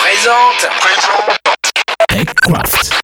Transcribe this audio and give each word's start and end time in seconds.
présente. 0.00 0.68
TechCraft. 2.08 2.99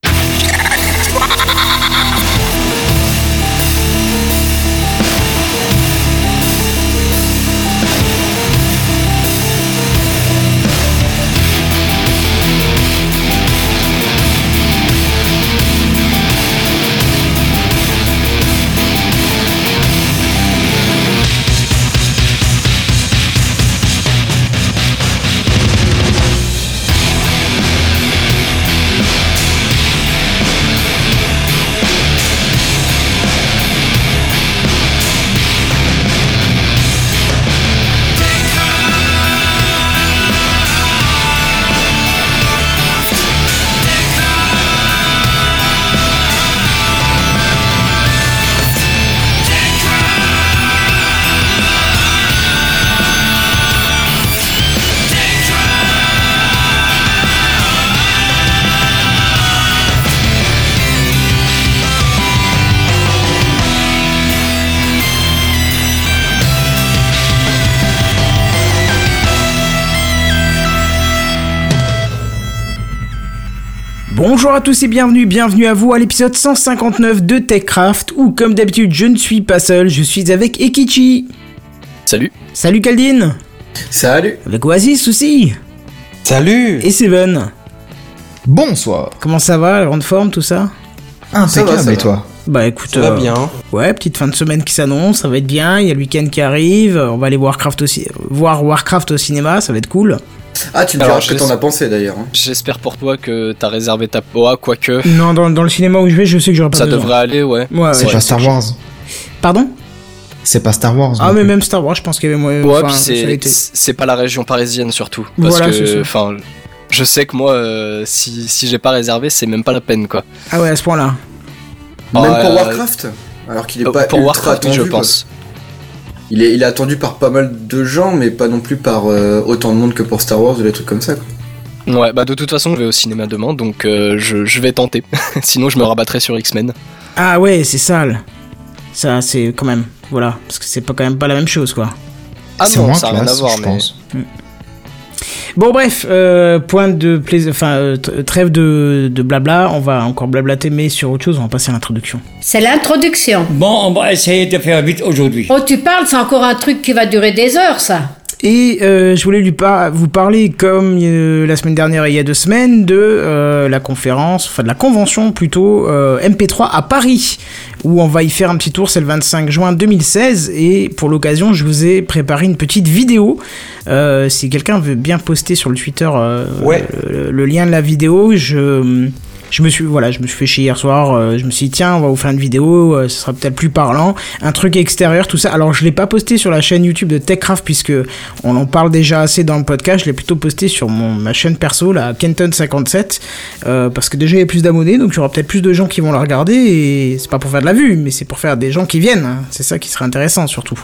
À 74.57 74.61
tous 74.63 74.83
et 74.85 74.89
bienvenue, 74.89 75.27
bienvenue 75.27 75.67
à 75.67 75.75
vous 75.75 75.93
à 75.93 75.99
l'épisode 75.99 76.35
159 76.35 77.23
de 77.25 77.39
TechCraft 77.39 78.15
où 78.17 78.31
comme 78.31 78.55
d'habitude 78.55 78.91
je 78.91 79.05
ne 79.05 79.17
suis 79.17 79.43
pas 79.43 79.59
seul, 79.59 79.91
je 79.91 80.03
suis 80.03 80.33
avec 80.33 80.59
Ekichi. 80.59 81.29
Salut. 82.07 82.33
Salut 82.55 82.81
Kaldin. 82.81 83.35
Salut. 83.91 84.39
Avec 84.47 84.65
Oasis 84.65 85.09
aussi. 85.09 85.53
Salut. 86.25 86.81
Et 86.83 86.91
Seven. 86.91 87.51
Bonsoir. 88.47 89.11
Comment 89.21 89.39
ça 89.39 89.59
va, 89.59 89.81
la 89.81 89.85
grande 89.85 90.03
forme, 90.03 90.31
tout 90.31 90.41
ça? 90.41 90.71
Impeccable, 91.35 91.51
ça 91.51 91.77
va, 91.77 91.83
ça 91.83 91.93
et 91.93 91.97
toi? 91.99 92.27
Bah 92.47 92.67
écoute, 92.67 92.89
Ça 92.89 93.01
va 93.01 93.11
euh, 93.11 93.17
bien. 93.21 93.35
ouais, 93.73 93.93
petite 93.93 94.17
fin 94.17 94.27
de 94.27 94.35
semaine 94.35 94.65
qui 94.65 94.73
s'annonce, 94.73 95.19
ça 95.19 95.29
va 95.29 95.37
être 95.37 95.47
bien, 95.47 95.81
il 95.81 95.89
y 95.89 95.91
a 95.91 95.95
le 95.95 96.01
week-end 96.01 96.29
qui 96.33 96.41
arrive, 96.41 96.97
on 96.97 97.19
va 97.19 97.27
aller 97.27 97.37
Warcraft 97.37 97.83
aussi, 97.83 98.07
voir 98.31 98.65
Warcraft 98.65 99.11
au 99.11 99.17
cinéma, 99.19 99.61
ça 99.61 99.75
va 99.75 99.79
être 99.79 99.89
cool. 99.89 100.17
Ah, 100.75 100.85
tu 100.85 100.97
me 100.99 101.03
Alors, 101.03 101.19
diras 101.19 101.27
ce 101.29 101.33
que 101.35 101.39
t'en 101.39 101.51
as 101.51 101.57
pensé 101.57 101.89
d'ailleurs. 101.89 102.17
hein. 102.19 102.27
J'espère 102.33 102.79
pour 102.79 102.97
toi 102.97 103.17
que 103.17 103.53
t'as 103.53 103.69
réservé 103.69 104.09
ta 104.09 104.21
POA, 104.23 104.57
quoique 104.57 105.07
Non, 105.09 105.35
dans, 105.35 105.51
dans 105.51 105.63
le 105.63 105.69
cinéma 105.69 105.99
où 105.99 106.09
je 106.09 106.15
vais, 106.17 106.27
je 106.27 106.39
sais 106.39 106.51
que 106.51 106.57
j'aurai 106.57 106.71
pas 106.71 106.79
ça 106.79 106.85
besoin. 106.87 107.01
devrait 107.01 107.17
aller, 107.19 107.43
ouais. 107.43 107.67
Ouais, 107.73 107.95
C'est 107.95 108.07
ouais. 108.07 108.13
pas 108.13 108.21
Star 108.21 108.45
Wars. 108.45 108.63
Pardon? 109.43 109.69
C'est 110.45 110.61
pas 110.63 110.73
Star 110.73 110.97
Wars. 110.97 111.17
Ah 111.21 111.33
mais 111.33 111.41
plus. 111.41 111.47
même 111.49 111.63
Star 111.63 111.85
Wars, 111.85 111.95
je 111.97 112.03
pense 112.03 112.19
qu'il 112.21 112.31
y 112.31 112.33
avait 112.33 112.41
moins... 112.41 112.61
Ouais, 112.63 112.83
c'est 113.41 113.93
pas 113.95 114.07
la 114.07 114.15
région 114.15 114.45
parisienne 114.45 114.93
surtout. 114.93 115.27
Parce 115.41 115.57
Voilà, 115.59 115.73
c'est 115.73 115.87
ça. 115.87 115.93
que, 115.95 116.01
enfin, 116.03 116.37
je 116.91 117.03
sais 117.05 117.27
que 117.27 117.37
moi, 117.37 117.53
euh, 117.53 118.03
si, 118.07 118.47
si 118.49 118.69
j'ai 118.69 118.79
pas 118.79 118.91
réservé, 118.91 119.29
c'est 119.31 119.47
même 119.47 119.65
pas 119.65 119.73
la 119.73 119.81
peine, 119.81 120.07
quoi. 120.07 120.23
Ah 120.53 120.61
ouais, 120.61 120.69
à 120.71 120.77
ce 120.77 120.83
point-là. 120.85 121.15
Même 122.15 122.23
Ah, 122.25 122.41
pour 122.41 122.51
euh, 122.51 122.55
Warcraft? 122.55 123.09
Alors 123.49 123.67
qu'il 123.67 123.83
est 123.83 123.87
Euh, 123.89 123.93
pas 123.93 124.05
pour 124.05 124.19
ultra 124.21 124.27
Warcraft, 124.35 124.65
attendu. 124.67 124.77
je 124.77 124.83
quoi. 124.83 125.01
pense. 125.01 125.27
Il 126.31 126.43
est, 126.43 126.55
il 126.55 126.63
est 126.63 126.67
attendu 126.67 126.97
par 126.97 127.17
pas 127.19 127.31
mal 127.31 127.53
de 127.69 127.85
gens, 127.85 128.13
mais 128.15 128.31
pas 128.31 128.49
non 128.49 128.61
plus 128.61 128.77
par 128.77 129.07
euh, 129.07 129.43
autant 129.47 129.73
de 129.73 129.79
monde 129.79 129.95
que 129.95 130.03
pour 130.03 130.21
Star 130.21 130.41
Wars 130.43 130.59
ou 130.59 130.63
des 130.63 130.73
trucs 130.73 130.87
comme 130.87 131.01
ça. 131.01 131.15
Quoi. 131.15 131.25
Ouais, 132.01 132.13
bah 132.13 132.25
de 132.25 132.35
toute 132.35 132.51
façon, 132.51 132.75
je 132.75 132.81
vais 132.81 132.87
au 132.87 132.93
cinéma 132.93 133.27
demain, 133.29 133.55
donc 133.55 133.85
euh, 133.85 134.17
je, 134.19 134.45
je 134.45 134.61
vais 134.61 134.73
tenter. 134.73 135.05
Sinon, 135.43 135.69
je 135.71 135.79
me 135.79 135.85
rabattrai 135.85 136.19
sur 136.19 136.37
X-Men. 136.37 136.73
Ah 137.17 137.39
ouais, 137.39 137.63
c'est 137.63 137.79
sale. 137.79 138.21
Ça, 138.93 139.21
c'est 139.21 139.53
quand 139.57 139.67
même... 139.67 139.85
Voilà, 140.11 140.37
parce 140.47 140.59
que 140.59 140.65
c'est 140.65 140.81
pas 140.81 140.95
quand 140.95 141.05
même 141.05 141.19
pas 141.19 141.29
la 141.29 141.35
même 141.35 141.49
chose, 141.49 141.73
quoi. 141.75 141.91
Ah 142.59 142.67
C'est 142.67 142.79
non, 142.81 142.93
ça 142.95 143.09
a 143.09 143.13
rien 143.13 143.27
à 143.27 143.35
voir, 143.35 143.53
je 143.57 143.63
mais. 143.63 143.69
pense. 143.69 143.95
Bon 145.57 145.73
bref, 145.73 146.05
euh, 146.09 146.59
point 146.59 146.89
de 146.89 147.17
plaisir, 147.17 147.51
enfin 147.51 147.77
euh, 147.77 147.97
trêve 148.27 148.51
de, 148.51 149.09
de 149.11 149.23
blabla, 149.23 149.71
on 149.73 149.81
va 149.81 150.05
encore 150.05 150.29
blablater 150.29 150.69
mais 150.69 150.91
sur 150.91 151.11
autre 151.11 151.25
chose, 151.25 151.39
on 151.39 151.43
va 151.43 151.49
passer 151.49 151.71
à 151.71 151.73
l'introduction. 151.73 152.21
C'est 152.43 152.61
l'introduction. 152.61 153.47
Bon, 153.51 153.87
on 153.87 153.93
va 153.93 154.13
essayer 154.13 154.45
de 154.45 154.59
faire 154.59 154.83
vite 154.83 155.01
aujourd'hui. 155.03 155.47
Oh, 155.49 155.59
tu 155.67 155.79
parles, 155.79 156.07
c'est 156.07 156.17
encore 156.17 156.45
un 156.45 156.55
truc 156.57 156.83
qui 156.83 156.93
va 156.93 157.07
durer 157.07 157.33
des 157.33 157.57
heures, 157.57 157.81
ça. 157.81 158.01
Et 158.43 158.79
euh, 158.83 159.17
je 159.17 159.25
voulais 159.25 159.41
lui 159.41 159.53
par- 159.53 159.91
vous 159.91 160.09
parler, 160.09 160.51
comme 160.51 160.99
euh, 161.01 161.47
la 161.47 161.57
semaine 161.57 161.75
dernière 161.75 162.05
et 162.05 162.11
il 162.11 162.15
y 162.15 162.19
a 162.19 162.23
deux 162.23 162.35
semaines, 162.35 162.85
de 162.85 162.95
euh, 162.95 163.69
la 163.69 163.81
conférence, 163.81 164.47
enfin 164.47 164.63
de 164.63 164.69
la 164.69 164.75
convention 164.75 165.33
plutôt, 165.33 165.89
euh, 165.89 166.21
MP3 166.21 166.69
à 166.71 166.83
Paris, 166.83 167.39
où 167.83 168.03
on 168.03 168.07
va 168.09 168.23
y 168.23 168.29
faire 168.29 168.51
un 168.51 168.57
petit 168.57 168.73
tour, 168.73 168.91
c'est 168.91 169.01
le 169.01 169.07
25 169.07 169.51
juin 169.51 169.73
2016, 169.73 170.53
et 170.55 170.91
pour 170.91 171.09
l'occasion, 171.09 171.55
je 171.55 171.65
vous 171.65 171.87
ai 171.87 172.03
préparé 172.03 172.45
une 172.45 172.57
petite 172.57 172.89
vidéo. 172.89 173.39
Euh, 173.89 174.29
si 174.29 174.51
quelqu'un 174.51 174.79
veut 174.81 174.97
bien 174.97 175.19
poster 175.19 175.55
sur 175.55 175.71
le 175.71 175.77
Twitter 175.77 176.09
euh, 176.13 176.45
Ouais. 176.63 176.85
le, 177.09 177.31
le 177.31 177.47
lien 177.47 177.65
de 177.65 177.71
la 177.71 177.81
vidéo, 177.81 178.33
je... 178.37 179.09
Je 179.57 179.63
me 179.63 179.71
suis 179.71 179.85
voilà, 179.85 180.11
je 180.11 180.21
me 180.21 180.27
suis 180.27 180.37
fait 180.37 180.45
chier 180.45 180.65
hier 180.65 180.77
soir. 180.77 181.15
euh, 181.15 181.39
je 181.39 181.47
me 181.47 181.51
suis 181.51 181.67
dit 181.67 181.71
tiens, 181.73 181.95
on 181.95 182.01
va 182.01 182.09
vous 182.09 182.17
faire 182.17 182.31
une 182.31 182.39
vidéo, 182.39 182.95
euh, 182.95 183.09
ce 183.09 183.21
sera 183.21 183.33
peut-être 183.33 183.55
plus 183.55 183.71
parlant, 183.71 184.15
un 184.43 184.53
truc 184.53 184.77
extérieur, 184.77 185.27
tout 185.27 185.39
ça. 185.39 185.51
Alors 185.51 185.73
je 185.73 185.83
l'ai 185.83 185.93
pas 185.93 186.07
posté 186.07 186.37
sur 186.37 186.51
la 186.51 186.61
chaîne 186.61 186.85
YouTube 186.85 187.09
de 187.09 187.17
Techcraft 187.17 187.65
puisque 187.65 187.93
on 188.45 188.55
en 188.55 188.67
parle 188.67 188.91
déjà 188.91 189.23
assez 189.23 189.45
dans 189.45 189.57
le 189.57 189.65
podcast. 189.65 190.01
Je 190.01 190.11
l'ai 190.11 190.13
plutôt 190.13 190.37
posté 190.37 190.69
sur 190.69 190.91
ma 190.91 191.33
chaîne 191.33 191.57
perso, 191.57 191.95
la 191.95 192.13
Kenton57, 192.13 193.19
euh, 193.65 193.89
parce 193.89 194.11
que 194.11 194.19
déjà 194.19 194.37
il 194.37 194.41
y 194.41 194.43
a 194.43 194.47
plus 194.47 194.61
d'abonnés, 194.63 194.99
donc 194.99 195.13
il 195.15 195.17
y 195.17 195.19
aura 195.21 195.31
peut-être 195.33 195.49
plus 195.49 195.63
de 195.63 195.73
gens 195.73 195.87
qui 195.87 196.03
vont 196.03 196.13
la 196.13 196.21
regarder. 196.21 196.53
Et 196.53 197.17
c'est 197.19 197.31
pas 197.31 197.39
pour 197.39 197.51
faire 197.51 197.63
de 197.63 197.67
la 197.67 197.73
vue, 197.73 197.97
mais 197.97 198.11
c'est 198.11 198.27
pour 198.27 198.39
faire 198.39 198.59
des 198.59 198.73
gens 198.73 198.85
qui 198.85 199.01
viennent. 199.01 199.25
hein. 199.25 199.39
C'est 199.51 199.63
ça 199.63 199.79
qui 199.79 199.89
serait 199.89 200.05
intéressant 200.05 200.47
surtout. 200.47 200.79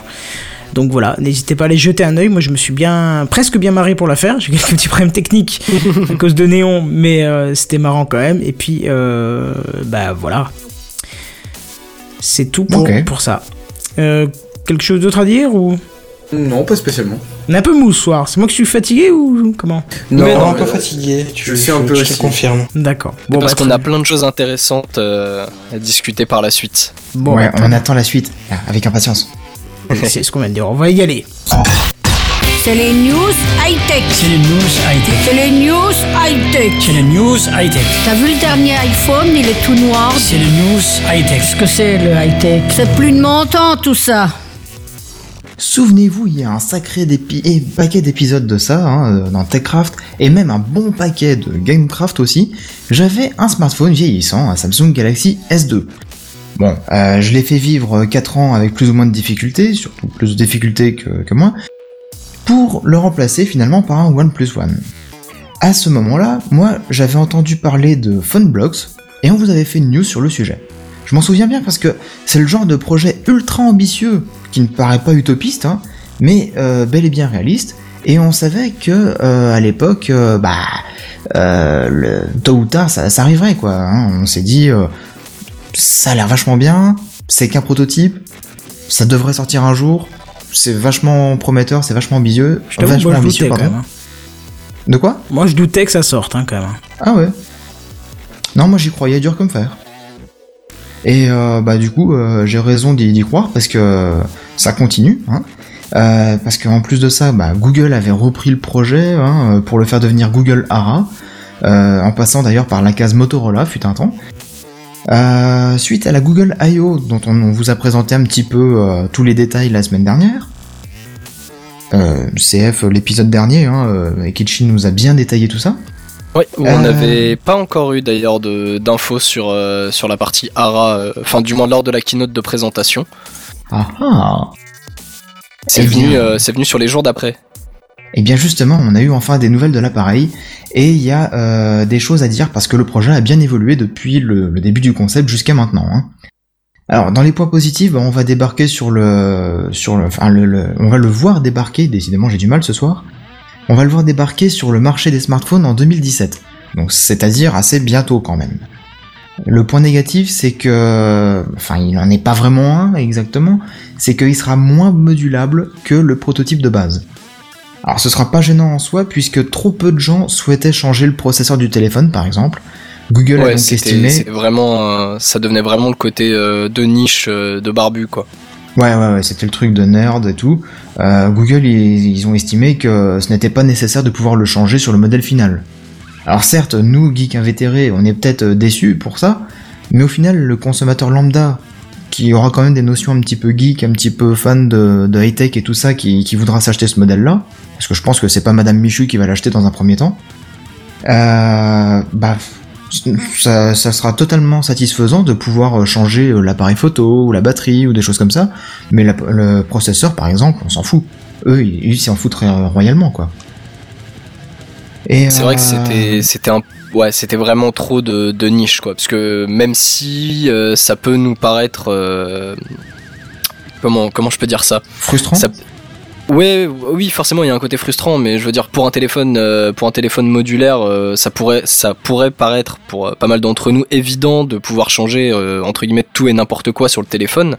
Donc 0.73 0.91
voilà, 0.91 1.15
n'hésitez 1.19 1.55
pas 1.55 1.65
à 1.65 1.67
aller 1.67 1.77
jeter 1.77 2.03
un 2.03 2.17
œil. 2.17 2.29
Moi, 2.29 2.41
je 2.41 2.49
me 2.49 2.55
suis 2.57 2.73
bien, 2.73 3.27
presque 3.29 3.57
bien 3.57 3.71
marré 3.71 3.95
pour 3.95 4.07
la 4.07 4.15
faire. 4.15 4.39
J'ai 4.39 4.51
quelques 4.51 4.71
petits 4.71 4.87
problèmes 4.87 5.11
techniques 5.11 5.61
à 6.09 6.15
cause 6.15 6.33
de 6.35 6.45
Néon, 6.45 6.81
mais 6.81 7.23
euh, 7.23 7.53
c'était 7.55 7.77
marrant 7.77 8.05
quand 8.05 8.17
même. 8.17 8.41
Et 8.43 8.51
puis, 8.53 8.83
euh, 8.85 9.53
bah 9.85 10.13
voilà. 10.13 10.49
C'est 12.19 12.45
tout 12.45 12.65
pour, 12.65 12.87
pour 13.05 13.21
ça. 13.21 13.43
Euh, 13.99 14.27
quelque 14.65 14.83
chose 14.83 15.01
d'autre 15.01 15.19
à 15.19 15.25
dire 15.25 15.53
ou? 15.53 15.77
Non, 16.31 16.63
pas 16.63 16.75
spécialement. 16.75 17.19
On 17.47 17.53
est 17.53 17.57
un 17.57 17.61
peu 17.61 17.77
mou 17.77 17.91
ce 17.91 18.01
soir. 18.01 18.27
C'est 18.27 18.37
moi 18.37 18.47
que 18.47 18.51
je 18.51 18.55
suis 18.55 18.65
fatigué 18.65 19.11
ou 19.11 19.53
comment? 19.55 19.83
Non, 20.09 20.23
Mais 20.25 20.33
non, 20.33 20.45
un 20.47 20.53
mais- 20.53 20.59
peu 20.59 20.65
fatigué. 20.65 21.25
Tu, 21.35 21.45
je 21.45 21.53
suis 21.53 21.71
un 21.71 21.81
peu 21.81 21.93
je 21.93 22.01
aussi. 22.01 22.13
te 22.15 22.19
confirme. 22.19 22.65
D'accord. 22.73 23.13
Bon, 23.29 23.39
parce 23.39 23.53
bah, 23.53 23.65
qu'on 23.65 23.69
a 23.71 23.77
plein 23.77 23.99
de 23.99 24.05
choses 24.05 24.23
intéressantes 24.23 24.97
euh, 24.97 25.45
à 25.71 25.77
discuter 25.77 26.25
par 26.25 26.41
la 26.41 26.49
suite. 26.49 26.93
Bon, 27.13 27.35
ouais, 27.35 27.49
bah, 27.53 27.59
on 27.63 27.71
attend 27.71 27.93
la 27.93 28.03
suite, 28.03 28.31
avec 28.67 28.87
impatience. 28.87 29.29
C'est 30.05 30.23
ce 30.23 30.31
qu'on 30.31 30.39
vient 30.39 30.49
de 30.49 30.53
dire. 30.53 30.69
On 30.69 30.75
va 30.75 30.89
y 30.89 31.01
aller. 31.01 31.25
C'est 32.63 32.75
les 32.75 32.93
news 32.93 33.33
high-tech. 33.65 34.03
C'est 34.09 34.29
les 34.29 34.37
news 34.37 34.71
high-tech. 34.87 35.15
C'est 35.25 35.33
les 35.33 35.51
news 35.51 35.91
high-tech. 36.15 36.71
C'est 36.79 36.93
les 36.93 37.03
news 37.03 37.37
high-tech. 37.37 37.83
T'as 38.05 38.15
vu 38.15 38.33
le 38.33 38.39
dernier 38.39 38.75
iPhone, 38.77 39.27
il 39.35 39.49
est 39.49 39.65
tout 39.65 39.75
noir. 39.75 40.13
C'est 40.17 40.37
les 40.37 40.45
news 40.45 40.81
high-tech. 41.11 41.41
Qu'est-ce 41.41 41.55
que 41.57 41.65
c'est 41.65 41.97
le 41.97 42.11
high-tech? 42.11 42.63
C'est 42.73 42.95
plus 42.95 43.11
de 43.11 43.19
mon 43.21 43.45
temps, 43.45 43.75
tout 43.75 43.95
ça. 43.95 44.29
Souvenez-vous, 45.57 46.27
il 46.27 46.39
y 46.39 46.43
a 46.43 46.51
un 46.51 46.59
sacré 46.59 47.07
et 47.43 47.59
paquet 47.59 48.01
d'épisodes 48.01 48.47
de 48.47 48.57
ça 48.57 48.85
hein, 48.85 49.13
euh, 49.13 49.29
dans 49.29 49.43
TechCraft, 49.43 49.95
et 50.19 50.29
même 50.29 50.49
un 50.49 50.59
bon 50.59 50.91
paquet 50.91 51.35
de 51.35 51.51
GameCraft 51.57 52.19
aussi. 52.19 52.51
J'avais 52.89 53.31
un 53.37 53.47
smartphone 53.47 53.93
vieillissant, 53.93 54.49
un 54.49 54.55
Samsung 54.55 54.93
Galaxy 54.93 55.37
S2. 55.51 55.83
Bon, 56.57 56.75
euh, 56.91 57.19
je 57.21 57.33
l'ai 57.33 57.41
fait 57.41 57.57
vivre 57.57 58.05
4 58.05 58.37
ans 58.37 58.53
avec 58.53 58.73
plus 58.73 58.89
ou 58.89 58.93
moins 58.93 59.05
de 59.05 59.11
difficultés, 59.11 59.73
surtout 59.73 60.07
plus 60.07 60.31
de 60.31 60.35
difficultés 60.43 60.95
que, 60.95 61.33
moi, 61.33 61.53
pour 62.45 62.81
le 62.85 62.97
remplacer 62.97 63.45
finalement 63.45 63.81
par 63.81 63.99
un 63.99 64.13
OnePlus 64.13 64.49
One. 64.55 64.79
À 65.61 65.73
ce 65.73 65.89
moment-là, 65.89 66.39
moi, 66.51 66.77
j'avais 66.89 67.15
entendu 67.15 67.55
parler 67.55 67.95
de 67.95 68.19
Funblocks, 68.19 68.87
et 69.23 69.31
on 69.31 69.35
vous 69.35 69.49
avait 69.49 69.63
fait 69.63 69.79
une 69.79 69.89
news 69.89 70.03
sur 70.03 70.21
le 70.21 70.29
sujet. 70.29 70.61
Je 71.05 71.15
m'en 71.15 71.21
souviens 71.21 71.47
bien 71.47 71.61
parce 71.61 71.77
que 71.77 71.95
c'est 72.25 72.39
le 72.39 72.47
genre 72.47 72.65
de 72.65 72.75
projet 72.75 73.21
ultra 73.27 73.63
ambitieux 73.63 74.25
qui 74.51 74.61
ne 74.61 74.67
paraît 74.67 74.99
pas 74.99 75.13
utopiste, 75.13 75.65
hein, 75.65 75.81
mais 76.19 76.53
euh, 76.57 76.85
bel 76.85 77.05
et 77.05 77.09
bien 77.09 77.27
réaliste. 77.27 77.75
Et 78.05 78.19
on 78.19 78.31
savait 78.31 78.71
que 78.71 79.15
euh, 79.21 79.53
à 79.55 79.59
l'époque, 79.59 80.09
euh, 80.09 80.37
bah, 80.37 80.57
euh, 81.35 81.87
le, 81.89 82.21
tôt 82.41 82.53
ou 82.55 82.65
tard, 82.65 82.89
ça, 82.89 83.07
arriverait 83.21 83.55
quoi. 83.55 83.73
hein. 83.75 84.19
On 84.21 84.25
s'est 84.25 84.41
dit, 84.41 84.69
euh, 84.69 84.87
ça 85.73 86.11
a 86.11 86.15
l'air 86.15 86.27
vachement 86.27 86.57
bien, 86.57 86.95
c'est 87.27 87.47
qu'un 87.49 87.61
prototype, 87.61 88.17
ça 88.89 89.05
devrait 89.05 89.33
sortir 89.33 89.63
un 89.63 89.73
jour, 89.73 90.07
c'est 90.51 90.73
vachement 90.73 91.35
prometteur, 91.37 91.83
c'est 91.83 91.93
vachement 91.93 92.17
ambitieux, 92.17 92.61
Je 92.69 92.81
vachement 92.81 93.11
moi, 93.11 93.13
je 93.13 93.19
ambitieux, 93.19 93.47
doutais 93.49 93.59
quand 93.61 93.69
même. 93.69 93.79
hein. 93.79 93.85
De 94.87 94.97
quoi? 94.97 95.21
Moi, 95.31 95.47
je 95.47 95.55
doutais 95.55 95.85
que 95.85 95.91
ça 95.91 96.03
sorte, 96.03 96.35
hein, 96.35 96.43
quand 96.47 96.59
même. 96.59 96.69
Ah 96.99 97.13
ouais. 97.13 97.29
Non, 98.55 98.67
moi 98.67 98.77
j'y 98.77 98.91
croyais 98.91 99.19
dur 99.19 99.35
comme 99.37 99.49
fer. 99.49 99.77
Et 101.05 101.29
euh, 101.29 101.61
bah 101.61 101.77
du 101.77 101.89
coup, 101.91 102.13
euh, 102.13 102.45
j'ai 102.45 102.59
raison 102.59 102.93
d'y 102.93 103.19
croire 103.21 103.49
parce 103.53 103.67
que 103.67 104.13
ça 104.57 104.71
continue. 104.73 105.21
Hein. 105.27 105.41
Euh, 105.95 106.37
parce 106.37 106.57
qu'en 106.57 106.81
plus 106.81 106.99
de 106.99 107.09
ça, 107.09 107.31
bah, 107.31 107.53
Google 107.55 107.93
avait 107.93 108.11
repris 108.11 108.49
le 108.51 108.59
projet 108.59 109.13
hein, 109.13 109.61
pour 109.65 109.79
le 109.79 109.85
faire 109.85 109.99
devenir 109.99 110.29
Google 110.31 110.65
Ara, 110.69 111.07
en 111.63 112.11
passant 112.11 112.43
d'ailleurs 112.43 112.65
par 112.67 112.81
la 112.81 112.93
case 112.93 113.13
Motorola, 113.13 113.65
fut 113.65 113.85
un 113.85 113.93
temps. 113.93 114.13
Euh, 115.09 115.77
suite 115.77 116.07
à 116.07 116.11
la 116.11 116.21
Google 116.21 116.55
I.O. 116.61 116.97
dont 116.97 117.21
on, 117.25 117.51
vous 117.51 117.69
a 117.69 117.75
présenté 117.75 118.15
un 118.15 118.23
petit 118.23 118.43
peu 118.43 118.75
euh, 118.77 119.07
tous 119.11 119.23
les 119.23 119.33
détails 119.33 119.69
la 119.69 119.83
semaine 119.83 120.03
dernière. 120.03 120.47
Euh, 121.93 122.29
CF 122.35 122.83
l'épisode 122.83 123.29
dernier, 123.29 123.65
hein, 123.65 124.13
Ekichi 124.25 124.65
nous 124.65 124.87
a 124.87 124.91
bien 124.91 125.13
détaillé 125.13 125.47
tout 125.47 125.59
ça. 125.59 125.75
Où 126.35 126.65
on 126.65 126.79
n'avait 126.79 127.35
pas 127.35 127.55
encore 127.55 127.93
eu 127.93 128.01
d'ailleurs 128.01 128.39
d'infos 128.39 129.19
sur, 129.19 129.55
sur 129.91 130.07
la 130.07 130.17
partie 130.17 130.49
ARA, 130.55 131.11
enfin 131.21 131.41
du 131.41 131.53
moins 131.53 131.67
lors 131.67 131.83
de 131.83 131.91
la 131.91 132.01
keynote 132.01 132.31
de 132.31 132.41
présentation. 132.41 133.05
Ah 133.71 133.87
ah 133.99 134.49
C'est 135.67 135.83
Eh 135.83 135.85
venu 136.51 136.65
sur 136.65 136.79
les 136.79 136.87
jours 136.87 137.03
d'après. 137.03 137.37
Et 138.13 138.21
bien 138.21 138.35
justement, 138.35 138.77
on 138.81 138.95
a 138.95 139.01
eu 139.01 139.09
enfin 139.11 139.37
des 139.39 139.49
nouvelles 139.49 139.71
de 139.71 139.79
l'appareil, 139.79 140.29
et 140.73 140.91
il 140.91 141.01
y 141.01 141.11
a 141.11 141.33
euh, 141.33 141.85
des 141.85 141.99
choses 141.99 142.21
à 142.23 142.27
dire 142.27 142.49
parce 142.49 142.67
que 142.67 142.77
le 142.77 142.85
projet 142.85 143.11
a 143.11 143.21
bien 143.21 143.39
évolué 143.39 143.75
depuis 143.75 144.19
le, 144.19 144.49
le 144.49 144.61
début 144.61 144.81
du 144.81 144.93
concept 144.93 145.29
jusqu'à 145.29 145.53
maintenant. 145.53 145.85
hein. 145.91 146.05
Alors 146.89 147.11
dans 147.11 147.21
les 147.23 147.31
points 147.31 147.47
positifs, 147.47 147.95
on 147.95 148.09
va 148.09 148.23
débarquer 148.23 148.67
sur 148.67 148.91
le, 148.91 149.69
sur 149.71 149.97
le, 149.97 150.05
enfin 150.05 150.29
le, 150.29 150.45
le- 150.45 150.75
on 150.79 150.89
va 150.89 150.97
le 150.97 151.07
voir 151.07 151.41
débarquer. 151.41 151.87
Décidément, 151.87 152.29
j'ai 152.29 152.37
du 152.37 152.47
mal 152.47 152.63
ce 152.63 152.73
soir. 152.73 153.03
On 153.69 153.75
va 153.75 153.83
le 153.85 153.89
voir 153.89 154.03
débarquer 154.03 154.49
sur 154.49 154.71
le 154.71 154.79
marché 154.81 155.09
des 155.09 155.21
smartphones 155.21 155.65
en 155.65 155.73
2017. 155.73 156.41
Donc 156.75 156.91
c'est-à-dire 156.91 157.55
assez 157.55 157.79
bientôt 157.79 158.19
quand 158.19 158.35
même. 158.35 158.57
Le 159.47 159.65
point 159.65 159.79
négatif, 159.79 160.29
c'est 160.29 160.51
que, 160.51 161.43
enfin, 161.55 161.77
il 161.77 161.93
n'en 161.95 162.09
est 162.11 162.23
pas 162.23 162.33
vraiment 162.33 162.77
un 162.79 162.93
exactement, 162.93 163.59
c'est 163.97 164.15
qu'il 164.15 164.35
sera 164.35 164.55
moins 164.55 164.91
modulable 164.91 165.69
que 165.85 165.95
le 165.95 166.17
prototype 166.17 166.61
de 166.61 166.69
base. 166.69 167.07
Alors 167.83 167.99
ce 167.99 168.09
sera 168.09 168.31
pas 168.31 168.41
gênant 168.41 168.73
en 168.73 168.79
soi 168.79 169.07
puisque 169.07 169.49
trop 169.49 169.71
peu 169.71 169.91
de 169.91 169.99
gens 169.99 170.27
souhaitaient 170.27 170.71
changer 170.71 171.05
le 171.05 171.15
processeur 171.15 171.57
du 171.57 171.69
téléphone 171.69 172.11
par 172.11 172.25
exemple. 172.25 172.61
Google 173.11 173.41
a 173.41 173.49
donc 173.49 173.71
estimé. 173.71 174.09
c'est 174.09 174.29
vraiment, 174.29 174.89
euh, 174.89 175.17
ça 175.19 175.39
devenait 175.39 175.61
vraiment 175.61 175.89
le 175.89 175.95
côté 175.95 176.31
euh, 176.31 176.69
de 176.69 176.83
niche 176.83 177.25
euh, 177.27 177.59
de 177.59 177.71
barbu 177.71 178.07
quoi. 178.07 178.25
Ouais 178.77 178.95
ouais 178.95 179.13
ouais, 179.13 179.23
c'était 179.23 179.45
le 179.45 179.51
truc 179.51 179.73
de 179.73 179.83
nerd 179.83 180.25
et 180.25 180.33
tout. 180.33 180.61
Euh, 180.99 181.29
Google 181.29 181.65
ils, 181.65 182.17
ils 182.17 182.27
ont 182.27 182.33
estimé 182.33 182.77
que 182.77 183.19
ce 183.19 183.29
n'était 183.31 183.49
pas 183.49 183.63
nécessaire 183.63 184.03
de 184.03 184.09
pouvoir 184.09 184.35
le 184.35 184.45
changer 184.45 184.79
sur 184.79 184.93
le 184.93 184.97
modèle 184.97 185.21
final. 185.21 185.63
Alors 186.25 186.45
certes, 186.45 186.73
nous 186.73 187.13
geeks 187.13 187.35
invétérés, 187.35 187.91
on 187.91 188.05
est 188.05 188.13
peut-être 188.13 188.45
déçus 188.45 188.95
pour 188.95 189.19
ça, 189.19 189.41
mais 189.91 190.03
au 190.03 190.07
final 190.07 190.37
le 190.37 190.55
consommateur 190.55 191.09
lambda 191.09 191.59
qui 192.13 192.31
aura 192.31 192.51
quand 192.51 192.61
même 192.61 192.75
des 192.75 192.83
notions 192.83 193.11
un 193.11 193.19
petit 193.21 193.35
peu 193.35 193.49
geek, 193.57 193.83
un 193.83 193.91
petit 193.91 194.11
peu 194.11 194.35
fan 194.35 194.69
de, 194.69 195.07
de 195.09 195.23
high-tech 195.23 195.57
et 195.57 195.63
tout 195.63 195.73
ça, 195.73 195.95
qui, 195.95 196.23
qui 196.23 196.35
voudra 196.35 196.61
s'acheter 196.61 196.85
ce 196.87 196.99
modèle-là, 196.99 197.43
parce 197.75 197.87
que 197.87 197.95
je 197.95 198.03
pense 198.03 198.19
que 198.19 198.27
c'est 198.27 198.43
pas 198.43 198.53
Madame 198.53 198.77
Michu 198.77 199.07
qui 199.07 199.17
va 199.17 199.25
l'acheter 199.25 199.49
dans 199.49 199.65
un 199.65 199.71
premier 199.71 199.95
temps, 199.95 200.15
euh, 201.09 202.01
bah, 202.13 202.37
ça, 203.39 203.73
ça 203.73 203.91
sera 203.91 204.13
totalement 204.13 204.61
satisfaisant 204.61 205.23
de 205.23 205.33
pouvoir 205.33 205.87
changer 205.87 206.29
euh, 206.29 206.39
l'appareil 206.41 206.75
photo 206.75 207.25
ou 207.25 207.31
la 207.31 207.41
batterie 207.41 207.87
ou 207.87 207.93
des 207.93 208.03
choses 208.03 208.19
comme 208.19 208.29
ça, 208.31 208.51
mais 208.91 209.03
la- 209.03 209.15
le 209.29 209.63
processeur 209.63 210.13
par 210.13 210.27
exemple, 210.27 210.59
on 210.63 210.69
s'en 210.69 210.83
fout. 210.83 211.03
Eux, 211.47 211.63
ils 211.65 211.97
s'en 211.99 212.15
foutent 212.15 212.35
royalement 212.35 213.09
quoi. 213.09 213.31
C'est 215.09 215.41
vrai 215.41 215.55
que 215.55 215.61
euh, 215.61 215.63
c'était, 215.63 216.21
c'était 216.21 216.51
un, 216.51 216.61
ouais, 216.93 217.11
c'était 217.11 217.35
vraiment 217.35 217.71
trop 217.71 218.01
de, 218.01 218.31
de 218.31 218.47
niche 218.47 218.81
quoi, 218.81 218.93
parce 218.93 219.07
que 219.07 219.45
même 219.47 219.73
si 219.73 220.49
euh, 220.49 220.75
ça 220.75 220.95
peut 220.95 221.15
nous 221.15 221.35
paraître, 221.35 221.85
euh, 221.87 222.55
comment, 223.81 224.09
comment 224.09 224.29
je 224.29 224.37
peux 224.37 224.47
dire 224.47 224.63
ça, 224.63 224.81
frustrant. 224.85 225.35
ça 225.35 225.47
Ouais, 226.29 226.67
oui, 226.67 227.09
forcément, 227.09 227.43
il 227.43 227.47
y 227.47 227.49
a 227.49 227.53
un 227.53 227.59
côté 227.59 227.75
frustrant, 227.75 228.17
mais 228.17 228.39
je 228.39 228.45
veux 228.45 228.53
dire, 228.53 228.69
pour 228.69 228.87
un 228.87 228.91
téléphone, 228.91 229.35
euh, 229.37 229.73
pour 229.73 229.89
un 229.89 229.91
téléphone 229.91 230.25
modulaire, 230.27 230.79
ça 231.15 231.29
pourrait, 231.31 231.63
ça 231.65 231.93
pourrait 231.93 232.31
paraître 232.31 232.77
pour 232.87 233.13
pas 233.17 233.27
mal 233.27 233.41
d'entre 233.41 233.71
nous 233.71 233.85
évident 233.91 234.45
de 234.45 234.57
pouvoir 234.57 234.89
changer 234.89 235.33
entre 235.33 235.85
guillemets 235.85 236.05
tout 236.13 236.29
et 236.29 236.33
n'importe 236.33 236.71
quoi 236.71 236.87
sur 236.87 237.01
le 237.01 237.07
téléphone. 237.07 237.57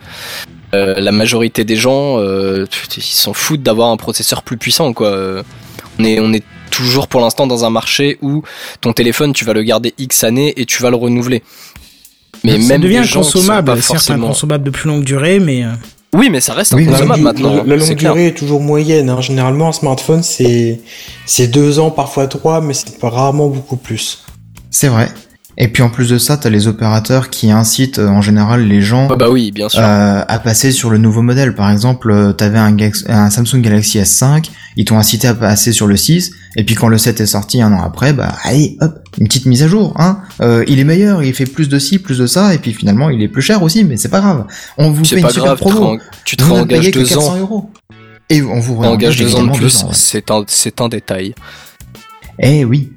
La 0.73 1.13
majorité 1.13 1.65
des 1.65 1.77
gens, 1.77 2.19
ils 2.19 3.03
s'en 3.03 3.35
foutent 3.35 3.63
d'avoir 3.63 3.91
un 3.91 3.99
processeur 3.99 4.43
plus 4.43 4.57
puissant, 4.57 4.95
quoi. 4.95 5.15
On 5.99 6.05
est, 6.05 6.19
on 6.19 6.33
est 6.33 6.43
toujours 6.71 7.09
pour 7.09 7.21
l'instant 7.21 7.47
dans 7.47 7.65
un 7.65 7.71
marché 7.71 8.19
où 8.23 8.43
ton 8.81 8.93
téléphone, 8.93 9.33
tu 9.33 9.45
vas 9.45 9.53
le 9.53 9.63
garder 9.63 9.95
X 9.99 10.25
années 10.25 10.53
et 10.57 10.65
tu 10.67 10.83
vas 10.83 10.91
le 10.91 10.97
renouveler. 10.97 11.43
Mais 12.43 12.61
ça 12.61 12.69
même 12.69 12.81
devient 12.83 12.99
des 12.99 13.05
gens 13.05 13.21
qui 13.23 13.31
sont 13.31 13.39
consommable, 13.39 13.69
certes 13.73 13.79
un 13.79 13.95
forcément. 13.95 14.27
consommable 14.29 14.65
de 14.65 14.71
plus 14.71 14.89
longue 14.89 15.05
durée, 15.05 15.41
mais 15.41 15.65
euh, 15.65 15.69
Oui, 16.15 16.29
mais 16.31 16.41
ça 16.41 16.53
reste 16.53 16.75
Oui, 16.75 16.85
inconsommable 16.87 17.23
La- 17.23 17.33
maintenant. 17.33 17.65
La, 17.65 17.77
longue 17.77 17.97
clair. 17.97 18.13
durée 18.13 18.27
est 18.29 18.35
toujours 18.37 18.61
moyenne. 18.61 19.09
hein. 19.09 19.21
Généralement, 19.21 19.69
un 19.69 19.73
smartphone, 19.73 20.23
c'est 20.23 20.81
c'est 21.27 21.47
deux 21.47 21.79
ans, 21.79 21.91
parfois 21.91 22.27
trois, 22.27 22.61
mais 22.61 22.75
c'est 22.75 22.87
rarement 23.03 23.49
beaucoup 23.49 23.77
plus. 23.77 24.25
C'est 24.71 24.89
vrai. 24.89 25.09
Et 25.57 25.69
puis 25.69 25.83
en 25.85 25.89
plus 25.91 26.09
de 26.09 26.19
ça, 26.19 26.37
t'as 26.37 26.51
les 26.51 26.67
opérateurs 26.67 27.31
qui 27.31 27.51
incitent 27.53 28.01
euh, 28.01 28.09
en 28.09 28.21
général 28.21 28.67
les 28.67 28.81
gens 28.83 29.07
Ah 29.11 29.15
bah 29.17 29.31
oui, 29.31 29.53
bien 29.53 29.69
sûr. 29.69 29.81
euh, 29.81 30.23
à 30.27 30.39
passer 30.41 30.73
sur 30.73 30.91
le 30.91 30.99
nouveau 30.99 31.23
modèle. 31.23 31.55
Par 31.55 31.71
exemple, 31.71 32.11
euh, 32.11 32.33
t'avais 32.33 32.59
un, 32.59 32.77
un 33.09 33.31
Samsung 33.31 33.61
Galaxy 33.61 33.99
S5, 33.99 34.51
ils 34.77 34.85
t'ont 34.85 34.99
incité 34.99 35.29
à 35.29 35.35
passer 35.35 35.73
sur 35.73 35.87
le 35.87 35.97
6, 35.97 36.33
et 36.57 36.65
puis 36.65 36.75
quand 36.75 36.89
le 36.89 36.99
7 36.99 37.21
est 37.21 37.27
sorti 37.27 37.63
un 37.63 37.73
an 37.73 37.83
après, 37.85 38.13
bah 38.13 38.33
allez, 38.43 38.77
hop, 38.81 38.99
une 39.19 39.29
petite 39.29 39.47
mise 39.47 39.63
à 39.63 39.69
jour. 39.69 39.95
Hein. 40.01 40.19
Euh, 40.41 40.65
il 40.67 40.81
est 40.81 40.85
meilleur, 40.85 41.23
il 41.23 41.33
fait 41.35 41.47
plus 41.47 41.69
de 41.69 41.79
ci, 41.79 42.01
plus 42.01 42.19
de 42.19 42.27
ça, 42.27 42.53
et 42.53 42.59
puis 42.59 42.73
finalement 42.73 43.09
il 43.11 43.23
est 43.23 43.29
plus 43.29 43.43
cher 43.43 43.63
aussi, 43.63 43.85
mais 43.85 43.97
c'est 43.97 44.09
pas 44.09 44.21
grave. 44.21 44.47
On 44.77 44.91
vous 44.91 45.05
fait 45.05 45.21
une 45.21 45.29
super 45.29 45.45
grave, 45.45 45.59
tu 45.59 45.65
te 45.65 45.71
promo. 45.71 45.99
tu 46.25 46.37
te 46.37 46.43
Vous 46.43 46.55
réengages 46.55 46.79
payez 46.81 46.91
que 46.91 46.99
deux 46.99 47.05
400 47.07 47.33
ans. 47.33 47.37
euros. 47.39 47.71
Et 48.29 48.43
on 48.43 48.59
vous 48.59 48.75
Engage 48.79 48.89
réengage 48.89 49.17
deux 49.19 49.37
ans 49.37 49.45
de 49.45 49.53
plus, 49.53 49.85
c'est 49.93 50.31
un, 50.33 50.43
c'est 50.49 50.81
un 50.81 50.89
détail. 50.89 51.35
Eh 52.41 52.65
oui. 52.65 52.91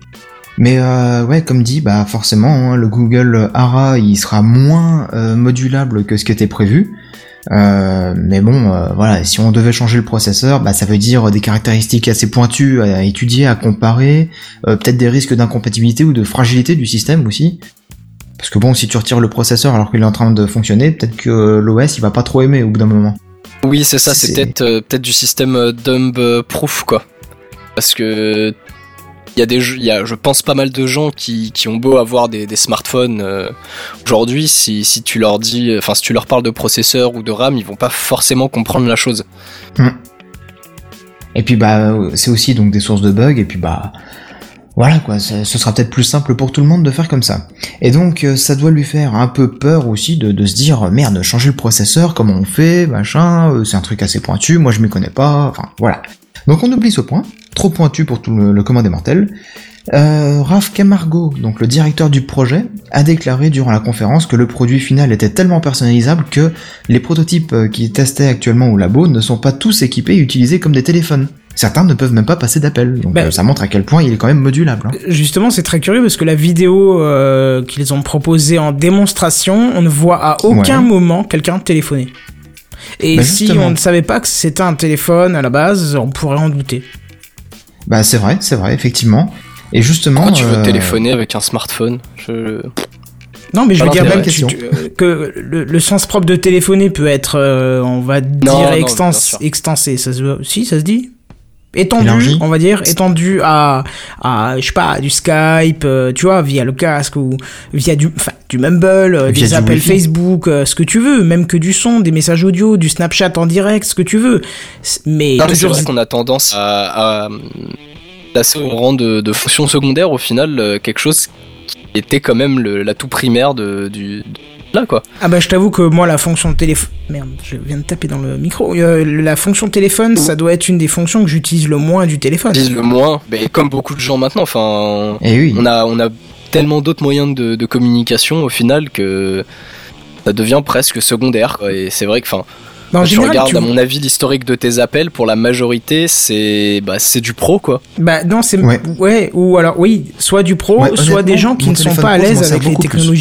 Mais 0.57 0.77
euh, 0.79 1.23
ouais, 1.25 1.43
comme 1.43 1.63
dit, 1.63 1.81
bah 1.81 2.05
forcément, 2.05 2.71
hein, 2.71 2.75
le 2.75 2.87
Google 2.87 3.51
Ara, 3.53 3.99
il 3.99 4.15
sera 4.15 4.41
moins 4.41 5.07
euh, 5.13 5.35
modulable 5.35 6.05
que 6.05 6.17
ce 6.17 6.25
qui 6.25 6.31
était 6.31 6.47
prévu. 6.47 6.95
Euh, 7.51 8.13
mais 8.17 8.41
bon, 8.41 8.73
euh, 8.73 8.89
voilà, 8.93 9.23
si 9.23 9.39
on 9.39 9.51
devait 9.51 9.71
changer 9.71 9.97
le 9.97 10.03
processeur, 10.03 10.59
bah 10.59 10.73
ça 10.73 10.85
veut 10.85 10.97
dire 10.97 11.31
des 11.31 11.39
caractéristiques 11.39 12.07
assez 12.07 12.29
pointues 12.29 12.81
à 12.81 13.03
étudier, 13.03 13.47
à 13.47 13.55
comparer, 13.55 14.29
euh, 14.67 14.75
peut-être 14.75 14.97
des 14.97 15.09
risques 15.09 15.33
d'incompatibilité 15.33 16.03
ou 16.03 16.11
de 16.11 16.23
fragilité 16.23 16.75
du 16.75 16.85
système 16.85 17.25
aussi. 17.25 17.59
Parce 18.37 18.49
que 18.49 18.59
bon, 18.59 18.73
si 18.73 18.87
tu 18.87 18.97
retires 18.97 19.19
le 19.19 19.29
processeur 19.29 19.73
alors 19.73 19.91
qu'il 19.91 20.01
est 20.01 20.05
en 20.05 20.11
train 20.11 20.31
de 20.31 20.45
fonctionner, 20.45 20.91
peut-être 20.91 21.15
que 21.15 21.59
l'OS 21.59 21.97
il 21.97 22.01
va 22.01 22.11
pas 22.11 22.23
trop 22.23 22.41
aimer 22.41 22.63
au 22.63 22.69
bout 22.69 22.79
d'un 22.79 22.85
moment. 22.85 23.15
Oui, 23.63 23.83
c'est 23.83 23.97
ça, 23.97 24.13
c'est 24.13 24.33
peut-être 24.33 24.61
euh, 24.61 24.81
peut-être 24.81 25.01
du 25.01 25.13
système 25.13 25.55
euh, 25.55 25.71
dumb 25.71 26.17
euh, 26.17 26.43
proof 26.43 26.83
quoi. 26.83 27.03
Parce 27.75 27.93
que 27.93 28.53
il 29.37 29.39
y 29.39 29.43
a 29.43 29.45
des 29.45 29.57
il 29.75 29.83
y 29.83 29.91
a 29.91 30.03
je 30.03 30.15
pense 30.15 30.41
pas 30.41 30.55
mal 30.55 30.71
de 30.71 30.87
gens 30.87 31.11
qui, 31.11 31.51
qui 31.51 31.67
ont 31.67 31.77
beau 31.77 31.97
avoir 31.97 32.27
des, 32.27 32.47
des 32.47 32.55
smartphones 32.55 33.21
euh, 33.21 33.49
aujourd'hui 34.03 34.47
si, 34.47 34.83
si 34.83 35.03
tu 35.03 35.19
leur 35.19 35.37
dis 35.37 35.75
enfin 35.77 35.93
si 35.93 36.01
tu 36.01 36.11
leur 36.11 36.25
parles 36.25 36.41
de 36.41 36.49
processeur 36.49 37.15
ou 37.15 37.21
de 37.21 37.31
RAM, 37.31 37.55
ils 37.55 37.65
vont 37.65 37.75
pas 37.75 37.89
forcément 37.89 38.47
comprendre 38.47 38.87
la 38.87 38.95
chose. 38.95 39.25
Et 41.35 41.43
puis 41.43 41.55
bah 41.55 41.95
c'est 42.15 42.31
aussi 42.31 42.55
donc 42.55 42.71
des 42.71 42.79
sources 42.79 43.01
de 43.01 43.11
bugs 43.11 43.37
et 43.37 43.45
puis 43.45 43.59
bah 43.59 43.93
voilà 44.75 44.99
quoi, 44.99 45.19
ce 45.19 45.43
ce 45.43 45.57
sera 45.59 45.71
peut-être 45.73 45.91
plus 45.91 46.03
simple 46.03 46.33
pour 46.33 46.51
tout 46.51 46.61
le 46.61 46.67
monde 46.67 46.83
de 46.83 46.89
faire 46.89 47.07
comme 47.07 47.23
ça. 47.23 47.47
Et 47.81 47.91
donc 47.91 48.23
euh, 48.23 48.35
ça 48.35 48.55
doit 48.55 48.71
lui 48.71 48.83
faire 48.83 49.13
un 49.13 49.27
peu 49.27 49.51
peur 49.51 49.87
aussi 49.87 50.17
de, 50.17 50.31
de 50.31 50.45
se 50.47 50.55
dire 50.55 50.89
merde 50.89 51.21
changer 51.21 51.49
le 51.49 51.55
processeur 51.55 52.15
comment 52.15 52.33
on 52.33 52.43
fait 52.43 52.87
machin 52.87 53.51
euh, 53.51 53.63
c'est 53.63 53.77
un 53.77 53.81
truc 53.81 54.01
assez 54.01 54.19
pointu 54.19 54.57
moi 54.57 54.71
je 54.71 54.79
m'y 54.79 54.89
connais 54.89 55.11
pas 55.11 55.45
enfin 55.45 55.69
voilà. 55.77 56.01
Donc 56.47 56.63
on 56.63 56.71
oublie 56.71 56.91
ce 56.91 57.01
point 57.01 57.23
trop 57.55 57.69
pointu 57.69 58.05
pour 58.05 58.21
tout 58.21 58.35
le, 58.35 58.51
le 58.51 58.63
commun 58.63 58.83
des 58.83 58.89
mortels. 58.89 59.27
Euh, 59.93 60.41
Raph 60.43 60.73
Camargo, 60.73 61.33
donc 61.41 61.61
le 61.61 61.67
directeur 61.67 62.09
du 62.09 62.21
projet, 62.21 62.65
a 62.91 63.03
déclaré 63.03 63.49
durant 63.49 63.71
la 63.71 63.79
conférence 63.79 64.25
que 64.25 64.35
le 64.35 64.45
produit 64.45 64.79
final 64.79 65.11
était 65.13 65.29
tellement 65.29 65.61
personnalisable 65.61 66.25
que 66.29 66.51
les 66.89 66.99
prototypes 66.99 67.53
euh, 67.53 67.67
qui 67.69 67.91
testaient 67.91 68.27
actuellement 68.27 68.67
au 68.69 68.77
labo 68.77 69.07
ne 69.07 69.21
sont 69.21 69.37
pas 69.37 69.53
tous 69.53 69.81
équipés 69.83 70.15
et 70.15 70.19
utilisés 70.19 70.59
comme 70.59 70.73
des 70.73 70.83
téléphones. 70.83 71.27
Certains 71.55 71.85
ne 71.85 71.93
peuvent 71.95 72.11
même 72.13 72.25
pas 72.25 72.35
passer 72.35 72.59
d'appel, 72.59 72.99
donc 72.99 73.13
Bah, 73.13 73.21
euh, 73.21 73.31
ça 73.31 73.43
montre 73.43 73.63
à 73.63 73.67
quel 73.67 73.83
point 73.85 74.03
il 74.03 74.11
est 74.13 74.17
quand 74.17 74.27
même 74.27 74.41
modulable. 74.41 74.89
hein. 74.93 74.97
justement 75.07 75.49
c'est 75.49 75.63
très 75.63 75.79
curieux 75.79 76.01
parce 76.01 76.17
que 76.17 76.25
la 76.25 76.35
vidéo 76.35 77.01
euh, 77.01 77.63
qu'ils 77.63 77.93
ont 77.93 78.01
proposée 78.03 78.59
en 78.59 78.73
démonstration, 78.73 79.71
on 79.73 79.81
ne 79.81 79.89
voit 79.89 80.19
à 80.23 80.37
aucun 80.43 80.81
Ouais. 80.81 80.87
moment 80.87 81.23
quelqu'un 81.23 81.59
téléphoner. 81.59 82.09
Et 82.99 83.17
Bah, 83.17 83.23
si 83.23 83.51
on 83.57 83.69
ne 83.71 83.75
savait 83.75 84.01
pas 84.01 84.19
que 84.19 84.27
c'était 84.27 84.61
un 84.63 84.73
téléphone 84.73 85.35
à 85.35 85.41
la 85.41 85.49
base, 85.49 85.95
on 85.95 86.09
pourrait 86.09 86.37
en 86.39 86.49
douter. 86.49 86.83
Bah 87.87 88.03
c'est 88.03 88.17
vrai, 88.17 88.37
c'est 88.41 88.55
vrai, 88.55 88.73
effectivement. 88.73 89.33
Et 89.73 89.81
justement... 89.81 90.21
Pourquoi 90.21 90.37
tu 90.37 90.43
veux 90.45 90.57
euh, 90.57 90.63
téléphoner 90.63 91.11
avec 91.11 91.35
un 91.35 91.39
smartphone? 91.39 91.99
Je- 92.15 92.61
Non, 93.53 93.65
mais 93.65 93.75
je 93.75 93.83
veux 93.83 93.89
dire 93.89 94.03
même 94.03 94.19
tu- 94.19 94.21
Question. 94.23 94.47
tu- 94.47 94.57
euh, 94.63 94.89
que 94.97 95.33
le, 95.35 95.63
le 95.63 95.79
sens 95.79 96.05
propre 96.05 96.25
de 96.25 96.35
téléphoner 96.35 96.89
peut 96.89 97.07
être, 97.07 97.35
euh, 97.39 97.81
on 97.81 98.01
va 98.01 98.19
dire, 98.21 98.51
non, 98.53 98.71
extens- 98.73 99.37
extensé. 99.41 99.97
Ça 99.97 100.11
se, 100.13 100.37
si, 100.43 100.65
ça 100.65 100.79
se 100.79 100.83
dit? 100.83 101.11
Étendu, 101.75 102.35
on 102.41 102.47
va 102.47 102.57
dire, 102.57 102.81
étendu 102.85 103.39
à, 103.43 103.83
à, 104.21 104.55
je 104.59 104.65
sais 104.65 104.71
pas, 104.73 104.99
du 104.99 105.09
Skype, 105.09 105.83
euh, 105.85 106.11
tu 106.13 106.25
vois, 106.25 106.41
via 106.41 106.63
le 106.63 106.71
casque 106.71 107.15
ou 107.17 107.37
via 107.73 107.95
du, 107.95 108.07
enfin, 108.15 108.31
du 108.49 108.57
Mumble, 108.57 108.85
euh, 109.15 109.29
Via 109.31 109.43
des 109.45 109.49
du 109.49 109.55
appels 109.55 109.75
Wi-Fi. 109.75 109.89
Facebook, 109.89 110.47
euh, 110.47 110.65
ce 110.65 110.73
que 110.75 110.83
tu 110.83 110.99
veux, 110.99 111.23
même 111.23 111.45
que 111.47 111.57
du 111.57 111.73
son, 111.73 111.99
des 111.99 112.11
messages 112.11 112.43
audio, 112.43 112.77
du 112.77 112.89
Snapchat 112.89 113.33
en 113.37 113.45
direct, 113.45 113.85
ce 113.85 113.93
que 113.95 114.01
tu 114.01 114.17
veux. 114.17 114.41
C'est- 114.81 115.05
Mais 115.05 115.35
Non, 115.37 115.45
c'est 115.47 115.53
toujours, 115.53 115.71
vrai 115.73 115.83
qu'on 115.83 115.97
a 115.97 116.05
tendance 116.05 116.53
à, 116.55 117.25
à 117.25 117.29
placer 118.33 118.59
au 118.59 118.69
rang 118.69 118.93
de, 118.93 119.21
de 119.21 119.33
fonction 119.33 119.67
secondaire 119.67 120.11
au 120.11 120.17
final 120.17 120.59
euh, 120.59 120.79
quelque 120.79 120.99
chose 120.99 121.27
qui 121.67 121.77
était 121.99 122.19
quand 122.19 122.35
même 122.35 122.59
le- 122.59 122.83
l'atout 122.83 123.07
primaire 123.07 123.53
de, 123.53 123.87
du 123.87 124.19
de- 124.19 124.25
là 124.79 124.85
quoi. 124.85 125.03
ah 125.21 125.27
bah 125.27 125.39
je 125.39 125.47
t'avoue 125.47 125.69
que 125.71 125.81
moi 125.81 126.07
la 126.07 126.17
fonction 126.17 126.53
téléphone, 126.53 126.89
merde, 127.09 127.29
je 127.43 127.57
viens 127.57 127.77
de 127.77 127.83
taper 127.83 128.07
dans 128.07 128.19
le 128.19 128.37
micro. 128.37 128.73
Euh, 128.75 129.03
la 129.21 129.35
fonction 129.35 129.67
téléphone, 129.69 130.15
ça 130.17 130.35
doit 130.35 130.53
être 130.53 130.67
une 130.69 130.77
des 130.77 130.87
fonctions 130.87 131.23
que 131.23 131.29
j'utilise 131.29 131.67
le 131.67 131.77
moins 131.77 132.05
du 132.05 132.19
téléphone. 132.19 132.51
Dis 132.53 132.69
le 132.69 132.81
moins, 132.81 133.21
mais 133.31 133.47
comme 133.49 133.69
beaucoup 133.69 133.95
de 133.95 133.99
gens 133.99 134.17
maintenant. 134.17 134.43
Enfin, 134.43 135.17
Et 135.21 135.37
oui. 135.37 135.55
on 135.57 135.65
a 135.65 135.85
on 135.85 135.99
a 135.99 136.09
tellement 136.51 136.81
d'autres 136.81 137.03
moyens 137.03 137.35
de, 137.35 137.55
de 137.55 137.65
communication 137.65 138.43
au 138.43 138.49
final 138.49 138.89
que 138.89 139.43
ça 140.25 140.33
devient 140.33 140.61
presque 140.65 141.01
secondaire. 141.01 141.57
quoi. 141.57 141.71
Et 141.73 141.89
c'est 141.89 142.05
vrai 142.05 142.21
que 142.21 142.27
enfin 142.27 142.43
en 142.93 142.99
Quand 142.99 143.03
tu 143.03 143.09
général, 143.15 143.29
regardes 143.31 143.49
tu- 143.49 143.57
à 143.57 143.59
mon 143.59 143.77
avis 143.77 143.99
l'historique 143.99 144.45
de 144.45 144.55
tes 144.55 144.79
appels 144.79 145.11
pour 145.11 145.25
la 145.25 145.35
majorité 145.35 146.07
c'est 146.07 146.79
bah 146.81 146.99
c'est 146.99 147.19
du 147.19 147.33
pro 147.33 147.59
quoi. 147.59 147.81
Bah 147.97 148.23
non, 148.23 148.41
c'est 148.41 148.57
Ouais. 148.57 148.79
ouais. 148.97 149.29
ou 149.33 149.57
alors 149.57 149.77
oui, 149.77 150.05
soit 150.19 150.41
du 150.43 150.55
pro, 150.55 150.81
Ouais, 150.83 150.95
soit 150.95 151.21
des 151.23 151.37
gens 151.37 151.55
qui 151.57 151.69
ne 151.69 151.75
sont 151.75 151.93
pas 151.95 152.11
à 152.11 152.17
l'aise 152.17 152.53
avec 152.53 152.63
les 152.81 152.87
plus. 152.87 153.11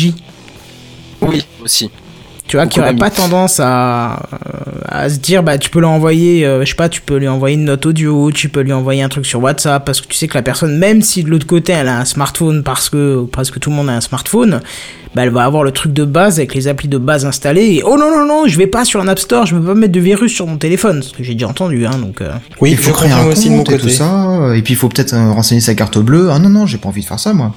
Oui 1.26 1.44
aussi. 1.62 1.90
Tu 2.48 2.56
vois, 2.56 2.66
qui 2.66 2.78
Beaucoup 2.78 2.82
aurait 2.90 2.96
d'amis. 2.96 3.00
pas 3.00 3.10
tendance 3.10 3.58
à, 3.58 4.22
à 4.88 5.08
se 5.10 5.18
dire, 5.18 5.42
bah, 5.42 5.58
tu 5.58 5.68
peux 5.68 5.80
lui 5.80 5.86
envoyer, 5.86 6.46
euh, 6.46 6.64
je 6.64 6.68
sais 6.70 6.76
pas, 6.76 6.88
tu 6.88 7.00
peux 7.00 7.16
lui 7.16 7.26
envoyer 7.26 7.56
une 7.56 7.64
note 7.64 7.84
audio, 7.86 8.30
tu 8.30 8.48
peux 8.48 8.60
lui 8.60 8.72
envoyer 8.72 9.02
un 9.02 9.08
truc 9.08 9.26
sur 9.26 9.42
WhatsApp, 9.42 9.84
parce 9.84 10.00
que 10.00 10.06
tu 10.06 10.14
sais 10.16 10.28
que 10.28 10.34
la 10.34 10.42
personne, 10.42 10.78
même 10.78 11.02
si 11.02 11.24
de 11.24 11.28
l'autre 11.28 11.46
côté 11.48 11.72
elle 11.72 11.88
a 11.88 11.98
un 11.98 12.04
smartphone, 12.04 12.62
parce 12.62 12.88
que 12.88 13.24
presque 13.24 13.58
tout 13.58 13.70
le 13.70 13.74
monde 13.74 13.88
a 13.88 13.94
un 13.94 14.00
smartphone, 14.00 14.60
bah, 15.16 15.22
elle 15.24 15.30
va 15.30 15.42
avoir 15.44 15.64
le 15.64 15.72
truc 15.72 15.92
de 15.92 16.04
base 16.04 16.38
avec 16.38 16.54
les 16.54 16.68
applis 16.68 16.86
de 16.86 16.98
base 16.98 17.26
installés, 17.26 17.78
et 17.78 17.82
oh 17.84 17.96
non, 17.98 18.12
non, 18.16 18.24
non, 18.24 18.46
je 18.46 18.56
vais 18.56 18.68
pas 18.68 18.84
sur 18.84 19.00
un 19.00 19.08
App 19.08 19.18
Store, 19.18 19.44
je 19.44 19.56
peux 19.56 19.64
pas 19.64 19.74
mettre 19.74 19.92
de 19.92 19.98
virus 20.00 20.32
sur 20.32 20.46
mon 20.46 20.56
téléphone, 20.56 21.02
ce 21.02 21.12
que 21.12 21.24
j'ai 21.24 21.32
déjà 21.34 21.48
entendu, 21.48 21.84
hein, 21.84 21.98
donc, 22.00 22.20
euh, 22.20 22.30
Oui, 22.60 22.70
il 22.70 22.76
faut 22.78 22.92
créer 22.92 23.10
un 23.10 23.24
compte 23.24 23.32
aussi 23.32 23.48
de 23.50 23.54
mon 23.56 23.64
et 23.64 23.76
tout 23.76 23.88
ça, 23.88 24.52
et 24.54 24.62
puis 24.62 24.74
il 24.74 24.76
faut 24.76 24.88
peut-être 24.88 25.14
euh, 25.14 25.32
renseigner 25.32 25.60
sa 25.60 25.74
carte 25.74 25.98
bleue. 25.98 26.28
Ah 26.30 26.38
non, 26.38 26.48
non, 26.48 26.66
j'ai 26.66 26.78
pas 26.78 26.88
envie 26.90 27.00
de 27.02 27.06
faire 27.06 27.18
ça, 27.18 27.34
moi. 27.34 27.52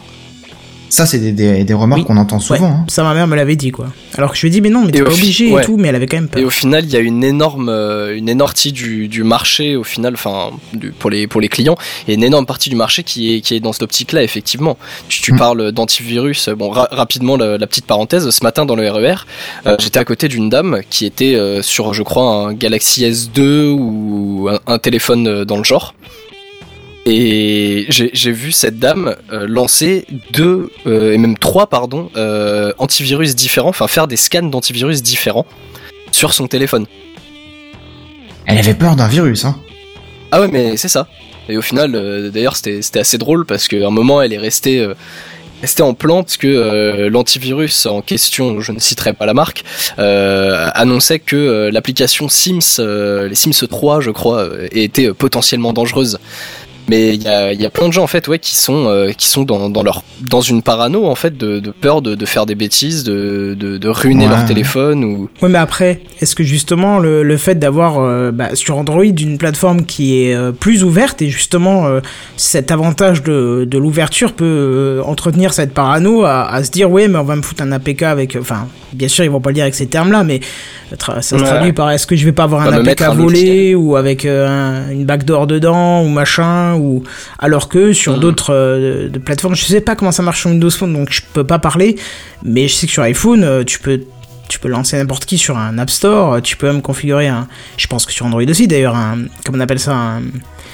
Ça, 0.89 1.05
c'est 1.05 1.19
des, 1.19 1.31
des, 1.31 1.63
des 1.63 1.74
remarques 1.74 2.01
Oui. 2.01 2.08
qu'on 2.08 2.17
entend 2.17 2.39
souvent. 2.39 2.60
ouais, 2.60 2.65
hein. 2.65 2.86
ça 2.88 3.03
ma 3.03 3.13
mère 3.13 3.27
me 3.27 3.36
l'avait 3.36 3.55
dit, 3.55 3.72
quoi. 3.72 3.88
Alors 4.17 4.31
que 4.31 4.38
je 4.38 4.41
lui 4.41 4.48
ai 4.48 4.51
dit, 4.51 4.62
mais 4.62 4.69
non, 4.69 4.81
mais 4.81 4.89
Et 4.89 4.91
t'es 4.93 5.03
pas 5.03 5.12
obligé 5.12 5.51
ouais. 5.51 5.62
et 5.62 5.65
tout, 5.65 5.77
mais 5.77 5.88
elle 5.89 5.96
avait 5.96 6.08
quand 6.08 6.17
même 6.17 6.25
Et 6.25 6.39
peur. 6.41 6.46
au 6.46 6.50
final, 6.50 6.84
il 6.84 6.91
y 6.91 6.96
a 6.96 7.00
une 7.00 7.24
énorme, 7.24 7.69
euh, 7.69 8.17
une 8.17 8.27
énorme 8.27 8.50
partie 8.50 8.72
du, 8.72 9.08
du 9.08 9.24
marché 9.24 9.75
au 9.75 9.84
final, 9.84 10.13
enfin, 10.15 10.50
pour 10.98 11.10
les 11.12 11.27
pour 11.27 11.39
les 11.41 11.50
clients, 11.50 11.75
et 12.08 12.15
une 12.15 12.24
énorme 12.24 12.46
partie 12.48 12.69
du 12.69 12.75
marché 12.75 13.03
qui 13.03 13.36
est 13.36 13.41
qui 13.41 13.53
est 13.55 13.60
dans 13.60 13.74
cette 13.74 13.84
optique-là, 13.84 14.24
effectivement. 14.24 14.77
Tu, 15.08 15.22
tu 15.22 15.34
Mm. 15.34 15.38
parles 15.38 15.72
d'antivirus. 15.72 16.50
Bon, 16.50 16.69
ra- 16.72 16.88
rapidement 16.91 17.38
la, 17.38 17.58
la 17.60 17.67
petite 17.67 17.86
parenthèse. 17.86 18.27
Ce 18.29 18.43
matin 18.43 18.65
dans 18.65 18.75
le 18.75 18.89
RER, 18.89 19.15
euh, 19.67 19.75
j'étais 19.79 20.00
à 20.00 20.05
côté 20.05 20.27
d'une 20.27 20.50
dame 20.50 20.81
qui 20.89 21.05
était 21.05 21.36
euh, 21.36 21.62
sur, 21.62 21.93
je 21.93 22.01
crois, 22.01 22.24
un 22.48 22.53
Galaxy 22.53 23.03
S2 23.05 23.69
ou 23.69 24.50
un, 24.50 24.60
un 24.65 24.79
téléphone 24.79 25.43
dans 25.43 25.58
le 25.58 25.63
genre. 25.63 25.93
Et 27.11 27.87
j'ai 27.89 28.31
vu 28.31 28.51
cette 28.51 28.77
dame 28.77 29.15
euh, 29.33 29.47
lancer 29.47 30.05
deux, 30.31 30.71
euh, 30.85 31.11
et 31.11 31.17
même 31.17 31.39
trois, 31.39 31.65
pardon, 31.65 32.11
euh, 32.15 32.71
antivirus 32.77 33.35
différents, 33.35 33.69
enfin 33.69 33.87
faire 33.87 34.07
des 34.07 34.15
scans 34.15 34.43
d'antivirus 34.43 35.01
différents 35.01 35.47
sur 36.11 36.33
son 36.33 36.47
téléphone. 36.47 36.85
Elle 38.45 38.59
avait 38.59 38.75
peur 38.75 38.95
d'un 38.95 39.07
virus, 39.07 39.43
hein. 39.43 39.55
Ah 40.31 40.39
ouais, 40.39 40.49
mais 40.49 40.77
c'est 40.77 40.87
ça. 40.87 41.07
Et 41.49 41.57
au 41.57 41.63
final, 41.63 42.29
d'ailleurs, 42.31 42.55
c'était 42.55 42.99
assez 42.99 43.17
drôle 43.17 43.47
parce 43.47 43.67
qu'à 43.67 43.87
un 43.87 43.89
moment, 43.89 44.21
elle 44.21 44.31
est 44.31 44.37
restée, 44.37 44.87
restée 45.61 45.83
en 45.83 45.93
plan 45.93 46.23
parce 46.23 46.37
que 46.37 46.47
euh, 46.47 47.09
l'antivirus 47.09 47.85
en 47.85 48.01
question, 48.01 48.61
je 48.61 48.71
ne 48.71 48.79
citerai 48.79 49.13
pas 49.13 49.25
la 49.25 49.33
marque, 49.33 49.63
euh, 49.97 50.69
annonçait 50.73 51.19
que 51.19 51.35
euh, 51.35 51.71
l'application 51.71 52.29
Sims, 52.29 52.79
les 52.79 53.35
Sims 53.35 53.67
3, 53.67 54.01
je 54.01 54.11
crois, 54.11 54.47
était 54.71 55.13
potentiellement 55.13 55.73
dangereuse. 55.73 56.19
Mais 56.89 57.13
il 57.15 57.24
y 57.24 57.27
a, 57.27 57.53
il 57.53 57.62
y 57.62 57.65
a 57.65 57.69
plein 57.69 57.88
de 57.88 57.93
gens 57.93 58.03
en 58.03 58.08
fait, 58.08 58.27
ouais, 58.27 58.39
qui 58.39 58.55
sont 58.55 58.86
euh, 58.88 59.12
qui 59.12 59.27
sont 59.27 59.43
dans, 59.43 59.69
dans 59.69 59.84
leur 59.84 60.03
dans 60.22 60.41
une 60.41 60.62
parano 60.62 61.05
en 61.05 61.15
fait 61.15 61.38
de, 61.38 61.60
de 61.60 61.72
peur 61.72 62.01
de, 62.01 62.15
de 62.15 62.25
faire 62.25 62.46
des 62.46 62.55
bêtises, 62.55 63.03
de, 63.03 63.55
de, 63.58 63.77
de 63.77 63.88
ruiner 63.89 64.25
Ouais. 64.25 64.31
leur 64.31 64.46
téléphone 64.46 65.03
ou 65.03 65.29
Ouais, 65.41 65.50
mais 65.50 65.60
après, 65.60 66.01
est-ce 66.19 66.36
que 66.36 66.43
justement 66.43 67.00
le, 67.00 67.24
le 67.24 67.38
fait 67.38 67.55
d'avoir 67.55 68.00
euh, 68.00 68.31
bah, 68.31 68.55
sur 68.55 68.77
Android 68.77 69.03
une 69.03 69.38
plateforme 69.38 69.86
qui 69.86 70.24
est 70.24 70.34
euh, 70.36 70.51
plus 70.51 70.84
ouverte 70.84 71.22
et 71.22 71.29
justement 71.29 71.86
cet 72.38 72.72
avantage 72.72 73.24
de, 73.24 73.65
de 73.69 73.77
l'ouverture 73.77 74.34
peut 74.34 75.01
entretenir 75.05 75.53
cette 75.53 75.74
parano 75.74 76.24
à, 76.24 76.50
à 76.51 76.63
se 76.63 76.72
dire 76.72 76.89
ouais 76.91 77.08
mais 77.08 77.17
on 77.19 77.24
va 77.24 77.36
me 77.36 77.41
foutre 77.41 77.62
un 77.63 77.72
APK 77.72 78.03
avec 78.03 78.36
enfin 78.39 78.67
bien 78.93 79.08
sûr 79.08 79.24
ils 79.24 79.29
vont 79.29 79.39
pas 79.41 79.51
le 79.51 79.55
dire 79.55 79.63
avec 79.63 79.75
ces 79.75 79.88
termes 79.88 80.12
là 80.12 80.24
mais 80.24 80.39
ça 81.00 81.22
se 81.22 81.36
Ouais. 81.36 81.43
traduit 81.43 81.74
par 81.74 81.91
est-ce 81.91 82.08
que 82.08 82.15
je 82.15 82.25
vais 82.25 82.31
pas 82.31 82.43
avoir 82.43 82.62
un 82.67 82.74
APK 82.86 83.03
volé 83.15 83.75
ou 83.75 83.96
avec 83.96 84.25
un- 84.25 84.89
une 84.91 85.05
backdoor 85.05 85.46
dedans 85.48 86.01
ou 86.03 86.08
machin 86.10 86.75
ou 86.79 87.03
alors 87.38 87.69
que 87.69 87.93
sur 87.93 88.13
Mhm. 88.13 88.19
d'autres 88.19 88.53
euh, 88.53 89.09
de 89.09 89.19
plateformes 89.19 89.55
je 89.55 89.63
sais 89.65 89.81
pas 89.81 89.95
comment 89.95 90.12
ça 90.12 90.24
marche 90.24 90.39
sur 90.41 90.50
Windows 90.50 90.69
Phone 90.71 90.93
donc 90.93 91.09
je 91.12 91.21
peux 91.33 91.43
pas 91.45 91.59
parler 91.59 91.95
mais 92.43 92.67
je 92.67 92.74
sais 92.74 92.88
que 92.88 92.93
sur 92.93 93.03
iPhone 93.03 93.43
euh, 93.43 93.63
tu 93.63 93.79
peux 93.79 94.01
tu 94.48 94.57
peux 94.57 94.67
lancer 94.67 94.98
n'importe 94.98 95.25
qui 95.25 95.38
sur 95.38 95.59
un 95.59 95.77
App 95.77 95.91
Store, 95.91 96.41
tu 96.41 96.57
peux 96.57 96.65
même 96.65 96.81
configurer 96.81 97.27
un, 97.27 97.48
je 97.77 97.86
pense 97.86 98.07
que 98.07 98.12
sur 98.12 98.25
Android 98.25 98.41
aussi 98.50 98.67
d'ailleurs, 98.67 98.95
un, 98.95 99.19
comment 99.45 99.59
on 99.59 99.62
appelle 99.62 99.79
ça, 99.79 99.93
un, 99.93 100.21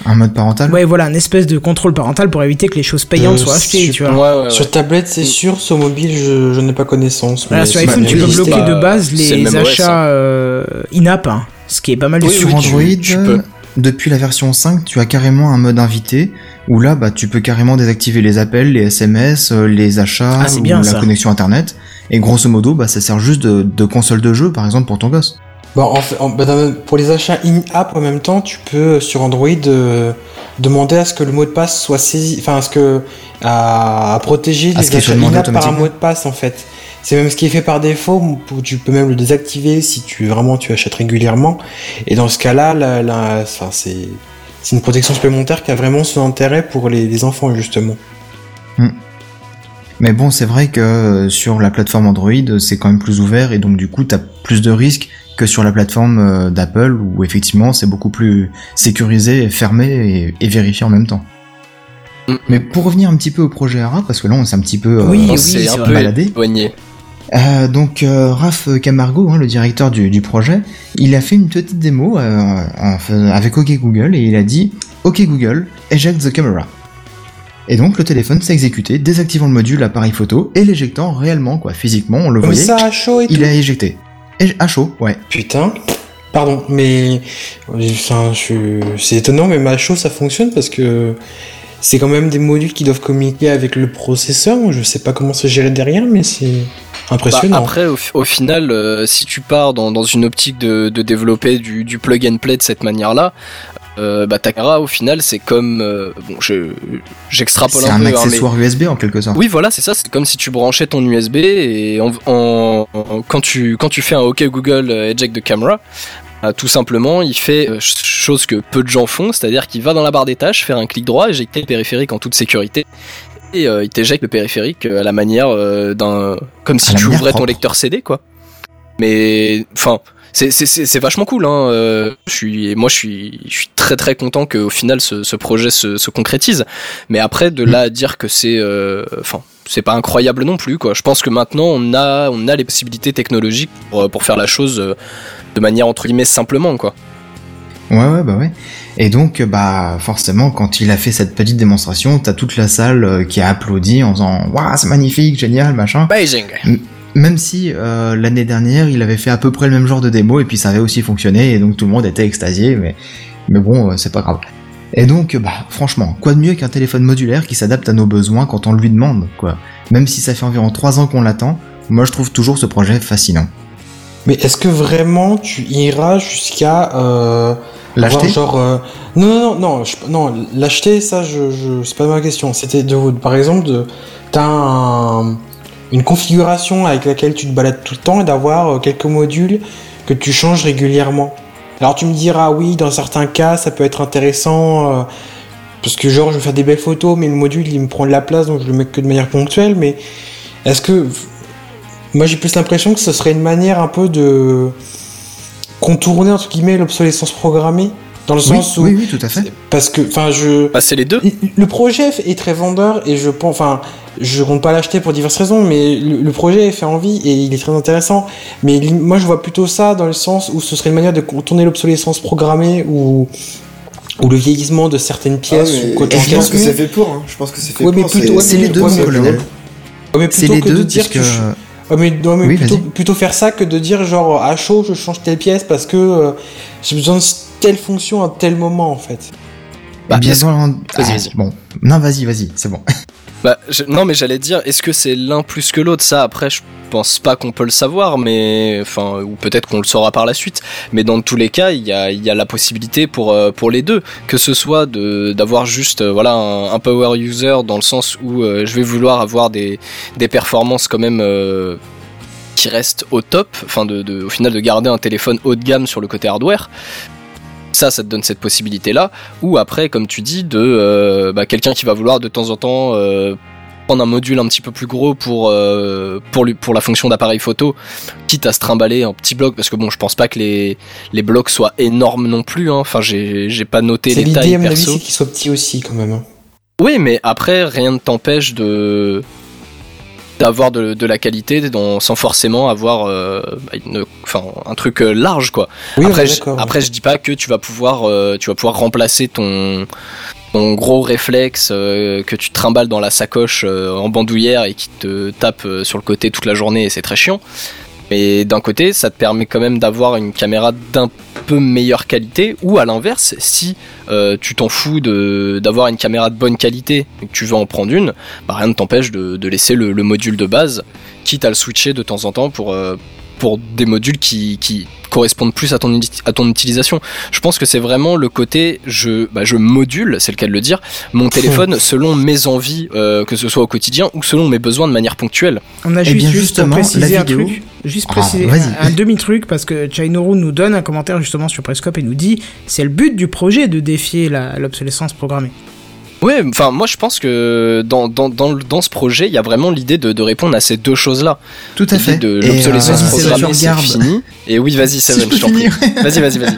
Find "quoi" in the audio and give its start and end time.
81.57-81.73, 128.01-128.19, 140.77-140.93, 146.75-146.93, 166.19-166.33, 169.37-169.57, 295.51-295.69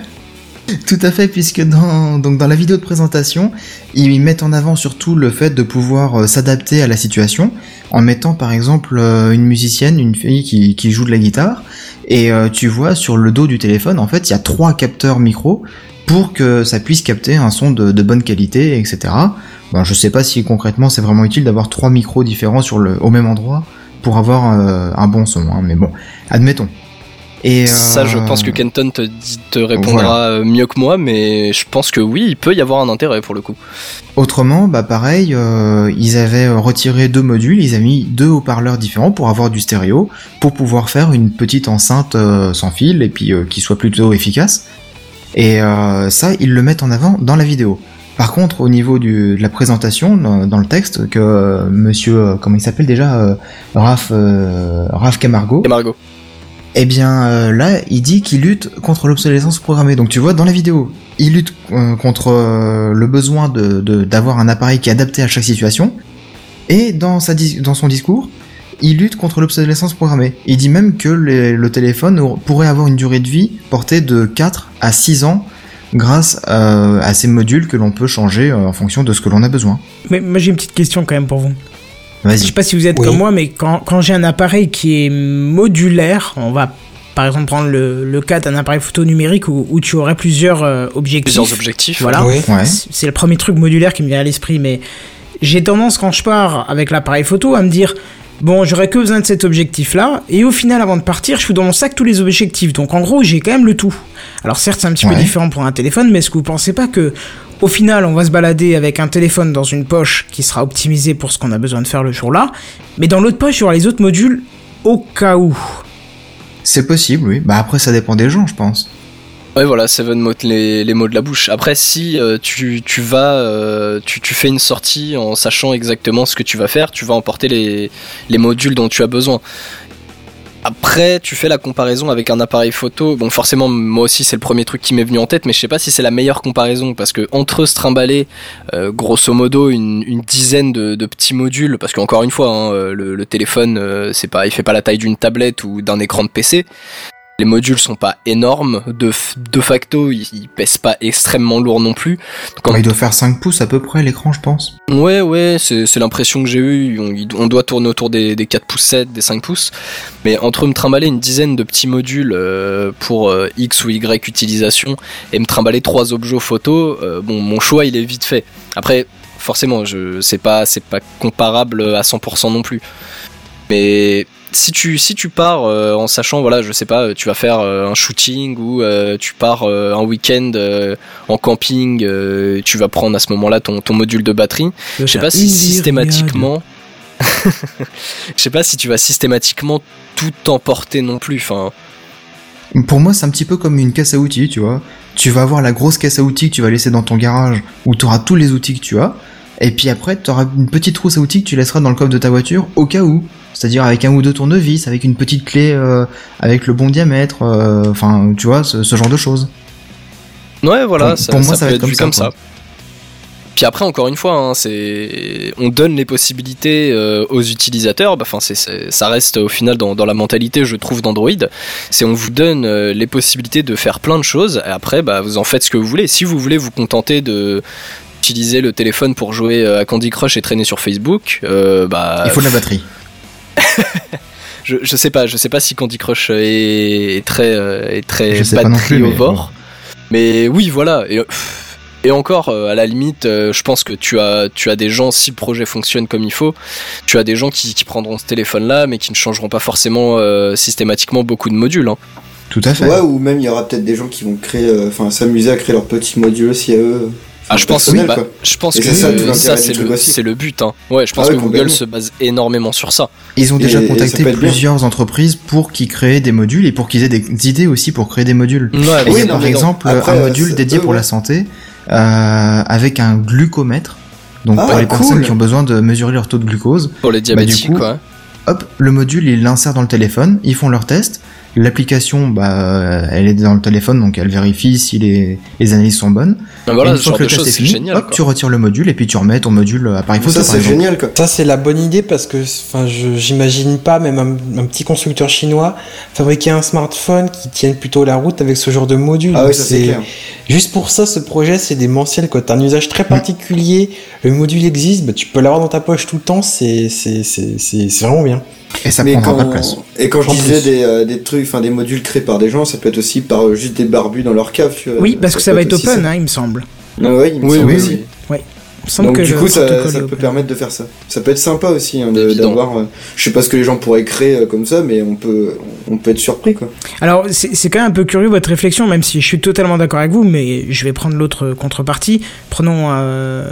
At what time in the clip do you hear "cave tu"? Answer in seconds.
314.51-314.89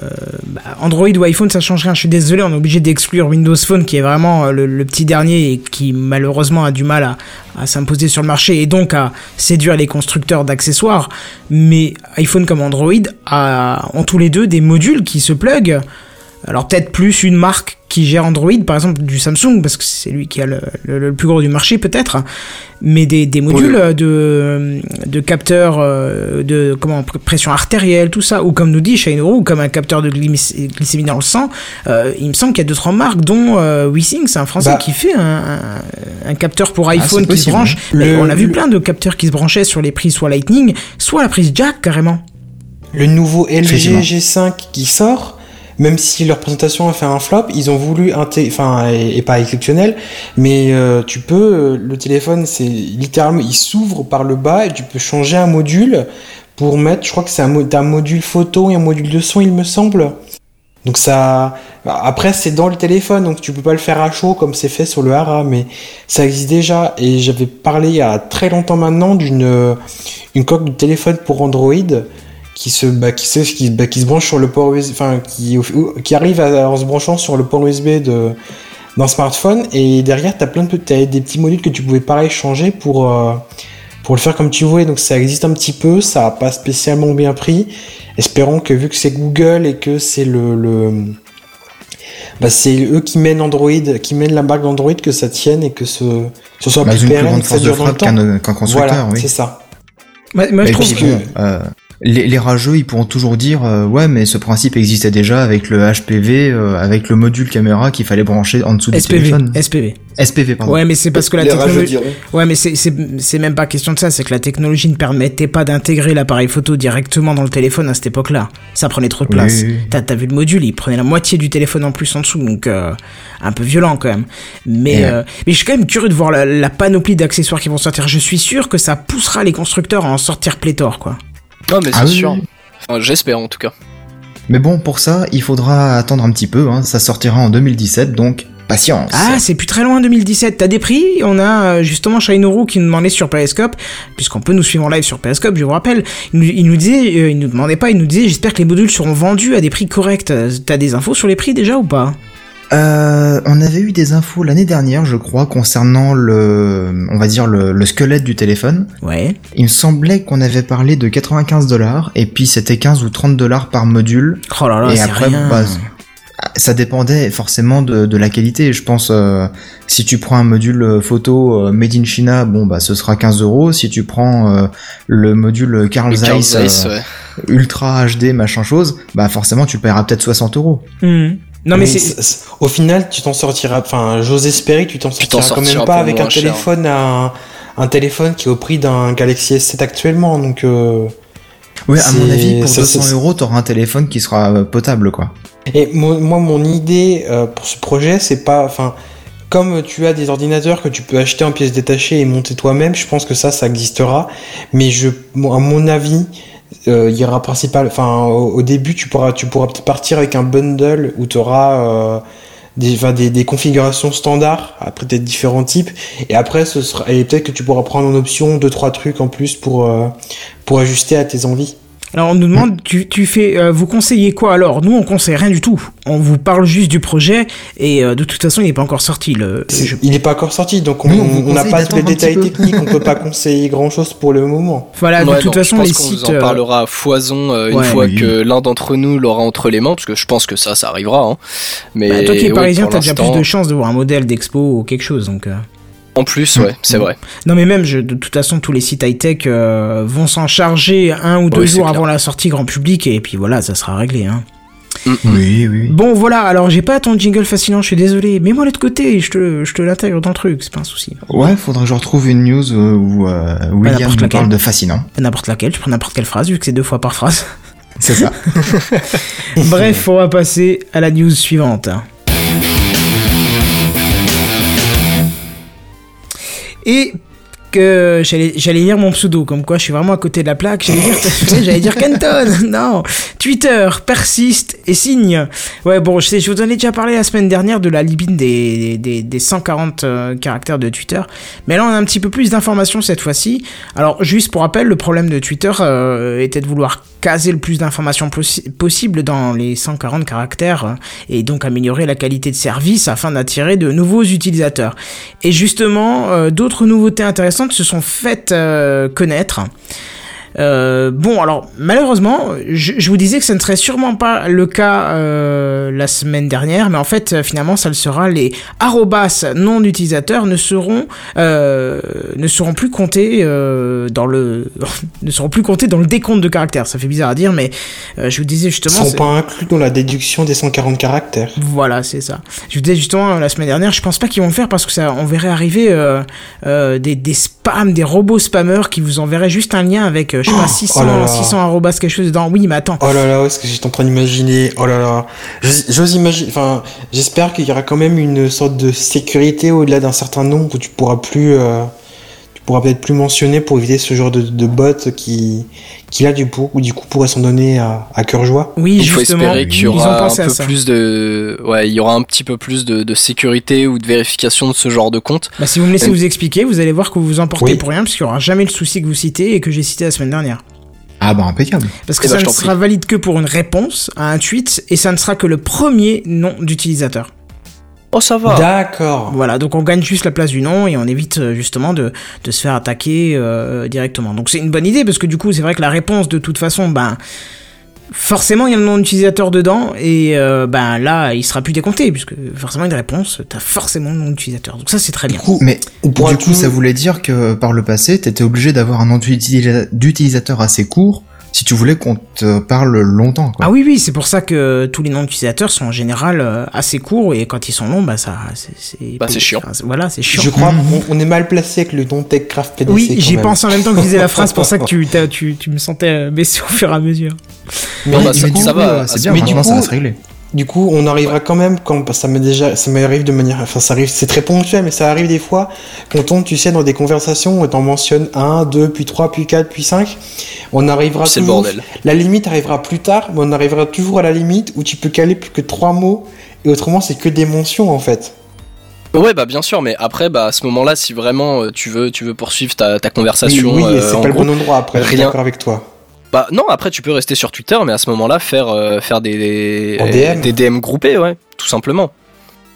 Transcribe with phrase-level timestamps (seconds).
[0.47, 1.93] bah, Android ou iPhone, ça change rien.
[1.93, 5.03] Je suis désolé, on est obligé d'exclure Windows Phone, qui est vraiment le, le petit
[5.03, 7.17] dernier et qui malheureusement a du mal à,
[7.57, 11.09] à s'imposer sur le marché et donc à séduire les constructeurs d'accessoires.
[11.49, 12.93] Mais iPhone comme Android
[13.25, 15.79] a, ont tous les deux des modules qui se pluguent.
[16.47, 20.09] Alors peut-être plus une marque qui gère Android, par exemple du Samsung, parce que c'est
[20.11, 22.17] lui qui a le, le- le plus gros du marché peut-être,
[22.81, 28.21] mais des, des modules euh, de, de capteurs euh, de comment pr- pression artérielle, tout
[28.21, 31.21] ça, ou comme nous dit Shinoru, ou comme un capteur de glycé- glycémie dans le
[31.21, 31.49] sang.
[31.87, 34.45] euh, il me semble qu'il y a deux trois marques, dont euh, WeSing, c'est un
[34.45, 34.77] Français Bah.
[34.77, 37.75] qui fait un, un, un capteur pour iPhone c'est qui se branche.
[37.75, 37.95] hein.
[37.97, 40.13] Mais Le- on a vu le- plein de capteurs qui se branchaient sur les prises
[40.13, 42.19] soit Lightning, soit la prise jack carrément.
[42.93, 43.99] Le nouveau LG Effectivement.
[44.01, 45.34] G5 qui sort,
[45.77, 49.39] même si leur présentation a fait un flop, ils ont voulu enfin et, et pas
[49.39, 49.95] exceptionnel,
[50.37, 54.73] mais euh, tu peux euh, le téléphone c'est littéralement il s'ouvre par le bas et
[54.73, 56.07] tu peux changer un module
[56.55, 59.51] pour mettre, je crois que c'est un, module photo et un module de son il
[59.51, 60.11] me semble.
[60.85, 64.35] Donc ça après c'est dans le téléphone donc tu peux pas le faire à chaud
[64.35, 65.65] comme c'est fait sur le Hara mais
[66.07, 69.75] ça existe déjà et j'avais parlé il y a très longtemps maintenant d'une euh,
[70.45, 71.73] coque de téléphone pour Android
[72.55, 75.19] qui se bah, qui se qui, bah, qui se branche sur le port USB enfin
[75.19, 75.59] qui
[76.03, 78.31] qui arrive à- en se branchant sur le port USB de
[78.97, 79.65] d'un smartphone.
[79.73, 83.11] Et derrière t'as plein de t'as des petits modules que tu pouvais pareil changer pour
[83.11, 83.33] euh,
[84.03, 84.85] pour le faire comme tu voulais.
[84.85, 87.67] Donc ça existe un petit peu ça a pas spécialement bien pris.
[88.17, 90.93] Espérons que vu que c'est Google et que c'est le, le
[92.39, 95.71] bah, c'est eux qui mènent Android qui mènent la marque d'Android que ça tienne et
[95.71, 96.03] que ce,
[96.59, 98.05] ce soit Bah, plus pérenne que ça dure dans le temps.
[98.05, 99.19] qu'un qu'un constructeur, voilà oui.
[99.21, 99.59] c'est ça.
[100.33, 101.59] Moi, moi, je trouve que bon, euh,
[102.07, 105.71] les, les rageux, ils pourront toujours dire euh, ouais, mais ce principe existait déjà avec
[105.71, 109.51] le HPV, euh, avec le module caméra qu'il fallait brancher en dessous du SPV, téléphone.
[109.59, 109.95] SPV.
[110.23, 110.71] SPV, pardon.
[110.73, 111.97] Ouais, mais c'est parce que la les technologie.
[112.31, 114.95] Ouais, mais c'est c'est c'est même pas question de ça, c'est que la technologie ne
[114.95, 118.49] permettait pas d'intégrer l'appareil photo directement dans le téléphone à cette époque-là.
[118.75, 119.63] Ça prenait trop de place.
[119.63, 119.75] oui, oui.
[119.89, 122.37] T'as t'as vu le module, il prenait la moitié du téléphone en plus en dessous,
[122.37, 122.93] donc euh,
[123.41, 124.25] un peu violent quand même.
[124.67, 127.59] Mais Et, euh, mais je suis quand même curieux de voir la, la panoplie d'accessoires
[127.59, 128.07] qui vont sortir.
[128.07, 131.17] Je suis sûr que ça poussera les constructeurs à en sortir pléthore, quoi.
[131.71, 132.31] Non, mais c'est Ah oui, sûr.
[132.33, 132.43] oui.
[132.87, 133.73] Enfin, J'espère en tout cas.
[134.49, 136.69] Mais bon, pour ça, il faudra attendre un petit peu.
[136.69, 136.83] Hein.
[136.83, 139.11] Ça sortira en 2017, donc patience.
[139.13, 140.57] Ah, c'est plus très loin 2017.
[140.57, 141.03] T'as des prix?
[141.23, 143.75] On a euh, justement Shinoru qui nous demandait sur Periscope,
[144.15, 146.03] puisqu'on peut nous suivre en live sur Periscope, je vous rappelle.
[146.33, 148.59] Il nous, il nous disait, euh, il nous demandait pas, il nous disait, j'espère que
[148.59, 150.29] les modules seront vendus à des prix corrects.
[150.29, 152.13] Euh, T'as des infos sur les prix déjà ou pas?
[152.73, 157.47] Euh, on avait eu des infos l'année dernière, je crois, concernant le, on va dire
[157.47, 158.87] le, le squelette du téléphone.
[159.01, 159.35] Ouais.
[159.55, 163.37] Il me semblait qu'on avait parlé de 95 dollars, et puis c'était 15 ou 30
[163.37, 164.39] dollars par module.
[164.61, 165.47] Oh là là, et c'est après, rien.
[165.49, 165.63] bah,
[166.57, 168.73] ça dépendait forcément de, de la qualité.
[168.73, 169.47] Je pense, euh,
[169.87, 173.41] si tu prends un module photo euh, made in China, bon bah ce sera 15
[173.41, 173.71] euros.
[173.71, 174.67] Si tu prends euh,
[175.07, 177.01] le module Carl Le Carl Zeiss, Zeiss, euh, ouais.
[177.47, 180.81] ultra HD machin chose, bah forcément tu paieras peut-être 60 euros.
[181.01, 181.29] Hmm.
[181.65, 182.15] Non mais c'est
[182.59, 183.79] au final, tu t'en sortiras.
[183.79, 186.43] Enfin, j'ose espérer que tu t'en Tu t'en sortiras quand même pas avec un cher.
[186.43, 187.33] téléphone à
[187.77, 190.37] un, téléphone qui est au prix d'un Galaxy S7 actuellement.
[190.39, 191.07] Donc, euh,
[191.87, 194.63] Ouais, à mon avis, pour ça, 200 c'est- euros, t'auras un téléphone qui sera euh,
[194.63, 195.31] potable, quoi.
[195.73, 198.63] et mo- moi, mon idée euh, pour ce projet, c'est pas.
[198.63, 198.93] Enfin,
[199.49, 202.93] comme tu as des ordinateurs que tu peux acheter en pièces détachées et monter toi-même,
[202.95, 204.27] je pense que ça, ça existera.
[204.73, 206.25] Mais je, moi, à mon avis,
[206.87, 207.87] euh, il y aura principal.
[207.87, 212.21] Enfin, au, début, tu pourras, tu pourras partir avec un bundle où tu auras.
[212.77, 215.89] des, enfin, des, des configurations standards, après peut-être différents types,
[216.29, 219.21] et après ce sera, et peut-être que tu pourras prendre en option deux trois trucs
[219.21, 220.07] en plus pour euh,
[220.65, 221.77] pour ajuster à tes envies.
[222.17, 224.81] Alors on nous demande, tu, tu fais, euh, vous conseillez quoi alors?
[224.81, 225.81] Nous on conseille rien du tout.
[226.05, 227.45] On vous parle juste du projet
[227.77, 229.33] et euh, de toute façon il n'est pas encore sorti.
[229.33, 231.97] Le, C'est- je- Il n'est pas encore sorti, donc on on on n'a pas tous
[231.97, 234.91] les détails techniques, on peut pas conseiller grand chose pour le moment.
[234.97, 236.19] Voilà, de Ouais, toute non, façon je pense les sites.
[236.19, 237.83] vous en euh, parlera à foison euh, une ouais.
[237.83, 238.15] fois Oui.
[238.15, 240.87] que l'un d'entre nous l'aura entre les mains, parce que je pense que ça, ça
[240.89, 241.19] arrivera.
[241.19, 241.37] Hein.
[241.95, 243.89] Mais bah, toi qui es ouais, parisien, pour t'as déjà plus de chances de voir
[243.89, 245.25] un modèle d'expo ou quelque chose.
[245.25, 245.55] Donc, euh.
[246.15, 247.01] En plus, ouais, c'est Mm.
[247.01, 247.17] vrai.
[247.45, 251.11] Non mais même, je, de toute façon, tous les sites high-tech euh, vont s'en charger
[251.11, 251.95] un ou deux Oui, c'est jours clair.
[251.95, 254.25] avant la sortie grand public et puis voilà, ça sera réglé.
[254.25, 254.43] Hein.
[255.05, 255.13] Mm.
[255.25, 255.87] Oui, oui.
[255.89, 259.19] Bon voilà, alors j'ai pas ton jingle fascinant, je suis désolé, mais moi l'autre côté,
[259.19, 261.17] je te, je te l'intègre dans le truc, c'est pas un souci.
[261.29, 264.29] Ouais, faudrait que je retrouve une news euh, où euh, William n'importe nous laquelle.
[264.29, 265.03] parle de fascinant.
[265.19, 267.45] N'importe laquelle, je prends n'importe quelle phrase, vu que c'est deux fois par phrase.
[267.99, 268.31] C'est ça.
[269.69, 271.89] Bref, on va passer à la news suivante.
[276.85, 277.13] Et
[277.75, 280.83] que j'allais lire mon pseudo, comme quoi je suis vraiment à côté de la plaque.
[280.83, 281.01] J'allais
[281.79, 282.15] dire, j'allais.
[282.65, 283.03] Non,
[283.39, 285.47] Twitter persiste et signe.
[285.83, 288.01] Ouais, bon, je sais, je vous en ai déjà parlé la semaine dernière de la
[288.03, 291.21] limite des, des, des 140 euh, caractères de Twitter.
[291.67, 293.65] Mais là, on a un petit peu plus d'informations cette fois-ci.
[293.95, 297.79] Alors, juste pour rappel, le problème de Twitter euh, était de vouloir caser le plus
[297.79, 300.93] d'informations possi- possible dans les 140 caractères euh,
[301.29, 304.95] et donc améliorer la qualité de service afin d'attirer de nouveaux utilisateurs.
[305.43, 309.61] Et justement, d'autres nouveautés intéressantes se sont faites euh, connaître.
[310.57, 314.65] Euh, bon, alors malheureusement, je, je vous disais que ça ne serait sûrement pas le
[314.65, 318.29] cas euh, la semaine dernière, mais en fait, finalement, ça le sera.
[318.29, 321.99] Les arrobas non utilisateurs ne seront euh,
[322.37, 324.71] ne seront plus comptés dans le
[325.23, 326.87] ne seront plus comptés dans le décompte de caractères.
[326.87, 327.69] Ça fait bizarre à dire, mais
[328.17, 328.95] je vous disais Ils justement.
[328.95, 331.51] sont c'est- pas inclus dans la déduction des 140 caractères.
[331.59, 332.39] Voilà, c'est ça.
[332.69, 334.85] Je vous disais justement la semaine dernière, je pense pas qu'ils vont le faire parce
[334.85, 335.93] que ça, on verrait arriver
[336.63, 337.33] des, des
[337.65, 340.67] spams, des robots spammers qui vous enverraient juste un lien avec, euh, je sais pas,
[340.67, 341.27] 600, oh là là.
[341.27, 342.49] 600 arrobas quelque chose dedans.
[342.51, 342.97] Oui, mais attends.
[343.01, 344.71] Oh là là, ce que j'étais en train d'imaginer.
[344.77, 345.25] Oh là là.
[345.61, 346.49] J'ose j'ose imaginer.
[346.49, 350.75] Enfin, j'espère qu'il y aura quand même une sorte de sécurité au-delà d'un certain nombre
[350.75, 351.83] où tu pourras plus, euh,
[352.65, 355.67] tu pourras peut-être plus mentionner pour éviter ce genre de, de bot qui,
[356.09, 358.73] qui là du coup, ou du coup pourrait s'en donner à, à cœur joie.
[358.77, 360.63] Oui, Il faut justement, espérer qu'il y ils ont aura un peu ça.
[360.63, 364.07] plus de, ouais, il y aura un petit peu plus de, de sécurité ou de
[364.07, 365.51] vérification de ce genre de compte.
[365.59, 367.73] Bah, si vous me laissez Euh, vous expliquer, vous allez voir que vous vous emportez
[367.73, 367.77] Oui.
[367.77, 369.83] pour rien, parce qu'il y aura jamais le souci que vous citez et que j'ai
[369.83, 370.63] cité la semaine dernière.
[371.19, 371.87] Ah bah impeccable.
[372.07, 374.39] Parce que Eh ben, ça je ne sera valide que pour une réponse à un
[374.39, 377.29] tweet et ça ne sera que le premier nom d'utilisateur.
[378.17, 378.55] Oh, ça va.
[378.57, 379.31] D'accord.
[379.35, 382.13] Voilà, donc on gagne juste la place du nom et on évite euh, justement de,
[382.45, 384.33] de se faire attaquer euh, directement.
[384.33, 386.37] Donc c'est une bonne idée parce que du coup c'est vrai que la réponse de
[386.37, 387.17] toute façon, ben
[388.11, 391.73] forcément il y a le nom d'utilisateur dedans et euh, ben là il sera plus
[391.73, 394.77] décompté puisque forcément une réponse t'as forcément le nom d'utilisateur.
[394.77, 395.39] Donc ça c'est très bien.
[395.39, 399.17] Du coup, tout- ça voulait dire que par le passé, t'étais obligé d'avoir un nom
[399.17, 401.23] d'utilisa- d'utilisateur assez court
[401.55, 403.51] si tu voulais qu'on te parle longtemps.
[403.53, 403.65] Quoi.
[403.65, 406.65] Ah oui oui c'est pour ça que tous les noms d'utilisateurs sont en général euh,
[406.73, 409.61] assez courts et quand ils sont longs bah ça c'est c'est Bah, c'est chiant.
[409.63, 410.41] Enfin, voilà c'est chiant.
[410.43, 412.93] Je crois qu'on on est mal placé avec le nom TechCraft PDC.
[412.93, 413.43] Oui, quand j'y même.
[413.43, 415.69] pense en même temps que je disais la phrase, pour ça que tu, tu, tu
[415.69, 417.31] me sentais baisser au fur et à mesure.
[418.05, 419.89] Mais, Non, bah, du ça- coup, ça va, c'est bien, mais du ça va se
[419.89, 420.13] régler.
[420.53, 423.81] Du coup, on arrivera quand même quand ça m'est déjà, ça m'arrive de manière, enfin
[423.81, 425.67] ça arrive, c'est très ponctuel, mais ça arrive des fois
[426.09, 429.31] quand on tombe, tu sais, dans des conversations où t'en mentionnes un, deux, puis trois,
[429.33, 430.17] puis quatre, puis cinq,
[430.71, 431.83] on arrivera C'est le toujours- bordel.
[432.05, 435.09] La limite arrivera plus tard, mais on arrivera toujours à la limite où tu peux
[435.09, 436.25] caler plus que trois mots
[436.63, 438.33] et autrement c'est que des mentions en fait.
[439.13, 442.11] Ouais, bah bien sûr, mais après, bah à ce moment-là, si vraiment euh, tu veux,
[442.11, 444.77] tu veux poursuivre ta, ta conversation, oui, oui, euh, c'est en pas le bon endroit
[444.77, 445.01] après.
[445.01, 445.25] Je suis rien.
[445.25, 445.83] d'accord avec toi.
[446.31, 449.21] Bah non, après tu peux rester sur Twitter, mais à ce moment-là faire euh, faire
[449.21, 450.41] des DM.
[450.41, 452.11] des DM groupés, ouais, tout simplement.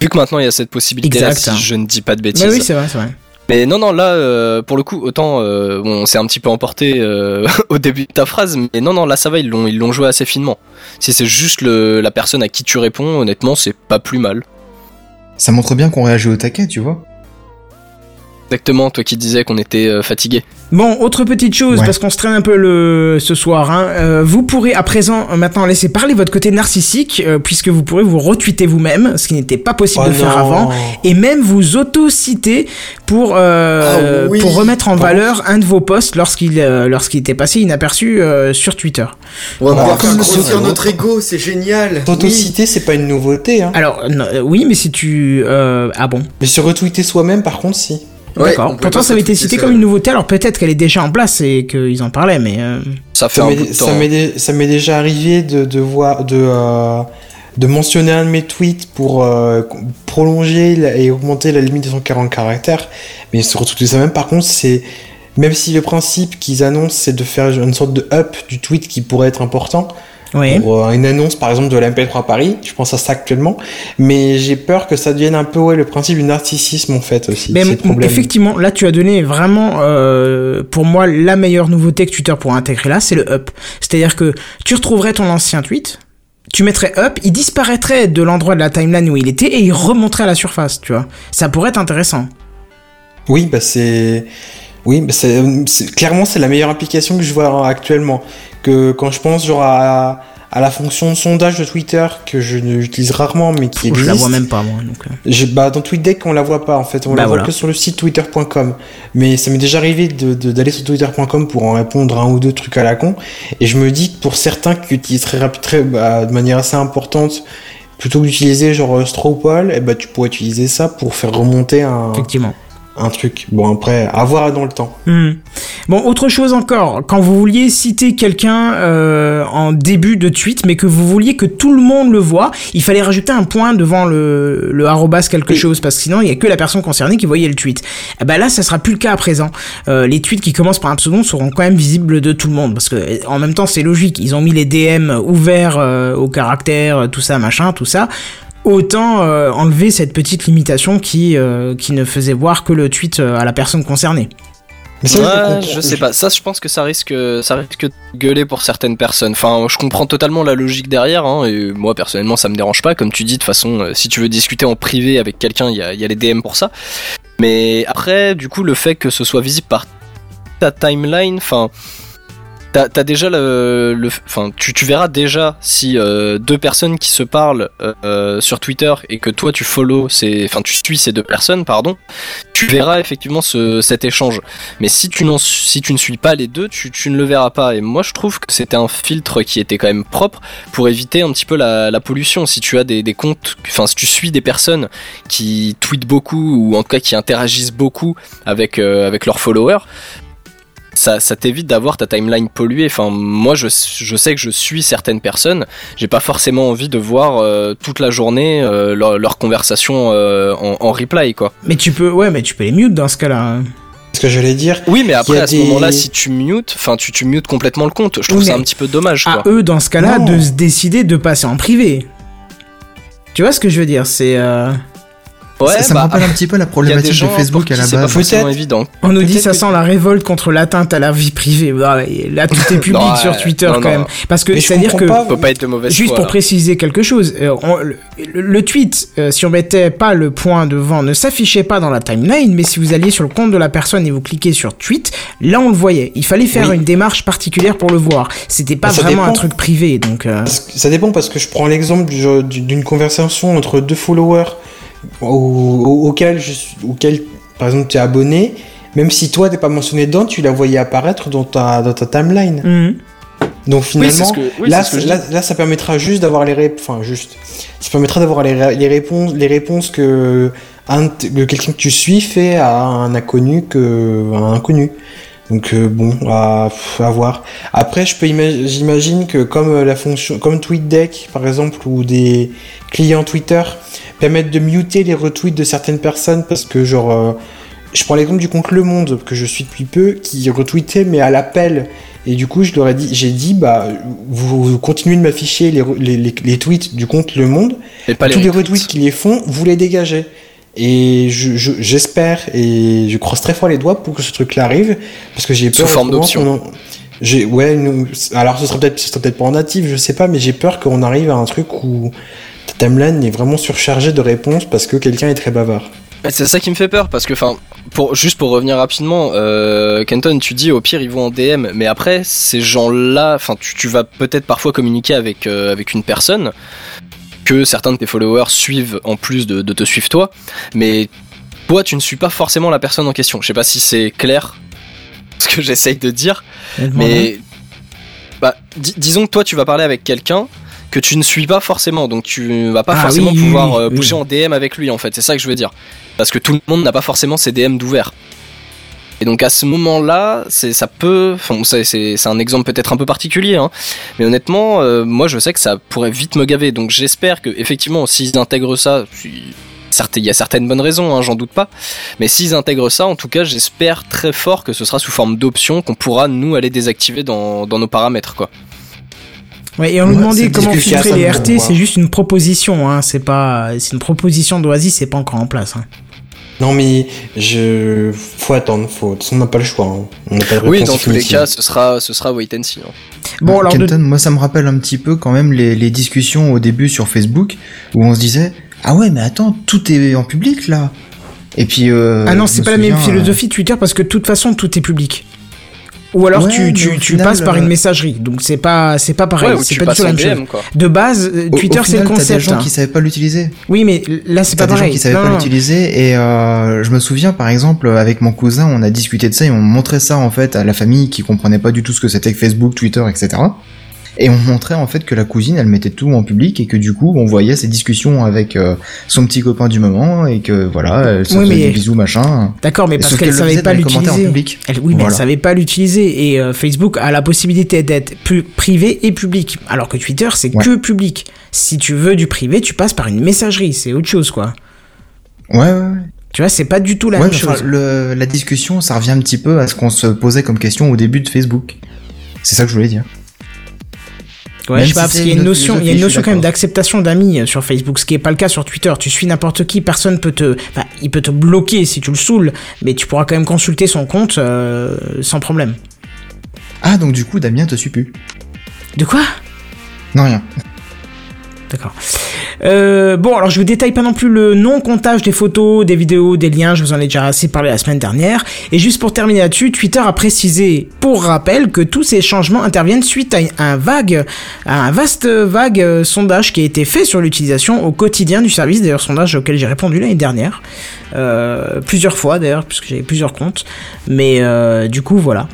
[0.02, 1.56] Vu que maintenant il y a cette possibilité, là, Exact, si hein.
[1.58, 2.46] je ne dis pas de bêtises.
[2.46, 3.10] Mais oui, c'est vrai, c'est vrai.
[3.50, 6.40] Mais non, non, là, euh, pour le coup, autant euh, bon, on s'est un petit
[6.40, 9.50] peu emporté euh, au début de ta phrase, mais non, non, là, ça va, ils
[9.50, 10.60] l'ont, ils l'ont joué assez finement.
[11.00, 14.44] Si c'est juste le, la personne à qui tu réponds, honnêtement, c'est pas plus mal.
[15.38, 17.04] Ça montre bien qu'on réagit au taquet, tu vois.
[18.50, 20.44] Exactement, toi qui disais qu'on était euh, fatigué.
[20.72, 21.86] Bon, autre petite chose, Ouais.
[21.86, 23.70] parce qu'on se traîne un peu le ce soir.
[23.72, 27.68] Hein, euh, vous pourrez à présent euh, maintenant laisser parler votre côté narcissique, euh, puisque
[27.70, 30.72] vous pourrez vous retweeter vous-même, ce qui n'était pas possible Oh de faire avant,
[31.04, 32.68] et même vous auto-citer
[33.06, 34.40] pour euh, Ah oui.
[34.40, 38.54] pour remettre en valeur un de vos posts lorsqu'il euh, lorsqu'il était passé inaperçu euh,
[38.54, 39.06] sur Twitter.
[39.62, 42.04] On va Ah, comme grossir notre ego, c'est génial.
[42.04, 43.72] T'autociter, c'est pas une nouveauté, hein.
[43.76, 47.78] Alors non, oui, mais si tu euh, ah bon, Mais se retweeter soi-même, par contre,
[47.78, 48.02] si.
[48.40, 48.76] Ouais, d'accord.
[48.78, 50.10] Pourtant ça avait été cité comme une nouveauté.
[50.12, 52.80] Alors peut-être qu'elle est déjà en place et qu'ils en parlaient, mais euh,
[53.14, 53.96] Ça fait Ça un m'est- bout de ça temps.
[53.96, 57.02] m'est dé- ça m'est déjà arrivé de, de voir de euh,
[57.58, 59.62] de mentionner un de mes tweets pour euh,
[60.06, 62.88] prolonger et augmenter la limite de 140 caractères
[63.34, 64.82] mais se retweeter ça même par contre c'est
[65.38, 68.88] même si le principe qu'ils annoncent c'est de faire une sorte de up du tweet
[68.88, 69.88] qui pourrait être important
[70.34, 70.60] ouais.
[70.60, 73.58] pour euh, une annonce par exemple de la MP3 Paris je pense à ça actuellement
[73.98, 77.30] mais j'ai peur que ça devienne un peu ouais le principe du narcissisme en fait
[77.30, 77.64] aussi Mais
[78.02, 82.58] effectivement, là tu as donné vraiment euh, pour moi la meilleure nouveauté que Twitter pourrait
[82.58, 83.52] intégrer là, c'est le up.
[83.80, 84.34] C'est-à-dire que
[84.66, 86.00] tu retrouverais ton ancien tweet,
[86.54, 89.74] tu mettrais up, il disparaîtrait de l'endroit de la timeline où il était et il
[89.74, 91.08] remonterait à la surface, tu vois.
[91.32, 92.28] Ça pourrait être intéressant.
[93.28, 94.26] Oui, bah c'est.
[94.90, 98.22] Oui, c'est c'est- clairement c'est la meilleure application que je vois actuellement.
[98.64, 100.22] Que quand je pense genre à,
[100.52, 104.08] à la fonction de sondage de Twitter que je n'utilise rarement mais qui Je existe.
[104.08, 104.80] la vois même pas moi.
[104.84, 105.14] Donc, euh.
[105.28, 107.44] J'ai- bah, dans TweetDeck on la voit pas en fait, on Bah la voilà.
[107.44, 108.74] voit que sur le site twitter.com.
[109.14, 112.32] Mais ça m'est déjà arrivé de- de- d'aller sur twitter.com pour en répondre à un
[112.32, 113.14] ou deux trucs à la con.
[113.60, 116.76] Et je me dis que pour certains qui utilisent très rapide, bah, de manière assez
[116.78, 117.44] importante,
[118.00, 121.82] plutôt que d'utiliser genre euh, Strawpoll, et bah tu pourrais utiliser ça pour faire remonter
[121.84, 122.54] un, Effectivement.
[122.98, 123.48] Un truc.
[123.52, 124.98] Bon après, à voir dans le temps.
[125.06, 125.32] Hmm.
[125.88, 130.76] Bon, autre chose encore, quand vous vouliez citer quelqu'un euh, en début de tweet, mais
[130.76, 134.06] que vous vouliez que tout le monde le voit, il fallait rajouter un point devant
[134.06, 135.58] le, le arrobas quelque Oui.
[135.58, 137.82] chose, parce que sinon il y a que la personne concernée qui voyait le tweet.
[138.26, 139.50] Ben là, ça sera plus le cas à présent.
[139.88, 142.54] Euh, les tweets qui commencent par un pseudo seront quand même visibles de tout le
[142.54, 146.16] monde, parce que en même temps c'est logique, ils ont mis les DM ouverts euh,
[146.16, 148.10] au caractère, tout ça, machin, tout ça.
[148.66, 153.20] Autant euh, enlever cette petite limitation qui, euh, qui ne faisait voir que le tweet
[153.20, 154.30] euh, à la personne concernée.
[155.02, 155.74] Mais ça, je Ouais, comprends.
[155.76, 156.12] je sais pas.
[156.12, 159.32] Ça, je pense que ça risque, ça risque de gueuler pour certaines personnes.
[159.32, 161.26] Enfin, je comprends totalement la logique derrière.
[161.26, 162.96] Hein, et moi, personnellement, ça me dérange pas.
[162.96, 165.78] Comme tu dis, de toute façon, si tu veux discuter en privé avec quelqu'un, il
[165.78, 166.70] y a, il y a les DM pour ça.
[167.40, 169.88] Mais après, du coup, le fait que ce soit visible par
[170.60, 171.70] ta timeline, enfin.
[172.72, 177.94] T'as déjà le, enfin, tu, verras déjà si euh, deux personnes qui se parlent euh,
[178.04, 181.98] euh, sur Twitter et que toi tu follow, enfin tu suis ces deux personnes, pardon,
[182.54, 184.42] tu verras effectivement ce, cet échange.
[184.80, 187.50] Mais si tu, si tu ne suis pas les deux, tu, tu ne le verras
[187.50, 187.76] pas.
[187.76, 190.40] Et moi, je trouve que c'était un filtre qui était quand même propre
[190.72, 192.46] pour éviter un petit peu la, la pollution.
[192.46, 194.90] Si tu as des, des comptes, enfin, si tu suis des personnes
[195.28, 198.16] qui tweetent beaucoup ou en tout cas qui interagissent beaucoup
[198.46, 199.80] avec, avec leurs followers,
[201.00, 202.86] ça, ça t'évite d'avoir ta timeline polluée.
[202.88, 205.66] Enfin, moi, je, je sais que je suis certaines personnes.
[205.96, 210.54] J'ai pas forcément envie de voir euh, toute la journée euh, leur, leur conversation euh,
[210.56, 211.54] en, en replay, quoi.
[211.64, 213.42] Mais tu peux, ouais, mais tu peux les mute dans ce cas-là.
[213.42, 213.64] hein.
[214.14, 214.82] Ce que j'allais dire.
[214.88, 217.86] Oui, mais après, à ce des- moment-là, si tu mutes, enfin, tu, tu mutes complètement
[217.86, 218.20] le compte.
[218.22, 219.52] Je trouve Oui, ça un petit peu dommage, À quoi.
[219.52, 222.08] eux, dans ce cas-là, de se décider de passer en privé.
[223.34, 224.06] Tu vois ce que je veux dire?
[224.08, 224.72] C'est, euh,
[225.68, 227.76] Ouais, ça ça me bah, rappelle un petit peu la problématique gens de Facebook à
[227.76, 228.12] la c'est pas base.
[228.12, 228.56] forcément Peut-être.
[228.56, 228.84] évident.
[229.04, 231.74] on nous dit ça sent la révolte contre l'atteinte à la vie privée.
[231.74, 233.90] Là, tout est public Non, sur Twitter non, quand non.
[233.90, 234.06] même.
[234.28, 235.26] Parce que c'est-à-dire que pas.
[235.28, 236.30] Faut pas être de mauvaise Juste foi, pour là.
[236.30, 237.98] préciser quelque chose, euh, on- le,
[238.34, 242.00] le tweet, euh, si on mettait pas le point devant, ne s'affichait pas dans la
[242.00, 244.74] timeline, mais si vous alliez sur le compte de la personne et vous cliquez sur
[244.74, 246.12] tweet, là on le voyait.
[246.16, 246.76] Il fallait faire Oui.
[246.78, 248.30] une démarche particulière pour le voir.
[248.48, 250.26] C'était pas ça vraiment un truc privé, donc.
[250.26, 254.46] euh, Ça dépend parce que je prends l'exemple du- du- d'une conversation entre deux followers
[255.22, 256.52] au- au- auquel, je
[256.88, 257.22] auquel,
[257.58, 258.56] par exemple, tu es abonné.
[258.96, 262.06] Même si toi, t'es pas mentionné dedans, tu la voyais apparaître dans ta, dans ta
[262.06, 262.62] timeline.
[262.64, 262.96] mhm.
[263.68, 264.70] Donc finalement, ce que, oui,
[265.32, 266.82] là, ça permettra juste d'avoir les réponses.
[266.90, 267.36] Enfin, juste.
[267.80, 270.52] Ça permettra d'avoir les, les réponses, les réponses que,
[270.88, 274.92] que quelqu'un que tu suis fait à un inconnu que à un inconnu.
[275.50, 276.70] Donc euh, bon, à,
[277.00, 277.44] à voir.
[277.74, 282.04] Après, je peux ima- j'imagine que comme euh, la fonction, comme TweetDeck par exemple, ou
[282.04, 282.52] des
[282.92, 283.64] clients Twitter
[284.20, 287.32] permettent de muter les retweets de certaines personnes parce que genre, euh,
[287.94, 291.20] je prends l'exemple du compte Le Monde que je suis depuis peu, qui retweetait mais
[291.20, 291.88] à l'appel.
[292.28, 293.88] Et du coup, je leur ai dit, j'ai dit, bah,
[294.28, 297.76] vous, vous continuez de m'afficher les, les, les- les tweets du compte Le Monde,
[298.08, 298.68] Mais pas tous les retweets.
[298.68, 300.26] retweets qui les font, vous les dégagez.
[300.76, 304.66] Et je- je- j'espère et je croise très fort les doigts pour que ce truc-là
[304.66, 304.98] arrive,
[305.34, 305.90] parce que j'ai Sous peur.
[305.90, 306.72] forme autrement d'option.
[307.22, 310.40] J'ai ouais, nous- alors ce sera peut-être, peut-être pas en natif, je sais pas, mais
[310.40, 312.12] j'ai peur qu'on arrive à un truc où
[312.68, 315.90] ta timeline est vraiment surchargée de réponses parce que quelqu'un est très bavard.
[316.30, 317.56] C'est ça qui me fait peur parce que, enfin,
[317.92, 321.68] pour juste pour revenir rapidement, euh, Kenton, tu dis au pire ils vont en DM,
[321.74, 326.04] mais après ces gens-là, enfin, tu, tu vas peut-être parfois communiquer avec euh, avec une
[326.04, 326.52] personne
[327.50, 330.30] que certains de tes followers suivent en plus de, de te suivre toi,
[330.76, 331.10] mais
[331.68, 333.42] toi tu ne suis pas forcément la personne en question.
[333.42, 334.56] Je sais pas si c'est clair
[335.40, 336.44] ce que j'essaye de dire,
[336.94, 337.40] mais
[338.40, 340.48] bah, di- disons que toi tu vas parler avec quelqu'un
[340.92, 343.78] que tu ne suis pas forcément, donc tu vas pas Ah forcément oui, pouvoir oui,
[343.84, 343.96] euh, oui.
[343.96, 345.14] pousser en DM avec lui en fait.
[345.16, 345.72] C'est ça que je veux dire,
[346.18, 348.14] parce que tout le monde n'a pas forcément ses DM d'ouvert.
[349.22, 353.06] Et donc à ce moment-là, c'est ça peut, enfin c'est un exemple peut-être un peu
[353.06, 353.70] particulier, hein,
[354.18, 356.72] mais honnêtement, euh, moi je sais que ça pourrait vite me gaver.
[356.72, 359.06] Donc j'espère que effectivement s'ils intègrent ça,
[360.16, 361.70] il y a certaines bonnes raisons, hein, j'en doute pas,
[362.20, 365.36] mais s'ils intègrent ça, en tout cas j'espère très fort que ce sera sous forme
[365.36, 368.50] d'option qu'on pourra nous aller désactiver dans dans nos paramètres quoi.
[369.78, 373.24] Ouais, et on nous demandait comment filtrer les RT, c'est juste une proposition, hein, c'est
[373.24, 375.76] pas, c'est une proposition d'Oasis, c'est pas encore en place.
[375.78, 375.86] Hein.
[376.60, 377.08] Non mais
[377.38, 379.86] je, faut attendre, faut, on n'a pas le choix.
[379.86, 380.06] hein.
[380.30, 382.64] On n'a pas de Oui, dans tous les cas, ce sera ce sera wait and
[382.64, 382.80] see.
[382.86, 382.92] hein.
[383.42, 385.90] Bon, alors de- Kenton, moi ça me rappelle un petit peu quand même les, les
[385.92, 387.56] discussions au début sur Facebook
[387.96, 388.52] où on se disait
[388.84, 390.92] ah ouais mais attends tout est en public là
[391.58, 394.08] et puis euh, ah non, c'est pas la même souviens, philosophie Twitter parce que de
[394.08, 395.26] toute façon tout est public.
[396.14, 398.42] Ou alors Ouais, tu, mais tu, au tu final, passes par euh, une messagerie, donc
[398.42, 400.48] c'est pas c'est pas pareil, Ouais, c'est pas du tout la même chose.
[400.50, 400.62] Quoi.
[400.74, 402.32] De base, euh, Twitter c'est le concept.
[402.32, 402.60] des gens hein.
[402.64, 404.92] qui savaient pas l'utiliser Oui, mais là c'est pas des gens pareil.
[404.94, 408.68] qui savaient Non, pas l'utiliser et euh, je me souviens par exemple avec mon cousin
[408.68, 411.22] on a discuté de ça et on montrait ça en fait à la famille qui
[411.22, 413.30] comprenait pas du tout ce que c'était que Facebook, Twitter, etc.
[414.22, 416.76] Et on montrait en fait que la cousine elle mettait tout en public et que
[416.76, 418.76] du coup on voyait ses discussions avec euh,
[419.08, 421.96] son petit copain du moment et que voilà elle se Oui, faisait mais- des bisous
[421.96, 422.54] machin.
[422.62, 424.24] D'accord, mais parce qu'elle le savait pas l'utiliser.
[424.68, 425.06] Elle- oui, mais Voilà.
[425.08, 428.14] elle savait pas l'utiliser et euh, Facebook a la possibilité d'être
[428.58, 430.64] privé et public, alors que Twitter c'est Ouais.
[430.66, 431.26] que public.
[431.52, 434.54] Si tu veux du privé, tu passes par une messagerie, c'est autre chose quoi.
[435.50, 435.72] Ouais ouais.
[435.72, 435.98] ouais.
[436.34, 437.64] Tu vois, c'est pas du tout la Ouais, même enfin, chose.
[437.64, 440.92] le- la discussion, ça revient un petit peu à ce qu'on se posait comme question
[440.92, 441.78] au début de Facebook.
[442.44, 443.04] C'est ça que je voulais dire.
[444.70, 445.94] Ouais, Même je sais pas, si parce qu'il y a une notion, il y a
[445.94, 448.50] une notion quand même d'acceptation d'amis euh, sur Facebook, ce qui est pas le cas
[448.50, 448.94] sur Twitter.
[449.00, 452.18] Tu suis n'importe qui, personne peut te, enfin, il peut te bloquer si tu le
[452.18, 452.54] saoules,
[452.84, 455.76] mais tu pourras quand même consulter son compte euh, sans problème.
[456.82, 458.14] Ah, donc du coup, Damien te suit plus.
[458.98, 459.22] De quoi?
[460.16, 460.44] Non, rien.
[461.70, 461.94] D'accord.
[462.64, 466.36] Euh, bon, alors je vous détaille pas non plus le non-comptage des photos, des vidéos,
[466.36, 468.44] des liens, je vous en ai déjà assez parlé la semaine dernière.
[468.72, 473.04] Et juste pour terminer là-dessus, Twitter a précisé, pour rappel, que tous ces changements interviennent
[473.04, 474.26] suite à un vague,
[474.66, 478.50] à un vaste vague euh, sondage qui a été fait sur l'utilisation au quotidien du
[478.50, 480.64] service, d'ailleurs sondage auquel j'ai répondu l'année dernière,
[481.16, 483.64] euh, plusieurs fois d'ailleurs, puisque j'avais plusieurs comptes.
[484.08, 484.40] Mais
[484.90, 485.48] du coup, voilà.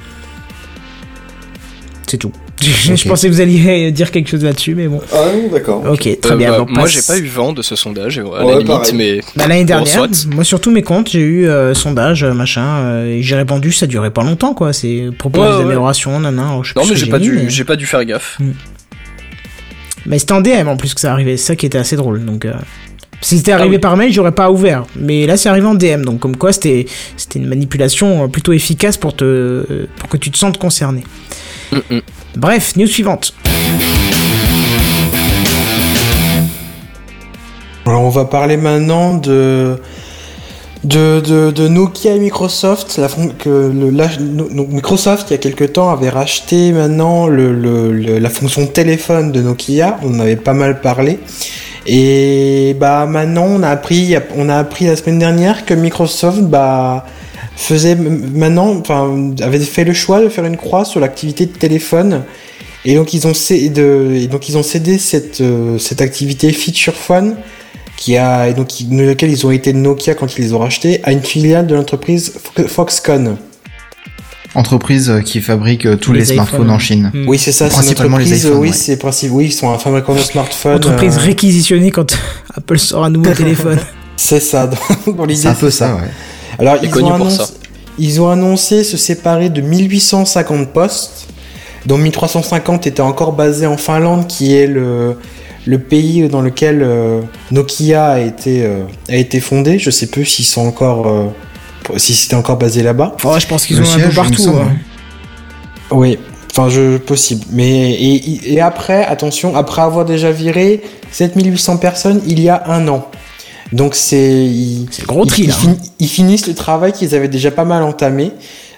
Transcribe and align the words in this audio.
C'est 2.08 2.18
tout. 2.18 2.32
je 2.62 3.08
pensais 3.08 3.28
que 3.28 3.34
vous 3.34 3.42
alliez 3.42 3.92
dire 3.92 4.12
quelque 4.12 4.30
chose 4.30 4.44
là-dessus, 4.44 4.76
mais 4.76 4.88
bon. 4.88 5.02
Ah 5.14 5.26
non, 5.36 5.50
d'accord. 5.52 5.84
Ok, 5.90 6.08
très 6.22 6.32
Euh, 6.32 6.36
bien. 6.38 6.52
bah, 6.52 6.58
donc 6.60 6.72
moi, 6.72 6.88
j'ai 6.88 7.02
pas 7.02 7.18
eu 7.18 7.26
vent 7.28 7.52
de 7.54 7.62
ce 7.62 7.76
sondage, 7.76 8.18
à 8.20 8.44
la 8.44 8.52
limite, 8.54 8.68
pareil. 8.68 8.94
mais 8.96 9.22
Bah, 9.36 9.48
l'année 9.48 9.66
dernière, 9.66 10.08
moi 10.34 10.44
sur 10.44 10.60
tous 10.62 10.72
mes 10.72 10.82
comptes, 10.82 11.10
j'ai 11.10 11.20
eu 11.20 11.48
euh, 11.48 11.74
sondage, 11.74 12.24
euh, 12.24 12.34
machin, 12.34 12.66
euh, 12.66 13.18
et 13.18 13.22
j'ai 13.22 13.36
répondu, 13.36 13.72
ça 13.72 13.88
durait 13.88 14.12
pas 14.12 14.24
longtemps, 14.24 14.54
quoi. 14.54 14.72
C'est 14.74 15.10
propos 15.18 15.42
Ouais, 15.42 15.50
des 15.50 15.56
ouais. 15.58 15.62
améliorations, 15.64 16.18
nanana. 16.20 16.48
alors, 16.50 16.64
je 16.64 16.74
sais 16.74 16.80
non, 16.80 16.86
plus 16.86 16.94
mais 16.94 16.98
j'ai 17.00 17.08
pas 17.08 17.20
dû, 17.20 17.32
mais- 17.34 17.50
j'ai 17.50 17.64
pas 17.66 17.76
dû 17.76 17.86
faire 17.86 18.04
gaffe. 18.06 18.40
Mais 20.06 20.20
c'était 20.20 20.34
en 20.34 20.42
DM 20.42 20.68
en 20.68 20.78
plus 20.78 20.94
que 20.94 21.02
ça 21.02 21.12
arrivait, 21.12 21.36
c'est 21.38 21.48
ça 21.48 21.56
qui 21.56 21.66
était 21.66 21.78
assez 21.80 21.96
drôle. 21.96 22.24
Donc, 22.24 22.46
euh, 22.46 22.54
si 23.22 23.38
c'était 23.38 23.52
arrivé 23.54 23.70
Ah 23.76 23.78
oui. 23.78 23.80
par 23.80 23.98
mail, 23.98 24.14
j'aurais 24.14 24.32
pas 24.34 24.52
ouvert. 24.52 24.86
Mais 24.96 25.26
là, 25.26 25.36
c'est 25.36 25.50
arrivé 25.50 25.66
en 25.66 25.74
DM, 25.76 26.04
donc 26.04 26.20
comme 26.20 26.38
quoi 26.38 26.54
c'était 26.54 26.86
c'était 27.18 27.40
une 27.40 27.48
manipulation 27.48 28.24
euh, 28.24 28.28
plutôt 28.28 28.54
efficace 28.54 28.98
pour 28.98 29.16
te 29.16 29.24
euh, 29.26 29.88
pour 29.98 30.08
que 30.10 30.18
tu 30.18 30.30
te 30.32 30.38
sentes 30.38 30.58
concerné. 30.60 31.04
Mm, 31.72 31.78
mm. 31.96 32.00
Bref, 32.38 32.76
news 32.76 32.88
suivante. 32.88 33.34
Alors 37.86 38.02
on 38.02 38.10
va 38.10 38.26
parler 38.26 38.58
maintenant 38.58 39.16
de 39.16 39.80
Nokia 41.68 42.16
et 42.16 42.20
Microsoft. 42.20 43.00
Microsoft, 43.46 45.30
il 45.30 45.34
y 45.34 45.36
a 45.36 45.38
quelque 45.38 45.64
temps, 45.64 45.90
avait 45.92 46.10
racheté 46.10 46.74
maintenant 46.74 47.28
la 47.28 48.30
fonction 48.30 48.68
téléphone 48.68 49.32
de 49.32 49.42
Nokia. 49.42 49.98
On 50.04 50.16
en 50.16 50.20
avait 50.20 50.36
pas 50.36 50.54
mal 50.54 50.82
parlé. 50.82 51.20
Et 51.88 52.76
bah 52.80 53.06
maintenant, 53.06 53.46
on 53.48 53.64
a 53.64 53.70
appris, 53.70 54.16
on 54.36 54.50
a 54.50 54.58
appris 54.58 54.86
la 54.86 54.96
semaine 54.96 55.20
dernière 55.20 55.66
que 55.66 55.74
Microsoft 55.74 56.42
bah, 56.42 57.06
faisait 57.56 57.96
maintenant, 57.96 58.76
enfin, 58.80 59.32
avait 59.42 59.60
fait 59.60 59.84
le 59.84 59.94
choix 59.94 60.22
de 60.22 60.30
faire 60.30 60.46
une 60.46 60.58
croix 60.58 60.86
sur 60.86 61.00
l'activité 61.00 61.46
de 61.46 61.52
téléphone. 61.54 62.24
Et 62.88 62.96
donc 62.96 63.14
ils 63.14 63.26
ont, 63.26 63.34
cé- 63.34 63.70
de, 63.70 64.12
et 64.14 64.28
donc, 64.28 64.48
ils 64.48 64.58
ont 64.58 64.64
cédé 64.64 65.00
cette, 65.00 65.42
euh, 65.42 65.80
cette 65.80 66.02
activité 66.02 66.52
feature 66.54 66.94
phone 66.94 67.36
qui 67.98 68.16
a, 68.18 68.50
et 68.50 68.54
donc, 68.54 68.68
de 68.82 69.02
laquelle 69.04 69.32
ils 69.32 69.46
ont 69.48 69.52
été 69.52 69.74
de 69.74 69.78
Nokia 69.80 70.14
quand 70.14 70.38
ils 70.38 70.42
les 70.42 70.54
ont 70.54 70.60
rachetés, 70.60 71.00
à 71.04 71.12
une 71.12 71.24
filiale 71.24 71.66
de 71.66 71.74
l'entreprise 71.76 72.34
Fo- 72.56 72.68
Foxconn. 72.68 73.38
Entreprise 74.54 75.10
euh, 75.10 75.22
qui 75.22 75.42
fabrique 75.42 75.86
euh, 75.86 75.96
tous 75.98 76.14
les, 76.14 76.20
Les 76.20 76.26
smartphones 76.26 76.70
en 76.70 76.78
Chine. 76.80 77.12
Mm. 77.14 77.28
Oui, 77.28 77.38
c'est 77.40 77.52
ça, 77.52 77.68
Principalement 77.68 78.18
les 78.18 78.26
entreprise, 78.26 78.46
iPhones, 78.46 78.60
oui, 78.62 78.70
ouais. 78.70 78.74
c'est 78.76 78.98
principe, 78.98 79.32
oui, 79.32 79.46
ils 79.46 79.52
sont 79.52 79.70
un 79.72 79.78
fabricant 79.80 80.14
de 80.14 80.20
smartphones. 80.20 80.76
Entreprise 80.76 81.18
euh, 81.18 81.22
réquisitionnée 81.22 81.92
quand 81.92 82.18
Apple 82.56 82.78
sort 82.80 83.04
un 83.06 83.10
nouveau 83.10 83.32
téléphone. 83.34 83.80
C'est 84.16 84.40
ça, 84.40 84.68
dans, 84.68 85.12
dans 85.14 85.26
l'idée. 85.26 85.42
C'est 85.42 85.48
un 85.48 85.54
peu 85.56 85.70
ça, 85.72 85.96
ouais. 85.96 86.02
Alors, 86.60 86.78
ils 86.82 86.90
connu 86.90 87.06
ont, 87.06 87.18
pour 87.18 87.28
annoncé, 87.28 87.38
ça. 87.38 87.48
ils 88.00 88.22
ont 88.22 88.30
annoncé 88.30 88.84
se 88.84 88.98
séparer 88.98 89.50
de 89.50 89.62
1850 89.62 90.70
postes, 90.74 91.28
dont 91.86 91.98
1350 91.98 92.88
étaient 92.88 93.02
encore 93.02 93.34
basés 93.34 93.68
en 93.68 93.78
Finlande, 93.78 94.28
qui 94.28 94.56
est 94.56 94.68
le, 94.68 95.18
le 95.66 95.80
pays 95.80 96.28
dans 96.30 96.42
lequel 96.42 96.82
euh, 96.82 97.22
Nokia 97.52 98.08
a 98.08 98.20
été, 98.20 98.64
euh, 98.64 98.84
a 99.10 99.16
été 99.16 99.40
fondé. 99.40 99.80
Je 99.80 99.90
sais 99.90 100.08
plus 100.08 100.26
s'ils 100.26 100.46
sont 100.46 100.66
encore, 100.66 101.08
euh, 101.08 101.28
si 101.98 102.14
c'était 102.14 102.36
encore 102.36 102.58
basé 102.58 102.84
là-bas. 102.84 103.14
Enfin, 103.16 103.38
je 103.40 103.48
pense 103.48 103.66
qu'ils 103.66 103.80
ont 103.82 103.84
un 103.96 104.00
peu 104.00 104.14
partout. 104.16 104.50
hein. 104.50 104.72
Oui, 105.92 106.18
enfin, 106.52 106.70
je, 106.70 106.98
possible. 106.98 107.46
Mais, 107.52 107.92
et, 107.92 108.54
et 108.54 108.62
après, 108.62 109.06
attention, 109.06 109.56
après 109.56 109.82
avoir 109.84 110.06
déjà 110.06 110.32
viré 110.32 110.82
7800 111.12 111.78
personnes 111.78 112.22
il 112.26 112.40
y 112.40 112.50
a 112.50 112.64
un 112.68 112.88
an. 112.88 113.08
Donc 113.72 113.96
c'est. 113.96 114.46
ils- 114.46 114.88
C'est 114.92 115.02
le 115.04 115.08
gros 115.08 115.26
ils, 115.26 115.30
tri 115.30 115.44
ils 115.44 115.48
là. 115.50 115.54
fin- 115.54 115.76
ils 116.00 116.08
finissent 116.08 116.48
le 116.48 116.54
travail 116.54 116.92
qu'ils 116.94 117.16
avaient 117.16 117.28
déjà 117.28 117.52
pas 117.52 117.66
mal 117.66 117.84
entamé. 117.84 118.32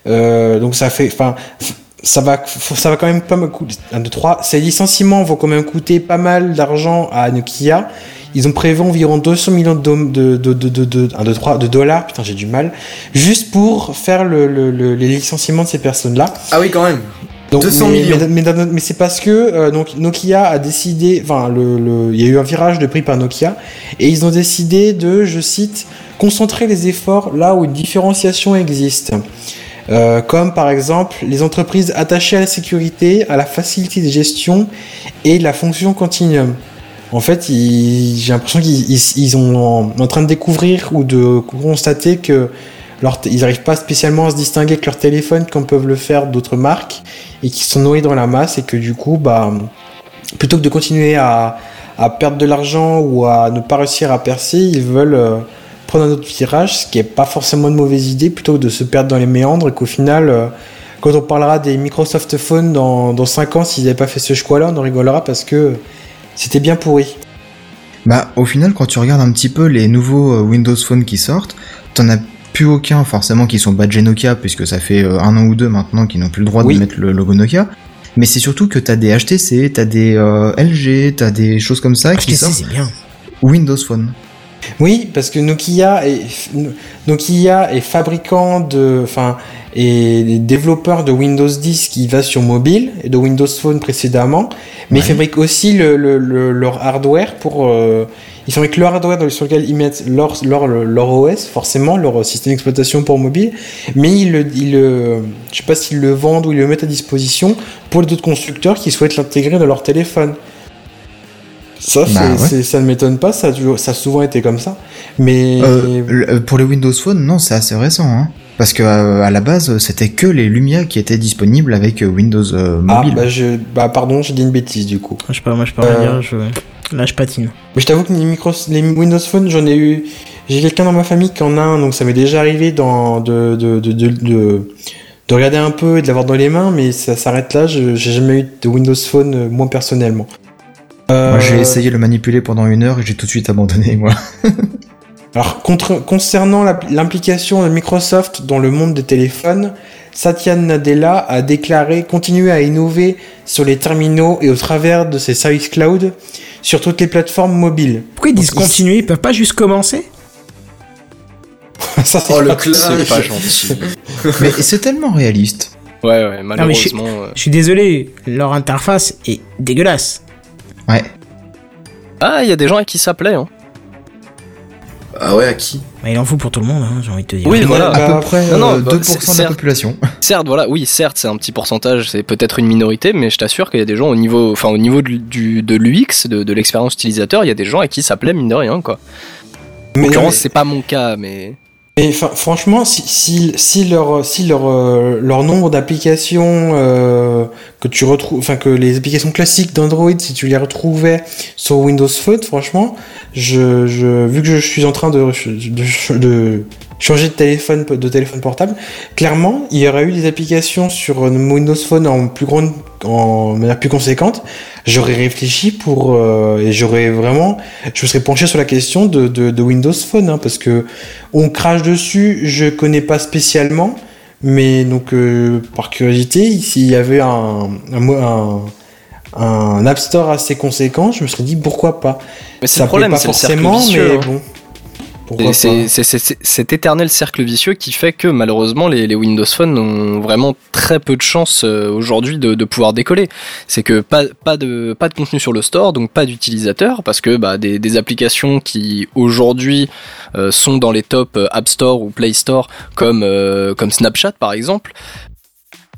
Euh, 0.08 0.60
donc 0.60 0.76
ça 0.76 0.90
fait. 0.90 1.08
Enfin. 1.12 1.36
Ça 2.04 2.22
va, 2.22 2.42
ça 2.46 2.92
va 2.92 2.96
quand 2.96 3.08
même 3.08 3.22
pas 3.22 3.36
me 3.36 3.48
coûter. 3.48 3.76
1, 3.92 4.00
2, 4.00 4.10
3. 4.10 4.40
Ces 4.44 4.60
licenciements 4.62 5.24
vont 5.24 5.36
quand 5.36 5.48
même 5.48 5.64
coûter 5.64 6.00
pas 6.00 6.18
mal 6.20 6.54
d'argent 6.54 7.10
à 7.12 7.30
Nokia. 7.32 7.90
Ils 8.36 8.48
ont 8.48 8.52
prévu 8.52 8.82
environ 8.82 9.18
200 9.18 9.52
millions 9.52 9.74
de, 9.76 9.82
dom- 9.82 10.12
de, 10.12 10.38
de, 10.38 10.54
de, 10.54 10.70
de, 10.70 10.86
de, 10.86 11.10
1, 11.18 11.24
2, 11.24 11.34
3, 11.34 11.58
de 11.58 11.66
dollars. 11.68 12.06
Putain, 12.06 12.24
j'ai 12.24 12.36
du 12.36 12.46
mal. 12.46 12.72
Juste 13.16 13.52
pour 13.52 13.98
faire 13.98 14.24
le, 14.24 14.48
le, 14.48 14.70
le- 14.72 14.94
les 14.96 15.08
licenciements 15.08 15.64
de 15.64 15.68
ces 15.68 15.80
personnes-là. 15.80 16.34
Ah 16.52 16.60
oui, 16.62 16.70
quand 16.70 16.84
même. 16.84 17.02
Donc, 17.52 17.62
200 17.62 17.88
mais, 17.88 18.02
millions. 18.04 18.18
Mais, 18.72 18.80
c'est 18.82 18.96
parce 18.98 19.20
que 19.20 19.30
euh, 19.30 19.72
donc 19.72 19.96
Nokia 19.98 20.46
a 20.48 20.60
décidé, 20.60 21.22
enfin, 21.24 21.48
le, 21.50 21.78
le- 21.78 22.14
il 22.14 22.22
y 22.22 22.26
a 22.26 22.28
eu 22.28 22.38
un 22.38 22.44
virage 22.44 22.78
de 22.80 22.88
prix 22.88 23.02
par 23.02 23.16
Nokia 23.18 23.56
et 24.00 24.10
ils 24.10 24.26
ont 24.26 24.32
décidé 24.32 24.92
de, 24.94 25.24
je 25.24 25.40
cite, 25.40 25.88
concentrer 26.18 26.68
les 26.68 26.88
efforts 26.88 27.34
là 27.36 27.56
où 27.56 27.64
une 27.64 27.74
différenciation 27.74 28.56
existe. 28.56 29.14
Euh, 29.90 30.20
comme 30.22 30.54
par 30.54 30.70
exemple 30.70 31.16
les 31.26 31.42
entreprises 31.42 31.94
attachées 31.96 32.36
à 32.36 32.42
la 32.42 32.48
sécurité, 32.48 33.26
à 33.30 33.38
la 33.38 33.46
facilité 33.46 34.02
de 34.02 34.10
gestion 34.10 34.68
et 35.24 35.40
la 35.40 35.54
fonction 35.54 35.94
continuum. 35.94 36.56
En 37.14 37.22
fait, 37.22 37.46
j'ai 37.50 38.34
l'impression 38.34 38.60
qu'ils 38.60 38.92
ils, 38.92 39.02
ils 39.16 39.30
sont 39.30 39.56
en, 39.56 39.94
en 39.98 40.08
train 40.08 40.22
de 40.24 40.28
découvrir 40.28 40.90
ou 40.92 41.06
de 41.06 41.40
constater 41.40 42.18
que 42.18 42.50
ils 43.26 43.40
n'arrivent 43.42 43.64
pas 43.64 43.76
spécialement 43.76 44.28
à 44.28 44.32
se 44.32 44.36
distinguer 44.36 44.74
avec 44.74 44.86
leur 44.86 44.98
téléphone 44.98 45.46
comme 45.52 45.66
peuvent 45.66 45.88
le 45.88 45.96
faire 45.96 46.28
d'autres 46.28 46.58
marques 46.58 47.02
et 47.44 47.50
qui 47.50 47.64
sont 47.64 47.80
noyés 47.80 48.02
dans 48.02 48.16
la 48.16 48.28
masse 48.28 48.58
et 48.58 48.64
que 48.64 48.78
du 48.78 48.96
coup, 48.96 49.18
bah, 49.18 49.52
plutôt 50.40 50.58
que 50.58 50.62
de 50.64 50.70
continuer 50.70 51.16
à, 51.16 51.58
à 51.98 52.10
perdre 52.10 52.38
de 52.38 52.46
l'argent 52.46 53.00
ou 53.00 53.26
à 53.26 53.50
ne 53.50 53.60
pas 53.60 53.78
réussir 53.78 54.12
à 54.12 54.24
percer, 54.24 54.58
ils 54.58 54.82
veulent 54.82 55.16
euh, 55.16 55.38
prendre 55.88 56.06
un 56.06 56.10
autre 56.10 56.28
virage, 56.28 56.78
ce 56.80 56.88
qui 56.88 57.00
est 57.00 57.04
pas 57.04 57.26
forcément 57.26 57.70
une 57.70 57.76
mauvaise 57.76 58.12
idée, 58.12 58.30
plutôt 58.30 58.54
que 58.54 58.60
de 58.60 58.70
se 58.70 58.84
perdre 58.84 59.10
dans 59.10 59.18
les 59.18 59.26
méandres 59.26 59.70
et 59.70 59.74
qu'au 59.74 59.86
final, 59.86 60.30
euh, 60.30 60.48
quand 61.02 61.14
on 61.16 61.22
parlera 61.22 61.60
des 61.60 61.78
Microsoft 61.78 62.38
Phone 62.38 62.74
dans, 62.74 63.14
dans 63.14 63.26
5 63.26 63.56
ans, 63.56 63.64
s'ils 63.64 63.86
n'avaient 63.86 63.96
pas 63.96 64.08
fait 64.08 64.20
ce 64.20 64.34
choix-là, 64.34 64.72
on 64.74 64.78
en 64.78 64.82
rigolera 64.82 65.24
parce 65.24 65.44
que 65.44 65.76
c'était 66.36 66.60
bien 66.60 66.76
pourri. 66.76 67.16
Bah, 68.06 68.30
au 68.36 68.46
final, 68.46 68.74
quand 68.74 68.86
tu 68.86 69.00
regardes 69.00 69.22
un 69.22 69.32
petit 69.32 69.50
peu 69.50 69.66
les 69.66 69.88
nouveaux 69.88 70.34
euh, 70.34 70.42
Windows 70.42 70.76
Phone 70.76 71.04
qui 71.04 71.18
sortent, 71.18 71.56
t'en 71.94 72.10
as 72.10 72.18
plus 72.58 72.66
aucun 72.66 73.04
forcément 73.04 73.46
qui 73.46 73.60
sont 73.60 73.72
badgés 73.72 74.02
Nokia, 74.02 74.34
puisque 74.36 74.66
ça 74.66 74.80
fait 74.80 75.04
euh, 75.04 75.20
un 75.20 75.38
an 75.38 75.46
ou 75.46 75.54
deux 75.54 75.70
maintenant 75.70 76.08
qu'ils 76.08 76.20
n'ont 76.22 76.30
plus 76.30 76.40
le 76.40 76.48
droit 76.48 76.64
Oui. 76.64 76.74
de 76.74 76.80
mettre 76.80 76.96
le 76.98 77.12
logo 77.12 77.36
Nokia. 77.36 77.68
Mais 78.16 78.26
c'est 78.26 78.40
surtout 78.40 78.68
que 78.68 78.80
t'as 78.80 78.96
des 78.96 79.16
HTC, 79.16 79.72
t'as 79.74 79.86
des 79.86 80.16
euh, 80.16 80.52
LG, 80.58 81.16
t'as 81.18 81.30
des 81.30 81.60
choses 81.60 81.80
comme 81.82 81.96
ça 81.96 82.16
qui 82.16 82.32
HTC, 82.32 82.36
sortent 82.38 82.54
c'est 82.54 82.68
bien. 82.70 82.90
Windows 83.44 83.78
Phone. 83.78 84.12
Oui, 84.80 85.08
parce 85.14 85.30
que 85.30 85.38
Nokia 85.38 86.08
est, 86.08 86.22
Nokia 87.06 87.72
est 87.76 87.80
fabricant 87.82 88.60
de, 88.60 89.02
enfin, 89.04 89.38
et 89.76 90.40
développeur 90.40 91.04
de 91.04 91.12
Windows 91.12 91.48
10 91.48 91.90
qui 91.90 92.08
va 92.08 92.24
sur 92.24 92.42
mobile 92.42 92.92
et 93.04 93.10
de 93.10 93.18
Windows 93.18 93.46
Phone 93.48 93.80
précédemment, 93.80 94.50
mais 94.90 94.98
ils 94.98 95.02
Ouais. 95.04 95.08
fabriquent 95.10 95.38
aussi 95.38 95.74
le, 95.74 95.96
le- 95.96 96.18
le- 96.18 96.52
leur 96.52 96.84
hardware 96.84 97.36
pour, 97.36 97.68
euh, 97.68 98.06
ils 98.48 98.54
fabriquent 98.54 98.78
leur 98.78 98.94
hardware 98.94 99.32
sur 99.32 99.46
lequel 99.46 99.70
ils 99.70 99.76
mettent 99.76 100.04
leur, 100.08 100.34
leur, 100.46 100.68
leur 100.68 101.10
OS, 101.10 101.46
forcément, 101.46 101.98
leur 101.98 102.24
système 102.26 102.54
d'exploitation 102.54 103.04
pour 103.04 103.20
mobile, 103.20 103.52
mais 103.96 104.12
ils 104.18 104.32
le, 104.32 104.46
ils 104.56 104.72
le, 104.72 105.18
je 105.52 105.58
sais 105.58 105.64
pas 105.64 105.76
s'ils 105.76 106.00
le 106.00 106.12
vendent 106.14 106.46
ou 106.46 106.52
ils 106.54 106.58
le 106.58 106.68
mettent 106.68 106.84
à 106.84 106.88
disposition 106.88 107.56
pour 107.90 108.02
les 108.02 108.14
autres 108.14 108.22
constructeurs 108.22 108.76
qui 108.76 108.92
souhaitent 108.92 109.18
l'intégrer 109.18 109.60
dans 109.60 109.66
leur 109.66 109.84
téléphone. 109.84 110.34
Ça, 111.80 112.06
Bah 112.12 112.22
ouais. 112.32 112.64
ça 112.64 112.82
ne 112.82 112.86
m'étonne 112.88 113.20
pas, 113.20 113.32
ça 113.32 113.48
a, 113.48 113.52
toujours- 113.52 113.78
ça 113.80 113.92
a 113.92 113.94
souvent 113.94 114.24
été 114.24 114.42
comme 114.42 114.58
ça. 114.58 114.78
Mais 115.20 115.60
Euh, 115.64 116.02
le- 116.08 116.40
pour 116.44 116.58
les 116.58 116.64
Windows 116.64 116.92
Phone, 116.92 117.24
non, 117.24 117.38
c'est 117.38 117.54
assez 117.54 117.76
récent, 117.76 118.06
hein. 118.08 118.30
Parce 118.58 118.74
que 118.74 118.82
euh, 118.82 119.22
à 119.22 119.30
la 119.30 119.40
base, 119.42 119.78
c'était 119.78 120.10
que 120.10 120.26
les 120.26 120.46
Lumia 120.50 120.86
qui 120.86 120.98
étaient 120.98 121.20
disponibles 121.20 121.76
avec 121.76 122.02
euh, 122.02 122.08
Windows 122.08 122.44
euh, 122.56 122.82
ah, 122.88 122.96
mobile. 122.96 123.14
bah, 123.16 123.28
je, 123.28 123.58
bah 123.76 123.90
pardon, 123.90 124.24
j'ai 124.24 124.34
dit 124.34 124.42
une 124.42 124.50
bêtise 124.50 124.88
du 124.88 124.98
coup. 124.98 125.16
Je 125.30 125.36
sais 125.36 125.42
pas, 125.42 125.54
moi 125.54 125.66
je 125.66 125.74
peux 125.74 125.84
rien 125.84 125.92
Euh. 125.92 126.20
dire. 126.20 126.22
Je... 126.24 126.38
Là, 126.94 127.06
je 127.06 127.14
patine. 127.14 127.50
Mais 127.76 127.82
je 127.82 127.86
t'avoue 127.86 128.04
que 128.04 128.14
les, 128.14 128.24
micros, 128.24 128.52
les 128.70 128.82
Windows 128.82 129.20
Phone, 129.20 129.50
j'en 129.50 129.66
ai 129.66 129.76
eu. 129.76 130.06
J'ai 130.50 130.62
quelqu'un 130.62 130.86
dans 130.86 130.94
ma 130.94 131.04
famille 131.04 131.32
qui 131.32 131.44
en 131.44 131.58
a 131.58 131.62
un, 131.62 131.80
donc 131.80 131.94
ça 131.94 132.06
m'est 132.06 132.14
déjà 132.14 132.40
arrivé 132.40 132.72
dans, 132.72 133.20
de, 133.20 133.58
de, 133.60 133.80
de, 133.82 133.92
de, 133.92 134.08
de, 134.08 134.72
de 135.28 135.36
regarder 135.36 135.58
un 135.58 135.72
peu 135.72 135.98
et 135.98 136.02
de 136.02 136.08
l'avoir 136.08 136.24
dans 136.24 136.36
les 136.36 136.48
mains, 136.50 136.72
mais 136.72 136.94
ça 136.94 137.18
s'arrête 137.18 137.54
là. 137.54 137.68
Je- 137.68 137.96
J'ai 137.96 138.12
jamais 138.14 138.40
eu 138.40 138.48
de 138.62 138.68
Windows 138.70 138.96
Phone, 138.96 139.36
euh, 139.36 139.50
moi 139.50 139.70
personnellement. 139.70 140.28
Euh, 141.12 141.32
Moi, 141.32 141.40
j'ai 141.40 141.60
essayé 141.60 141.88
de 141.88 141.94
le 141.94 142.00
manipuler 142.00 142.42
pendant 142.42 142.66
une 142.68 142.84
heure 142.84 143.00
et 143.00 143.04
j'ai 143.04 143.16
tout 143.16 143.26
de 143.26 143.32
suite 143.32 143.50
abandonné, 143.50 143.96
moi. 143.98 144.12
Alors, 145.36 145.62
contre- 145.62 146.04
concernant 146.04 146.64
l'implication 146.90 147.62
de 147.64 147.70
Microsoft 147.70 148.46
dans 148.46 148.58
le 148.60 148.72
monde 148.72 148.94
des 148.94 149.04
téléphones, 149.04 149.74
Satya 150.12 150.56
Nadella 150.56 151.18
a 151.30 151.42
déclaré 151.42 152.04
continuer 152.04 152.50
à 152.52 152.62
innover 152.62 153.18
sur 153.46 153.64
les 153.64 153.78
terminaux 153.78 154.40
et 154.42 154.50
au 154.50 154.56
travers 154.56 155.08
de 155.08 155.18
ses 155.20 155.34
services 155.36 155.70
cloud 155.70 156.12
sur 156.68 156.82
toutes 156.82 157.00
les 157.00 157.08
plateformes 157.08 157.54
mobiles. 157.54 158.04
Pourquoi 158.14 158.32
ils 158.32 158.36
disent 158.36 158.50
Donc, 158.50 158.64
continuer 158.64 158.98
Ils 158.98 159.06
peuvent 159.06 159.22
pas 159.22 159.32
juste 159.32 159.54
commencer? 159.54 160.06
Ça, 162.04 162.20
c'est 162.20 162.34
Oh 162.34 162.42
le 162.42 162.50
pas- 162.50 162.58
C'est 162.60 163.08
pas 163.08 163.22
gentil. 163.22 163.70
Mais 164.42 164.52
c'est 164.52 164.80
tellement 164.80 165.12
réaliste. 165.14 165.78
Ouais, 166.04 166.10
ouais, 166.26 166.30
mais 166.30 166.38
je- 166.40 166.44
malheureusement. 166.44 167.06
euh. 167.08 167.28
Je 167.36 167.40
suis 167.42 167.52
désolé, 167.52 168.14
leur 168.28 168.52
interface 168.54 169.16
est 169.28 169.40
dégueulasse. 169.60 170.24
Ouais. 170.90 171.04
Ah, 172.20 172.44
il 172.44 172.50
y 172.50 172.52
a 172.52 172.56
des 172.58 172.68
gens 172.68 172.76
à 172.78 172.84
qui 172.84 172.98
ça 172.98 173.14
plaît. 173.14 173.34
Hein. 173.36 173.48
Ah 175.20 175.36
ouais, 175.36 175.46
à 175.48 175.54
qui 175.54 175.82
Bah, 176.04 176.10
il 176.10 176.18
en 176.20 176.26
faut 176.26 176.38
pour 176.38 176.52
tout 176.52 176.60
le 176.60 176.66
monde, 176.66 176.84
hein, 176.84 177.02
j'ai 177.02 177.12
envie 177.12 177.24
de 177.24 177.28
te 177.28 177.36
dire. 177.36 177.48
Oui, 177.48 177.62
voilà. 177.62 177.90
À 177.90 178.08
Bah, 178.08 178.14
peu 178.16 178.20
près 178.28 178.46
non, 178.52 178.58
non, 178.58 178.74
euh, 178.76 178.80
bah, 178.80 178.92
2% 178.92 179.04
c'est- 179.04 179.14
de 179.20 179.28
la 179.28 179.34
certes. 179.34 179.50
population. 179.50 179.98
Certes, 180.22 180.48
voilà, 180.48 180.70
oui, 180.70 180.86
certes, 180.86 181.18
c'est 181.18 181.28
un 181.28 181.38
petit 181.38 181.52
pourcentage, 181.52 182.10
c'est 182.10 182.24
peut-être 182.24 182.60
une 182.60 182.68
minorité, 182.68 183.14
mais 183.14 183.30
je 183.30 183.38
t'assure 183.38 183.70
qu'il 183.72 183.80
y 183.80 183.84
a 183.84 183.86
des 183.86 183.96
gens 183.96 184.08
au 184.10 184.16
niveau, 184.16 184.52
enfin 184.52 184.70
au 184.70 184.78
niveau 184.78 185.02
de, 185.02 185.18
du, 185.18 185.62
de 185.64 185.76
l'UX, 185.76 186.28
de, 186.28 186.44
de 186.44 186.54
l'expérience 186.54 186.94
utilisateur, 186.94 187.44
il 187.44 187.48
y 187.48 187.52
a 187.52 187.56
des 187.56 187.66
gens 187.66 187.80
à 187.80 187.88
qui 187.88 188.02
ça 188.04 188.18
plaît 188.18 188.34
mine 188.34 188.50
de 188.50 188.56
rien, 188.56 188.82
quoi. 188.82 188.96
En 189.96 190.00
Mais- 190.00 190.04
l'occurrence, 190.08 190.36
c'est 190.36 190.50
pas 190.50 190.64
mon 190.64 190.82
cas, 190.82 191.16
mais 191.18 191.54
Mais 191.98 192.12
franchement, 192.12 192.86
si, 192.86 193.54
si, 193.58 193.86
leur, 193.86 194.24
si 194.24 194.46
leur, 194.46 194.70
euh, 194.70 195.20
leur 195.20 195.42
nombre 195.42 195.72
d'applications 195.72 196.74
euh, 196.76 197.46
que 197.80 197.88
tu 197.88 198.06
retrouves, 198.06 198.38
enfin 198.38 198.56
que 198.56 198.70
les 198.70 198.98
applications 198.98 199.32
classiques 199.32 199.74
d'Android, 199.74 200.12
si 200.20 200.34
tu 200.34 200.46
les 200.46 200.58
retrouvais 200.58 201.24
sur 201.56 201.78
Windows 201.80 202.08
Phone, 202.08 202.44
franchement, 202.44 202.96
je, 203.34 203.88
je, 203.88 204.28
vu 204.28 204.44
que 204.44 204.48
je 204.48 204.58
suis 204.58 204.86
en 204.86 204.92
train 204.92 205.10
de 205.10 206.64
changer 207.00 207.28
de 207.28 207.34
téléphone, 207.34 207.86
de 207.86 208.10
téléphone 208.10 208.42
portable, 208.42 208.76
clairement, 209.16 209.68
il 209.72 209.80
y 209.80 209.88
aurait 209.88 210.04
eu 210.06 210.12
des 210.12 210.26
applications 210.26 210.90
sur 210.90 211.22
Windows 211.22 211.76
Phone 211.76 212.08
en 212.08 212.28
plus 212.28 212.46
grande, 212.46 212.72
en 213.06 213.54
manière 213.56 213.80
plus 213.80 213.90
conséquente. 213.90 214.44
J'aurais 214.86 215.14
réfléchi 215.14 215.72
pour 215.72 216.16
euh, 216.16 216.60
et 216.60 216.72
j'aurais 216.72 217.10
vraiment, 217.10 217.58
je 217.94 218.04
me 218.04 218.08
serais 218.08 218.24
penché 218.24 218.48
sur 218.48 218.58
la 218.58 218.66
question 218.66 219.06
de, 219.06 219.28
de, 219.28 219.52
de 219.52 219.62
Windows 219.62 219.94
Phone, 219.94 220.30
hein, 220.30 220.38
parce 220.38 220.58
que 220.58 220.86
on 221.34 221.50
crache 221.50 221.84
dessus, 221.84 222.40
je 222.44 222.66
connais 222.68 223.02
pas 223.02 223.20
spécialement, 223.20 223.96
mais 224.42 224.84
donc 224.84 225.14
euh, 225.14 225.62
par 225.76 225.90
curiosité, 225.90 226.52
s'il 226.60 226.86
y 226.90 226.96
avait 226.96 227.20
un, 227.20 227.70
un, 227.94 228.10
un, 228.10 228.62
un 229.36 229.86
App 229.86 230.00
Store 230.00 230.30
assez 230.32 230.56
conséquent, 230.56 231.12
je 231.12 231.24
me 231.24 231.28
serais 231.28 231.44
dit 231.44 231.56
pourquoi 231.56 232.00
pas. 232.00 232.18
mais 232.62 232.68
c'est 232.68 232.78
Ça 232.80 232.84
le 232.86 232.88
problème, 232.88 233.12
pas 233.12 233.18
forcément, 233.20 233.78
vicieux. 233.78 234.08
mais 234.10 234.16
hein. 234.16 234.22
bon. 234.26 234.42
C'est 235.54 235.88
cet 235.88 236.74
éternel 236.74 237.10
cercle 237.10 237.44
vicieux 237.44 237.74
qui 237.74 237.92
fait 237.92 238.14
que 238.14 238.28
malheureusement 238.28 238.88
les, 238.88 239.08
les 239.08 239.16
Windows 239.16 239.46
Phone 239.46 239.78
ont 239.78 240.20
vraiment 240.20 240.56
très 240.72 241.00
peu 241.00 241.16
de 241.16 241.22
chance 241.22 241.64
euh, 241.64 241.90
aujourd'hui 241.90 242.38
de, 242.38 242.54
de 242.54 242.66
pouvoir 242.66 242.94
décoller. 242.94 243.28
C'est 243.68 243.84
que 243.84 244.00
pas, 244.02 244.24
pas, 244.44 244.58
de, 244.58 244.96
pas 244.98 245.10
de 245.10 245.14
contenu 245.14 245.40
sur 245.40 245.54
le 245.54 245.62
store, 245.62 245.94
donc 245.94 246.12
pas 246.12 246.26
d'utilisateurs, 246.26 247.04
parce 247.04 247.22
que 247.22 247.36
bah, 247.36 247.58
des, 247.58 247.80
des 247.80 247.98
applications 247.98 248.60
qui 248.60 249.08
aujourd'hui 249.16 249.90
euh, 250.36 250.52
sont 250.52 250.78
dans 250.78 250.92
les 250.92 251.04
top 251.04 251.36
euh, 251.36 251.48
App 251.52 251.68
Store 251.68 252.02
ou 252.02 252.10
Play 252.10 252.34
Store, 252.34 252.68
comme, 252.96 253.24
euh, 253.24 253.76
comme 253.76 253.92
Snapchat 253.92 254.34
par 254.34 254.54
exemple, 254.54 254.94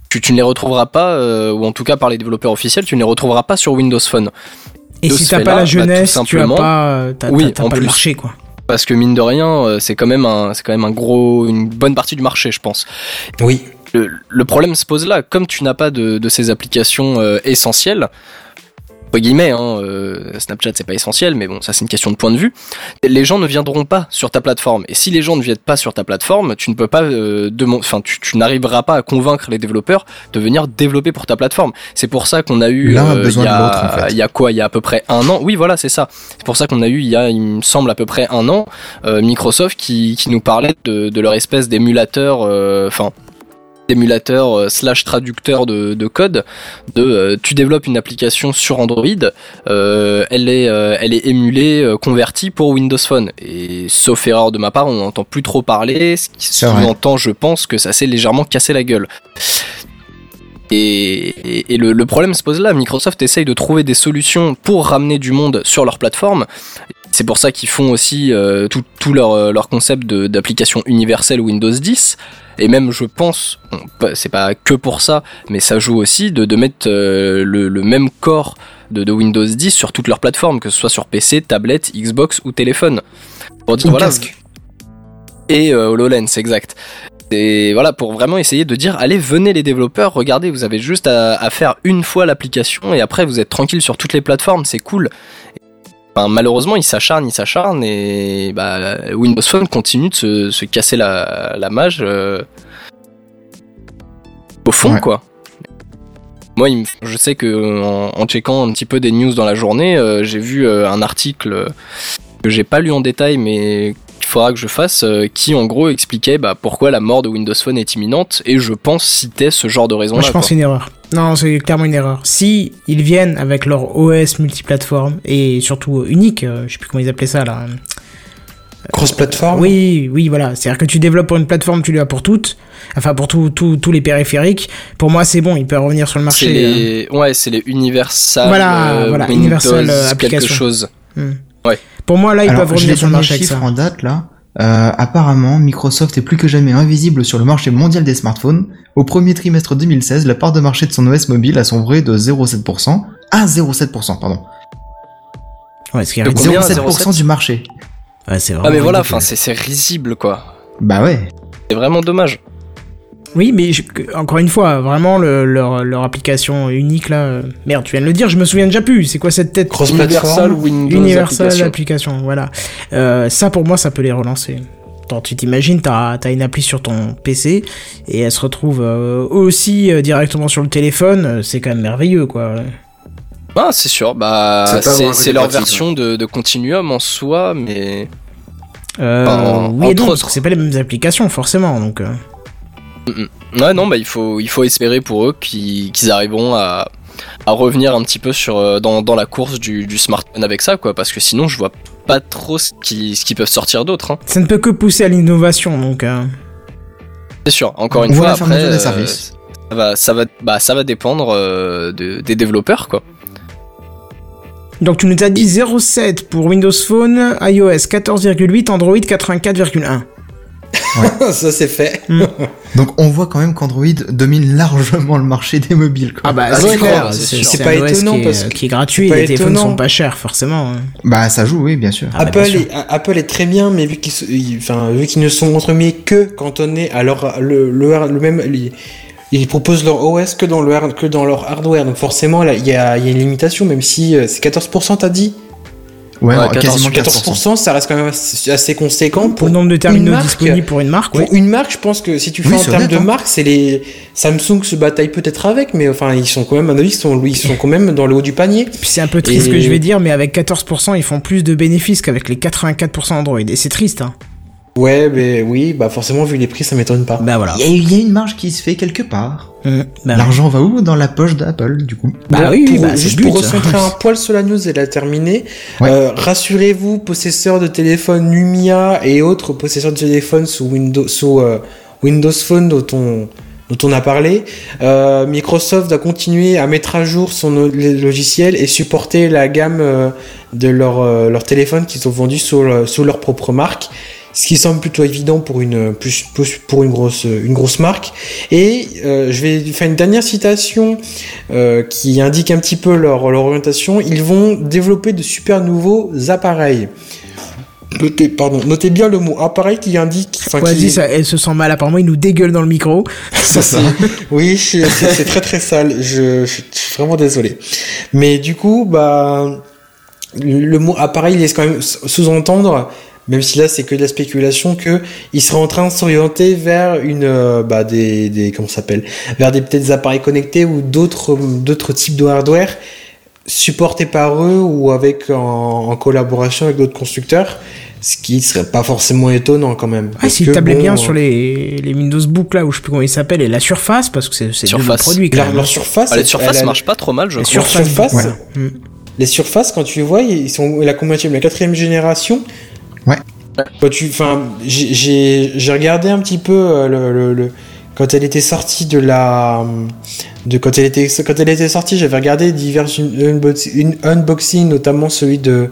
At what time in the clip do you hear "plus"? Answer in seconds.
55.24-55.42, 126.80-126.88, 146.22-146.38, 168.82-169.06, 261.22-261.44, 295.94-296.24, 296.34-296.60, 342.82-342.92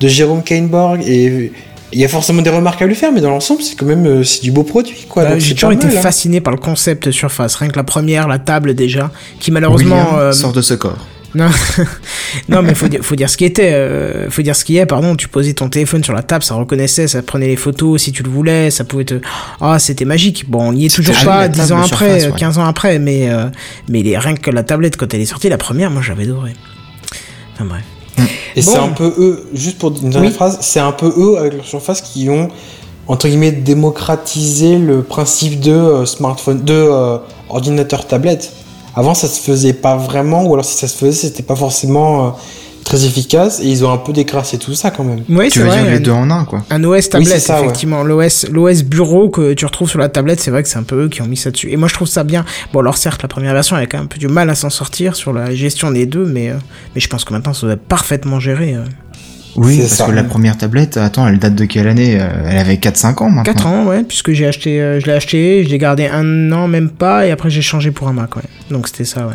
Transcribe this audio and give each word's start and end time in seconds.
de 0.00 0.08
Jérôme 0.08 0.42
Kainborg 0.44 1.02
et 1.06 1.50
il 1.92 2.00
y 2.00 2.04
a 2.04 2.08
forcément 2.08 2.42
des 2.42 2.50
remarques 2.50 2.82
à 2.82 2.86
lui 2.86 2.94
faire, 2.96 3.12
mais 3.12 3.20
dans 3.20 3.30
l'ensemble, 3.30 3.62
c'est 3.62 3.76
quand 3.76 3.86
même 3.86 4.06
euh, 4.06 4.22
c'est 4.24 4.42
du 4.42 4.50
beau 4.52 4.62
produit, 4.64 5.06
quoi. 5.08 5.24
Bah, 5.24 5.38
J'ai 5.38 5.54
toujours 5.54 5.72
été 5.72 5.86
mal, 5.86 5.96
hein. 5.96 6.00
fasciné 6.00 6.40
par 6.40 6.52
le 6.52 6.58
concept 6.60 7.10
Surface, 7.10 7.54
rien 7.56 7.68
que 7.68 7.76
la 7.76 7.84
première, 7.84 8.26
la 8.28 8.38
table 8.38 8.74
déjà, 8.74 9.10
qui 9.40 9.50
malheureusement... 9.50 9.96
William 10.10 10.18
euh, 10.18 10.32
sort 10.32 10.52
de 10.52 10.62
ce 10.62 10.74
corps. 10.74 10.98
Non, 11.34 11.48
non, 12.48 12.62
mais 12.62 12.74
faut 12.74 12.86
dire, 12.88 13.00
faut 13.02 13.16
dire 13.16 13.28
ce 13.28 13.36
qui 13.36 13.44
était, 13.44 13.72
euh, 13.72 14.30
faut 14.30 14.42
dire 14.42 14.54
ce 14.54 14.64
qui 14.64 14.76
est. 14.76 14.86
Pardon, 14.86 15.16
tu 15.16 15.28
posais 15.28 15.52
ton 15.52 15.68
téléphone 15.68 16.04
sur 16.04 16.12
la 16.12 16.22
table, 16.22 16.44
ça 16.44 16.54
reconnaissait, 16.54 17.08
ça 17.08 17.22
prenait 17.22 17.48
les 17.48 17.56
photos 17.56 18.02
si 18.02 18.12
tu 18.12 18.22
le 18.22 18.30
voulais, 18.30 18.70
ça 18.70 18.84
pouvait 18.84 19.04
te, 19.04 19.20
ah, 19.60 19.78
c'était 19.78 20.04
magique. 20.04 20.48
Bon, 20.48 20.68
on 20.68 20.72
n'y 20.72 20.86
est 20.86 20.94
toujours 20.94 21.16
pas 21.24 21.40
la 21.42 21.48
10 21.48 21.72
ans 21.72 21.82
après, 21.82 22.20
Surface, 22.20 22.32
ouais. 22.34 22.38
15 22.38 22.58
ans 22.58 22.64
après, 22.66 22.98
mais 22.98 23.28
euh, 23.30 23.46
mais 23.88 24.02
les, 24.02 24.16
rien 24.16 24.34
que 24.34 24.50
la 24.50 24.62
tablette 24.62 24.96
quand 24.96 25.12
elle 25.12 25.20
est 25.20 25.26
sortie, 25.26 25.48
la 25.48 25.58
première, 25.58 25.90
moi 25.90 26.02
j'avais 26.02 26.22
adoré. 26.24 26.52
Enfin 27.54 27.64
bref. 27.64 27.82
Et 28.56 28.62
Bon. 28.62 28.70
c'est 28.70 28.78
un 28.78 28.88
peu 28.88 29.12
eux, 29.18 29.48
juste 29.54 29.78
pour 29.78 29.90
une 29.90 30.10
dernière 30.10 30.30
Oui. 30.30 30.34
phrase, 30.36 30.58
c'est 30.60 30.78
un 30.78 30.92
peu 30.92 31.12
eux 31.16 31.38
avec 31.38 31.54
leur 31.54 31.64
surface 31.64 32.00
qui 32.00 32.28
ont 32.30 32.48
entre 33.08 33.26
guillemets 33.28 33.50
démocratisé 33.52 34.78
le 34.78 35.02
principe 35.02 35.60
de 35.60 35.72
euh, 35.72 36.06
smartphone, 36.06 36.62
de 36.64 36.72
euh, 36.72 37.18
ordinateur 37.48 38.06
tablette. 38.06 38.52
Avant 38.96 39.14
ça 39.14 39.28
se 39.28 39.40
faisait 39.40 39.72
pas 39.72 39.96
vraiment, 39.96 40.44
ou 40.44 40.52
alors 40.54 40.64
si 40.64 40.76
ça 40.76 40.88
se 40.88 40.96
faisait 40.96 41.12
c'était 41.28 41.42
pas 41.42 41.56
forcément 41.56 42.26
euh, 42.26 42.30
très 42.84 43.04
efficace 43.06 43.60
et 43.60 43.64
ils 43.66 43.84
ont 43.84 43.90
un 43.92 43.96
peu 43.96 44.12
décrassé 44.12 44.58
tout 44.58 44.74
ça 44.74 44.90
quand 44.90 45.04
même. 45.04 45.24
Oui, 45.30 45.48
Tu 45.48 45.58
c'est 45.58 45.60
veux 45.60 45.70
vrai. 45.70 45.80
dire 45.82 45.90
les 45.90 45.96
un- 45.96 46.00
deux 46.00 46.10
en 46.10 46.30
un, 46.30 46.44
quoi. 46.44 46.62
Un 46.70 46.84
OS 46.84 47.08
tablette, 47.08 47.28
c'est 47.32 47.40
ça, 47.40 47.54
ouais. 47.58 47.64
effectivement. 47.64 48.04
L'OS, 48.04 48.46
l'OS 48.50 48.82
bureau 48.82 49.30
que 49.30 49.54
tu 49.54 49.64
retrouves 49.64 49.88
sur 49.88 49.98
la 49.98 50.10
tablette, 50.10 50.38
c'est 50.40 50.50
vrai 50.50 50.62
que 50.62 50.68
c'est 50.68 50.76
un 50.78 50.82
peu 50.82 51.04
eux 51.04 51.08
qui 51.08 51.22
ont 51.22 51.26
mis 51.26 51.36
ça 51.38 51.50
dessus. 51.50 51.72
Et 51.72 51.76
moi, 51.78 51.88
je 51.88 51.94
trouve 51.94 52.08
ça 52.08 52.24
bien. 52.24 52.44
Bon, 52.74 52.80
alors 52.80 52.98
certes, 52.98 53.22
la 53.22 53.28
première 53.28 53.54
version 53.54 53.74
avait 53.74 53.86
quand 53.86 53.96
même 53.96 54.04
un 54.04 54.08
peu 54.08 54.18
du 54.18 54.28
mal 54.28 54.50
à 54.50 54.54
s'en 54.54 54.68
sortir 54.70 55.16
sur 55.16 55.32
la 55.32 55.54
gestion 55.54 55.90
des 55.92 56.04
deux, 56.04 56.26
mais, 56.26 56.50
euh, 56.50 56.54
mais 56.94 57.00
je 57.00 57.08
pense 57.08 57.24
que 57.24 57.32
maintenant, 57.32 57.54
ça 57.54 57.62
doit 57.62 57.72
être 57.74 57.84
parfaitement 57.86 58.38
géré. 58.38 58.74
euh. 58.74 58.84
Oui, 59.56 59.74
C'est 59.76 59.82
parce 59.82 59.92
ça. 59.94 60.06
que 60.06 60.10
la 60.12 60.24
première 60.24 60.56
tablette, 60.58 60.96
attends, 60.96 61.28
elle 61.28 61.38
date 61.38 61.54
de 61.54 61.64
quelle 61.64 61.86
année 61.88 62.18
Euh, 62.20 62.28
Elle 62.48 62.58
avait 62.58 62.74
4-5 62.76 63.22
ans 63.22 63.30
maintenant. 63.30 63.52
4 63.52 63.66
ans, 63.66 63.84
ouais, 63.86 64.02
puisque 64.02 64.32
j'ai 64.32 64.46
acheté, 64.46 64.80
euh, 64.80 64.98
je 65.00 65.06
l'ai 65.06 65.12
acheté, 65.12 65.62
je 65.64 65.68
l'ai 65.70 65.78
gardé 65.78 66.06
un 66.06 66.50
an, 66.52 66.66
même 66.68 66.90
pas, 66.90 67.26
et 67.26 67.30
après 67.30 67.50
j'ai 67.50 67.62
changé 67.62 67.90
pour 67.92 68.08
un 68.08 68.12
Mac, 68.12 68.34
ouais. 68.36 68.42
Donc 68.70 68.88
c'était 68.88 69.04
ça, 69.04 69.26
ouais. 69.26 69.34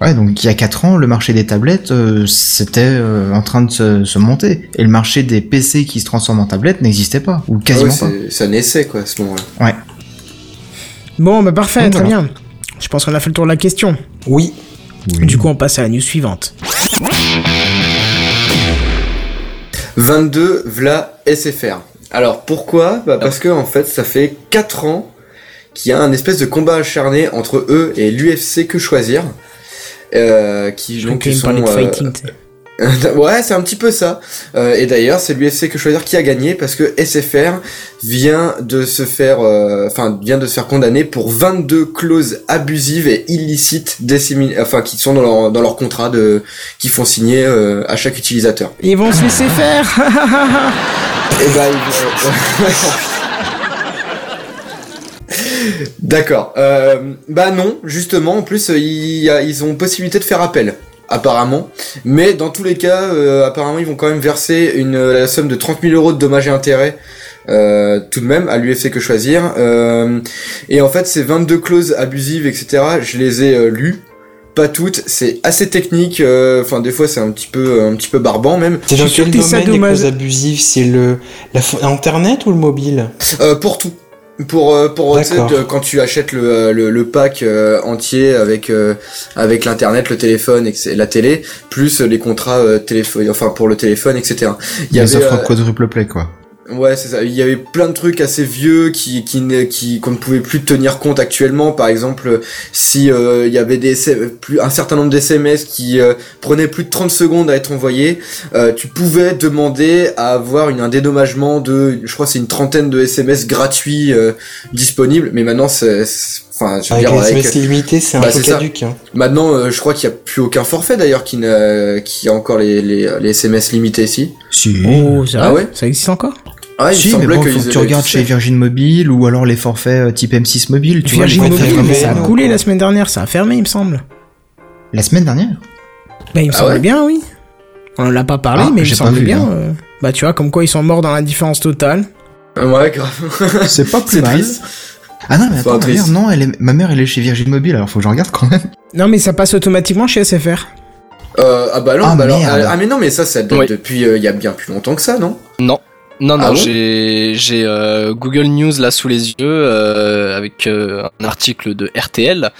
Ouais, 0.00 0.12
donc 0.14 0.42
il 0.42 0.46
y 0.46 0.50
a 0.50 0.54
4 0.54 0.84
ans, 0.84 0.96
le 0.96 1.06
marché 1.06 1.32
des 1.32 1.46
tablettes, 1.46 1.90
euh, 1.90 2.26
c'était 2.26 2.80
euh, 2.84 3.32
en 3.32 3.40
train 3.42 3.62
de 3.62 3.70
se, 3.70 4.04
se 4.04 4.18
monter. 4.18 4.68
Et 4.76 4.82
le 4.82 4.88
marché 4.90 5.22
des 5.22 5.40
PC 5.40 5.84
qui 5.86 6.00
se 6.00 6.04
transforment 6.06 6.40
en 6.40 6.46
tablettes 6.46 6.80
n'existait 6.82 7.20
pas, 7.20 7.42
ou 7.48 7.58
quasiment 7.58 7.92
Ah 8.02 8.04
ouais, 8.06 8.12
c'est- 8.28 8.30
Ça 8.30 8.46
naissait 8.46 8.86
quoi 8.86 9.00
à 9.00 9.06
ce 9.06 9.22
moment-là. 9.22 9.74
Bon, 11.18 11.42
bah 11.42 11.52
parfait, 11.52 11.84
Donc, 11.84 11.92
très 11.92 12.04
voilà. 12.04 12.22
bien. 12.22 12.30
Je 12.78 12.88
pense 12.88 13.06
qu'on 13.06 13.14
a 13.14 13.20
fait 13.20 13.30
le 13.30 13.34
tour 13.34 13.44
de 13.44 13.50
la 13.50 13.56
question. 13.56 13.96
Oui, 14.26 14.52
pas. 15.18 15.24
Du 15.24 15.38
coup, 15.38 15.48
on 15.48 15.54
passe 15.56 15.78
à 15.78 15.82
la 15.82 15.88
news 15.88 16.00
suivante. 16.02 16.54
22 19.96 20.62
v'là 20.66 21.18
SFR. 21.26 21.80
Alors 22.10 22.42
pourquoi? 22.42 23.02
Bah 23.06 23.18
Parce 23.18 23.38
que 23.38 23.48
en 23.48 23.64
fait 23.64 23.86
ça 23.86 24.04
fait 24.04 24.34
4 24.50 24.84
ans 24.84 25.12
qu'il 25.74 25.90
y 25.90 25.92
a 25.92 26.00
un 26.00 26.12
espèce 26.12 26.38
de 26.38 26.46
combat 26.46 26.76
acharné 26.76 27.28
entre 27.28 27.58
eux 27.68 27.92
et 27.96 28.10
l'UFC 28.10 28.66
que 28.66 28.78
choisir. 28.78 29.24
Euh, 30.14 30.70
qui 30.70 31.02
donc 31.02 31.22
qu'il 31.22 31.34
sont 31.34 31.52
de 31.52 31.62
euh, 31.62 31.66
fighting. 31.66 32.12
ouais, 33.16 33.42
c'est 33.42 33.54
un 33.54 33.62
petit 33.62 33.76
peu 33.76 33.90
ça. 33.90 34.20
Euh, 34.54 34.74
et 34.74 34.84
d'ailleurs, 34.86 35.18
c'est 35.18 35.32
l'UFC 35.34 35.68
que 35.70 35.78
choisir 35.78 36.04
qui 36.04 36.16
a 36.16 36.22
gagné 36.22 36.54
parce 36.54 36.74
que 36.74 36.92
SFR 37.02 37.60
vient 38.04 38.54
de 38.60 38.84
se 38.84 39.04
faire, 39.04 39.40
euh, 39.40 39.86
enfin, 39.86 40.18
vient 40.22 40.36
de 40.36 40.46
se 40.46 40.54
faire 40.54 40.66
condamner 40.66 41.04
pour 41.04 41.30
22 41.30 41.86
clauses 41.86 42.40
abusives 42.48 43.08
et 43.08 43.24
illicites 43.28 43.96
enfin, 44.60 44.82
qui 44.82 44.98
sont 44.98 45.14
dans 45.14 45.22
leur 45.22 45.50
dans 45.50 45.62
leur 45.62 45.76
contrat 45.76 46.10
de, 46.10 46.42
qui 46.78 46.88
font 46.88 47.06
signer 47.06 47.44
euh, 47.46 47.84
à 47.88 47.96
chaque 47.96 48.18
utilisateur. 48.18 48.72
Ils 48.82 48.96
vont 48.96 49.10
se 49.10 49.22
laisser 49.22 49.48
faire. 49.48 49.86
Et 51.40 51.48
bah, 51.54 51.64
ils- 51.70 51.76
D'accord. 56.00 56.54
Euh, 56.56 57.14
bah 57.28 57.50
non, 57.50 57.78
justement, 57.84 58.36
en 58.38 58.42
plus, 58.42 58.68
il 58.68 59.22
y 59.24 59.30
a- 59.30 59.42
ils 59.42 59.64
ont 59.64 59.74
possibilité 59.74 60.18
de 60.18 60.24
faire 60.24 60.40
appel, 60.40 60.74
apparemment. 61.08 61.70
Mais 62.04 62.34
dans 62.34 62.50
tous 62.50 62.64
les 62.64 62.74
cas, 62.76 63.02
euh, 63.02 63.46
apparemment, 63.46 63.78
ils 63.78 63.86
vont 63.86 63.94
quand 63.96 64.08
même 64.08 64.18
verser 64.20 64.72
une, 64.76 64.96
la 64.98 65.26
somme 65.26 65.48
de 65.48 65.54
30 65.56 65.78
000 65.82 65.94
euros 65.94 66.12
de 66.12 66.18
dommages 66.18 66.46
et 66.48 66.50
intérêts. 66.50 66.96
euh, 67.48 68.00
tout 68.10 68.18
de 68.20 68.26
même 68.26 68.48
à 68.48 68.56
l'UFC 68.58 68.90
que 68.90 68.98
choisir 68.98 69.52
Euh, 69.56 70.18
et 70.68 70.80
en 70.80 70.88
fait 70.88 71.06
ces 71.06 71.22
22 71.22 71.58
clauses 71.58 71.94
abusives 71.96 72.44
etc 72.44 72.82
je 73.02 73.18
les 73.18 73.44
ai 73.44 73.54
euh, 73.54 73.68
lues 73.70 74.00
pas 74.56 74.66
toutes 74.66 75.02
c'est 75.06 75.38
assez 75.44 75.68
technique 75.70 76.18
euh, 76.20 76.62
enfin 76.62 76.80
des 76.80 76.90
fois 76.90 77.06
c'est 77.06 77.20
un 77.20 77.30
petit 77.30 77.46
peu 77.46 77.82
un 77.84 77.94
petit 77.94 78.08
peu 78.08 78.18
barbant 78.18 78.58
même 78.58 78.80
C'est 78.88 78.96
dans 78.96 79.04
quel 79.06 79.30
domaine 79.30 79.70
les 79.70 79.78
causes 79.78 80.04
abusives? 80.06 80.60
C'est 80.60 80.84
le 80.84 81.18
la 81.54 81.60
internet 81.88 82.46
ou 82.46 82.50
le 82.50 82.56
mobile? 82.56 83.10
Euh, 83.40 83.54
pour 83.54 83.78
tout. 83.78 83.92
Pour 84.48 84.74
euh, 84.74 84.88
pour 84.88 85.18
quand 85.66 85.80
tu 85.80 86.00
achètes 86.00 86.32
le 86.32 86.44
euh, 86.44 86.72
le, 86.72 86.90
le 86.90 87.06
pack 87.06 87.42
euh, 87.42 87.80
entier 87.82 88.34
avec 88.34 88.68
euh, 88.68 88.94
avec 89.34 89.64
l'internet, 89.64 90.10
le 90.10 90.18
téléphone 90.18 90.70
la 90.94 91.06
télé, 91.06 91.42
plus 91.70 92.02
les 92.02 92.18
contrats 92.18 92.62
téléphone, 92.80 93.30
enfin 93.30 93.48
pour 93.48 93.66
le 93.66 93.76
téléphone, 93.76 94.16
etc. 94.16 94.52
Il 94.90 94.96
y 94.96 95.00
Les 95.00 95.16
avait 95.16 95.24
offres 95.24 95.42
quadruple 95.42 95.88
play, 95.88 96.06
quoi. 96.06 96.28
Ouais, 96.68 96.96
c'est 96.96 97.08
ça. 97.08 97.22
Il 97.22 97.30
y 97.32 97.42
avait 97.42 97.56
plein 97.56 97.86
de 97.86 97.92
trucs 97.92 98.20
assez 98.20 98.42
vieux 98.42 98.90
qui 98.90 99.24
qui 99.24 99.40
ne- 99.40 99.62
qui 99.62 100.00
qu'on 100.00 100.10
ne 100.10 100.16
pouvait 100.16 100.40
plus 100.40 100.62
tenir 100.62 100.98
compte 100.98 101.20
actuellement. 101.20 101.70
Par 101.70 101.86
exemple, 101.86 102.40
si 102.72 103.10
euh, 103.10 103.46
il 103.46 103.52
y 103.52 103.58
avait 103.58 103.76
des 103.78 103.94
plus 104.40 104.58
un 104.60 104.70
certain 104.70 104.96
nombre 104.96 105.10
d'SMS 105.10 105.58
qui 105.68 106.00
euh, 106.00 106.14
prenaient 106.40 106.66
plus 106.66 106.82
de 106.84 106.90
30 106.90 107.10
secondes 107.12 107.50
à 107.50 107.54
être 107.54 107.70
envoyés, 107.70 108.18
euh, 108.54 108.72
tu 108.72 108.88
pouvais 108.88 109.34
demander 109.34 110.10
à 110.16 110.32
avoir 110.32 110.68
une, 110.70 110.80
un 110.80 110.88
dédommagement 110.88 111.60
de, 111.60 112.00
je 112.02 112.12
crois, 112.14 112.26
c'est 112.26 112.40
une 112.40 112.48
trentaine 112.48 112.90
de 112.90 113.00
SMS 113.00 113.46
gratuits 113.46 114.12
euh, 114.12 114.32
disponibles. 114.72 115.30
Mais 115.32 115.44
maintenant, 115.44 115.68
c'est, 115.68 116.04
c'est- 116.04 116.40
enfin, 116.54 116.80
je 116.82 116.88
veux 116.88 116.94
Avec 116.94 117.06
dire, 117.06 117.14
les 117.14 117.26
avec- 117.26 117.38
SMS 117.46 117.54
illimités, 117.54 118.00
c'est 118.00 118.16
un 118.16 118.20
Bah, 118.22 118.26
peu 118.32 118.32
c'est 118.40 118.44
ça. 118.50 118.52
caduque. 118.54 118.82
Hein. 118.82 118.96
maintenant, 119.14 119.52
euh, 119.54 119.70
je 119.70 119.78
crois 119.78 119.94
qu'il 119.94 120.08
y 120.08 120.12
a 120.12 120.16
plus 120.16 120.42
aucun 120.42 120.64
forfait 120.64 120.96
d'ailleurs 120.96 121.22
qui 121.22 121.40
qui 122.04 122.28
a 122.28 122.32
encore 122.32 122.58
les 122.58 122.82
les, 122.82 123.08
les 123.20 123.30
SMS 123.30 123.70
limités 123.72 124.02
ici. 124.04 124.32
Si. 124.50 124.82
Oh, 124.84 125.24
c'est 125.26 125.38
Ah 125.38 125.52
ouais? 125.52 125.68
Ça 125.72 125.86
existe 125.86 126.08
encore? 126.08 126.34
Ah, 126.78 126.92
il 126.92 126.96
si, 126.96 127.08
mais 127.08 127.12
semblait 127.14 127.36
bon, 127.36 127.42
faut 127.42 127.58
que 127.60 127.68
tu 127.70 127.78
regardes 127.78 128.04
chez. 128.04 128.22
Virgin 128.22 128.54
Mobile 128.56 129.10
ou 129.10 129.26
alors 129.26 129.46
les 129.46 129.56
forfaits 129.56 130.08
euh, 130.08 130.12
type 130.12 130.32
M6 130.34 130.70
Mobile. 130.72 131.02
Tu 131.04 131.14
Virgin 131.16 131.40
vois, 131.40 131.48
Mobile, 131.50 131.72
vraiment- 131.74 131.94
ça 131.94 132.10
a 132.10 132.14
coulé 132.14 132.48
la 132.48 132.58
semaine 132.58 132.78
dernière, 132.78 133.08
ça 133.08 133.22
a 133.22 133.26
fermé, 133.26 133.56
il 133.56 133.62
me 133.62 133.66
semble. 133.66 134.02
La 134.92 135.02
semaine 135.02 135.24
dernière 135.24 135.56
Bah, 136.34 136.42
il 136.42 136.48
me 136.48 136.54
Ah 136.54 136.58
semble 136.58 136.72
ouais 136.72 136.78
bien, 136.78 137.02
oui. 137.04 137.22
On 137.98 138.06
en 138.06 138.14
a 138.16 138.24
pas 138.24 138.36
parlé, 138.38 138.64
Ah, 138.66 138.70
mais 138.74 138.82
il 138.82 138.90
me 138.90 138.94
semble 138.94 139.20
bien. 139.20 139.40
hein. 139.40 139.48
euh, 139.52 139.72
Bah, 140.02 140.12
tu 140.12 140.24
vois, 140.26 140.34
comme 140.34 140.50
quoi 140.50 140.64
ils 140.64 140.68
sont 140.68 140.82
morts 140.82 141.00
dans 141.00 141.12
la 141.12 141.22
différence 141.22 141.60
totale. 141.60 142.04
Ouais, 142.56 142.90
grave. 142.90 143.62
C'est 143.66 143.90
pas 143.90 144.00
plus 144.02 144.16
C'est 144.16 144.22
mal. 144.22 144.34
triste. 144.34 144.62
Ah 145.28 145.38
non, 145.38 145.48
mais 145.50 145.58
attends, 145.58 145.78
ma 145.78 145.86
mère, 145.86 146.06
non, 146.08 146.30
elle 146.30 146.42
est... 146.42 146.60
ma 146.60 146.72
mère, 146.74 146.90
elle 146.90 147.00
est 147.00 147.06
chez 147.06 147.20
Virgin 147.22 147.48
Mobile, 147.48 147.74
alors 147.74 147.88
faut 147.88 147.98
que 148.00 148.04
je 148.04 148.08
regarde 148.08 148.30
quand 148.30 148.48
même. 148.50 148.60
Non, 148.94 149.08
mais 149.08 149.18
ça 149.18 149.32
passe 149.32 149.54
automatiquement 149.54 150.06
chez 150.06 150.22
SFR. 150.24 150.68
Euh, 151.38 151.68
ah 151.72 151.80
bah 151.80 151.96
non, 151.96 152.04
Ah, 152.06 152.14
bah 152.16 152.24
alors, 152.24 152.42
euh, 152.44 152.64
ah 152.68 152.76
mais 152.78 152.86
non 152.86 152.98
mais 152.98 153.10
ça 153.10 153.26
ça 153.26 153.42
date 153.42 153.58
Oui. 153.58 153.66
depuis 153.68 154.04
euh, 154.04 154.16
il 154.16 154.22
y 154.22 154.28
a 154.28 154.32
bien 154.32 154.52
plus 154.52 154.72
longtemps 154.72 154.94
que 154.94 155.02
ça 155.02 155.18
non? 155.18 155.36
Non. 155.58 155.78
Non, 156.20 156.38
non, 156.38 156.44
Ah 156.46 156.50
bon 156.50 156.56
j'ai 156.56 157.32
j'ai 157.34 157.64
euh, 157.64 158.14
Google 158.14 158.44
News 158.46 158.72
là 158.78 158.90
sous 158.90 159.06
les 159.08 159.30
yeux 159.32 159.34
euh, 159.42 160.36
avec 160.36 160.66
euh, 160.66 161.02
un 161.20 161.24
article 161.24 161.74
de 161.74 161.90
RTL 161.96 162.50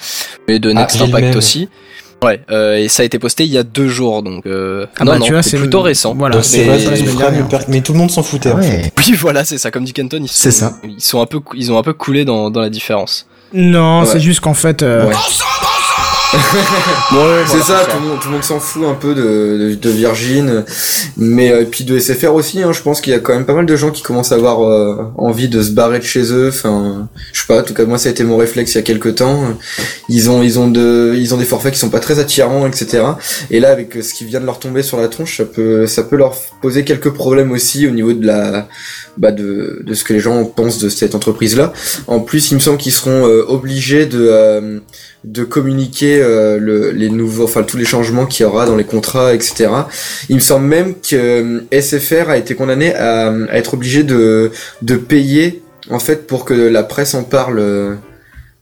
et 0.49 0.59
de 0.59 0.73
Next 0.73 0.99
j'ai 0.99 1.07
le 1.07 1.15
Impact 1.15 1.37
aussi. 1.37 1.69
Ouais, 2.25 2.41
euh, 2.51 2.77
et 2.77 2.89
ça 2.89 3.03
a 3.03 3.07
été 3.07 3.19
posté 3.19 3.45
il 3.45 3.51
y 3.51 3.59
a 3.59 3.63
deux 3.63 3.89
jours, 3.89 4.23
donc 4.23 4.47
euh, 4.47 4.87
Ah 4.99 5.05
non, 5.05 5.13
bah, 5.13 5.19
non, 5.19 5.25
tu 5.27 5.33
vois, 5.33 5.43
c'est 5.43 5.59
plutôt 5.59 5.79
le- 5.79 5.85
récent. 5.85 6.15
Voilà. 6.15 6.37
Donc 6.37 6.45
c'est 6.45 6.65
mais- 6.67 6.79
mais 7.51 7.59
mais 7.69 7.81
tout 7.83 7.93
le 7.93 7.99
monde 7.99 8.11
s'en 8.11 8.23
foutait. 8.23 8.51
Ah 8.53 8.57
ouais. 8.57 8.91
Oui, 8.99 9.13
voilà, 9.19 9.45
c'est 9.45 9.59
ça. 9.59 9.71
Comme 9.71 9.85
dit 9.85 9.93
Kenton, 9.93 10.19
ils 10.23 10.29
sont, 10.29 10.35
C'est 10.35 10.51
ça. 10.51 10.73
Ils 10.85 11.01
sont 11.03 11.21
un 11.21 11.27
peu, 11.27 11.41
ils 11.55 11.71
ont 11.73 11.79
un 11.79 11.83
peu 11.83 11.93
coulé 11.93 12.25
dans, 12.25 12.51
dans 12.51 12.61
la 12.61 12.71
différence. 12.71 13.27
Non, 13.53 14.01
Ouais. 14.01 14.07
c'est 14.07 14.21
juste 14.21 14.41
qu'en 14.41 14.55
fait. 14.55 14.83
euh, 14.83 15.07
Ouais. 15.07 15.15
Ouais, 17.13 17.45
c'est 17.47 17.63
ça, 17.63 17.87
tout 17.87 18.29
le 18.29 18.33
monde 18.33 18.45
s'en 18.45 18.61
fout 18.61 18.85
un 18.85 18.95
peu 18.95 19.15
de, 19.15 19.23
de, 19.71 19.75
de 19.75 19.91
Virgin 19.91 20.65
mais 21.17 21.51
euh, 21.51 21.65
puis 21.71 21.85
de 21.85 21.99
SFR 21.99 22.35
aussi 22.35 22.63
hein, 22.63 22.73
je 22.73 22.83
pense 22.83 23.01
qu'il 23.01 23.13
y 23.13 23.17
a 23.17 23.19
quand 23.19 23.35
même 23.35 23.47
pas 23.47 23.55
mal 23.55 23.67
de 23.67 23.77
gens 23.77 23.91
qui 23.91 24.03
commencent 24.03 24.33
à 24.33 24.35
avoir 24.35 24.63
euh, 24.63 25.11
envie 25.17 25.49
de 25.49 25.63
se 25.63 25.71
barrer 25.71 25.99
de 25.99 26.05
chez 26.05 26.33
eux 26.33 26.49
enfin 26.49 27.09
je 27.33 27.41
sais 27.41 27.47
pas 27.47 27.61
en 27.61 27.63
tout 27.63 27.75
cas 27.75 27.85
moi 27.85 27.99
ça 27.99 28.09
a 28.09 28.13
été 28.13 28.25
mon 28.25 28.37
réflexe 28.37 28.75
il 28.75 28.77
y 28.77 28.81
a 28.81 28.83
quelques 28.83 29.17
temps. 29.17 29.57
Ils 30.09 30.31
ont 30.31 30.43
ils 30.43 30.59
ont 30.59 30.69
de 30.69 31.15
ils 31.17 31.35
ont 31.35 31.39
des 31.39 31.45
forfaits 31.45 31.73
qui 31.73 31.79
sont 31.79 31.89
pas 31.89 32.01
très 32.01 32.19
attirants 32.19 32.67
etc 32.67 33.03
et 33.51 33.61
là 33.61 33.71
avec 33.71 33.95
ce 34.03 34.15
qui 34.15 34.25
vient 34.25 34.41
de 34.41 34.47
leur 34.47 34.59
tomber 34.59 34.83
sur 34.83 34.99
la 34.99 35.09
tronche 35.09 35.39
ça 35.39 35.45
peut 35.45 35.87
ça 35.87 36.03
peut 36.03 36.17
leur 36.17 36.35
poser 36.61 36.85
quelques 36.85 37.11
problèmes 37.11 37.53
aussi 37.53 37.87
au 37.87 37.91
niveau 37.91 38.13
de 38.13 38.27
la 38.27 38.69
bah 39.17 39.33
de, 39.33 39.83
de 39.85 39.95
ce 39.95 40.05
que 40.05 40.13
les 40.13 40.21
gens 40.21 40.45
pensent 40.45 40.79
de 40.79 40.89
cette 40.89 41.15
entreprise 41.15 41.57
là 41.57 41.73
en 42.07 42.21
plus 42.21 42.51
il 42.51 42.55
me 42.55 42.61
semble 42.61 42.79
qu'ils 42.79 42.93
seront 42.93 43.27
euh, 43.27 43.45
obligés 43.49 44.07
de 44.07 44.29
euh, 44.31 44.81
de 45.25 45.45
communiquer 45.45 46.21
euh, 46.23 46.59
le, 46.59 46.91
les 46.91 47.09
nouveaux, 47.11 47.45
enfin 47.45 47.63
tous 47.63 47.77
les 47.77 47.85
changements 47.85 48.27
qu'il 48.27 48.45
y 48.45 48.47
aura 48.47 48.67
dans 48.67 48.77
les 48.77 48.85
contrats, 48.85 49.35
etc. 49.35 49.69
Il 50.29 50.37
me 50.37 50.41
semble 50.41 50.67
même 50.67 50.95
que 50.95 51.61
euh, 51.73 51.81
SFR 51.81 52.31
a 52.31 52.37
été 52.37 52.55
condamné 52.55 52.95
à, 52.95 53.29
à 53.29 53.57
être 53.57 53.75
obligé 53.75 54.03
de, 54.05 54.53
de 54.83 54.97
payer 54.97 55.63
en 55.91 55.99
fait 55.99 56.27
pour 56.27 56.45
que 56.45 56.55
la 56.55 56.83
presse 56.83 57.15
en 57.15 57.25
parle 57.25 57.59
euh, 57.59 57.95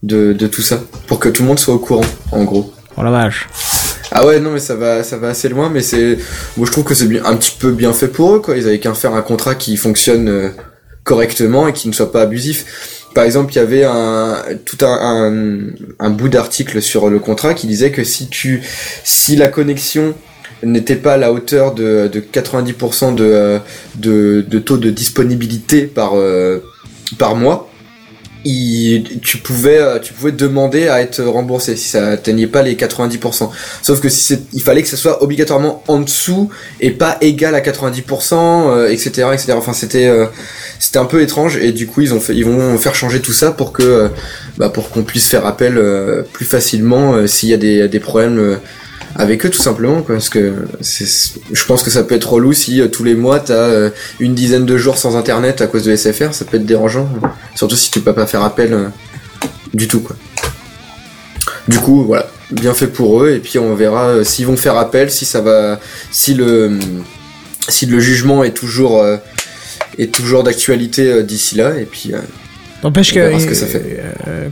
de, 0.02 0.32
de 0.32 0.46
tout 0.46 0.62
ça, 0.62 0.80
pour 1.06 1.18
que 1.18 1.28
tout 1.28 1.42
le 1.42 1.48
monde 1.48 1.58
soit 1.58 1.74
au 1.74 1.78
courant, 1.78 2.04
en 2.32 2.44
gros. 2.44 2.72
Oh 2.96 3.02
la 3.02 3.10
vache. 3.10 3.48
Ah 4.12 4.24
ouais 4.24 4.38
non 4.38 4.52
mais 4.52 4.60
ça 4.60 4.76
va 4.76 5.02
ça 5.02 5.16
va 5.16 5.30
assez 5.30 5.48
loin 5.48 5.70
mais 5.70 5.80
c'est 5.80 6.18
moi 6.56 6.66
je 6.66 6.70
trouve 6.70 6.84
que 6.84 6.94
c'est 6.94 7.06
bien 7.08 7.24
un 7.24 7.36
petit 7.36 7.56
peu 7.58 7.72
bien 7.72 7.92
fait 7.92 8.06
pour 8.06 8.36
eux 8.36 8.38
quoi 8.38 8.56
ils 8.56 8.68
avaient 8.68 8.78
qu'à 8.78 8.94
faire 8.94 9.14
un 9.14 9.22
contrat 9.22 9.56
qui 9.56 9.76
fonctionne 9.76 10.28
euh, 10.28 10.50
correctement 11.02 11.66
et 11.66 11.72
qui 11.72 11.88
ne 11.88 11.92
soit 11.92 12.12
pas 12.12 12.22
abusif 12.22 12.93
par 13.14 13.24
exemple 13.24 13.52
il 13.52 13.56
y 13.56 13.60
avait 13.60 13.84
un 13.84 14.42
tout 14.64 14.78
un, 14.84 15.32
un, 15.98 16.10
bout 16.10 16.28
d'article 16.28 16.82
sur 16.82 17.08
le 17.08 17.18
contrat 17.18 17.54
qui 17.54 17.66
disait 17.66 17.90
que 17.90 18.04
si 18.04 18.28
tu 18.28 18.62
si 19.04 19.36
la 19.36 19.48
connexion 19.48 20.14
n'était 20.62 20.96
pas 20.96 21.14
à 21.14 21.16
la 21.16 21.32
hauteur 21.32 21.74
de, 21.74 22.08
de 22.12 22.20
90% 22.20 23.14
de, 23.14 23.24
euh, 23.24 23.58
de, 23.96 24.44
de 24.46 24.58
taux 24.58 24.78
de 24.78 24.90
disponibilité 24.90 25.82
par, 25.82 26.12
euh, 26.16 26.60
par 27.18 27.36
mois, 27.36 27.70
il, 28.44 29.20
tu 29.22 29.38
pouvais 29.38 29.78
euh, 29.78 29.98
tu 29.98 30.12
pouvais 30.12 30.32
demander 30.32 30.88
à 30.88 31.00
être 31.00 31.22
remboursé 31.22 31.76
si 31.76 31.88
ça 31.88 32.08
atteignait 32.08 32.46
pas 32.46 32.62
les 32.62 32.74
90%. 32.74 33.50
Sauf 33.82 34.00
que 34.00 34.08
si 34.08 34.22
c'est, 34.22 34.42
il 34.52 34.62
fallait 34.62 34.82
que 34.82 34.88
ça 34.88 34.96
soit 34.96 35.22
obligatoirement 35.22 35.82
en 35.88 36.00
dessous 36.00 36.50
et 36.80 36.90
pas 36.90 37.16
égal 37.20 37.54
à 37.54 37.60
90%, 37.60 38.34
euh, 38.34 38.88
etc., 38.90 39.28
etc. 39.32 39.54
Enfin 39.56 39.72
c'était 39.72 40.06
euh, 40.06 40.26
c'était 40.78 40.98
un 40.98 41.06
peu 41.06 41.22
étrange 41.22 41.56
et 41.56 41.72
du 41.72 41.86
coup 41.86 42.02
ils 42.02 42.12
ont 42.14 42.20
fait 42.20 42.34
ils 42.34 42.44
vont 42.44 42.76
faire 42.78 42.94
changer 42.94 43.20
tout 43.20 43.32
ça 43.32 43.52
pour 43.52 43.72
que 43.72 43.82
euh, 43.82 44.08
bah, 44.58 44.68
pour 44.68 44.90
qu'on 44.90 45.02
puisse 45.02 45.26
faire 45.26 45.46
appel 45.46 45.78
euh, 45.78 46.22
plus 46.32 46.44
facilement 46.44 47.26
s'il 47.26 47.48
y 47.48 47.54
a 47.54 47.58
des, 47.58 47.88
des 47.88 48.00
problèmes 48.00 48.58
avec 49.16 49.46
eux 49.46 49.50
tout 49.50 49.62
simplement 49.62 50.02
quoi 50.02 50.16
parce 50.16 50.28
que 50.28 50.66
je 50.80 51.64
pense 51.66 51.82
que 51.82 51.90
ça 51.90 52.02
peut 52.02 52.14
être 52.14 52.32
relou 52.32 52.52
si 52.52 52.80
euh, 52.80 52.88
tous 52.88 53.04
les 53.04 53.14
mois 53.14 53.38
t'as 53.40 53.54
euh, 53.54 53.90
une 54.18 54.34
dizaine 54.34 54.66
de 54.66 54.76
jours 54.76 54.98
sans 54.98 55.16
internet 55.16 55.60
à 55.60 55.66
cause 55.66 55.84
de 55.84 55.94
SFR 55.94 56.32
ça 56.34 56.44
peut 56.44 56.56
être 56.56 56.66
dérangeant 56.66 57.08
surtout 57.54 57.76
si 57.76 57.90
tu 57.90 58.00
peux 58.00 58.12
pas 58.12 58.26
faire 58.26 58.42
appel 58.42 58.72
euh, 58.72 58.88
du 59.72 59.86
tout 59.88 60.00
quoi 60.00 60.16
du 61.68 61.78
coup 61.78 62.04
voilà 62.04 62.26
bien 62.50 62.74
fait 62.74 62.88
pour 62.88 63.22
eux 63.22 63.30
et 63.30 63.38
puis 63.38 63.58
on 63.58 63.74
verra 63.74 64.24
s'ils 64.24 64.46
vont 64.46 64.56
faire 64.56 64.76
appel 64.76 65.10
si 65.10 65.24
ça 65.24 65.40
va 65.40 65.80
si 66.10 66.34
le 66.34 66.78
si 67.68 67.86
le 67.86 68.00
jugement 68.00 68.44
est 68.44 68.52
toujours 68.52 69.02
est 69.98 70.12
toujours 70.12 70.42
d'actualité 70.42 71.22
d'ici 71.22 71.56
là 71.56 71.78
et 71.78 71.84
puis 71.84 72.12
N'empêche 72.82 73.12
On 73.12 73.14
que. 73.14 73.20
verra 73.20 73.40
ce 73.40 73.46
que 73.46 73.54
ça 73.54 73.66
fait. 73.66 74.02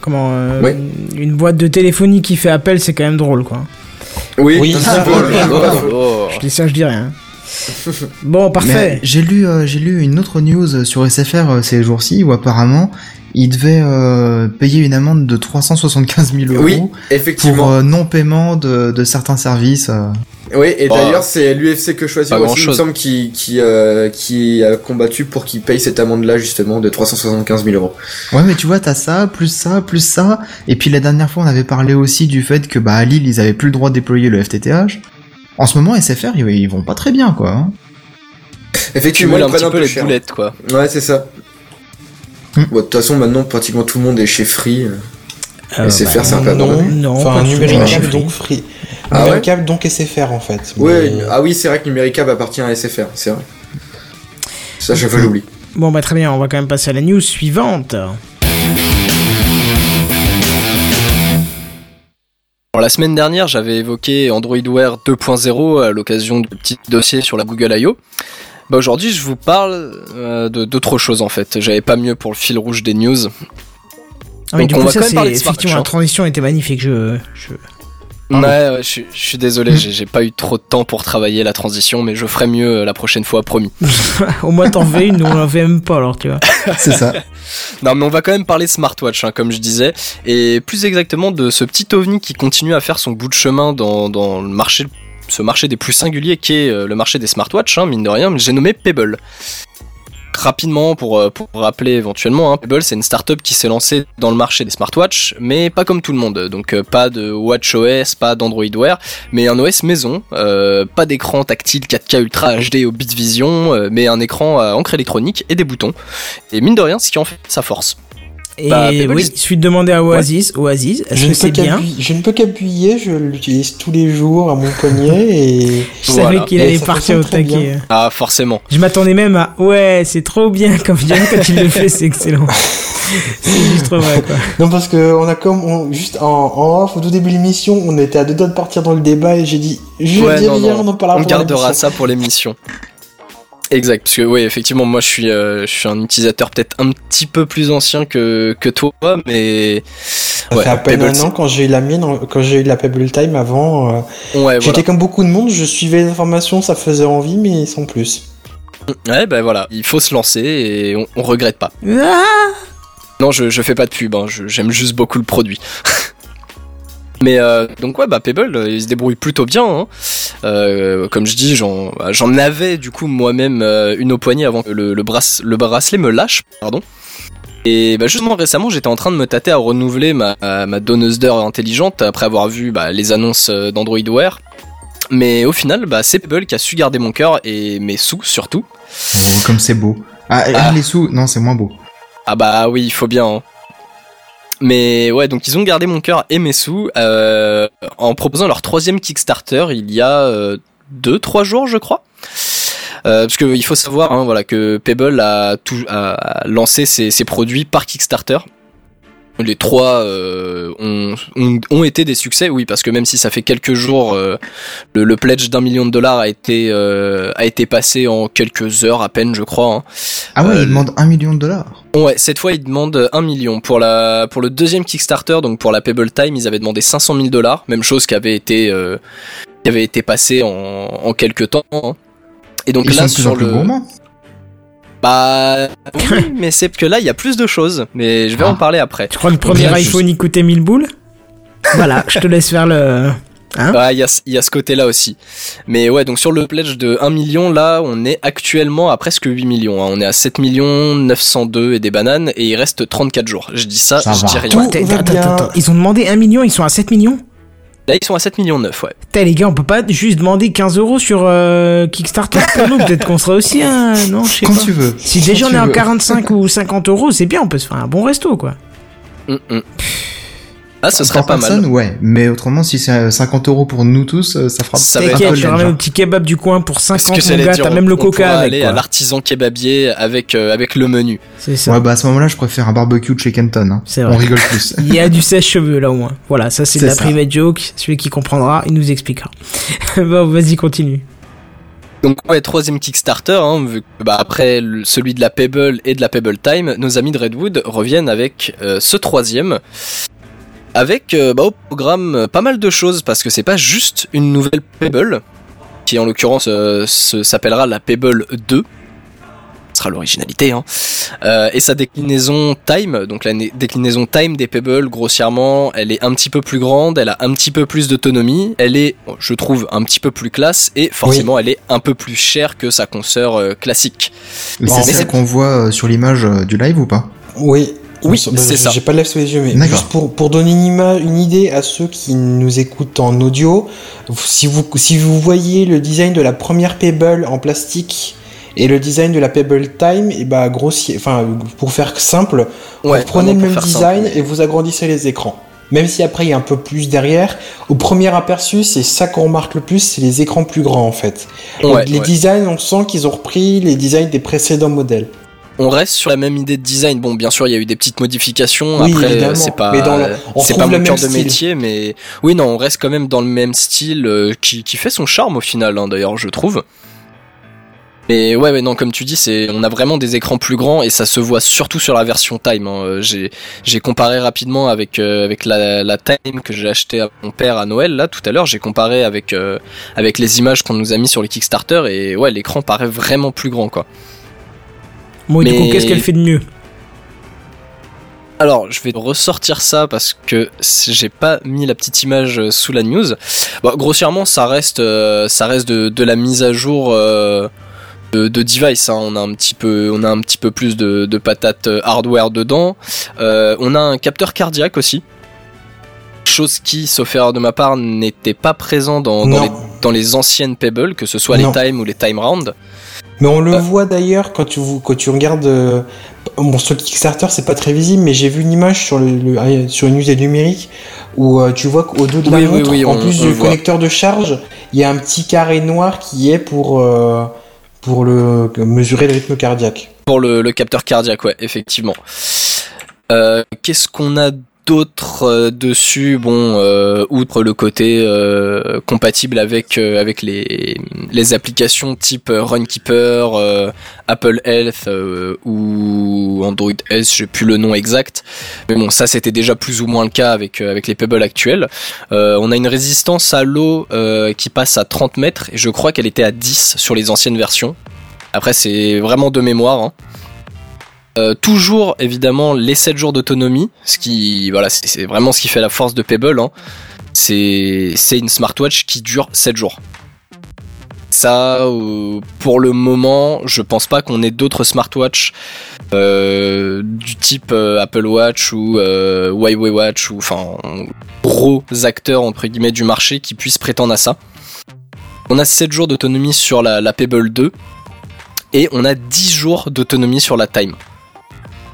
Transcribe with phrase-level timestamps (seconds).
[0.00, 0.30] comment.
[0.62, 0.74] Ouais.
[1.14, 3.66] Une boîte de téléphonie qui fait appel, c'est quand même drôle, quoi.
[4.38, 6.28] Oui, Oui, oui, Oh, oh.
[6.32, 7.12] Je dis ça, je dis rien.
[8.22, 8.98] Bon, parfait.
[9.02, 12.90] j'ai lu, euh, j'ai lu une autre news sur SFR euh, ces jours-ci où apparemment
[13.34, 18.56] ils devaient euh, payer une amende de 375 000 euros oui pour effectivement euh, non-paiement
[18.56, 19.88] de, de certains services.
[19.88, 20.08] euh.
[20.54, 23.58] Oui, et Bah, d'ailleurs, c'est l'UFC que choisir pas aussi, il me semble, qui, qui,
[23.58, 27.94] euh, qui a combattu pour qu'il paye cette amende-là, justement, de 375 000 euros.
[28.34, 30.40] Ouais, mais tu vois, t'as ça, plus ça, plus ça.
[30.68, 33.26] Et puis la dernière fois, on avait parlé aussi du fait que bah à Lille,
[33.26, 35.00] ils avaient plus le droit de déployer le FTTH.
[35.56, 37.50] En ce moment, SFR, ils, ils vont pas très bien, quoi.
[37.52, 37.70] hein.
[38.74, 40.04] Tu Effectivement, ils un prennent petit un peu peu les cher.
[40.04, 40.54] boulettes, quoi.
[40.72, 41.26] Ouais, c'est ça.
[42.56, 44.86] Bon, De toute façon, maintenant, pratiquement tout le monde est chez Free.
[45.78, 47.50] Euh, SFR, bah, c'est un peu non, non, enfin, du.
[47.54, 48.62] Numéricable donc free.
[49.10, 50.74] Ah ouais donc SFR en fait.
[50.76, 53.42] Ouais, Mais- ah oui, c'est vrai que Numéricable appartient à SFR, c'est vrai.
[54.78, 55.44] Ça, chaque fois, j'oublie.
[55.74, 57.94] Bon, bah très bien, on va quand même passer à la news suivante.
[57.94, 58.16] Alors,
[62.82, 67.44] la semaine dernière, j'avais évoqué Android Wear 2.0 à l'occasion de petits dossiers sur la
[67.44, 67.96] Google I.O.
[68.72, 71.60] Bah aujourd'hui, je vous parle euh, de d'autre chose en fait.
[71.60, 73.26] J'avais pas mieux pour le fil rouge des news.
[73.26, 75.82] Ah oui, Donc, du on coup, va ça, quand même parler de effectivement, Smartwatch, la
[75.82, 76.80] transition était magnifique.
[76.80, 77.52] Je, je...
[78.34, 81.02] Ouais, ouais, je, suis- je suis désolé, j'ai j'ai pas eu trop de temps pour
[81.04, 83.70] travailler la transition, mais je ferai mieux euh, la prochaine fois, promis.
[84.42, 86.40] Au moins, t'en fais une, nous on en fait même pas, alors tu vois.
[86.78, 87.12] C'est ça.
[87.82, 89.92] Non, mais on va quand même parler smartwatch, hein, comme je disais,
[90.24, 93.74] et plus exactement de ce petit ovni qui continue à faire son bout de chemin
[93.74, 94.86] dans, dans le marché,
[95.32, 98.10] ce marché des plus singuliers qui est euh, le marché des smartwatch, hein, mine de
[98.10, 99.16] rien, j'ai nommé Pebble.
[100.34, 104.36] Rapidement, pour, euh, rappeler éventuellement, hein, Pebble c'est une startup qui s'est lancée dans le
[104.36, 106.48] marché des smartwatch, mais pas comme tout le monde.
[106.48, 108.98] Donc euh, pas de WatchOS, pas d'Android Wear,
[109.30, 114.06] mais un OS maison, pas d'écran tactile 4K Ultra HD au Bit Vision, euh, mais
[114.08, 115.92] un écran à encre électronique et des boutons.
[116.50, 117.96] Et mine de rien, ce qui en fait sa force.
[118.58, 121.94] Et Bah, oui, il- suite demander à Oasis, Oasis, est-ce Je que c'est bien qu'appuyer-
[121.98, 126.44] je ne peux qu'appuyer, je l'utilise tous les jours à mon poignet et Je savais
[126.44, 127.78] qu'il allait partir au taquet.
[127.88, 128.60] Ah, forcément.
[128.70, 132.04] Je m'attendais même à ouais, c'est trop bien comme je quand il le fait, c'est
[132.04, 132.46] excellent.
[133.42, 134.36] c'est juste trop vrai quoi.
[134.58, 137.36] Non, parce que on a comme, on- juste en, en off, au tout début de
[137.36, 140.20] l'émission, on était à deux doigts de partir dans le débat et j'ai dit, je
[140.20, 142.54] vais Ouais, dire non, on en parlera On pour gardera ça pour l'émission.
[143.72, 146.90] Exact, parce que oui, effectivement, moi je suis, euh, je suis un utilisateur peut-être un
[146.92, 148.92] petit peu plus ancien que, que toi,
[149.26, 149.82] mais
[150.50, 152.42] Ça Ouais, fait à peine Pebble, un an quand j'ai eu la mienne, en- quand
[152.42, 153.88] j'ai eu la Pebble Time avant.
[153.88, 154.00] euh,
[154.38, 154.82] ouais, J'étais voilà.
[154.82, 158.24] comme beaucoup de monde, je suivais les informations, ça faisait envie, mais sans plus.
[159.08, 161.72] Ouais, ben voilà, il faut se lancer et on, on regrette pas.
[161.88, 162.24] Ah
[163.20, 165.58] Non, je, je fais pas de pub, hein, j'aime juste beaucoup le produit.
[167.22, 169.64] Mais euh, donc ouais, bah Pebble, euh, il se débrouille plutôt bien.
[169.64, 169.86] hein.
[170.44, 173.62] Euh, comme je dis, j'en j'en avais du coup moi-même
[173.98, 176.80] une au poignet avant que le, le, brace- le bracelet me lâche, pardon.
[177.64, 181.20] Et bah justement récemment, j'étais en train de me tâter à renouveler ma, ma donneuse
[181.20, 184.40] d'heure intelligente après avoir vu bah, les annonces d'Android Wear.
[185.10, 188.22] Mais au final, bah, c'est Pebble qui a su garder mon cœur et mes sous
[188.22, 188.64] surtout.
[189.14, 189.96] Oh, comme c'est beau.
[190.28, 190.72] Ah, Ah.
[190.74, 191.70] les sous, non, c'est moins beau.
[192.26, 193.26] Ah bah oui, il faut bien.
[193.26, 193.42] hein.
[194.62, 198.62] Mais ouais, donc ils ont gardé mon cœur et mes sous euh, en proposant leur
[198.62, 200.56] troisième Kickstarter il y a euh,
[200.92, 202.04] deux, trois jours, je crois.
[203.04, 207.24] Euh, parce qu'il faut savoir, hein, voilà, que Pebble a, tout, a lancé ses, ses
[207.24, 208.38] produits par Kickstarter.
[209.38, 213.30] Les trois euh, ont, ont, ont été des succès, oui, parce que même si ça
[213.30, 214.36] fait quelques jours, euh,
[214.94, 218.84] le, le pledge d'un million de dollars a été euh, a été passé en quelques
[218.84, 219.74] heures à peine, je crois.
[219.74, 219.82] hein.
[220.34, 221.82] Ah ouais, il demande un million de dollars.
[221.96, 223.60] Ouais, cette fois ils demandent 1 million.
[223.60, 227.16] Pour, la, pour le deuxième Kickstarter, donc pour la Pebble Time, ils avaient demandé 500
[227.16, 228.98] 000 dollars, même chose qui avait été, euh,
[229.64, 231.64] qui avait été passée en, en quelques temps.
[231.72, 231.94] hein.
[232.66, 233.46] Et donc Ils là, sont sur le.
[233.46, 233.86] gourmands.
[235.02, 235.68] Bah.
[236.10, 238.50] Oui, mais c'est que là, il y a plus de choses, mais je vais Ah.
[238.50, 239.08] en parler après.
[239.08, 240.86] Tu crois que le premier Bien, iPhone il coûtait 1000 boules
[241.74, 243.10] Voilà, je te laisse faire le.
[243.58, 245.18] Hein il y a, il y a ce côté-là aussi.
[245.66, 249.26] Mais ouais, donc sur le pledge de 1 million, là, on est actuellement à presque
[249.26, 249.84] 8 millions.
[249.84, 249.88] hein.
[249.92, 253.50] On est à 7 millions 902 et des bananes, et il reste 34 jours.
[253.52, 254.26] Je dis ça, Ça je va.
[254.28, 254.50] dis rien.
[254.50, 257.18] Tout Attends, attends, attends, Ils ont demandé 1 million, ils sont à 7 millions
[257.88, 258.90] Là, ils sont à 7 millions 9, ouais.
[259.00, 262.78] Putain, les gars, on peut pas juste demander 15 euros sur euh, Kickstarter pour nous?
[262.78, 263.94] Peut-être qu'on serait aussi un.
[264.08, 264.60] Non, je sais Quand pas.
[264.60, 264.94] tu veux.
[264.98, 265.72] Si déjà on est à veux.
[265.72, 268.54] 45 ou 50 euros, c'est bien, on peut se faire un bon resto quoi.
[269.28, 269.62] Hum, hum.
[270.84, 271.70] Ah, ce serait pas personne, mal.
[271.70, 271.96] ouais.
[272.00, 275.08] Mais autrement, si c'est 50 euros pour nous tous, euh, ça fera Ça va un
[275.10, 277.44] être tu le ramènes un petit kebab du coin pour Parce 50 que mon j'allais
[277.44, 278.70] gars, dire, t'as même le on coca avec aller quoi.
[278.70, 281.20] à l'artisan kebabier avec, euh, avec le menu.
[281.38, 281.72] C'est ça.
[281.72, 283.70] Ouais, bah à ce moment-là, je préfère un barbecue de chez Kenton.
[283.70, 283.82] Hein.
[283.84, 284.14] C'est vrai.
[284.14, 284.74] On rigole plus.
[284.78, 286.12] Il y a du sèche-cheveux là au moins.
[286.28, 287.04] Voilà, ça c'est de la ça.
[287.04, 287.72] private joke.
[287.76, 289.30] Celui qui comprendra, il nous expliquera.
[289.96, 291.04] bon, vas-y, continue.
[292.02, 295.94] Donc ouais, troisième Kickstarter, hein, vu que, bah, après le- celui de la Pebble et
[295.94, 299.60] de la Pebble Time, nos amis de Redwood reviennent avec euh, ce troisième.
[300.74, 304.08] Avec euh, bah, au programme euh, pas mal de choses, parce que c'est pas juste
[304.12, 305.20] une nouvelle Pebble,
[305.84, 308.64] qui en l'occurrence euh, s'appellera la Pebble 2.
[309.74, 310.64] Ce sera l'originalité, hein.
[311.24, 316.12] Euh, et sa déclinaison Time, donc la déclinaison Time des Pebble, grossièrement, elle est un
[316.14, 319.66] petit peu plus grande, elle a un petit peu plus d'autonomie, elle est, je trouve,
[319.72, 322.86] un petit peu plus classe, et forcément, elle est un peu plus chère que sa
[322.86, 324.12] consoeur euh, classique.
[324.60, 327.08] Mais Bon, c'est c'est- qu'on voit sur l'image euh, du live ou pas?
[327.36, 327.72] Oui.
[328.04, 328.70] Oui, Bah, c'est ça.
[328.70, 329.68] J'ai pas le lève sous les yeux, mais D'accord.
[329.78, 333.68] juste pour, pour donner une, ima- une idée à ceux qui nous écoutent en audio,
[334.24, 338.16] si vous, si vous voyez le design de la première Pebble en plastique
[338.56, 341.24] et le design de la Pebble Time, et bah grossier, enfin
[341.56, 342.48] pour faire simple,
[342.84, 344.18] Ouais, vous prenez le même design simple.
[344.18, 345.36] et vous agrandissez les écrans.
[345.70, 347.38] Même si après il y a un peu plus derrière,
[347.70, 350.92] au premier aperçu, c'est ça qu'on remarque le plus, c'est les écrans plus grands en
[350.92, 351.28] fait.
[351.62, 352.04] Donc, les ouais.
[352.04, 355.08] designs, on sent qu'ils ont repris les designs des précédents modèles.
[355.58, 357.00] On reste sur la même idée de design.
[357.00, 358.80] Bon, bien sûr, il y a eu des petites modifications.
[358.80, 362.44] Oui, Après, c'est pas, le- c'est pas le mon cœur de métier, mais oui, non,
[362.46, 365.40] on reste quand même dans le même style euh, qui, qui fait son charme au
[365.40, 366.64] final, hein, d'ailleurs, je trouve.
[368.08, 370.82] Mais ouais, ouais, non, comme tu dis, c'est, on a vraiment des écrans plus grands
[370.82, 372.66] et ça se voit surtout sur la version Time.
[372.66, 372.82] hein.
[372.84, 373.30] Euh, J'ai,
[373.62, 377.58] j'ai comparé rapidement avec euh, avec la, la Time que j'ai acheté à mon père
[377.58, 378.46] à Noël là tout à l'heure.
[378.46, 379.58] J'ai comparé avec euh,
[379.94, 383.30] avec les images qu'on nous a mis sur les Kickstarter et ouais, l'écran paraît vraiment
[383.30, 383.86] plus grand quoi.
[385.28, 386.40] Bon, du Mais- coup, qu'est-ce qu'elle fait de mieux
[388.38, 390.50] Alors, je vais ressortir ça parce que
[390.88, 393.14] j'ai pas mis la petite image euh, sous la news.
[393.62, 397.48] Bon, grossièrement, ça reste, euh, ça reste de, de la mise à jour euh,
[398.10, 398.88] de, de device.
[398.88, 398.96] hein.
[398.98, 402.30] On a un petit peu, on a un petit peu plus de, de patates hardware
[402.30, 402.76] dedans.
[403.20, 405.04] Euh, on a un capteur cardiaque aussi.
[406.24, 409.50] Chose qui, sauf erreur de ma part, n'était pas présent dans, les,
[409.82, 411.52] dans les anciennes Pebble, que ce soit Non.
[411.52, 412.54] les Time ou les Time Round.
[413.22, 413.58] Mais on le Euh.
[413.60, 415.46] voit d'ailleurs quand tu, quand tu regardes.
[415.46, 415.82] euh,
[416.36, 419.68] bon, sur Kickstarter, c'est pas très visible, mais j'ai vu une image sur, le, le-
[419.68, 420.68] sur une musée numérique
[421.16, 423.20] où euh, tu vois qu'au dos de la Oui, oui, montre, oui, en on- plus
[423.22, 423.46] on du voit.
[423.46, 424.40] connecteur de charge,
[424.72, 427.24] il y a un petit carré noir qui est pour, euh,
[427.80, 429.92] pour le, mesurer le rythme cardiaque.
[430.04, 431.94] Pour le, le capteur cardiaque, ouais, effectivement.
[433.12, 434.30] Euh, Qu'est-ce qu'on a
[434.66, 440.76] d'autre euh, dessus Bon, euh, outre le côté euh, compatible avec avec les
[441.10, 443.72] les applications type Runkeeper,
[444.08, 444.88] Apple Health
[445.44, 448.24] ou Android S, j'ai plus le nom exact.
[448.68, 451.68] Mais bon, ça c'était déjà plus ou moins le cas avec avec les Pebble actuels.
[452.10, 453.86] On a une résistance à l'eau
[454.36, 457.38] qui passe à 30 mètres et je crois qu'elle était à 10 sur les anciennes
[457.38, 457.74] versions.
[458.32, 459.80] Après, c'est vraiment de mémoire.
[459.80, 459.92] hein.
[461.18, 465.60] Euh, toujours évidemment les 7 jours d'autonomie, ce qui voilà, c'est vraiment ce qui fait
[465.60, 466.40] la force de Pebble.
[466.40, 466.50] hein.
[467.12, 469.78] C'est une smartwatch qui dure 7 jours.
[471.10, 475.34] Ça, euh, pour le moment, je pense pas qu'on ait d'autres smartwatches
[475.92, 480.56] euh, du type Apple Watch ou Huawei Watch ou enfin
[481.22, 484.16] gros acteurs entre guillemets du marché qui puissent prétendre à ça.
[485.28, 487.52] On a 7 jours d'autonomie sur la, la Pebble 2
[488.54, 490.74] et on a 10 jours d'autonomie sur la Time.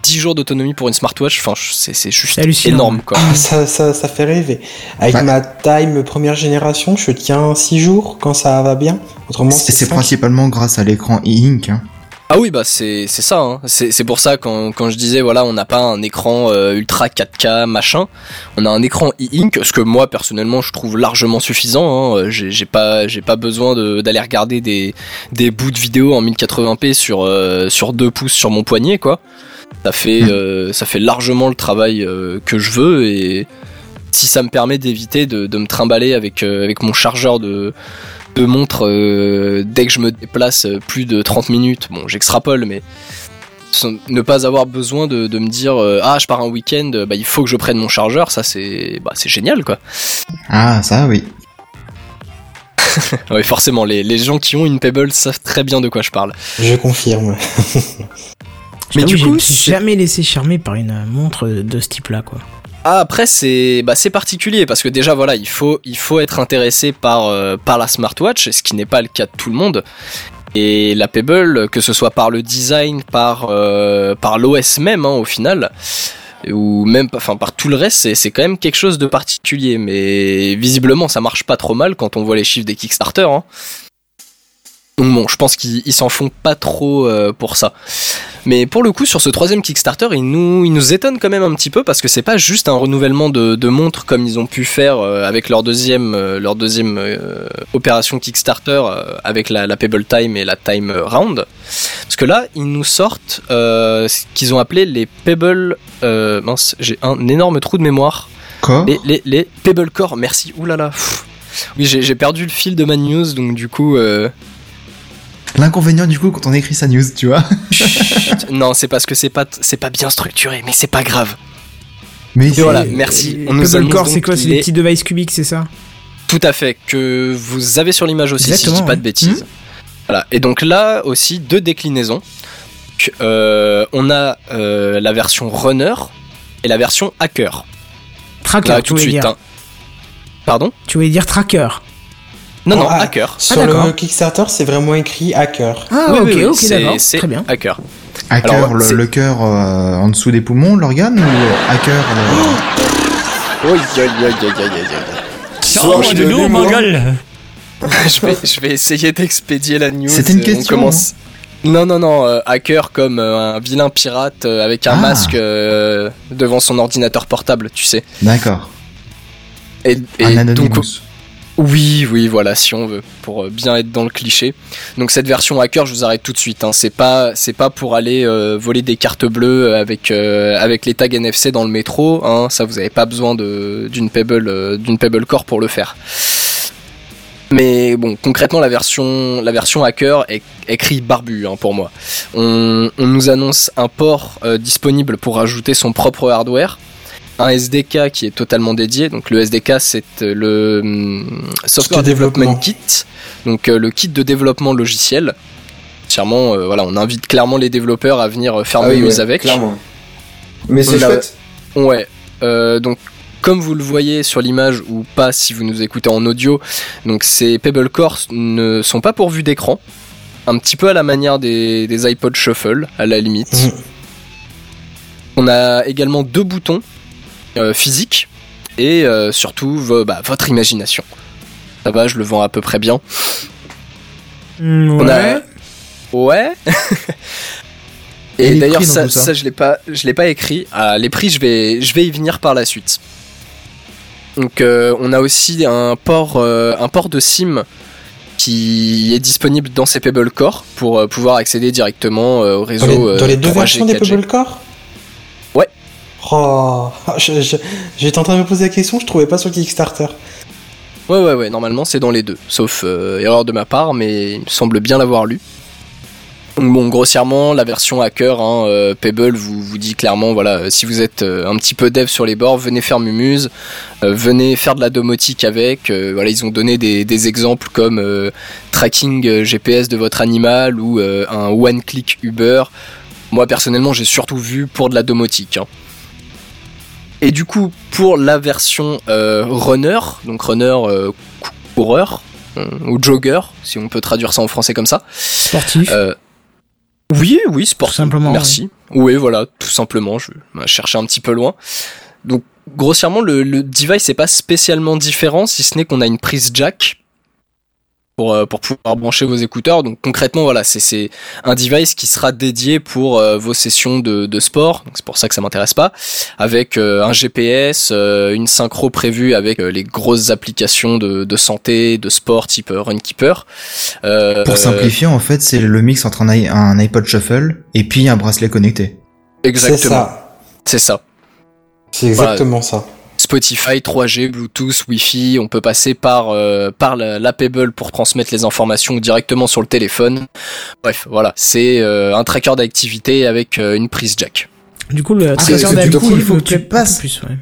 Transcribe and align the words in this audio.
10 0.08 0.18
jours 0.18 0.34
d'autonomie 0.34 0.74
pour 0.74 0.88
une 0.88 0.94
smartwatch, 0.94 1.38
enfin 1.40 1.52
c'est 1.72 1.94
c'est 1.94 2.10
juste 2.10 2.38
énorme 2.66 3.00
quoi. 3.04 3.18
Ah, 3.20 3.34
ça, 3.34 3.66
ça, 3.66 3.92
ça 3.92 4.08
fait 4.08 4.24
rêver. 4.24 4.60
Avec 4.98 5.14
Ouais. 5.14 5.22
ma 5.22 5.40
time 5.40 6.02
première 6.02 6.34
génération, 6.34 6.96
je 6.96 7.10
tiens 7.10 7.54
6 7.54 7.78
jours 7.80 8.16
quand 8.20 8.32
ça 8.34 8.62
va 8.62 8.74
bien. 8.74 8.98
Autrement, 9.28 9.50
Et 9.50 9.52
c'est 9.52 9.88
principalement 9.88 10.48
grâce 10.48 10.78
à 10.78 10.84
l'écran 10.84 11.20
e-ink. 11.26 11.68
Hein. 11.68 11.82
Ah 12.30 12.38
oui 12.38 12.50
bah 12.50 12.62
c'est 12.62 13.06
c'est 13.08 13.22
ça 13.22 13.38
hein. 13.40 13.58
c'est 13.64 13.90
c'est 13.90 14.04
pour 14.04 14.18
ça 14.18 14.36
quand 14.36 14.70
quand 14.72 14.90
je 14.90 14.98
disais 14.98 15.22
voilà 15.22 15.46
on 15.46 15.54
n'a 15.54 15.64
pas 15.64 15.80
un 15.80 16.02
écran 16.02 16.48
euh, 16.50 16.74
ultra 16.74 17.06
4K 17.08 17.64
machin 17.64 18.04
on 18.58 18.66
a 18.66 18.68
un 18.70 18.82
écran 18.82 19.12
e-ink 19.18 19.58
ce 19.62 19.72
que 19.72 19.80
moi 19.80 20.10
personnellement 20.10 20.60
je 20.60 20.70
trouve 20.70 20.98
largement 20.98 21.40
suffisant 21.40 21.86
hein. 22.18 22.28
j'ai 22.28 22.50
j'ai 22.50 22.66
pas 22.66 23.08
j'ai 23.08 23.22
pas 23.22 23.36
besoin 23.36 23.74
de- 23.74 24.02
d'aller 24.02 24.20
regarder 24.20 24.60
des 24.60 24.94
des 25.32 25.50
bouts 25.50 25.70
de 25.70 25.78
vidéo 25.78 26.12
en 26.14 26.20
1080p 26.22 26.92
sur 26.92 27.24
euh, 27.24 27.70
sur 27.70 27.94
2 27.94 28.10
pouces 28.10 28.34
sur 28.34 28.50
mon 28.50 28.62
poignet 28.62 28.98
quoi 28.98 29.20
ça 29.84 29.92
fait 29.92 30.22
euh, 30.22 30.72
ça 30.72 30.86
fait 30.86 30.98
largement 30.98 31.48
le 31.48 31.54
travail 31.54 32.02
euh, 32.04 32.40
que 32.44 32.58
je 32.58 32.70
veux 32.70 33.06
et 33.06 33.46
si 34.10 34.26
ça 34.26 34.42
me 34.42 34.48
permet 34.48 34.78
d'éviter 34.78 35.26
de, 35.26 35.46
de 35.46 35.58
me 35.58 35.66
trimballer 35.66 36.14
avec 36.14 36.42
euh, 36.42 36.64
avec 36.64 36.82
mon 36.82 36.92
chargeur 36.92 37.38
de 37.40 37.72
de 38.34 38.44
montre 38.46 38.86
euh, 38.86 39.64
dès 39.66 39.86
que 39.86 39.92
je 39.92 39.98
me 40.00 40.12
déplace 40.12 40.66
plus 40.86 41.06
de 41.06 41.22
30 41.22 41.48
minutes. 41.48 41.88
Bon, 41.90 42.06
j'extrapole, 42.06 42.64
mais 42.66 42.82
ne 44.08 44.22
pas 44.22 44.46
avoir 44.46 44.66
besoin 44.66 45.06
de, 45.06 45.26
de 45.26 45.38
me 45.38 45.48
dire 45.48 45.76
euh, 45.80 46.00
ah 46.02 46.18
je 46.20 46.26
pars 46.26 46.40
un 46.40 46.48
week-end, 46.48 46.90
bah 47.06 47.14
il 47.14 47.24
faut 47.24 47.44
que 47.44 47.50
je 47.50 47.56
prenne 47.56 47.76
mon 47.76 47.88
chargeur, 47.88 48.30
ça 48.30 48.42
c'est 48.42 49.00
bah 49.04 49.12
c'est 49.14 49.28
génial 49.28 49.64
quoi. 49.64 49.78
Ah, 50.48 50.82
ça 50.82 51.06
oui. 51.06 51.24
Oui 53.30 53.42
forcément 53.42 53.84
les, 53.84 54.02
les 54.02 54.18
gens 54.18 54.38
qui 54.38 54.56
ont 54.56 54.64
une 54.64 54.80
Pebble 54.80 55.12
savent 55.12 55.40
très 55.40 55.64
bien 55.64 55.80
de 55.80 55.88
quoi 55.88 56.02
je 56.02 56.10
parle. 56.10 56.32
Je 56.58 56.74
confirme. 56.76 57.36
Mais 58.96 59.04
du 59.04 59.16
coup, 59.16 59.24
je 59.24 59.28
me 59.30 59.38
suis 59.38 59.54
c'est- 59.54 59.70
jamais 59.72 59.94
laissé 59.96 60.22
charmer 60.22 60.58
par 60.58 60.74
une 60.74 60.90
euh, 60.90 61.04
montre 61.06 61.46
de 61.48 61.80
ce 61.80 61.88
type-là, 61.88 62.22
quoi. 62.22 62.38
Ah, 62.84 63.00
après 63.00 63.26
c'est 63.26 63.82
bah 63.82 63.94
c'est 63.96 64.08
particulier 64.08 64.64
parce 64.64 64.82
que 64.82 64.88
déjà 64.88 65.12
voilà 65.12 65.34
il 65.34 65.48
faut 65.48 65.80
il 65.84 65.98
faut 65.98 66.20
être 66.20 66.38
intéressé 66.38 66.92
par 66.92 67.26
euh, 67.26 67.56
par 67.62 67.76
la 67.76 67.88
smartwatch 67.88 68.50
ce 68.50 68.62
qui 68.62 68.76
n'est 68.76 68.86
pas 68.86 69.02
le 69.02 69.08
cas 69.08 69.26
de 69.26 69.30
tout 69.36 69.50
le 69.50 69.56
monde 69.56 69.82
et 70.54 70.94
la 70.94 71.08
Pebble 71.08 71.68
que 71.68 71.80
ce 71.80 71.92
soit 71.92 72.12
par 72.12 72.30
le 72.30 72.40
design 72.40 73.02
par 73.02 73.48
euh, 73.50 74.14
par 74.14 74.38
l'OS 74.38 74.78
même 74.78 75.04
hein, 75.04 75.10
au 75.16 75.24
final 75.24 75.70
ou 76.50 76.86
même 76.86 77.08
enfin 77.14 77.36
par 77.36 77.52
tout 77.52 77.68
le 77.68 77.76
reste 77.76 77.98
c'est 77.98 78.14
c'est 78.14 78.30
quand 78.30 78.42
même 78.42 78.56
quelque 78.56 78.76
chose 78.76 78.96
de 78.96 79.06
particulier 79.06 79.76
mais 79.76 80.54
visiblement 80.54 81.08
ça 81.08 81.20
marche 81.20 81.42
pas 81.42 81.56
trop 81.58 81.74
mal 81.74 81.96
quand 81.96 82.16
on 82.16 82.22
voit 82.22 82.36
les 82.36 82.44
chiffres 82.44 82.64
des 82.66 82.76
Kickstarter 82.76 83.22
hein. 83.28 83.42
Donc 84.98 85.14
bon, 85.14 85.28
je 85.28 85.36
pense 85.36 85.54
qu'ils 85.54 85.80
ils 85.86 85.92
s'en 85.92 86.08
font 86.08 86.28
pas 86.42 86.56
trop 86.56 87.06
euh, 87.06 87.32
pour 87.32 87.56
ça. 87.56 87.72
Mais 88.46 88.66
pour 88.66 88.82
le 88.82 88.90
coup, 88.90 89.06
sur 89.06 89.20
ce 89.20 89.28
troisième 89.28 89.62
Kickstarter, 89.62 90.08
il 90.12 90.24
nous, 90.24 90.64
il 90.64 90.72
nous 90.72 90.92
étonne 90.92 91.20
quand 91.20 91.28
même 91.28 91.44
un 91.44 91.54
petit 91.54 91.70
peu 91.70 91.84
parce 91.84 92.00
que 92.00 92.08
c'est 92.08 92.22
pas 92.22 92.36
juste 92.36 92.68
un 92.68 92.72
renouvellement 92.72 93.30
de, 93.30 93.54
de 93.54 93.68
montres 93.68 94.06
comme 94.06 94.26
ils 94.26 94.40
ont 94.40 94.46
pu 94.46 94.64
faire 94.64 94.98
euh, 94.98 95.22
avec 95.22 95.48
leur 95.50 95.62
deuxième, 95.62 96.14
euh, 96.16 96.40
leur 96.40 96.56
deuxième 96.56 97.00
opération 97.74 98.18
Kickstarter 98.18 98.82
avec 99.22 99.50
la, 99.50 99.68
la 99.68 99.76
Pebble 99.76 100.04
Time 100.04 100.36
et 100.36 100.44
la 100.44 100.56
Time 100.56 100.90
Round. 100.90 101.46
Parce 102.02 102.16
que 102.16 102.24
là, 102.24 102.46
ils 102.56 102.64
nous 102.64 102.84
sortent 102.84 103.40
ce 103.48 104.24
qu'ils 104.34 104.52
ont 104.54 104.58
appelé 104.58 104.84
les 104.84 105.06
Pebble. 105.06 105.76
Mince, 106.02 106.74
j'ai 106.80 106.98
un 107.02 107.28
énorme 107.28 107.60
trou 107.60 107.78
de 107.78 107.82
mémoire. 107.84 108.28
Quoi 108.62 108.84
Les, 108.88 108.98
les, 109.04 109.22
les 109.24 109.46
Pebble 109.62 109.90
Core, 109.90 110.16
merci. 110.16 110.52
Oulala. 110.58 110.88
pff. 110.88 111.24
Oui, 111.78 111.86
j'ai 111.86 112.02
j'ai 112.02 112.14
perdu 112.14 112.42
le 112.44 112.50
fil 112.50 112.74
de 112.74 112.84
ma 112.84 112.96
news, 112.96 113.32
donc 113.34 113.54
du 113.54 113.68
coup. 113.68 113.96
L'inconvénient 115.58 116.06
du 116.06 116.18
coup 116.18 116.30
quand 116.30 116.46
on 116.46 116.52
écrit 116.52 116.74
sa 116.74 116.86
news, 116.88 117.02
tu 117.16 117.26
vois. 117.26 117.44
chut, 117.70 118.50
non, 118.50 118.74
c'est 118.74 118.88
parce 118.88 119.06
que 119.06 119.14
c'est 119.14 119.28
pas, 119.30 119.44
c'est 119.60 119.76
pas 119.76 119.90
bien 119.90 120.08
structuré, 120.10 120.62
mais 120.64 120.72
c'est 120.72 120.86
pas 120.86 121.02
grave. 121.02 121.36
Mais 122.36 122.48
voilà, 122.50 122.84
merci. 122.84 123.38
On 123.48 123.58
Pebble 123.60 123.88
Core, 123.88 124.06
c'est 124.06 124.20
quoi 124.20 124.36
C'est 124.36 124.44
les- 124.44 124.54
des 124.54 124.60
petits 124.60 124.72
devices 124.72 125.02
cubiques, 125.02 125.30
c'est 125.32 125.44
ça? 125.44 125.64
Tout 126.28 126.38
à 126.42 126.52
fait, 126.52 126.76
que 126.86 127.34
vous 127.36 127.78
avez 127.78 127.90
sur 127.90 128.06
l'image 128.06 128.32
aussi, 128.32 128.44
si 128.44 128.50
je 128.50 128.56
dis 128.56 128.62
Exactement, 128.64 128.86
pas 128.86 128.96
de 128.96 129.00
bêtises. 129.00 129.44
Voilà. 130.06 130.26
Et 130.30 130.38
donc 130.40 130.62
là 130.62 131.02
aussi, 131.04 131.38
deux 131.40 131.60
déclinaisons. 131.60 132.22
euh, 133.20 133.86
on 133.92 134.10
a 134.10 134.36
euh, 134.52 135.00
la 135.00 135.12
version 135.12 135.48
runner 135.50 135.94
et 136.64 136.68
la 136.68 136.76
version 136.76 137.12
hacker. 137.18 137.64
Tracker, 138.44 138.68
Là, 138.68 138.76
tu 138.82 138.88
tout 138.88 138.94
de 138.94 139.00
suite. 139.00 139.12
dire. 139.12 139.26
hein. 139.26 139.36
Pardon? 140.46 140.72
Tu 140.86 140.98
voulais 140.98 141.10
dire 141.10 141.26
tracker. 141.26 141.68
Non, 142.68 142.76
non, 142.76 142.86
Ah, 142.90 143.02
hacker. 143.02 143.34
Sur 143.38 143.66
d'accord. 143.66 143.86
le 143.86 143.92
Kickstarter, 143.92 144.44
c'est 144.48 144.64
vraiment 144.64 144.94
écrit 144.94 145.32
hacker. 145.34 145.86
Ah, 145.90 146.08
Oui, 146.12 146.18
ok, 146.20 146.28
oui, 146.34 146.44
ok, 146.44 146.56
c'est- 146.56 146.78
d'accord. 146.80 146.94
c'est 146.98 147.18
Très 147.18 147.26
bien. 147.26 147.44
hacker. 147.48 147.80
Hacker, 148.30 148.52
Alors, 148.54 148.74
le, 148.74 149.06
cœur 149.06 149.42
euh, 149.42 149.94
en 149.96 150.08
dessous 150.10 150.30
des 150.30 150.40
poumons, 150.42 150.76
l'organe, 150.76 151.18
ou 151.18 151.72
hacker. 151.72 152.04
Sors 155.62 156.02
je 156.02 156.14
de 156.14 156.24
moi. 156.48 156.66
gueule 156.66 157.14
je, 157.82 158.26
vais, 158.26 158.36
je 158.42 158.60
vais 158.60 158.72
essayer 158.72 159.12
d'expédier 159.12 159.78
la 159.78 159.90
news. 159.90 160.08
C'était 160.08 160.32
une 160.32 160.40
On 160.40 160.44
question, 160.44 160.76
commence- 160.78 161.14
Non, 161.64 161.86
non, 161.86 161.98
non, 161.98 162.26
euh, 162.26 162.40
hacker 162.44 162.90
comme 162.92 163.18
euh, 163.18 163.54
un 163.56 163.60
vilain 163.60 163.88
pirate 163.88 164.44
euh, 164.44 164.64
avec 164.64 164.86
un 164.86 164.92
Ah. 164.94 164.96
masque 164.96 165.34
euh, 165.34 166.10
devant 166.30 166.60
son 166.60 166.78
ordinateur 166.78 167.26
portable, 167.26 167.70
tu 167.72 167.84
sais. 167.84 168.04
D'accord. 168.22 168.68
Et, 169.84 169.98
et 170.18 170.24
Un 170.38 170.44
donc. 170.46 170.70
Oui, 171.58 172.06
oui, 172.08 172.28
voilà, 172.28 172.54
si 172.54 172.72
on 172.74 172.86
veut, 172.86 173.02
pour 173.22 173.42
euh, 173.42 173.50
bien 173.50 173.74
être 173.74 173.90
dans 173.90 174.04
le 174.04 174.10
cliché. 174.10 174.54
Donc 174.96 175.10
cette 175.10 175.26
version 175.26 175.60
hacker, 175.60 175.86
je 175.86 175.92
vous 175.92 176.04
arrête 176.04 176.22
tout 176.22 176.32
de 176.32 176.38
suite. 176.38 176.62
Hein. 176.62 176.72
C'est 176.72 176.94
pas, 176.94 177.34
c'est 177.34 177.52
pas 177.52 177.68
pour 177.68 177.96
aller 177.96 178.24
euh, 178.24 178.56
voler 178.56 178.80
des 178.80 178.96
cartes 178.96 179.24
bleues 179.24 179.74
avec 179.74 180.12
euh, 180.12 180.76
les 180.86 180.94
tags 180.94 181.08
NFC 181.10 181.50
dans 181.50 181.64
le 181.64 181.70
métro. 181.70 182.24
Hein. 182.24 182.46
Ça, 182.48 182.64
vous 182.64 182.78
avez 182.78 182.90
pas 182.90 183.06
besoin 183.06 183.34
d'une 183.34 184.08
Pebble, 184.08 185.26
Core 185.26 185.44
pour 185.44 185.60
le 185.60 185.66
faire. 185.66 185.96
Mais 187.50 187.96
bon, 187.96 188.16
concrètement, 188.22 188.60
la 188.60 188.68
version, 188.68 189.42
hacker 189.82 190.26
est 190.28 190.42
écrit 190.68 191.00
barbu 191.00 191.48
hein, 191.48 191.56
pour 191.58 191.74
moi. 191.74 191.90
On, 192.34 192.88
on 192.96 193.06
nous 193.06 193.30
annonce 193.30 193.72
un 193.76 193.88
port 193.88 194.38
disponible 194.60 195.16
pour 195.16 195.36
rajouter 195.36 195.74
son 195.74 195.92
propre 195.92 196.30
hardware 196.30 196.78
un 197.38 197.48
SDK 197.48 198.10
qui 198.12 198.26
est 198.26 198.34
totalement 198.34 198.74
dédié. 198.74 199.08
Donc 199.08 199.30
le 199.30 199.40
SDK 199.40 199.74
c'est 199.78 200.22
euh, 200.22 200.34
le 200.34 200.80
hum, 200.82 201.48
Software 201.64 202.02
De 202.02 202.10
Development. 202.10 202.54
Kit, 202.56 202.76
donc 203.46 203.68
euh, 203.68 203.78
le 203.78 203.90
kit 203.90 204.08
de 204.08 204.22
développement 204.22 204.72
logiciel. 204.72 205.34
Clairement, 206.08 206.54
euh, 206.54 206.66
voilà, 206.66 206.84
on 206.84 206.96
invite 206.96 207.26
clairement 207.26 207.58
les 207.58 207.70
développeurs 207.70 208.20
à 208.20 208.28
venir 208.28 208.66
faire 208.66 208.80
Ah 208.82 208.88
oui, 208.88 209.02
ouais, 209.02 209.20
avec. 209.20 209.42
Clairement. 209.42 209.78
Mais 210.68 210.82
c'est 210.82 210.98
chouette. 210.98 211.36
Ouais. 211.76 212.06
Euh, 212.42 212.80
donc 212.80 212.98
comme 213.40 213.60
vous 213.60 213.74
le 213.74 213.84
voyez 213.84 214.22
sur 214.22 214.40
l'image 214.40 214.82
ou 214.88 215.04
pas 215.14 215.32
si 215.32 215.52
vous 215.52 215.64
nous 215.64 215.82
écoutez 215.82 216.10
en 216.10 216.24
audio, 216.26 216.60
donc 217.06 217.24
ces 217.24 217.58
Pebble 217.58 217.88
Core 217.88 218.18
ne 218.30 218.82
sont 218.82 219.00
pas 219.00 219.12
pourvus 219.12 219.42
d'écran. 219.42 219.80
Un 220.46 220.58
petit 220.58 220.76
peu 220.76 220.88
à 220.88 220.92
la 220.92 221.02
manière 221.02 221.38
des, 221.38 221.86
des 221.86 222.10
iPod 222.10 222.34
Shuffle, 222.34 222.88
à 222.98 223.06
la 223.06 223.20
limite. 223.20 223.52
Mhm. 223.52 223.72
On 225.36 225.46
a 225.46 225.86
également 225.86 226.22
deux 226.22 226.42
boutons 226.42 226.80
euh, 227.58 227.72
physiques 227.74 228.28
et 228.78 229.04
euh, 229.04 229.32
surtout 229.32 229.76
vo- 229.78 230.04
bah, 230.04 230.20
votre 230.24 230.48
imagination. 230.48 231.04
Ça 231.84 231.90
va, 231.90 232.06
je 232.08 232.16
le 232.16 232.24
vends 232.24 232.42
à 232.42 232.48
peu 232.48 232.60
près 232.60 232.78
bien. 232.78 233.00
Mm, 234.60 234.90
On 234.90 235.06
ouais. 235.06 235.12
a... 235.12 235.42
Ouais. 236.12 236.52
Et 238.38 238.54
d'ailleurs 238.54 238.84
ça, 238.84 239.02
tout 239.04 239.08
ça 239.10 239.20
ça, 239.22 239.32
je 239.34 239.42
l'ai 239.44 239.50
pas 239.50 239.78
je 239.88 240.06
l'ai 240.06 240.14
pas 240.14 240.28
écrit. 240.28 240.66
Ah, 240.72 240.96
les 240.96 241.10
prix 241.10 241.28
je 241.28 241.40
vais 241.40 241.80
je 241.82 241.92
vais 241.92 242.06
y 242.06 242.10
venir 242.10 242.38
par 242.38 242.54
la 242.54 242.64
suite. 242.64 242.98
Donc 244.36 244.60
euh, 244.60 244.94
on 245.00 245.12
a 245.12 245.18
aussi 245.20 245.64
un 245.66 245.96
port 245.96 246.34
euh, 246.36 246.74
un 246.78 246.88
port 246.88 247.08
de 247.08 247.18
SIM 247.18 247.64
qui 248.36 249.12
est 249.14 249.18
disponible 249.18 249.70
dans 249.70 249.86
ces 249.86 249.98
Pebble 249.98 250.30
Core 250.30 250.64
pour 250.76 251.00
euh, 251.00 251.06
pouvoir 251.08 251.34
accéder 251.36 251.72
directement 251.72 252.44
euh, 252.44 252.54
au 252.54 252.60
Dans 252.60 252.64
réseau 252.66 253.12
les, 253.14 253.18
dans 253.18 253.26
les 253.26 253.36
deux 253.36 253.48
3G, 253.50 253.54
versions 253.54 253.84
des 253.86 253.94
4G. 253.94 254.08
Pebble 254.10 254.26
Core? 254.28 254.60
Oh, 256.30 256.90
j'étais 257.16 258.18
en 258.18 258.22
train 258.22 258.34
de 258.34 258.40
me 258.40 258.46
poser 258.46 258.64
la 258.64 258.68
question, 258.68 259.00
je 259.00 259.06
trouvais 259.06 259.26
pas 259.26 259.38
sur 259.38 259.50
Kickstarter. 259.50 260.06
Ouais 261.08 261.18
ouais 261.18 261.32
ouais, 261.32 261.48
normalement 261.48 261.86
c'est 261.86 262.00
dans 262.00 262.10
les 262.10 262.22
deux, 262.22 262.36
sauf 262.48 262.82
euh, 262.84 263.18
erreur 263.20 263.46
de 263.46 263.52
ma 263.52 263.64
part, 263.64 263.94
mais 263.94 264.32
il 264.32 264.40
me 264.40 264.48
semble 264.48 264.80
bien 264.80 264.98
l'avoir 264.98 265.24
lu. 265.24 265.40
Bon, 266.56 266.88
grossièrement, 266.88 267.54
la 267.54 267.64
version 267.64 268.02
hacker, 268.02 268.40
hein, 268.40 268.66
euh, 268.66 268.94
Pebble 269.00 269.36
vous, 269.36 269.62
vous 269.62 269.78
dit 269.78 269.94
clairement, 269.94 270.34
voilà, 270.34 270.56
euh, 270.58 270.70
si 270.70 270.84
vous 270.84 271.00
êtes 271.00 271.22
un 271.22 271.56
petit 271.56 271.74
peu 271.74 271.90
dev 271.90 272.08
sur 272.08 272.26
les 272.26 272.34
bords, 272.36 272.58
venez 272.58 272.82
faire 272.82 273.00
Mumuse, 273.00 273.48
venez 274.02 274.54
faire 274.56 274.74
de 274.74 274.80
la 274.80 274.90
domotique 274.90 275.44
avec. 275.44 275.90
voilà, 275.90 276.28
ils 276.28 276.44
ont 276.44 276.50
donné 276.50 276.76
des, 276.76 277.28
exemples 277.28 277.68
comme 277.72 278.02
tracking 278.72 279.44
GPS 279.44 279.88
de 279.88 279.96
votre 279.96 280.20
animal 280.20 280.78
ou 280.78 280.98
un 281.00 281.48
one-click 281.48 282.18
Uber. 282.22 282.64
Moi 283.30 283.46
personnellement, 283.46 283.94
j'ai 283.94 284.04
surtout 284.04 284.36
vu 284.36 284.66
pour 284.66 284.90
de 284.90 284.94
la 284.94 285.02
domotique. 285.02 285.56
hein. 285.56 285.66
Et 287.20 287.32
du 287.32 287.44
coup, 287.44 287.72
pour 287.90 288.16
la 288.16 288.38
version 288.38 289.00
euh, 289.08 289.44
runner, 289.48 289.98
donc 290.24 290.40
runner 290.42 290.64
euh, 290.86 291.10
cou- 291.40 291.50
coureur 291.74 292.22
euh, 292.56 292.66
ou 292.86 292.98
jogger, 293.02 293.40
si 293.64 293.78
on 293.78 293.88
peut 293.88 294.00
traduire 294.00 294.32
ça 294.32 294.42
en 294.42 294.48
français 294.48 294.72
comme 294.74 294.86
ça. 294.86 295.02
Sportif. 295.12 295.90
Euh, 295.92 296.14
oui, 297.12 297.40
oui, 297.48 297.66
sport. 297.66 297.88
Tout 297.88 297.94
simplement, 297.94 298.30
Merci. 298.32 298.68
Oui. 298.90 299.16
voilà, 299.16 299.46
tout 299.58 299.68
simplement. 299.68 300.18
Je 300.18 300.30
vais 300.54 300.66
chercher 300.66 300.98
un 300.98 301.06
petit 301.06 301.20
peu 301.20 301.32
loin. 301.32 301.54
Donc, 302.24 302.42
grossièrement, 302.76 303.20
le, 303.20 303.42
le 303.42 303.62
device 303.62 304.06
n'est 304.08 304.14
pas 304.14 304.26
spécialement 304.26 304.96
différent, 304.96 305.46
si 305.46 305.62
ce 305.62 305.76
n'est 305.76 305.84
qu'on 305.84 306.00
a 306.00 306.06
une 306.06 306.18
prise 306.18 306.50
jack 306.54 306.98
pour, 308.18 308.34
euh, 308.34 308.46
pour 308.46 308.58
pouvoir 308.58 308.96
brancher 308.96 309.24
vos 309.24 309.36
écouteurs. 309.36 309.84
Donc, 309.84 310.00
concrètement, 310.02 310.42
voilà, 310.42 310.64
c'est- 310.64 310.80
c'est 310.80 311.08
un 311.44 311.54
device 311.54 311.94
qui 311.94 312.08
sera 312.08 312.32
dédié 312.32 312.80
pour 312.80 313.20
euh, 313.20 313.38
vos 313.38 313.54
sessions 313.54 314.00
de, 314.00 314.26
de 314.26 314.40
sport. 314.40 314.82
Donc, 314.84 314.94
C'est 314.96 315.04
pour 315.04 315.16
ça 315.16 315.28
que 315.28 315.36
ça 315.36 315.40
m'intéresse 315.40 315.72
pas. 315.72 315.92
Avec 316.36 316.76
euh, 316.76 317.04
un 317.04 317.12
GPS, 317.12 317.90
euh, 317.92 318.32
une 318.34 318.48
synchro 318.48 318.90
prévue 318.90 319.34
avec 319.34 319.60
euh, 319.60 319.68
les 319.70 319.84
grosses 319.84 320.30
applications 320.30 320.98
de, 320.98 321.22
de 321.22 321.36
santé, 321.36 321.96
de 321.96 322.08
sport 322.08 322.48
type 322.48 322.72
Runkeeper. 322.74 323.46
Euh, 324.04 324.42
Pour 324.42 324.58
simplifier, 324.58 325.06
en 325.06 325.20
fait, 325.20 325.40
c'est 325.40 325.60
le 325.60 325.80
mix 325.80 326.04
entre 326.04 326.22
un, 326.22 326.34
i- 326.34 326.48
un 326.48 326.76
iPod 326.80 327.06
Shuffle 327.06 327.62
et 327.74 327.84
puis 327.84 328.08
un 328.08 328.16
bracelet 328.16 328.48
connecté. 328.48 328.98
C'est 329.44 329.50
Exactement. 329.50 329.94
ça. 329.94 330.36
C'est 330.64 330.80
ça. 330.80 331.00
C'est 331.92 332.08
exactement 332.08 332.62
ça. 332.62 332.84
Spotify, 333.32 333.80
3G, 333.82 334.30
Bluetooth, 334.30 334.84
Wi-Fi, 334.88 335.38
on 335.38 335.48
peut 335.48 335.60
passer 335.60 335.92
par 335.92 336.30
euh, 336.30 336.70
par 336.70 336.96
la, 336.96 337.18
la 337.18 337.32
Pebble 337.34 337.72
pour 337.72 337.92
transmettre 337.92 338.30
les 338.32 338.44
informations 338.46 338.96
directement 338.96 339.46
sur 339.46 339.60
le 339.60 339.66
téléphone. 339.66 340.26
Bref, 340.82 341.06
voilà, 341.10 341.34
c'est 341.36 341.78
euh, 341.80 342.16
un 342.16 342.24
tracker 342.24 342.54
d'activité 342.56 343.26
avec 343.26 343.58
euh, 343.58 343.74
une 343.76 343.90
prise 343.90 344.14
jack. 344.16 344.48
Du 344.90 345.02
coup, 345.02 345.12
le 345.12 345.28
Ah, 345.32 345.36
tracker 345.36 345.60
d'activité 345.74 346.06
il 346.16 346.22
faut 346.22 346.36
que 346.36 346.40
tu 346.40 346.58
passes- 346.58 347.00
plus, 347.00 347.20
ouais. 347.24 347.36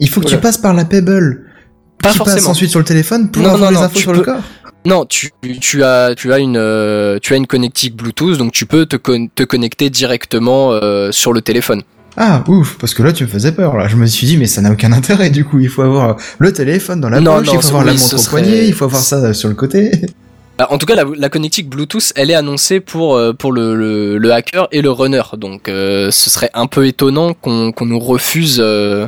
Il 0.00 0.08
faut 0.08 0.20
que 0.20 0.26
Voilà. 0.26 0.38
tu 0.38 0.42
passes 0.42 0.58
par 0.58 0.74
la 0.74 0.84
Pebble. 0.84 1.44
Pas 2.02 2.10
qui 2.10 2.18
passe 2.18 2.26
forcément. 2.30 2.50
ensuite 2.50 2.70
sur 2.70 2.80
le 2.80 2.84
téléphone 2.84 3.30
pour 3.30 3.40
Non, 3.42 3.50
avoir 3.50 3.70
non, 3.70 3.76
les 3.76 3.80
non, 3.82 3.82
infos 3.86 3.98
sur 4.00 4.12
le 4.12 4.22
corps. 4.22 4.42
Non, 4.86 5.04
tu, 5.06 5.30
tu 5.60 5.84
as 5.84 6.14
tu 6.16 6.32
as 6.32 6.38
une 6.40 6.56
euh, 6.56 7.18
tu 7.22 7.32
as 7.34 7.36
une 7.36 7.46
connectique 7.46 7.94
Bluetooth, 7.94 8.36
donc 8.38 8.50
tu 8.52 8.66
peux 8.66 8.86
te 8.86 8.96
con- 8.96 9.28
te 9.32 9.44
connecter 9.44 9.88
directement 9.88 10.72
euh, 10.72 11.12
sur 11.12 11.32
le 11.32 11.42
téléphone. 11.42 11.82
Ah, 12.20 12.42
ouf, 12.48 12.76
parce 12.80 12.94
que 12.94 13.02
là, 13.04 13.12
tu 13.12 13.22
me 13.22 13.28
faisais 13.28 13.52
peur, 13.52 13.76
là. 13.76 13.86
Je 13.86 13.94
me 13.94 14.04
suis 14.06 14.26
dit, 14.26 14.36
mais 14.36 14.46
ça 14.46 14.60
n'a 14.60 14.72
aucun 14.72 14.90
intérêt, 14.92 15.30
du 15.30 15.44
coup. 15.44 15.60
Il 15.60 15.68
faut 15.68 15.82
avoir 15.82 16.16
le 16.38 16.52
téléphone 16.52 17.00
dans 17.00 17.08
la 17.08 17.20
Non, 17.20 17.36
poche, 17.36 17.46
non, 17.46 17.52
il 17.54 17.60
faut 17.62 17.68
avoir 17.68 17.82
oui, 17.84 17.86
la 17.86 17.92
montre 17.92 18.14
au 18.14 18.18
serait- 18.18 18.42
poignet, 18.42 18.66
il 18.66 18.74
faut 18.74 18.84
avoir 18.86 19.00
ça 19.02 19.32
sur 19.34 19.48
le 19.48 19.54
côté. 19.54 19.92
Bah, 20.58 20.66
en 20.70 20.78
tout 20.78 20.86
cas, 20.86 20.96
la, 20.96 21.04
la 21.16 21.28
connectique 21.28 21.68
Bluetooth, 21.70 22.12
elle 22.16 22.32
est 22.32 22.34
annoncée 22.34 22.80
pour 22.80 23.14
euh, 23.14 23.32
pour 23.32 23.52
le, 23.52 23.76
le, 23.76 24.18
le 24.18 24.32
hacker 24.32 24.66
et 24.72 24.82
le 24.82 24.90
runner. 24.90 25.22
Donc, 25.36 25.68
euh, 25.68 26.10
ce 26.10 26.28
serait 26.30 26.50
un 26.54 26.66
peu 26.66 26.88
étonnant 26.88 27.34
qu'on 27.34 27.70
qu'on 27.70 27.86
nous 27.86 28.00
refuse 28.00 28.58
euh, 28.60 29.06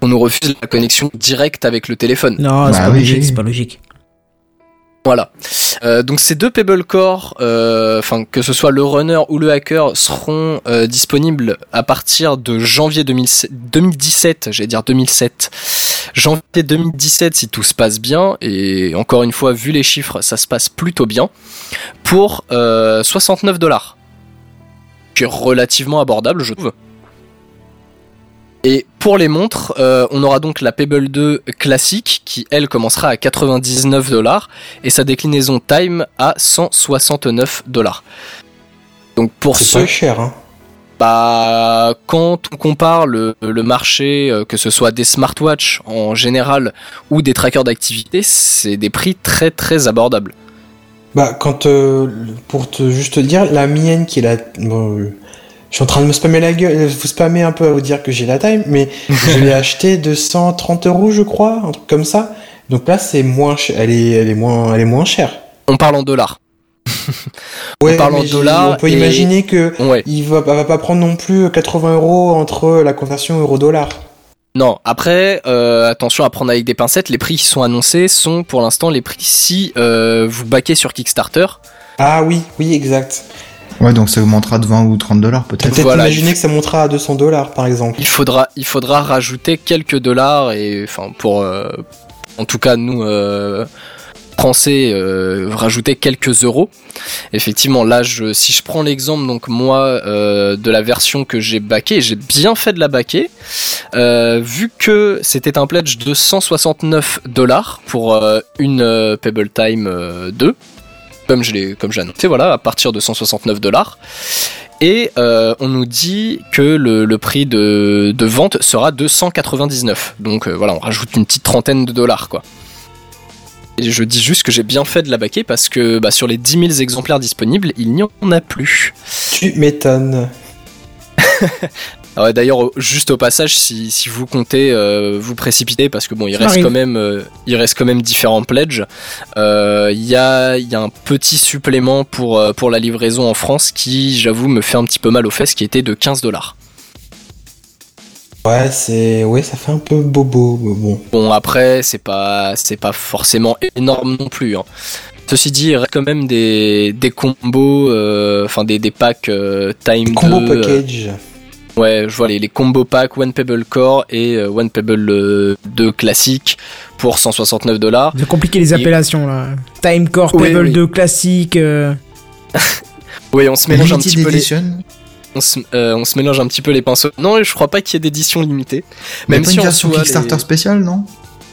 qu'on 0.00 0.08
nous 0.08 0.18
refuse 0.18 0.54
la 0.60 0.68
connexion 0.68 1.10
directe 1.14 1.64
avec 1.64 1.88
le 1.88 1.96
téléphone. 1.96 2.36
Non, 2.38 2.66
c'est 2.66 2.80
Bah 2.80 2.86
pas 2.86 2.90
oui, 2.90 2.98
logique, 2.98 3.16
oui. 3.20 3.24
c'est 3.24 3.34
pas 3.34 3.42
logique. 3.42 3.80
Voilà. 5.04 5.30
Euh, 5.82 6.02
donc 6.02 6.20
ces 6.20 6.34
deux 6.34 6.50
Pebble 6.50 6.84
Core, 6.84 7.34
euh, 7.40 7.98
enfin 7.98 8.24
que 8.24 8.42
ce 8.42 8.52
soit 8.52 8.70
le 8.70 8.84
runner 8.84 9.20
ou 9.28 9.38
le 9.38 9.50
hacker, 9.50 9.96
seront 9.96 10.60
euh, 10.66 10.86
disponibles 10.86 11.56
à 11.72 11.82
partir 11.82 12.36
de 12.36 12.58
janvier 12.58 13.02
2007 13.02 13.50
2017, 13.50 14.48
j'allais 14.52 14.66
dire 14.66 14.82
2007. 14.82 15.50
Janvier 16.12 16.62
2017 16.62 17.34
si 17.34 17.48
tout 17.48 17.62
se 17.62 17.72
passe 17.72 17.98
bien 17.98 18.36
et 18.42 18.94
encore 18.94 19.22
une 19.22 19.32
fois 19.32 19.52
vu 19.52 19.72
les 19.72 19.82
chiffres, 19.82 20.20
ça 20.20 20.36
se 20.36 20.46
passe 20.46 20.68
plutôt 20.68 21.06
bien 21.06 21.30
pour 22.04 22.44
euh, 22.52 23.02
69 23.02 23.58
dollars. 23.58 23.96
Qui 25.14 25.24
est 25.24 25.28
relativement 25.28 26.00
abordable, 26.00 26.42
je 26.44 26.54
trouve. 26.54 26.72
Et 28.62 28.86
pour 28.98 29.16
les 29.16 29.28
montres, 29.28 29.72
euh, 29.78 30.06
on 30.10 30.22
aura 30.22 30.38
donc 30.38 30.60
la 30.60 30.72
Pebble 30.72 31.08
2 31.08 31.42
classique 31.58 32.22
qui 32.26 32.46
elle 32.50 32.68
commencera 32.68 33.08
à 33.08 33.16
99 33.16 34.10
dollars 34.10 34.50
et 34.84 34.90
sa 34.90 35.04
déclinaison 35.04 35.60
Time 35.60 36.04
à 36.18 36.34
169 36.36 37.62
dollars. 37.66 38.04
Donc 39.16 39.32
pour 39.40 39.56
C'est 39.56 39.64
ceux 39.64 39.80
pas 39.80 39.86
cher, 39.86 40.20
hein. 40.20 40.34
bah, 40.98 41.94
quand 42.06 42.40
on 42.52 42.56
compare 42.56 43.06
le, 43.06 43.34
le 43.40 43.62
marché, 43.62 44.30
euh, 44.30 44.44
que 44.44 44.58
ce 44.58 44.68
soit 44.68 44.90
des 44.90 45.04
smartwatches 45.04 45.80
en 45.86 46.14
général 46.14 46.74
ou 47.10 47.22
des 47.22 47.32
trackers 47.32 47.64
d'activité, 47.64 48.22
c'est 48.22 48.76
des 48.76 48.90
prix 48.90 49.14
très 49.14 49.50
très 49.50 49.88
abordables. 49.88 50.34
Bah, 51.14 51.34
quand 51.38 51.66
euh, 51.66 52.08
pour 52.46 52.70
te 52.70 52.90
juste 52.90 53.14
te 53.14 53.20
dire, 53.20 53.50
la 53.50 53.66
mienne 53.66 54.06
qui 54.06 54.20
est 54.20 54.22
la, 54.22 54.36
bon, 54.58 55.12
je 55.70 55.76
suis 55.76 55.82
en 55.82 55.86
train 55.86 56.00
de 56.02 56.06
me 56.06 56.12
spammer 56.12 56.40
la 56.40 56.52
gueule, 56.52 56.76
euh, 56.76 56.86
vous 56.88 57.08
spammer 57.08 57.42
un 57.42 57.52
peu 57.52 57.66
à 57.66 57.72
vous 57.72 57.80
dire 57.80 58.02
que 58.02 58.10
j'ai 58.12 58.26
la 58.26 58.38
time, 58.38 58.64
mais 58.66 58.88
je 59.08 59.38
l'ai 59.38 59.52
acheté 59.62 59.96
230 59.96 60.86
euros, 60.86 61.10
je 61.10 61.22
crois, 61.22 61.60
un 61.64 61.70
truc 61.72 61.86
comme 61.86 62.04
ça. 62.04 62.34
Donc 62.68 62.86
là, 62.88 62.98
c'est 62.98 63.22
moins, 63.22 63.56
elle 63.76 63.90
est, 63.90 64.10
elle 64.10 64.28
est 64.28 64.34
moins, 64.34 64.74
elle 64.74 64.80
est 64.80 64.84
moins 64.84 65.04
chère. 65.04 65.32
On 65.68 65.76
parle 65.76 65.96
en 65.96 66.02
dollars. 66.02 66.38
Ouais, 67.82 67.96
parle 67.96 68.14
en 68.16 68.24
dollars 68.24 68.72
On 68.72 68.76
peut 68.76 68.88
et- 68.88 68.92
imaginer 68.92 69.44
que 69.44 69.72
Ouais. 69.82 70.02
il 70.06 70.22
va, 70.24 70.40
va 70.42 70.64
pas 70.64 70.76
prendre 70.78 71.00
non 71.04 71.16
plus 71.16 71.50
80 71.50 71.94
euros 71.94 72.34
entre 72.34 72.82
la 72.82 72.92
conversion 72.92 73.40
euro-dollar. 73.40 73.88
Non, 74.54 74.78
après, 74.84 75.40
euh, 75.46 75.88
attention 75.88 76.24
à 76.24 76.30
prendre 76.30 76.50
avec 76.50 76.64
des 76.64 76.74
pincettes, 76.74 77.08
les 77.08 77.18
prix 77.18 77.36
qui 77.36 77.44
sont 77.46 77.62
annoncés 77.62 78.08
sont 78.08 78.42
pour 78.42 78.60
l'instant 78.60 78.90
les 78.90 79.00
prix 79.00 79.16
si 79.20 79.72
euh, 79.76 80.26
vous 80.28 80.44
baquez 80.44 80.74
sur 80.74 80.92
Kickstarter. 80.92 81.46
Ah 81.98 82.22
oui, 82.22 82.42
oui, 82.58 82.74
exact. 82.74 83.24
Ouais, 83.80 83.92
donc 83.94 84.10
ça 84.10 84.20
augmentera 84.20 84.58
de 84.58 84.66
20 84.66 84.84
ou 84.84 84.96
30 84.96 85.20
dollars 85.20 85.44
peut-être. 85.44 85.70
Peut-être 85.70 85.82
Voilà, 85.82 86.04
imaginer 86.04 86.28
il 86.28 86.32
que 86.34 86.38
ça 86.38 86.48
montera 86.48 86.82
à 86.82 86.88
200 86.88 87.14
dollars, 87.14 87.52
par 87.52 87.66
exemple. 87.66 87.96
Il 87.98 88.06
faudra, 88.06 88.48
il 88.56 88.66
faudra 88.66 89.02
rajouter 89.02 89.56
quelques 89.56 89.98
dollars 89.98 90.52
et 90.52 90.84
enfin 90.84 91.12
pour, 91.16 91.40
euh, 91.40 91.70
en 92.36 92.44
tout 92.44 92.58
cas 92.58 92.76
nous 92.76 93.02
euh, 93.02 93.64
français, 94.40 94.90
euh, 94.94 95.50
rajouter 95.52 95.96
quelques 95.96 96.44
euros. 96.44 96.70
Effectivement, 97.34 97.84
là, 97.84 98.02
je, 98.02 98.32
si 98.32 98.52
je 98.52 98.62
prends 98.62 98.82
l'exemple 98.82 99.26
donc 99.26 99.48
moi 99.48 99.84
euh, 99.84 100.56
de 100.56 100.70
la 100.70 100.80
version 100.80 101.26
que 101.26 101.40
j'ai 101.40 101.60
baquée, 101.60 102.00
j'ai 102.00 102.16
bien 102.16 102.54
fait 102.54 102.72
de 102.72 102.80
la 102.80 102.88
baquer, 102.88 103.30
euh, 103.94 104.40
vu 104.42 104.70
que 104.78 105.20
c'était 105.22 105.58
un 105.58 105.66
pledge 105.66 105.98
de 105.98 106.14
169 106.14 107.20
dollars 107.28 107.82
pour 107.86 108.14
euh, 108.14 108.40
une 108.58 108.80
euh, 108.80 109.16
Pebble 109.18 109.50
Time 109.50 109.86
euh, 109.86 110.30
2 110.30 110.56
comme 111.30 111.44
je 111.44 111.52
l'ai 111.52 111.76
comme 111.76 111.92
j'ai 111.92 112.00
annoncé 112.00 112.26
voilà 112.26 112.54
à 112.54 112.58
partir 112.58 112.90
de 112.90 112.98
169 112.98 113.60
dollars. 113.60 113.98
Et 114.80 115.12
euh, 115.16 115.54
on 115.60 115.68
nous 115.68 115.86
dit 115.86 116.40
que 116.50 116.60
le, 116.62 117.04
le 117.04 117.18
prix 117.18 117.46
de, 117.46 118.12
de 118.16 118.26
vente 118.26 118.60
sera 118.60 118.90
de 118.90 119.06
199 119.06 120.16
donc 120.18 120.48
euh, 120.48 120.52
voilà 120.52 120.74
on 120.74 120.80
rajoute 120.80 121.14
une 121.14 121.24
petite 121.24 121.44
trentaine 121.44 121.84
de 121.84 121.92
dollars 121.92 122.28
quoi. 122.28 122.42
Et 123.78 123.92
je 123.92 124.02
dis 124.02 124.20
juste 124.20 124.42
que 124.42 124.50
j'ai 124.50 124.64
bien 124.64 124.84
fait 124.84 125.02
de 125.02 125.10
la 125.12 125.18
baquer 125.18 125.44
parce 125.44 125.68
que 125.68 126.00
bah, 126.00 126.10
sur 126.10 126.26
les 126.26 126.36
10 126.36 126.68
000 126.68 126.80
exemplaires 126.80 127.20
disponibles 127.20 127.72
il 127.76 127.92
n'y 127.92 128.02
en 128.02 128.32
a 128.32 128.40
plus. 128.40 128.92
Tu 129.30 129.52
m'étonnes. 129.52 130.28
Ah 132.16 132.24
ouais, 132.24 132.32
D'ailleurs, 132.32 132.70
juste 132.76 133.10
au 133.12 133.16
passage, 133.16 133.56
si, 133.56 133.90
si 133.90 134.08
vous 134.08 134.26
comptez 134.26 134.72
euh, 134.72 135.16
vous 135.20 135.34
précipiter, 135.36 135.88
parce 135.88 136.08
que 136.08 136.14
bon, 136.14 136.26
il 136.26 136.32
Ça 136.32 136.38
reste 136.40 136.50
arrive. 136.52 136.64
quand 136.64 136.70
même, 136.70 136.96
euh, 136.96 137.22
il 137.46 137.54
reste 137.56 137.74
quand 137.78 137.84
même 137.84 138.02
différents 138.02 138.42
pledges. 138.42 138.84
euh, 139.36 139.90
Il 139.92 140.04
y 140.04 140.16
a, 140.16 140.58
il 140.58 140.68
y 140.68 140.74
a 140.74 140.80
un 140.80 140.88
petit 140.90 141.38
supplément 141.38 142.04
pour 142.04 142.42
pour 142.56 142.70
la 142.70 142.78
livraison 142.80 143.28
en 143.28 143.34
France 143.34 143.70
qui, 143.72 144.18
j'avoue, 144.18 144.48
me 144.48 144.60
fait 144.60 144.76
un 144.76 144.84
petit 144.84 144.98
peu 144.98 145.10
mal 145.10 145.24
aux 145.26 145.30
fesses, 145.30 145.54
qui 145.54 145.62
était 145.64 145.82
de 145.82 145.94
15 145.94 146.20
dollars. 146.20 146.56
Ouais, 148.44 148.70
c'est, 148.72 149.22
ouais, 149.24 149.42
ça 149.42 149.56
fait 149.56 149.70
un 149.70 149.78
peu 149.78 150.00
bobo, 150.00 150.58
mais 150.62 150.74
bon. 150.74 151.00
Bon, 151.12 151.30
après, 151.30 151.82
c'est 151.82 151.98
pas 152.02 152.54
c'est 152.56 152.78
pas 152.78 152.92
forcément 152.92 153.56
énorme 153.76 154.16
non 154.18 154.28
plus. 154.28 154.56
hein. 154.56 154.64
Ceci 155.26 155.52
dit, 155.52 155.68
il 155.68 155.76
reste 155.76 155.90
quand 155.92 156.02
même 156.02 156.26
des 156.26 156.92
des 156.94 157.10
combos, 157.10 157.90
euh, 157.90 158.44
enfin 158.46 158.64
des 158.64 158.78
des 158.78 158.90
packs 158.90 159.28
euh, 159.28 159.72
time 159.84 160.14
Combo 160.14 160.40
2, 160.40 160.46
euh, 160.56 160.62
package. 160.62 161.10
Ouais, 161.80 162.04
je 162.08 162.16
vois 162.16 162.28
les, 162.28 162.38
les 162.38 162.48
combo 162.48 162.84
packs 162.84 163.16
One 163.16 163.32
Pebble 163.32 163.64
Core 163.64 164.04
et 164.10 164.34
euh, 164.36 164.48
One 164.50 164.68
Pebble 164.70 165.08
euh, 165.08 165.56
2 165.66 165.92
classique 165.92 166.58
pour 166.98 167.18
169 167.18 167.78
dollars. 167.78 168.12
C'est 168.18 168.28
compliqué 168.28 168.58
les 168.58 168.72
appellations 168.72 169.26
là. 169.26 169.48
Time 169.80 170.08
Core, 170.08 170.34
Oui, 170.34 170.48
Pebble 170.48 170.64
oui. 170.66 170.72
2 170.72 170.86
classique. 170.88 171.56
euh, 171.56 171.94
Oui, 173.32 173.48
on 173.48 173.56
se 173.56 173.70
mélange 173.70 173.92
un 173.92 173.98
petit 173.98 174.22
peu 174.22 174.28
les, 174.30 174.42
on 175.34 175.40
se, 175.40 175.60
euh, 175.74 175.94
on 175.94 176.04
se 176.04 176.18
mélange 176.18 176.38
un 176.40 176.46
petit 176.48 176.60
peu 176.62 176.72
les 176.72 176.82
pinceaux. 176.82 177.10
Non, 177.16 177.42
je 177.42 177.54
crois 177.54 177.68
pas 177.68 177.80
qu'il 177.80 177.94
y 177.94 177.96
ait 177.98 178.00
d'édition 178.00 178.40
limitée. 178.42 178.84
Mais 179.28 179.36
Même 179.36 179.44
pas 179.44 179.50
si 179.50 179.54
une 179.56 179.60
on 179.60 179.64
version 179.64 179.88
Kickstarter 179.90 180.34
les- 180.34 180.40
spéciale, 180.40 180.80
non? 180.80 181.04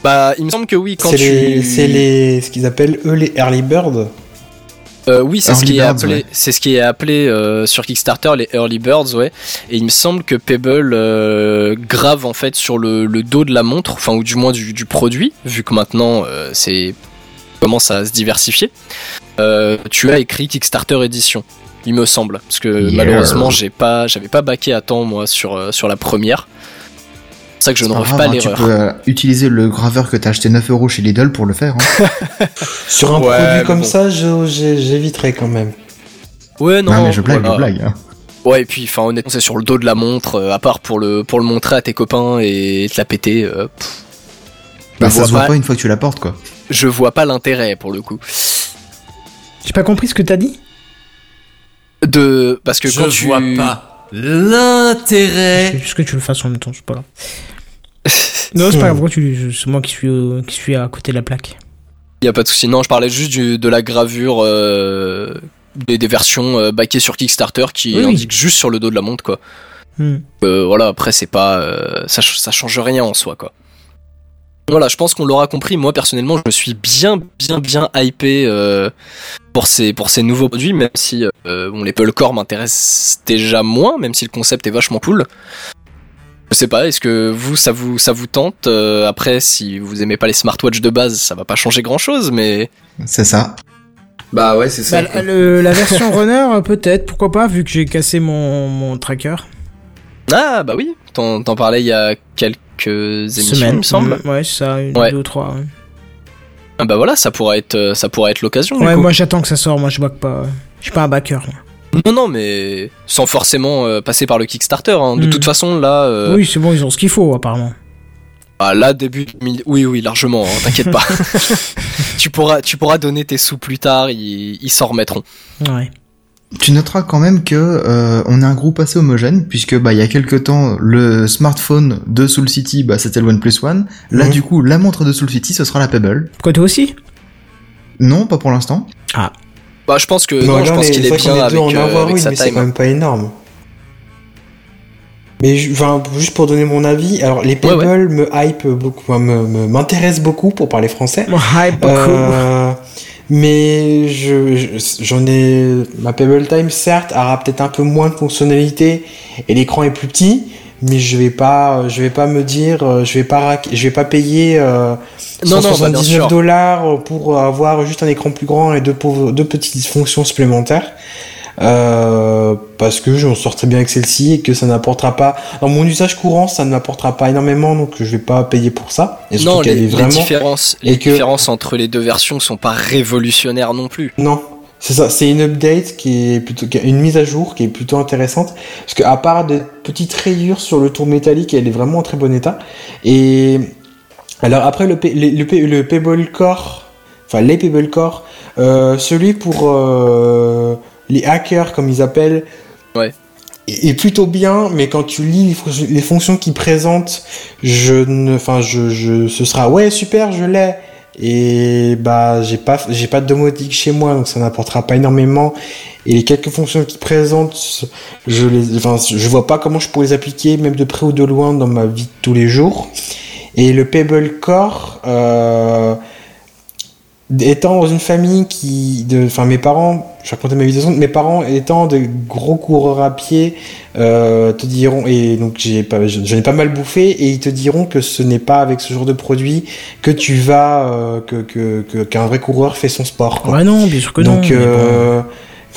Bah, 0.04 0.34
il 0.38 0.44
me 0.44 0.50
semble 0.50 0.66
que 0.66 0.76
oui 0.76 0.96
quand 0.96 1.10
C'est 1.10 1.16
tu. 1.16 1.22
les, 1.22 1.62
c'est 1.62 1.86
les, 1.86 2.40
ce 2.40 2.50
qu'ils 2.50 2.66
appellent 2.66 2.98
eux 3.04 3.14
les 3.14 3.32
early 3.36 3.62
birds. 3.62 4.08
Euh, 5.08 5.22
oui, 5.22 5.40
c'est 5.40 5.54
ce 5.54 5.64
qui 5.64 5.78
est 5.78 5.80
appelé, 5.80 6.14
ouais. 6.16 6.24
c'est 6.32 6.52
ce 6.52 6.60
qui 6.60 6.74
est 6.76 6.80
appelé 6.80 7.26
euh, 7.26 7.66
sur 7.66 7.86
Kickstarter 7.86 8.32
les 8.36 8.48
early 8.52 8.78
birds, 8.78 9.14
ouais. 9.14 9.32
Et 9.70 9.76
il 9.76 9.84
me 9.84 9.88
semble 9.88 10.22
que 10.22 10.34
Pebble 10.34 10.92
euh, 10.92 11.74
grave 11.78 12.26
en 12.26 12.34
fait 12.34 12.54
sur 12.54 12.78
le, 12.78 13.06
le 13.06 13.22
dos 13.22 13.44
de 13.44 13.52
la 13.52 13.62
montre, 13.62 13.92
enfin 13.92 14.12
ou 14.12 14.22
du 14.22 14.36
moins 14.36 14.52
du, 14.52 14.72
du 14.72 14.84
produit, 14.84 15.32
vu 15.44 15.62
que 15.64 15.72
maintenant 15.72 16.24
euh, 16.26 16.50
c'est 16.52 16.94
commence 17.60 17.90
à 17.90 18.04
se 18.04 18.12
diversifier. 18.12 18.70
Tu 19.90 20.10
as 20.10 20.18
écrit 20.18 20.48
Kickstarter 20.48 21.02
édition, 21.04 21.44
il 21.86 21.94
me 21.94 22.04
semble, 22.06 22.40
parce 22.40 22.58
que 22.58 22.68
Yeah. 22.68 22.90
malheureusement 22.92 23.50
j'ai 23.50 23.70
pas, 23.70 24.06
j'avais 24.06 24.28
pas 24.28 24.42
baqué 24.42 24.72
à 24.72 24.80
temps 24.80 25.04
moi 25.04 25.26
sur 25.26 25.72
sur 25.72 25.88
la 25.88 25.96
première. 25.96 26.48
C'est 27.60 27.64
pour 27.64 27.64
ça 27.64 27.72
que 27.72 27.78
je 27.80 27.84
ne 27.86 27.90
pas 27.94 28.00
grave, 28.02 28.16
pas 28.18 28.24
hein, 28.26 28.30
Tu 28.38 28.48
l'erreur. 28.48 28.58
peux 28.58 28.70
euh, 28.70 28.92
utiliser 29.06 29.48
le 29.48 29.68
graveur 29.68 30.08
que 30.10 30.16
t'as 30.16 30.30
acheté 30.30 30.48
9 30.48 30.70
euros 30.70 30.88
chez 30.88 31.02
Lidl 31.02 31.32
pour 31.32 31.44
le 31.46 31.54
faire. 31.54 31.74
hein. 31.76 32.46
Sur 32.88 33.14
un 33.14 33.20
Ouais, 33.20 33.36
produit 33.36 33.66
comme 33.66 33.80
bon. 33.80 33.84
ça, 33.84 34.08
je- 34.10 34.46
j'éviterais 34.46 35.32
quand 35.32 35.48
même. 35.48 35.72
Ouais 36.60 36.82
non, 36.82 36.92
non, 36.92 37.02
mais 37.04 37.12
je 37.12 37.20
blague, 37.20 37.40
voilà. 37.40 37.54
je 37.54 37.56
blague. 37.58 37.82
hein. 37.88 37.94
Ouais, 38.44 38.62
et 38.62 38.64
puis, 38.64 38.84
enfin, 38.84 39.02
honnêtement, 39.02 39.30
c'est 39.30 39.40
sur 39.40 39.56
le 39.56 39.64
dos 39.64 39.78
de 39.78 39.84
la 39.84 39.94
montre, 39.94 40.36
euh, 40.36 40.52
à 40.52 40.58
part 40.58 40.78
pour 40.80 40.98
le, 41.00 41.24
pour 41.24 41.38
le 41.40 41.44
montrer 41.44 41.76
à 41.76 41.82
tes 41.82 41.92
copains 41.94 42.38
et 42.40 42.88
te 42.90 42.96
la 42.98 43.04
péter. 43.04 43.44
euh, 43.44 43.66
Bah, 45.00 45.08
je 45.08 45.14
ça 45.14 45.24
se 45.26 45.30
voit 45.30 45.40
pas- 45.40 45.46
pas 45.48 45.56
une 45.56 45.62
fois 45.64 45.74
que 45.74 45.80
tu 45.80 45.88
la 45.88 45.96
portes, 45.96 46.20
quoi. 46.20 46.36
je 46.70 46.86
vois 46.86 47.12
pas 47.12 47.24
l'intérêt 47.26 47.74
pour 47.76 47.92
le 47.92 48.00
coup. 48.02 48.18
J'ai 49.64 49.72
pas 49.72 49.82
compris 49.82 50.06
ce 50.08 50.14
que 50.14 50.22
t'as 50.22 50.36
dit? 50.36 50.58
De, 52.06 52.60
parce 52.64 52.78
que 52.78 52.88
Je 52.88 53.00
quand 53.00 53.08
tu. 53.08 53.26
vois 53.26 53.40
pas 53.56 53.97
l'intérêt. 54.12 55.70
C'est 55.72 55.78
juste 55.78 55.94
que 55.94 56.02
tu 56.02 56.14
le 56.14 56.20
fasses 56.20 56.44
en 56.44 56.50
même 56.50 56.58
temps, 56.58 56.72
c'est 56.74 56.82
pas 56.84 56.94
grave. 56.94 57.04
non, 58.54 58.70
c'est 58.70 58.78
pas 58.78 58.92
grave, 58.92 59.10
je- 59.10 59.50
c'est 59.50 59.66
moi 59.66 59.80
qui 59.80 59.90
suis, 59.90 60.08
au- 60.08 60.42
qui 60.42 60.54
suis 60.54 60.76
à 60.76 60.88
côté 60.88 61.12
de 61.12 61.16
la 61.16 61.22
plaque. 61.22 61.56
Y 62.22 62.28
a 62.28 62.32
pas 62.32 62.42
de 62.42 62.48
souci. 62.48 62.66
Non, 62.68 62.82
je 62.82 62.88
parlais 62.88 63.08
juste 63.08 63.30
du, 63.30 63.58
de 63.58 63.68
la 63.68 63.82
gravure 63.82 64.42
euh, 64.42 65.34
des, 65.76 65.98
des 65.98 66.06
versions 66.08 66.58
euh, 66.58 66.72
backées 66.72 67.00
sur 67.00 67.16
Kickstarter 67.16 67.66
qui 67.72 67.96
Oui, 67.96 68.04
indiquent 68.04 68.32
juste 68.32 68.56
sur 68.56 68.70
le 68.70 68.80
dos 68.80 68.90
de 68.90 68.94
la 68.94 69.02
montre, 69.02 69.22
quoi. 69.22 69.38
Hmm. 69.98 70.16
Euh, 70.42 70.64
voilà, 70.64 70.86
après, 70.88 71.12
c'est 71.12 71.26
pas. 71.26 71.60
euh, 71.60 72.04
ça, 72.06 72.22
ça 72.22 72.50
change 72.50 72.78
rien 72.78 73.04
en 73.04 73.14
soi, 73.14 73.36
quoi. 73.36 73.52
Voilà, 74.68 74.88
je 74.88 74.96
pense 74.96 75.14
qu'on 75.14 75.24
l'aura 75.24 75.46
compris. 75.46 75.76
Moi, 75.76 75.92
personnellement, 75.92 76.36
je 76.36 76.42
me 76.46 76.50
suis 76.50 76.74
bien, 76.74 77.18
bien, 77.38 77.58
bien 77.58 77.88
hypé 77.94 78.44
euh, 78.46 78.90
pour, 79.54 79.66
ces, 79.66 79.92
pour 79.94 80.10
ces 80.10 80.22
nouveaux 80.22 80.48
produits, 80.48 80.74
même 80.74 80.90
si 80.94 81.24
euh, 81.46 81.70
bon, 81.70 81.82
les 81.82 81.92
Core 81.94 82.34
m'intéressent 82.34 83.20
déjà 83.24 83.62
moins, 83.62 83.96
même 83.98 84.12
si 84.14 84.24
le 84.26 84.30
concept 84.30 84.66
est 84.66 84.70
vachement 84.70 84.98
cool. 84.98 85.24
Je 86.50 86.56
sais 86.56 86.66
pas, 86.68 86.86
est-ce 86.86 87.00
que 87.00 87.30
vous, 87.34 87.56
ça 87.56 87.72
vous, 87.72 87.98
ça 87.98 88.12
vous 88.12 88.26
tente 88.26 88.66
Euh, 88.66 89.06
Après, 89.06 89.40
si 89.40 89.78
vous 89.78 90.02
aimez 90.02 90.16
pas 90.16 90.26
les 90.26 90.32
smartwatches 90.34 90.80
de 90.80 90.90
base, 90.90 91.18
ça 91.18 91.34
va 91.34 91.44
pas 91.44 91.56
changer 91.56 91.82
grand-chose, 91.82 92.30
mais 92.30 92.70
C'est 93.06 93.24
ça. 93.24 93.56
Bah 94.32 94.58
ouais, 94.58 94.68
c'est 94.68 94.82
ça. 94.82 95.00
Bah, 95.02 95.08
la- 95.14 95.22
le- 95.22 95.62
la 95.62 95.72
version 95.72 96.10
runner, 96.10 96.46
euh, 96.54 96.60
peut-être, 96.60 97.06
pourquoi 97.06 97.32
pas, 97.32 97.46
vu 97.46 97.64
que 97.64 97.70
j'ai 97.70 97.86
cassé 97.86 98.20
mon, 98.20 98.68
mon 98.68 98.98
tracker. 98.98 99.36
ah 100.32 100.62
bah 100.62 100.74
oui, 100.76 100.94
t'en 101.14 101.42
t'en 101.42 101.54
parlais 101.56 101.80
il 101.80 101.86
y 101.86 101.92
a 101.92 102.14
quelques 102.36 102.58
émissions, 102.86 103.54
Semaine, 103.56 103.74
il 103.74 103.78
me 103.78 103.82
semble. 103.82 104.20
Mm, 104.24 104.28
Ouais, 104.28 104.44
c'est 104.44 104.64
ça, 104.64 104.80
une, 104.80 104.96
Ouais. 104.96 105.10
deux 105.10 105.18
ou 105.18 105.22
trois. 105.22 105.54
ouais. 105.54 105.64
Ah 106.78 106.84
bah 106.84 106.96
voilà, 106.96 107.16
ça 107.16 107.30
pourrait 107.32 107.58
être, 107.58 107.74
euh, 107.74 107.94
ça 107.94 108.08
pourrait 108.08 108.30
être 108.30 108.40
l'occasion. 108.42 108.76
Ouais, 108.78 108.94
moi 108.94 109.10
j'attends 109.10 109.40
que 109.42 109.48
ça 109.48 109.56
sorte, 109.56 109.80
moi 109.80 109.90
je 109.90 110.00
back 110.00 110.14
pas. 110.14 110.44
Je 110.78 110.84
suis 110.84 110.92
pas 110.92 111.02
un 111.02 111.08
backer. 111.08 111.40
moi. 111.44 112.02
Non, 112.06 112.12
non, 112.12 112.28
mais 112.28 112.90
sans 113.06 113.26
forcément 113.26 113.86
euh, 113.86 114.00
passer 114.00 114.26
par 114.26 114.38
le 114.38 114.44
Kickstarter. 114.46 114.92
hein. 115.00 115.16
De 115.16 115.26
Mm. 115.26 115.30
toute 115.30 115.44
façon, 115.44 115.80
là, 115.80 116.04
euh, 116.04 116.36
Oui, 116.36 116.46
c'est 116.46 116.60
bon, 116.60 116.72
ils 116.72 116.84
ont 116.84 116.90
ce 116.90 116.96
qu'il 116.98 117.08
faut 117.08 117.34
apparemment. 117.34 117.72
ah, 118.60 118.74
là 118.74 118.92
début, 118.92 119.24
2000 119.24 119.62
oui, 119.66 119.86
oui, 119.86 120.00
largement. 120.02 120.44
hein, 120.44 120.58
T'inquiète 120.62 120.90
pas. 120.92 121.02
tu 122.18 122.30
pourras, 122.30 122.60
tu 122.60 122.76
pourras 122.76 122.98
donner 122.98 123.24
tes 123.24 123.38
sous 123.38 123.58
plus 123.58 123.78
tard. 123.80 124.10
Ils 124.10 124.58
ils 124.62 124.70
s'en 124.70 124.86
remettront. 124.86 125.22
Ouais. 125.68 125.90
Tu 126.60 126.72
noteras 126.72 127.02
quand 127.02 127.18
même 127.18 127.44
que 127.44 127.54
euh, 127.54 128.22
on 128.26 128.40
est 128.40 128.44
un 128.44 128.54
groupe 128.54 128.80
assez 128.80 128.98
homogène 128.98 129.44
puisque 129.46 129.78
bah 129.78 129.92
il 129.92 129.98
y 129.98 130.02
a 130.02 130.06
quelques 130.06 130.44
temps 130.44 130.76
le 130.80 131.26
smartphone 131.28 132.00
de 132.06 132.26
Soul 132.26 132.48
City 132.48 132.84
bah 132.84 132.98
c'était 132.98 133.20
le 133.20 133.26
OnePlus 133.28 133.52
One. 133.62 133.86
Là 134.10 134.24
Mhm. 134.24 134.30
du 134.30 134.40
coup 134.42 134.62
la 134.62 134.78
montre 134.78 135.04
de 135.04 135.12
Soul 135.12 135.28
City 135.28 135.52
ce 135.52 135.64
sera 135.64 135.78
la 135.78 135.88
Pebble. 135.88 136.30
Pourquoi 136.32 136.54
toi 136.54 136.64
aussi? 136.64 136.96
Non 138.00 138.26
pas 138.26 138.38
pour 138.38 138.50
l'instant. 138.50 138.86
Bah, 139.86 139.96
je 139.98 140.06
pense 140.06 140.26
que 140.26 140.34
Non, 140.36 140.58
non, 140.58 140.64
je 140.64 140.72
pense 140.72 140.90
qu'il 140.90 141.04
est 141.06 141.16
bien 141.16 141.34
avec, 141.44 141.58
en 141.58 141.70
euh, 141.74 141.84
avoir 141.84 142.02
avec 142.04 142.16
une, 142.16 142.22
sa 142.22 142.30
mais 142.30 142.36
c'est 142.36 142.50
quand 142.52 142.60
même 142.60 142.72
pas 142.74 142.86
énorme. 142.86 143.30
Mais 145.42 145.56
je- 145.56 145.70
enfin, 145.72 146.02
juste 146.18 146.34
pour 146.34 146.46
donner 146.46 146.64
mon 146.64 146.82
avis, 146.84 147.22
alors 147.22 147.42
les 147.42 147.50
Ouais, 147.50 147.56
Pebble 147.56 148.08
me 148.08 148.28
hype 148.32 148.66
beaucoup, 148.66 149.02
enfin, 149.06 149.18
me- 149.18 149.46
me- 149.46 149.68
m'intéressent 149.68 150.22
beaucoup 150.22 150.50
pour 150.50 150.68
parler 150.68 150.88
français. 150.88 151.26
Mon 151.28 151.36
hype, 151.38 151.80
beaucoup. 151.80 151.92
Euh, 151.94 152.67
mais 153.30 154.08
je, 154.08 154.56
je- 154.56 155.02
j'en 155.04 155.24
ai 155.26 155.82
ma 155.98 156.12
Pebble 156.12 156.46
Time 156.46 156.70
certes 156.70 157.12
aura 157.12 157.38
peut-être 157.40 157.60
un 157.60 157.68
peu 157.68 157.82
moins 157.82 158.08
de 158.08 158.14
fonctionnalités 158.14 159.04
et 159.48 159.54
l'écran 159.54 159.82
est 159.82 159.90
plus 159.90 160.08
petit, 160.08 160.44
mais 160.82 160.98
je 160.98 161.16
vais 161.16 161.30
pas, 161.30 161.88
je 161.88 162.02
vais 162.02 162.10
pas 162.10 162.26
me 162.26 162.42
dire, 162.42 162.82
euh, 162.82 163.04
je 163.04 163.14
vais 163.14 163.24
pas, 163.24 163.60
je 163.70 163.82
vais 163.82 163.90
pas 163.90 164.04
payer 164.04 164.58
euh, 164.58 164.94
Non, 165.44 165.56
non, 165.56 165.56
bah, 165.56 165.60
bien 165.60 165.62
179 165.62 166.04
sûr. 166.04 166.28
dollars 166.28 167.02
pour 167.04 167.38
avoir 167.38 167.84
juste 167.84 168.02
un 168.02 168.08
écran 168.08 168.30
plus 168.30 168.46
grand 168.46 168.72
et 168.74 168.80
deux, 168.80 168.94
pauvres- 168.94 169.32
deux 169.32 169.44
petites 169.44 169.86
fonctions 169.86 170.24
supplémentaires. 170.24 170.92
Euh, 171.60 172.54
parce 172.78 173.00
que 173.00 173.16
j'en 173.16 173.34
sors 173.34 173.56
très 173.56 173.66
bien 173.66 173.78
avec 173.78 173.88
celle-ci 173.88 174.32
et 174.34 174.40
que 174.42 174.54
ça 174.54 174.66
n'apportera 174.66 175.16
pas 175.16 175.34
dans 175.60 175.68
mon 175.68 175.84
usage 175.84 176.14
courant 176.16 176.46
ça 176.46 176.64
ne 176.64 176.70
m'apportera 176.70 177.16
pas 177.16 177.30
énormément 177.30 177.74
donc 177.74 177.94
je 177.98 178.04
vais 178.04 178.18
pas 178.18 178.44
payer 178.44 178.70
pour 178.70 178.92
ça 178.92 179.22
et 179.32 179.38
Non, 179.40 179.60
les, 179.62 179.88
vraiment 179.88 180.08
différences, 180.08 180.76
et 180.84 180.90
les 180.90 180.98
que- 181.00 181.10
différences 181.10 181.48
entre 181.48 181.76
les 181.76 181.88
deux 181.88 181.98
versions 181.98 182.38
sont 182.38 182.56
pas 182.58 182.70
révolutionnaires 182.70 183.74
non 183.74 183.88
plus. 183.88 184.12
Non, 184.18 184.40
c'est 184.78 184.92
ça, 184.94 185.10
c'est 185.10 185.28
une 185.28 185.40
update 185.40 185.96
qui 185.96 186.34
est 186.34 186.40
plutôt 186.40 186.68
qui 186.68 186.78
a 186.78 186.82
une 186.82 187.00
mise 187.00 187.16
à 187.16 187.24
jour 187.24 187.56
qui 187.56 187.64
est 187.64 187.68
plutôt 187.68 187.98
intéressante 187.98 188.54
parce 188.82 188.94
que 188.94 189.02
à 189.02 189.16
part 189.16 189.44
des 189.44 189.58
petites 189.82 190.12
rayures 190.14 190.60
sur 190.60 190.78
le 190.78 190.90
tour 190.90 191.06
métallique, 191.06 191.54
elle 191.54 191.66
est 191.66 191.72
vraiment 191.72 191.98
en 191.98 192.02
très 192.02 192.16
bon 192.16 192.32
état. 192.32 192.60
Et 193.04 193.58
alors 194.42 194.64
après 194.64 194.86
le 194.86 194.96
le, 195.02 195.66
le 195.66 195.86
Pebble 195.88 196.30
Core, 196.30 196.84
enfin 197.26 197.40
les 197.40 197.56
Pebble 197.58 197.90
Core, 197.90 198.22
euh, 198.58 198.96
celui 198.98 199.32
pour 199.32 199.62
euh, 199.64 200.76
les 201.08 201.24
hackers 201.24 201.72
comme 201.72 201.88
ils 201.88 202.02
appellent, 202.02 202.44
Ouais. 202.94 203.12
est 203.66 203.94
plutôt 203.94 204.26
bien, 204.26 204.68
mais 204.72 204.88
quand 204.88 205.02
tu 205.04 205.22
lis 205.22 205.48
les, 205.48 205.54
fon- 205.54 205.86
les 205.88 206.00
fonctions 206.02 206.36
qu'ils 206.36 206.54
présentent, 206.54 207.22
je 207.62 207.94
ne, 207.94 208.34
enfin 208.36 208.60
je, 208.60 208.88
je, 208.90 209.28
ce 209.28 209.44
sera 209.44 209.68
ouais 209.70 209.90
super, 209.90 210.32
je 210.32 210.44
l'ai. 210.44 210.74
Et 211.20 211.96
bah 211.96 212.42
j'ai 212.42 212.58
pas 212.58 212.78
j'ai 212.90 213.08
pas 213.08 213.20
de 213.20 213.26
domotique 213.26 213.72
chez 213.72 213.90
moi 213.90 214.14
donc 214.14 214.28
ça 214.28 214.38
n'apportera 214.38 214.86
pas 214.86 214.94
énormément 214.94 215.52
et 216.06 216.12
les 216.12 216.22
quelques 216.22 216.48
fonctions 216.50 216.84
qu'ils 216.84 217.00
présentent 217.00 217.84
je 218.28 218.46
les 218.46 218.76
enfin 218.76 218.96
je 219.04 219.28
vois 219.28 219.44
pas 219.48 219.58
comment 219.58 219.80
je 219.80 219.88
pourrais 219.88 220.06
les 220.06 220.12
appliquer 220.12 220.56
même 220.58 220.76
de 220.76 220.84
près 220.84 221.04
ou 221.06 221.10
de 221.10 221.24
loin 221.24 221.54
dans 221.54 221.66
ma 221.66 221.86
vie 221.86 222.04
de 222.04 222.08
tous 222.22 222.34
les 222.34 222.46
jours 222.46 222.88
et 223.56 223.72
le 223.72 223.84
Pebble 223.84 224.38
Core 224.38 225.00
euh, 225.08 225.96
étant 227.40 227.78
dans 227.80 227.86
une 227.86 227.98
famille 227.98 228.46
qui 228.46 229.04
de 229.06 229.26
enfin 229.26 229.44
mes 229.44 229.58
parents 229.58 230.16
je 230.24 230.30
racontais 230.30 230.54
ma 230.54 230.64
vie 230.64 230.72
de 230.72 230.90
mes 230.90 231.08
parents 231.08 231.42
étant 231.42 231.86
de 231.86 232.00
gros 232.26 232.56
coureurs 232.56 233.02
à 233.02 233.14
pied 233.14 233.54
euh, 233.98 234.52
te 234.52 234.64
diront 234.64 235.04
et 235.06 235.36
donc 235.36 235.56
j'ai 235.58 235.82
pas 235.82 236.06
j'en 236.06 236.36
ai 236.36 236.42
pas 236.42 236.52
mal 236.52 236.72
bouffé 236.72 237.10
et 237.10 237.28
ils 237.28 237.38
te 237.38 237.50
diront 237.50 237.84
que 237.84 238.00
ce 238.00 238.22
n'est 238.22 238.38
pas 238.38 238.60
avec 238.60 238.80
ce 238.80 238.94
genre 238.94 239.04
de 239.04 239.12
produit 239.12 239.64
que 240.00 240.10
tu 240.10 240.36
vas 240.36 240.88
euh, 240.90 241.20
que 241.20 241.36
que 241.42 241.82
que- 241.82 242.04
qu'un 242.04 242.26
vrai 242.26 242.38
coureur 242.38 242.76
fait 242.78 242.88
son 242.88 243.04
sport 243.04 243.42
quoi. 243.42 243.54
Ouais, 243.58 243.64
non, 243.64 243.86
bien 243.86 244.00
sûr 244.00 244.12
que 244.14 244.22
non. 244.22 244.36
donc 244.36 244.50
euh, 244.50 245.20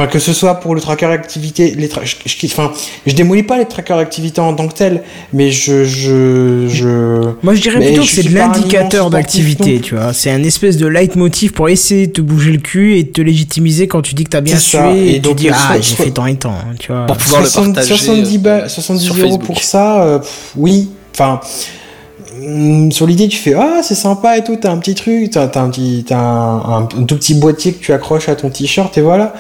Enfin, 0.02 0.10
que 0.12 0.18
ce 0.18 0.34
soit 0.34 0.56
pour 0.56 0.74
le 0.74 0.82
tracker 0.82 1.06
activité, 1.06 1.76
les 1.78 1.88
tra- 1.88 2.02
je, 2.04 2.16
je, 2.26 2.46
enfin, 2.48 2.72
je 3.06 3.14
démolis 3.14 3.44
pas 3.44 3.60
les 3.60 3.66
trackers 3.66 4.00
activité 4.00 4.42
en 4.42 4.56
tant 4.56 4.68
que 4.68 4.74
tel, 4.74 5.04
mais 5.32 5.52
je, 5.52 5.84
je, 5.84 6.68
je, 6.68 7.34
Moi, 7.44 7.54
je 7.54 7.62
dirais 7.62 7.80
plutôt 7.80 8.02
je 8.02 8.08
que 8.08 8.16
c'est 8.16 8.24
de 8.24 8.34
l'indicateur 8.34 9.12
d'activité, 9.12 9.80
tu 9.80 9.94
vois. 9.94 10.12
C'est 10.14 10.32
un 10.32 10.44
espèce 10.44 10.78
de 10.78 10.88
leitmotiv 10.88 11.52
pour 11.52 11.70
essayer 11.70 12.08
de 12.08 12.14
te 12.14 12.22
bouger 12.22 12.52
le 12.52 12.58
cul 12.58 12.98
et 12.98 13.04
de 13.04 13.10
te 13.12 13.22
légitimiser 13.22 13.88
quand 13.88 14.02
tu 14.02 14.16
dis 14.16 14.24
que 14.24 14.30
t'as 14.32 14.42
bien 14.42 14.58
sué 14.58 14.78
ça, 14.80 14.92
et, 14.96 15.10
et 15.10 15.14
tu 15.16 15.20
donc, 15.20 15.36
dis 15.36 15.48
le 15.50 15.54
ah 15.56 15.80
j'ai 15.80 15.96
fait 15.96 16.10
tant 16.10 16.26
et 16.26 16.36
tant, 16.36 16.56
tu 16.80 16.92
vois. 16.92 17.06
Pour 17.06 17.18
pouvoir 17.18 17.42
le 17.42 17.48
60 17.48 17.76
partager, 17.76 17.96
70, 17.96 18.36
euh, 18.36 18.40
ba- 18.40 18.70
70 18.70 19.04
sur 19.04 19.16
euros 19.18 19.38
pour 19.38 19.62
ça, 19.62 20.02
euh, 20.04 20.18
pff, 20.18 20.54
oui. 20.56 20.90
Enfin, 21.14 21.42
sur 22.92 23.08
l'idée, 23.08 23.28
tu 23.28 23.38
fais 23.38 23.54
ah 23.54 23.82
c'est 23.84 23.96
sympa 23.96 24.38
et 24.38 24.44
tout, 24.44 24.56
t'as 24.60 24.72
un 24.72 24.78
petit 24.78 24.96
truc, 24.96 25.30
t'as 25.32 25.48
t'as 25.48 25.62
un 25.62 25.70
petit, 25.70 26.04
t'as 26.08 26.18
un, 26.18 26.58
un- 26.60 26.84
un 26.98 27.04
tout 27.06 27.16
petit 27.18 27.34
boîtier 27.36 27.74
que 27.74 27.84
tu 27.84 27.94
accroches 27.94 28.30
à 28.30 28.36
ton 28.36 28.50
t-shirt 28.50 28.98
et 28.98 29.02
voilà. 29.02 29.34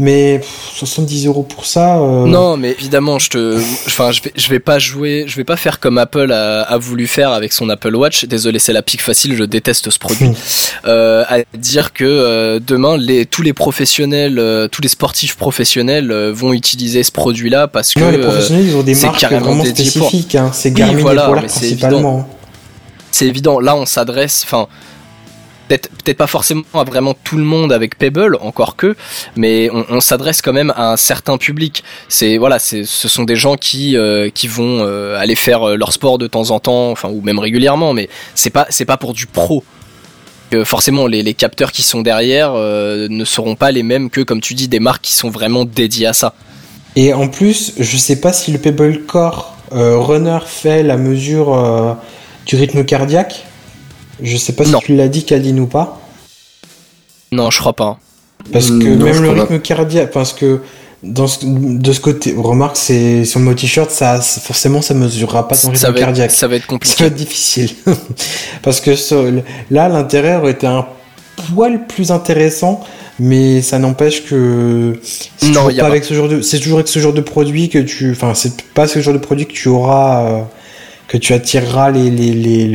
Mais 0.00 0.38
pff, 0.38 0.70
70 0.74 1.26
euros 1.26 1.42
pour 1.42 1.66
ça. 1.66 1.98
euh, 1.98 2.24
Non, 2.26 2.56
mais 2.56 2.70
évidemment, 2.70 3.18
je 3.18 3.30
te, 3.30 3.56
enfin, 3.86 4.12
je 4.12 4.22
vais, 4.22 4.32
je 4.36 4.48
vais 4.48 4.60
pas 4.60 4.78
jouer, 4.78 5.24
je 5.26 5.34
vais 5.36 5.42
pas 5.44 5.56
faire 5.56 5.80
comme 5.80 5.98
Apple 5.98 6.30
a, 6.30 6.62
a 6.62 6.78
voulu 6.78 7.06
faire 7.08 7.32
avec 7.32 7.52
son 7.52 7.68
Apple 7.68 7.94
Watch. 7.96 8.24
Désolé, 8.26 8.58
c'est 8.60 8.72
la 8.72 8.82
pique 8.82 9.02
facile, 9.02 9.34
je 9.34 9.44
déteste 9.44 9.90
ce 9.90 9.98
produit. 9.98 10.30
Euh, 10.86 11.24
à 11.28 11.38
dire 11.56 11.92
que 11.92 12.04
euh, 12.04 12.60
demain, 12.64 12.96
les, 12.96 13.26
tous 13.26 13.42
les 13.42 13.52
professionnels, 13.52 14.40
tous 14.70 14.80
les 14.80 14.88
sportifs 14.88 15.36
professionnels 15.36 16.12
vont 16.30 16.52
utiliser 16.52 17.02
ce 17.02 17.10
produit-là 17.10 17.66
parce 17.66 17.92
que 17.94 18.00
Non, 18.00 18.10
les 18.10 18.18
euh, 18.18 18.22
professionnels, 18.22 18.66
ils 18.66 18.76
ont 18.76 18.82
des 18.82 18.94
c'est 18.94 19.06
marques 19.06 19.24
vraiment 19.24 19.64
spécifiques. 19.64 20.34
Hein. 20.36 20.50
C'est 20.54 20.68
Oui, 20.70 20.74
Garmin 20.76 21.00
voilà, 21.00 21.22
et 21.24 21.26
Polar 21.26 21.42
mais 21.42 21.48
c'est 21.48 21.58
principalement. 21.76 22.28
C'est 23.10 23.26
évident. 23.26 23.60
Là, 23.60 23.76
on 23.76 23.86
s'adresse, 23.86 24.42
enfin, 24.44 24.68
peut-être 25.68 25.88
peut-être 25.90 26.16
pas 26.16 26.26
forcément 26.26 26.62
à 26.74 26.84
vraiment 26.84 27.14
tout 27.14 27.36
le 27.36 27.44
monde 27.44 27.72
avec 27.72 27.98
Pebble, 27.98 28.36
encore 28.40 28.76
que, 28.76 28.96
mais 29.36 29.70
on, 29.72 30.00
s'adresse 30.00 30.42
quand 30.42 30.52
même 30.52 30.72
à 30.76 30.92
un 30.92 30.96
certain 30.96 31.36
public. 31.36 31.84
C'est 32.08 32.38
voilà, 32.38 32.58
ce 32.58 32.84
sont 32.84 33.24
des 33.24 33.36
gens 33.36 33.56
qui 33.56 33.96
euh, 33.96 34.30
qui 34.30 34.48
vont 34.48 34.80
euh, 34.80 35.18
aller 35.18 35.34
faire 35.34 35.68
euh, 35.68 35.76
leur 35.76 35.92
sport 35.92 36.18
de 36.18 36.26
temps 36.26 36.50
en 36.50 36.60
temps, 36.60 36.90
enfin 36.90 37.08
ou 37.10 37.20
même 37.20 37.38
régulièrement, 37.38 37.92
mais 37.92 38.08
c'est 38.34 38.50
pas 38.50 38.66
c'est 38.70 38.86
pas 38.86 38.96
pour 38.96 39.14
du 39.14 39.26
pro. 39.26 39.62
Forcément, 40.64 41.06
les, 41.06 41.22
les 41.22 41.34
capteurs 41.34 41.72
qui 41.72 41.82
sont 41.82 42.00
derrière 42.00 42.54
ne 42.54 43.24
seront 43.26 43.54
pas 43.54 43.70
les 43.70 43.82
mêmes 43.82 44.08
que, 44.08 44.22
comme 44.22 44.40
tu 44.40 44.54
dis, 44.54 44.66
des 44.66 44.80
marques 44.80 45.02
qui 45.02 45.12
sont 45.12 45.28
vraiment 45.28 45.66
dédiées 45.66 46.06
à 46.06 46.14
ça. 46.14 46.32
Et 46.96 47.12
en 47.12 47.28
plus, 47.28 47.74
je 47.78 47.96
sais 47.98 48.18
pas 48.18 48.32
si 48.32 48.50
le 48.50 48.58
Pebble 48.58 49.02
Core 49.04 49.54
Runner 49.70 50.38
fait 50.46 50.82
la 50.82 50.96
mesure 50.96 51.98
du 52.48 52.56
rythme 52.56 52.84
cardiaque? 52.84 53.44
Je 54.20 54.36
sais 54.36 54.52
pas 54.54 54.64
Non. 54.64 54.80
si 54.80 54.86
tu 54.86 54.96
l'as 54.96 55.06
dit, 55.08 55.24
Kaline, 55.24 55.60
ou 55.60 55.66
pas. 55.66 56.00
Non, 57.30 57.50
je 57.50 57.58
crois 57.60 57.74
pas. 57.74 57.98
Parce 58.52 58.66
que 58.68 58.72
non, 58.72 59.04
même 59.04 59.22
le 59.22 59.30
rythme 59.30 59.58
cardiaque, 59.60 60.10
parce 60.10 60.32
que 60.32 60.60
dans 61.02 61.26
ce- 61.28 61.40
de 61.44 61.92
ce 61.92 62.00
côté, 62.00 62.34
remarque, 62.36 62.76
c'est 62.76 63.24
sur 63.24 63.38
mon 63.40 63.54
t-shirt, 63.54 63.90
ça, 63.90 64.20
forcément, 64.20 64.80
ça 64.82 64.94
mesurera 64.94 65.46
pas 65.46 65.56
ton 65.56 65.68
rythme 65.68 65.80
Ça 65.80 65.90
va, 65.92 65.98
cardiaque. 66.00 66.30
être, 66.30 66.36
ça 66.36 66.48
va 66.48 66.56
être 66.56 66.62
Ça 66.62 66.68
compliqué. 66.68 67.04
va 67.04 67.06
être 67.08 67.14
difficile. 67.14 67.70
Parce 68.62 68.80
que 68.80 68.90
le- 69.30 69.42
là, 69.70 69.88
l'intérêt 69.88 70.36
aurait 70.36 70.52
été 70.52 70.66
un 70.66 70.86
poil 71.54 71.86
plus 71.86 72.10
intéressant, 72.10 72.80
mais 73.20 73.60
ça 73.62 73.78
n'empêche 73.78 74.24
que 74.24 74.98
c'est 75.02 75.46
Non, 75.48 75.52
toujours 75.52 75.70
y 75.72 75.74
a 75.74 75.82
pas 75.82 75.88
pas. 75.88 75.90
avec 75.92 76.04
ce 76.04 76.14
genre 76.14 76.28
de, 76.28 76.40
c'est 76.40 76.58
toujours 76.58 76.78
avec 76.78 76.88
ce 76.88 76.98
genre 76.98 77.12
de 77.12 77.20
produit 77.20 77.68
que 77.68 77.78
tu, 77.78 78.10
enfin, 78.12 78.34
c'est 78.34 78.62
pas 78.74 78.88
ce 78.88 79.00
genre 79.00 79.14
de 79.14 79.18
produit 79.18 79.46
que 79.46 79.52
tu 79.52 79.68
auras, 79.68 80.24
euh, 80.24 80.42
que 81.08 81.16
tu 81.16 81.32
attireras 81.32 81.90
les 81.90 82.10
les 82.10 82.32
les 82.32 82.68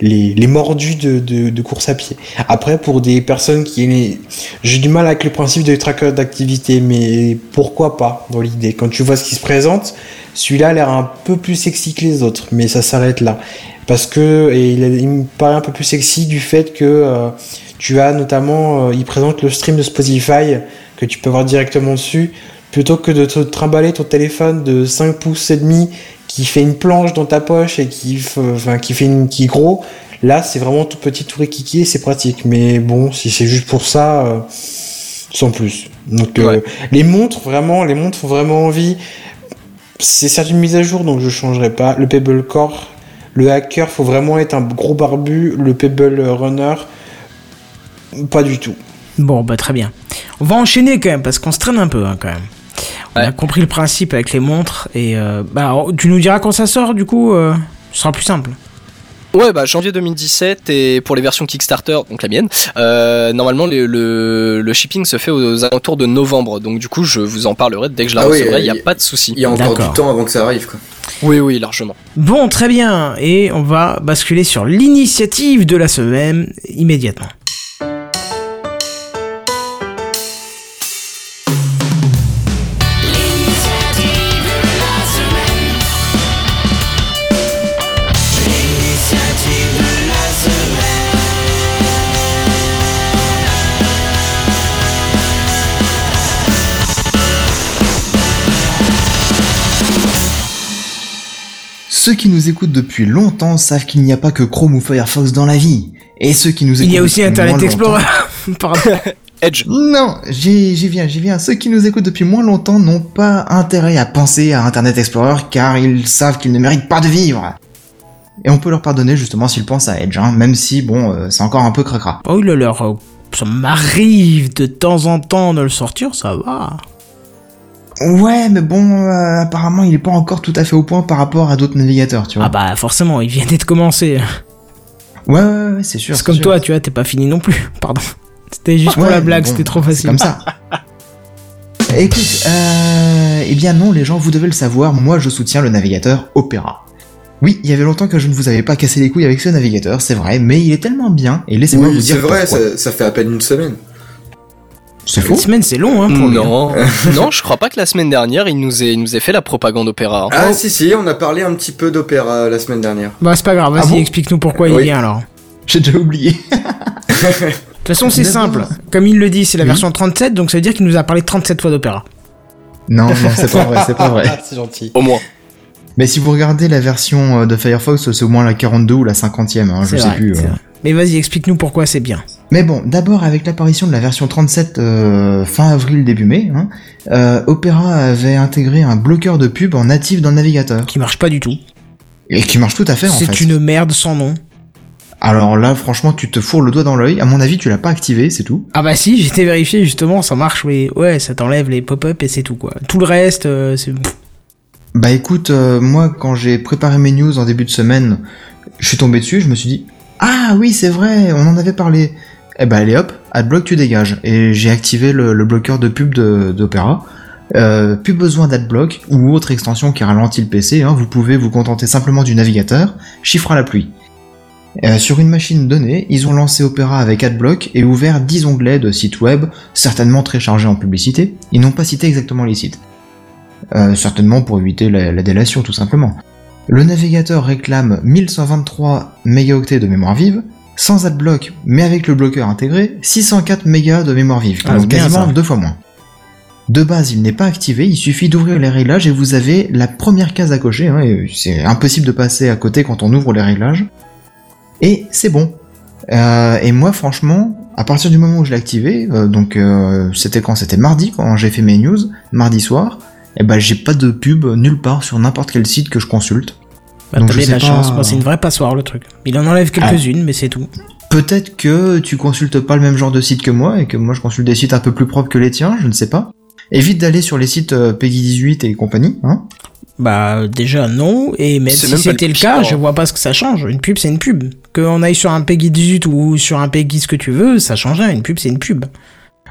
les 0.00 0.34
les, 0.34 0.46
mordus 0.46 0.94
de, 0.94 1.18
de, 1.18 1.50
de 1.50 1.62
course 1.62 1.88
à 1.88 1.94
pied. 1.94 2.16
Après, 2.48 2.78
pour 2.78 3.00
des 3.00 3.20
personnes 3.20 3.64
qui, 3.64 4.18
j'ai 4.62 4.78
du 4.78 4.88
mal 4.88 5.06
avec 5.06 5.24
le 5.24 5.30
principe 5.30 5.64
de 5.64 5.76
tracker 5.76 6.12
d'activité, 6.12 6.80
mais 6.80 7.36
pourquoi 7.52 7.96
pas 7.96 8.26
dans 8.30 8.40
l'idée? 8.40 8.72
Quand 8.72 8.88
tu 8.88 9.02
vois 9.02 9.16
ce 9.16 9.24
qui 9.24 9.34
se 9.34 9.40
présente, 9.40 9.94
celui-là 10.34 10.68
a 10.68 10.72
l'air 10.72 10.88
un 10.88 11.10
peu 11.24 11.36
plus 11.36 11.56
sexy 11.56 11.94
que 11.94 12.02
les 12.02 12.22
autres, 12.22 12.46
mais 12.52 12.68
ça 12.68 12.82
s'arrête 12.82 13.20
là. 13.20 13.38
Parce 13.86 14.06
que 14.06 14.50
et 14.52 14.72
il, 14.72 14.82
il 14.82 15.08
me 15.08 15.24
paraît 15.24 15.56
un 15.56 15.60
peu 15.60 15.72
plus 15.72 15.84
sexy 15.84 16.26
du 16.26 16.40
fait 16.40 16.72
que 16.72 16.84
euh, 16.84 17.28
tu 17.78 18.00
as 18.00 18.12
notamment, 18.12 18.88
euh, 18.88 18.94
il 18.94 19.04
présente 19.04 19.42
le 19.42 19.50
stream 19.50 19.76
de 19.76 19.82
Spotify 19.82 20.58
que 20.96 21.06
tu 21.06 21.18
peux 21.18 21.30
voir 21.30 21.44
directement 21.44 21.92
dessus, 21.92 22.32
plutôt 22.72 22.96
que 22.96 23.12
de 23.12 23.26
te 23.26 23.38
trimballer 23.38 23.92
ton 23.92 24.02
téléphone 24.02 24.64
de 24.64 24.84
5 24.84 25.18
pouces 25.18 25.50
et 25.50 25.58
demi 25.58 25.90
qui 26.26 26.46
fait 26.46 26.62
une 26.62 26.74
planche 26.74 27.12
dans 27.12 27.26
ta 27.26 27.40
poche 27.40 27.78
et 27.78 27.86
qui, 27.86 28.18
enfin, 28.36 28.78
qui 28.78 28.94
fait 28.94 29.04
une, 29.04 29.28
qui 29.28 29.44
est 29.44 29.48
gros. 29.48 29.84
Là, 30.22 30.42
c'est 30.42 30.58
vraiment 30.58 30.86
tout 30.86 30.96
petit, 30.96 31.24
tout 31.24 31.40
kiki 31.44 31.82
et 31.82 31.84
c'est 31.84 32.00
pratique. 32.00 32.46
Mais 32.46 32.78
bon, 32.78 33.12
si 33.12 33.30
c'est 33.30 33.46
juste 33.46 33.66
pour 33.66 33.82
ça, 33.82 34.24
euh, 34.24 34.40
sans 34.48 35.50
plus. 35.50 35.88
Donc, 36.06 36.38
euh, 36.38 36.60
les 36.90 37.04
montres, 37.04 37.40
vraiment, 37.40 37.84
les 37.84 37.94
montres 37.94 38.16
font 38.16 38.28
vraiment 38.28 38.64
envie. 38.64 38.96
C'est 39.98 40.28
certes 40.28 40.48
une 40.50 40.58
mise 40.58 40.74
à 40.74 40.82
jour, 40.82 41.04
donc 41.04 41.20
je 41.20 41.28
changerai 41.28 41.70
pas. 41.70 41.96
Le 41.98 42.06
Pebble 42.06 42.44
Core, 42.44 42.88
le 43.34 43.52
hacker, 43.52 43.90
faut 43.90 44.04
vraiment 44.04 44.38
être 44.38 44.54
un 44.54 44.62
gros 44.62 44.94
barbu. 44.94 45.56
Le 45.58 45.74
Pebble 45.74 46.20
Runner, 46.20 46.74
pas 48.30 48.42
du 48.42 48.58
tout. 48.58 48.74
Bon, 49.18 49.42
bah 49.42 49.58
très 49.58 49.74
bien. 49.74 49.92
On 50.40 50.44
va 50.44 50.56
enchaîner 50.56 50.98
quand 50.98 51.10
même 51.10 51.22
parce 51.22 51.38
qu'on 51.38 51.52
se 51.52 51.58
traîne 51.58 51.78
un 51.78 51.88
peu 51.88 52.06
hein, 52.06 52.16
quand 52.18 52.28
même. 52.28 52.40
On 53.16 53.20
a 53.20 53.32
compris 53.32 53.60
le 53.60 53.66
principe 53.66 54.14
avec 54.14 54.32
les 54.32 54.40
montres 54.40 54.88
et 54.94 55.16
euh, 55.16 55.42
bah 55.52 55.74
tu 55.98 56.08
nous 56.08 56.18
diras 56.20 56.38
quand 56.40 56.52
ça 56.52 56.66
sort 56.66 56.94
du 56.94 57.04
coup. 57.04 57.32
euh, 57.34 57.54
ce 57.92 58.00
sera 58.00 58.12
plus 58.12 58.22
simple. 58.24 58.50
Ouais, 59.34 59.50
bah 59.54 59.64
janvier 59.64 59.92
2017 59.92 60.68
et 60.68 61.00
pour 61.00 61.16
les 61.16 61.22
versions 61.22 61.46
Kickstarter, 61.46 61.98
donc 62.10 62.22
la 62.22 62.28
mienne, 62.28 62.48
euh, 62.76 63.32
normalement 63.32 63.64
le, 63.66 63.86
le, 63.86 64.60
le 64.60 64.72
shipping 64.74 65.06
se 65.06 65.16
fait 65.16 65.30
aux 65.30 65.64
alentours 65.64 65.96
de 65.96 66.04
novembre. 66.04 66.60
Donc 66.60 66.78
du 66.78 66.88
coup, 66.88 67.04
je 67.04 67.20
vous 67.20 67.46
en 67.46 67.54
parlerai 67.54 67.88
dès 67.88 68.04
que 68.04 68.10
je 68.10 68.16
la 68.16 68.22
Ah 68.22 68.26
recevrai. 68.26 68.60
Il 68.60 68.64
n'y 68.64 68.70
a 68.78 68.82
pas 68.82 68.94
de 68.94 69.00
souci. 69.00 69.32
Il 69.34 69.40
y 69.40 69.46
a 69.46 69.50
encore 69.50 69.74
du 69.78 69.88
temps 69.94 70.10
avant 70.10 70.24
que 70.24 70.30
ça 70.30 70.44
arrive, 70.44 70.66
quoi. 70.66 70.78
Oui, 71.22 71.40
oui, 71.40 71.58
largement. 71.58 71.96
Bon, 72.16 72.48
très 72.48 72.68
bien. 72.68 73.14
Et 73.18 73.50
on 73.52 73.62
va 73.62 74.00
basculer 74.02 74.44
sur 74.44 74.66
l'initiative 74.66 75.64
de 75.64 75.76
la 75.78 75.88
semaine 75.88 76.52
immédiatement. 76.68 77.28
Ceux 102.04 102.14
qui 102.14 102.28
nous 102.28 102.48
écoutent 102.48 102.72
depuis 102.72 103.06
longtemps 103.06 103.56
savent 103.56 103.86
qu'il 103.86 104.02
n'y 104.02 104.12
a 104.12 104.16
pas 104.16 104.32
que 104.32 104.42
Chrome 104.42 104.74
ou 104.74 104.80
Firefox 104.80 105.30
dans 105.30 105.46
la 105.46 105.56
vie. 105.56 105.92
Et 106.18 106.32
ceux 106.32 106.50
qui 106.50 106.64
nous 106.64 106.82
écoutent 106.82 106.92
Il 106.92 106.96
y 106.96 106.98
a 106.98 107.02
aussi 107.02 107.22
Internet 107.22 107.62
Explorer. 107.62 108.02
Pardon. 108.58 108.80
Edge. 109.40 109.66
Non, 109.68 110.16
j'y 110.28 110.74
j'y 110.74 110.88
viens, 110.88 111.06
j'y 111.06 111.20
viens. 111.20 111.38
Ceux 111.38 111.54
qui 111.54 111.68
nous 111.68 111.86
écoutent 111.86 112.02
depuis 112.04 112.24
moins 112.24 112.42
longtemps 112.42 112.80
n'ont 112.80 112.98
pas 112.98 113.46
intérêt 113.50 113.98
à 113.98 114.04
penser 114.04 114.52
à 114.52 114.64
Internet 114.64 114.98
Explorer 114.98 115.42
car 115.48 115.78
ils 115.78 116.08
savent 116.08 116.38
qu'ils 116.38 116.50
ne 116.50 116.58
méritent 116.58 116.88
pas 116.88 117.00
de 117.00 117.06
vivre. 117.06 117.54
Et 118.44 118.50
on 118.50 118.58
peut 118.58 118.70
leur 118.70 118.82
pardonner 118.82 119.16
justement 119.16 119.46
s'ils 119.46 119.64
pensent 119.64 119.86
à 119.86 120.00
Edge, 120.00 120.18
hein, 120.18 120.32
même 120.32 120.56
si 120.56 120.82
bon, 120.82 121.12
euh, 121.12 121.30
c'est 121.30 121.44
encore 121.44 121.62
un 121.62 121.70
peu 121.70 121.84
cracra. 121.84 122.20
Oh 122.26 122.42
là 122.42 122.56
là, 122.56 122.74
ça 123.32 123.44
m'arrive 123.44 124.52
de 124.54 124.66
temps 124.66 125.06
en 125.06 125.20
temps 125.20 125.54
de 125.54 125.60
le 125.60 125.68
sortir, 125.68 126.16
ça 126.16 126.34
va. 126.34 126.78
Ouais, 128.04 128.48
mais 128.48 128.60
bon, 128.62 129.04
euh, 129.04 129.40
apparemment 129.42 129.82
il 129.82 129.94
est 129.94 129.98
pas 129.98 130.10
encore 130.10 130.40
tout 130.42 130.52
à 130.56 130.64
fait 130.64 130.74
au 130.74 130.82
point 130.82 131.02
par 131.02 131.18
rapport 131.18 131.50
à 131.50 131.56
d'autres 131.56 131.76
navigateurs, 131.76 132.26
tu 132.26 132.38
vois. 132.38 132.46
Ah 132.46 132.50
bah 132.50 132.76
forcément, 132.76 133.20
il 133.20 133.28
vient 133.28 133.46
d'être 133.46 133.64
commencé. 133.64 134.18
Ouais, 135.28 135.40
ouais, 135.40 135.72
ouais, 135.76 135.82
c'est 135.82 135.98
sûr. 135.98 136.16
C'est 136.16 136.24
comme 136.24 136.34
sûr. 136.34 136.42
toi, 136.44 136.58
tu 136.60 136.72
vois, 136.72 136.80
t'es 136.80 136.90
pas 136.90 137.04
fini 137.04 137.26
non 137.26 137.38
plus. 137.38 137.70
Pardon. 137.80 138.00
C'était 138.50 138.78
juste 138.78 138.94
pour 138.94 139.04
Ouais, 139.04 139.10
la 139.10 139.20
blague, 139.20 139.44
bon, 139.44 139.50
c'était 139.50 139.64
trop 139.64 139.80
facile. 139.82 140.08
comme 140.10 140.18
ça. 140.18 140.38
Écoute, 141.96 142.44
euh, 142.46 143.42
eh 143.46 143.54
bien 143.54 143.74
non, 143.74 143.92
les 143.92 144.04
gens, 144.04 144.16
vous 144.16 144.30
devez 144.30 144.46
le 144.46 144.52
savoir, 144.52 144.94
moi 144.94 145.18
je 145.18 145.28
soutiens 145.28 145.60
le 145.60 145.68
navigateur 145.68 146.28
Opera. 146.34 146.86
Oui, 147.42 147.60
il 147.64 147.70
y 147.70 147.72
avait 147.74 147.82
longtemps 147.84 148.08
que 148.08 148.18
je 148.18 148.28
ne 148.28 148.32
vous 148.34 148.48
avais 148.48 148.62
pas 148.62 148.76
cassé 148.76 149.00
les 149.00 149.10
couilles 149.10 149.26
avec 149.26 149.40
ce 149.40 149.48
navigateur, 149.50 150.00
c'est 150.00 150.14
vrai, 150.14 150.38
mais 150.38 150.60
il 150.60 150.72
est 150.72 150.82
tellement 150.82 151.10
bien, 151.10 151.42
et 151.48 151.58
laissez-moi 151.58 151.88
vous 151.88 151.98
dire 151.98 152.14
c'est 152.16 152.20
vrai, 152.22 152.46
pourquoi. 152.46 152.70
ça, 152.70 152.78
ça 152.78 152.92
fait 152.92 153.04
à 153.04 153.10
peine 153.10 153.30
une 153.32 153.40
semaine. 153.42 153.74
C'est 155.04 155.20
Une 155.20 155.26
faux 155.26 155.36
semaine, 155.36 155.62
c'est 155.62 155.78
long, 155.78 156.02
hein, 156.02 156.08
pour 156.08 156.28
lui. 156.28 156.38
hein. 156.38 156.44
Non, 156.44 156.74
non, 157.14 157.30
je 157.30 157.42
crois 157.42 157.56
pas 157.56 157.68
que 157.68 157.76
la 157.78 157.86
semaine 157.86 158.08
dernière 158.08 158.46
il 158.48 158.58
nous 158.58 158.82
ait, 158.84 158.92
il 158.92 159.00
nous 159.00 159.16
ait 159.16 159.20
fait 159.20 159.32
la 159.32 159.42
propagande 159.42 159.88
opéra. 159.88 160.24
hein. 160.26 160.28
Ah 160.32 160.52
si 160.52 160.70
si, 160.70 160.92
on 160.96 161.06
a 161.06 161.14
parlé 161.14 161.42
un 161.42 161.54
petit 161.54 161.72
peu 161.72 161.90
d'opéra 161.90 162.48
la 162.48 162.58
semaine 162.58 162.80
dernière. 162.80 163.10
Bah 163.20 163.34
c'est 163.34 163.44
pas 163.44 163.54
grave, 163.56 163.72
vas-y, 163.74 163.82
Ah 163.82 163.86
bon 163.90 163.96
explique-nous 163.96 164.38
pourquoi 164.38 164.68
il 164.68 164.74
Oui. 164.76 164.82
vient 164.84 164.98
alors. 165.00 165.22
J'ai 165.66 165.80
déjà 165.80 165.98
oublié. 165.98 166.36
De 167.82 167.88
toute 167.88 167.96
façon, 167.98 168.10
c'est 168.10 168.24
simple. 168.24 168.64
Comme 168.92 169.06
il 169.08 169.18
le 169.18 169.28
dit, 169.28 169.44
c'est 169.44 169.58
la 169.58 169.64
Oui. 169.64 169.68
version 169.68 169.90
37, 169.90 170.34
donc 170.34 170.50
ça 170.52 170.56
veut 170.58 170.62
dire 170.62 170.72
qu'il 170.74 170.86
nous 170.86 170.96
a 170.96 171.02
parlé 171.02 171.22
37 171.22 171.60
fois 171.60 171.70
d'opéra. 171.70 172.04
non, 172.88 173.06
non, 173.06 173.14
c'est 173.34 173.50
pas 173.50 173.64
vrai, 173.64 173.78
c'est 173.86 173.96
pas 173.96 174.08
vrai. 174.08 174.24
C'est 174.44 174.54
gentil. 174.56 174.92
Au 174.94 175.00
moins. 175.02 175.18
Mais 175.96 176.06
si 176.06 176.20
vous 176.20 176.30
regardez 176.32 176.68
la 176.68 176.80
version 176.80 177.40
euh, 177.42 177.46
de 177.46 177.56
Firefox, 177.56 178.10
c'est 178.12 178.22
au 178.24 178.28
moins 178.28 178.44
la 178.44 178.54
42 178.54 178.94
ou 178.94 179.04
la 179.04 179.12
50e, 179.12 179.68
hein, 179.70 179.82
je 179.84 179.96
sais 179.96 180.06
vrai, 180.08 180.16
plus. 180.16 180.32
euh. 180.36 180.42
Mais 180.84 180.92
vas-y, 180.92 181.16
explique-nous 181.16 181.56
pourquoi 181.56 181.84
c'est 181.86 182.00
bien. 182.00 182.22
Mais 182.52 182.64
bon, 182.64 182.82
d'abord 182.84 183.24
avec 183.24 183.46
l'apparition 183.46 183.86
de 183.86 183.92
la 183.92 183.98
version 183.98 184.28
37 184.28 184.76
euh, 184.76 185.46
fin 185.46 185.70
avril 185.70 186.04
début 186.04 186.26
mai, 186.26 186.52
hein, 186.54 186.68
euh, 187.10 187.42
Opera 187.46 187.94
avait 187.94 188.34
intégré 188.34 188.82
un 188.82 188.94
bloqueur 188.94 189.38
de 189.38 189.48
pub 189.48 189.74
en 189.74 189.86
natif 189.86 190.20
dans 190.20 190.28
le 190.28 190.34
navigateur 190.34 190.84
Qui 190.84 190.98
marche 190.98 191.18
pas 191.18 191.30
du 191.30 191.40
tout. 191.40 191.56
et 192.28 192.42
qui 192.42 192.58
marche 192.58 192.74
tout 192.74 192.84
à 192.88 192.94
fait 192.94 193.08
en 193.08 193.12
fait. 193.12 193.24
C'est 193.24 193.40
une 193.40 193.58
merde 193.58 193.92
sans 193.92 194.14
nom. 194.14 194.34
Alors 195.22 195.56
là, 195.56 195.74
franchement, 195.74 196.12
tu 196.12 196.30
te 196.30 196.42
fourres 196.42 196.60
le 196.60 196.70
doigt 196.70 196.82
dans 196.82 196.94
l'œil. 196.94 197.22
À 197.22 197.24
mon 197.24 197.40
avis, 197.40 197.56
tu 197.56 197.70
l'as 197.70 197.78
pas 197.78 197.88
activé, 197.88 198.28
c'est 198.28 198.44
tout. 198.44 198.68
Ah 198.74 198.82
bah 198.82 198.94
si, 198.96 199.22
j'étais 199.22 199.46
vérifié 199.46 199.82
justement, 199.82 200.20
ça 200.20 200.36
marche, 200.36 200.66
mais 200.66 200.90
ouais, 200.94 201.20
ça 201.20 201.34
t'enlève 201.34 201.70
les 201.70 201.80
pop-up 201.80 202.22
et 202.22 202.28
c'est 202.28 202.42
tout 202.42 202.56
quoi. 202.56 202.74
Tout 202.86 202.98
le 202.98 203.06
reste, 203.06 203.46
euh, 203.46 203.78
c'est... 203.78 203.94
Bah 204.94 205.10
écoute, 205.10 205.48
euh, 205.48 205.80
moi 205.80 206.10
quand 206.10 206.34
j'ai 206.34 206.58
préparé 206.58 206.98
mes 206.98 207.12
news 207.12 207.38
en 207.38 207.46
début 207.46 207.64
de 207.64 207.70
semaine, 207.70 208.18
je 208.78 208.88
suis 208.88 208.98
tombé 208.98 209.20
dessus, 209.20 209.40
je 209.40 209.48
me 209.48 209.54
suis 209.54 209.70
dit 209.70 209.86
ah 210.20 210.54
oui 210.58 210.74
c'est 210.74 210.90
vrai, 210.90 211.32
on 211.32 211.46
en 211.48 211.56
avait 211.56 211.72
parlé. 211.72 212.12
Eh 212.58 212.66
bah 212.66 212.76
allez 212.76 212.96
hop, 212.96 213.12
adblock 213.30 213.64
tu 213.64 213.76
dégages. 213.76 214.18
Et 214.24 214.54
j'ai 214.54 214.70
activé 214.70 215.12
le, 215.12 215.44
bloqueur 215.44 215.78
de 215.78 215.88
pub 215.88 216.14
d'Opera. 216.14 217.04
Euh, 217.54 217.96
plus 217.96 218.14
besoin 218.14 218.48
d'adblock 218.48 219.02
ou 219.10 219.32
autre 219.32 219.50
extension 219.50 219.92
qui 219.92 220.04
ralentit 220.04 220.40
le 220.40 220.46
PC, 220.46 220.82
hein, 220.82 220.94
vous 220.96 221.06
pouvez 221.06 221.36
vous 221.36 221.50
contenter 221.50 221.86
simplement 221.86 222.22
du 222.22 222.34
navigateur, 222.34 222.96
chiffre 223.22 223.52
à 223.52 223.54
la 223.54 223.62
pluie. 223.62 223.90
Euh, 224.84 224.96
sur 224.96 225.20
une 225.20 225.28
machine 225.28 225.68
donnée, 225.68 226.06
ils 226.08 226.26
ont 226.26 226.32
lancé 226.32 226.62
Opera 226.62 226.98
avec 226.98 227.22
AdBlock 227.22 227.70
et 227.74 227.84
ouvert 227.84 228.22
10 228.22 228.46
onglets 228.46 228.78
de 228.78 228.90
sites 228.90 229.20
web, 229.20 229.46
certainement 229.74 230.22
très 230.22 230.40
chargés 230.40 230.68
en 230.68 230.76
publicité. 230.76 231.34
Ils 231.52 231.60
n'ont 231.60 231.72
pas 231.72 231.84
cité 231.84 232.06
exactement 232.06 232.44
les 232.44 232.54
sites. 232.54 232.78
Euh, 233.74 233.94
certainement 233.94 234.40
pour 234.40 234.58
éviter 234.58 234.88
la, 234.88 235.12
la 235.12 235.22
délation 235.22 235.62
tout 235.62 235.74
simplement. 235.74 236.16
Le 236.68 236.84
navigateur 236.84 237.44
réclame 237.44 238.00
1123 238.02 239.18
mégaoctets 239.26 239.78
de 239.78 239.86
mémoire 239.86 240.14
vive, 240.14 240.42
sans 240.76 241.06
AdBlock, 241.06 241.52
mais 241.64 241.82
avec 241.82 242.06
le 242.06 242.14
bloqueur 242.14 242.48
intégré, 242.48 242.96
604 243.02 243.66
mégas 243.66 244.02
de 244.04 244.12
mémoire 244.12 244.40
vive, 244.40 244.62
Ah, 244.66 244.76
donc 244.78 244.88
quasiment 244.88 245.26
ça. 245.26 245.32
deux 245.32 245.42
fois 245.42 245.56
moins. 245.56 245.76
De 246.68 246.82
base, 246.82 247.12
il 247.12 247.22
n'est 247.22 247.32
pas 247.32 247.44
activé, 247.46 247.86
il 247.88 247.96
suffit 247.96 248.28
d'ouvrir 248.28 248.58
les 248.58 248.68
réglages 248.68 249.06
et 249.06 249.10
vous 249.10 249.34
avez 249.34 249.68
la 249.72 249.88
première 249.88 250.32
case 250.32 250.52
à 250.52 250.58
cocher. 250.58 250.88
hein, 250.88 251.02
c'est 251.34 251.62
impossible 251.64 252.06
de 252.06 252.12
passer 252.12 252.48
à 252.48 252.56
côté 252.56 252.84
quand 252.84 253.02
on 253.02 253.12
ouvre 253.12 253.32
les 253.32 253.42
réglages. 253.42 253.84
Et 254.80 255.06
c'est 255.10 255.28
bon. 255.28 255.52
Euh, 256.10 256.58
et 256.62 256.72
moi, 256.72 256.92
franchement, 256.92 257.56
à 257.76 257.84
partir 257.84 258.10
du 258.10 258.18
moment 258.18 258.38
où 258.38 258.44
je 258.44 258.50
l'ai 258.50 258.56
activé, 258.56 259.08
euh, 259.12 259.26
donc 259.26 259.56
euh, 259.56 260.10
c'était 260.14 260.40
quand? 260.40 260.54
C'était 260.54 260.76
mardi, 260.76 261.12
quand 261.14 261.36
j'ai 261.36 261.50
fait 261.50 261.62
mes 261.62 261.78
news, 261.78 261.98
mardi 262.32 262.60
soir, 262.60 262.98
et 263.36 263.44
ben 263.44 263.58
j'ai 263.58 263.74
pas 263.76 263.94
de 263.94 264.10
pub 264.10 264.44
nulle 264.44 264.80
part 264.80 265.04
sur 265.04 265.18
n'importe 265.18 265.50
quel 265.52 265.66
site 265.66 265.88
que 265.90 266.00
je 266.00 266.06
consulte. 266.06 266.56
Bah 267.12 267.18
Donc, 267.18 267.34
bien 267.34 267.46
de 267.46 267.50
la 267.50 267.58
pas, 267.58 267.66
chance, 267.66 267.92
moi 267.92 268.04
c'est 268.04 268.14
une 268.14 268.22
vraie 268.22 268.38
passoire 268.38 268.74
le 268.74 268.82
truc. 268.82 269.02
Il 269.26 269.38
en 269.38 269.46
enlève 269.46 269.70
quelques-unes, 269.70 270.22
mais 270.24 270.32
c'est 270.32 270.48
tout. 270.48 270.66
Peut-être 271.10 271.56
que 271.56 271.98
tu 271.98 272.16
consultes 272.16 272.58
pas 272.60 272.76
le 272.76 272.82
même 272.82 272.96
genre 272.96 273.12
de 273.12 273.20
site 273.20 273.42
que 273.42 273.50
moi 273.50 273.80
et 273.80 273.86
que 273.86 273.98
moi 273.98 274.14
je 274.14 274.20
consulte 274.20 274.46
des 274.46 274.54
sites 274.54 274.72
un 274.72 274.78
peu 274.78 274.92
plus 274.92 275.06
propres 275.06 275.28
que 275.28 275.38
les 275.38 275.50
tiens, 275.50 275.76
je 275.80 275.86
ne 275.86 275.92
sais 275.92 276.08
pas. 276.08 276.30
Évite 276.70 276.98
d'aller 276.98 277.20
sur 277.20 277.36
les 277.36 277.46
sites 277.46 277.74
euh, 277.74 277.92
Peggy 277.92 278.22
18 278.22 278.64
et 278.64 278.74
compagnie, 278.74 279.18
hein. 279.22 279.42
Bah 279.98 280.48
déjà 280.48 280.88
non, 280.88 281.32
et 281.36 281.60
même 281.60 281.74
si 281.74 281.98
c'était 281.98 282.26
le 282.26 282.32
cas, 282.32 282.62
je 282.62 282.74
vois 282.74 282.94
pas 282.94 283.04
ce 283.04 283.12
que 283.12 283.18
ça 283.18 283.34
change. 283.34 283.66
Une 283.68 283.78
pub 283.78 283.98
c'est 283.98 284.08
une 284.08 284.18
pub. 284.18 284.44
Qu'on 284.74 285.02
aille 285.02 285.14
sur 285.14 285.30
un 285.30 285.42
Peggy 285.42 285.70
18 285.70 286.06
ou 286.06 286.38
sur 286.38 286.58
un 286.60 286.68
Peggy 286.68 286.98
ce 286.98 287.06
que 287.06 287.16
tu 287.16 287.30
veux, 287.30 287.58
ça 287.58 287.76
change 287.76 288.00
rien. 288.00 288.10
Une 288.10 288.22
pub 288.22 288.38
c'est 288.38 288.48
une 288.48 288.58
pub. 288.58 288.86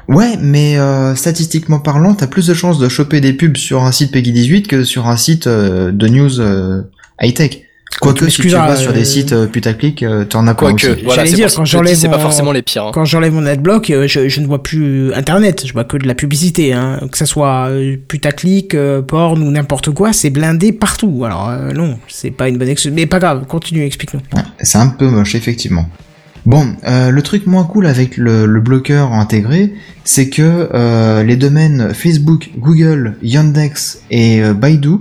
Ouais, 0.08 0.36
mais 0.40 0.78
euh, 0.78 1.14
statistiquement 1.14 1.78
parlant, 1.78 2.14
t'as 2.14 2.26
plus 2.26 2.48
de 2.48 2.54
chances 2.54 2.78
de 2.78 2.88
choper 2.88 3.20
des 3.20 3.32
pubs 3.32 3.56
sur 3.56 3.84
un 3.84 3.92
site 3.92 4.10
Peggy 4.12 4.32
18 4.32 4.66
que 4.66 4.84
sur 4.84 5.06
un 5.06 5.16
site 5.16 5.46
euh, 5.46 5.92
de 5.92 6.08
news 6.08 6.40
euh, 6.40 6.82
high-tech. 7.20 7.62
Quoique 8.00 8.26
si 8.30 8.40
tu 8.40 8.48
vas 8.48 8.74
sur 8.74 8.90
euh, 8.90 8.94
des 8.94 9.04
sites 9.04 9.32
euh, 9.32 9.46
putaclic, 9.46 10.02
euh, 10.02 10.24
t'en 10.24 10.46
as 10.46 10.54
pas 10.54 10.70
Quoique, 10.70 10.86
aussi. 10.92 11.02
voilà, 11.04 11.24
J'allais 11.26 11.36
dire, 11.36 11.54
quand 11.54 11.66
j'enlève 11.66 11.94
c'est 11.94 12.08
pas 12.08 12.16
mon- 12.16 12.22
forcément 12.22 12.50
les 12.50 12.62
pires. 12.62 12.86
hein. 12.86 12.90
Quand 12.94 13.04
j'enlève 13.04 13.34
mon 13.34 13.44
adblock, 13.44 13.90
euh, 13.90 14.06
je, 14.08 14.28
je 14.30 14.40
ne 14.40 14.46
vois 14.46 14.62
plus 14.62 15.12
Internet, 15.12 15.62
je 15.66 15.72
vois 15.74 15.84
que 15.84 15.98
de 15.98 16.06
la 16.06 16.14
publicité. 16.14 16.72
Hein. 16.72 17.00
Que 17.12 17.18
ça 17.18 17.26
soit 17.26 17.68
euh, 17.68 17.96
putaclic, 18.08 18.74
euh, 18.74 19.02
porn 19.02 19.42
ou 19.42 19.50
n'importe 19.50 19.90
quoi, 19.90 20.14
c'est 20.14 20.30
blindé 20.30 20.72
partout. 20.72 21.22
Alors 21.26 21.50
euh, 21.50 21.72
non, 21.72 21.98
c'est 22.08 22.30
pas 22.30 22.48
une 22.48 22.56
bonne 22.56 22.68
excuse. 22.70 22.90
Mais 22.92 23.04
pas 23.04 23.18
grave, 23.18 23.44
continue, 23.46 23.84
explique-nous. 23.84 24.20
Ouais, 24.34 24.42
c'est 24.62 24.78
un 24.78 24.88
peu 24.88 25.06
moche, 25.08 25.34
effectivement. 25.34 25.86
Bon, 26.46 26.66
euh, 26.88 27.10
le 27.10 27.22
truc 27.22 27.46
moins 27.46 27.64
cool 27.64 27.86
avec 27.86 28.16
le, 28.16 28.46
le 28.46 28.60
bloqueur 28.60 29.12
intégré, 29.12 29.74
c'est 30.02 30.28
que 30.30 30.70
euh, 30.74 31.22
les 31.22 31.36
domaines 31.36 31.92
Facebook, 31.94 32.50
Google, 32.58 33.16
Yandex 33.22 34.00
et 34.10 34.42
euh, 34.42 34.52
Baidu, 34.54 34.96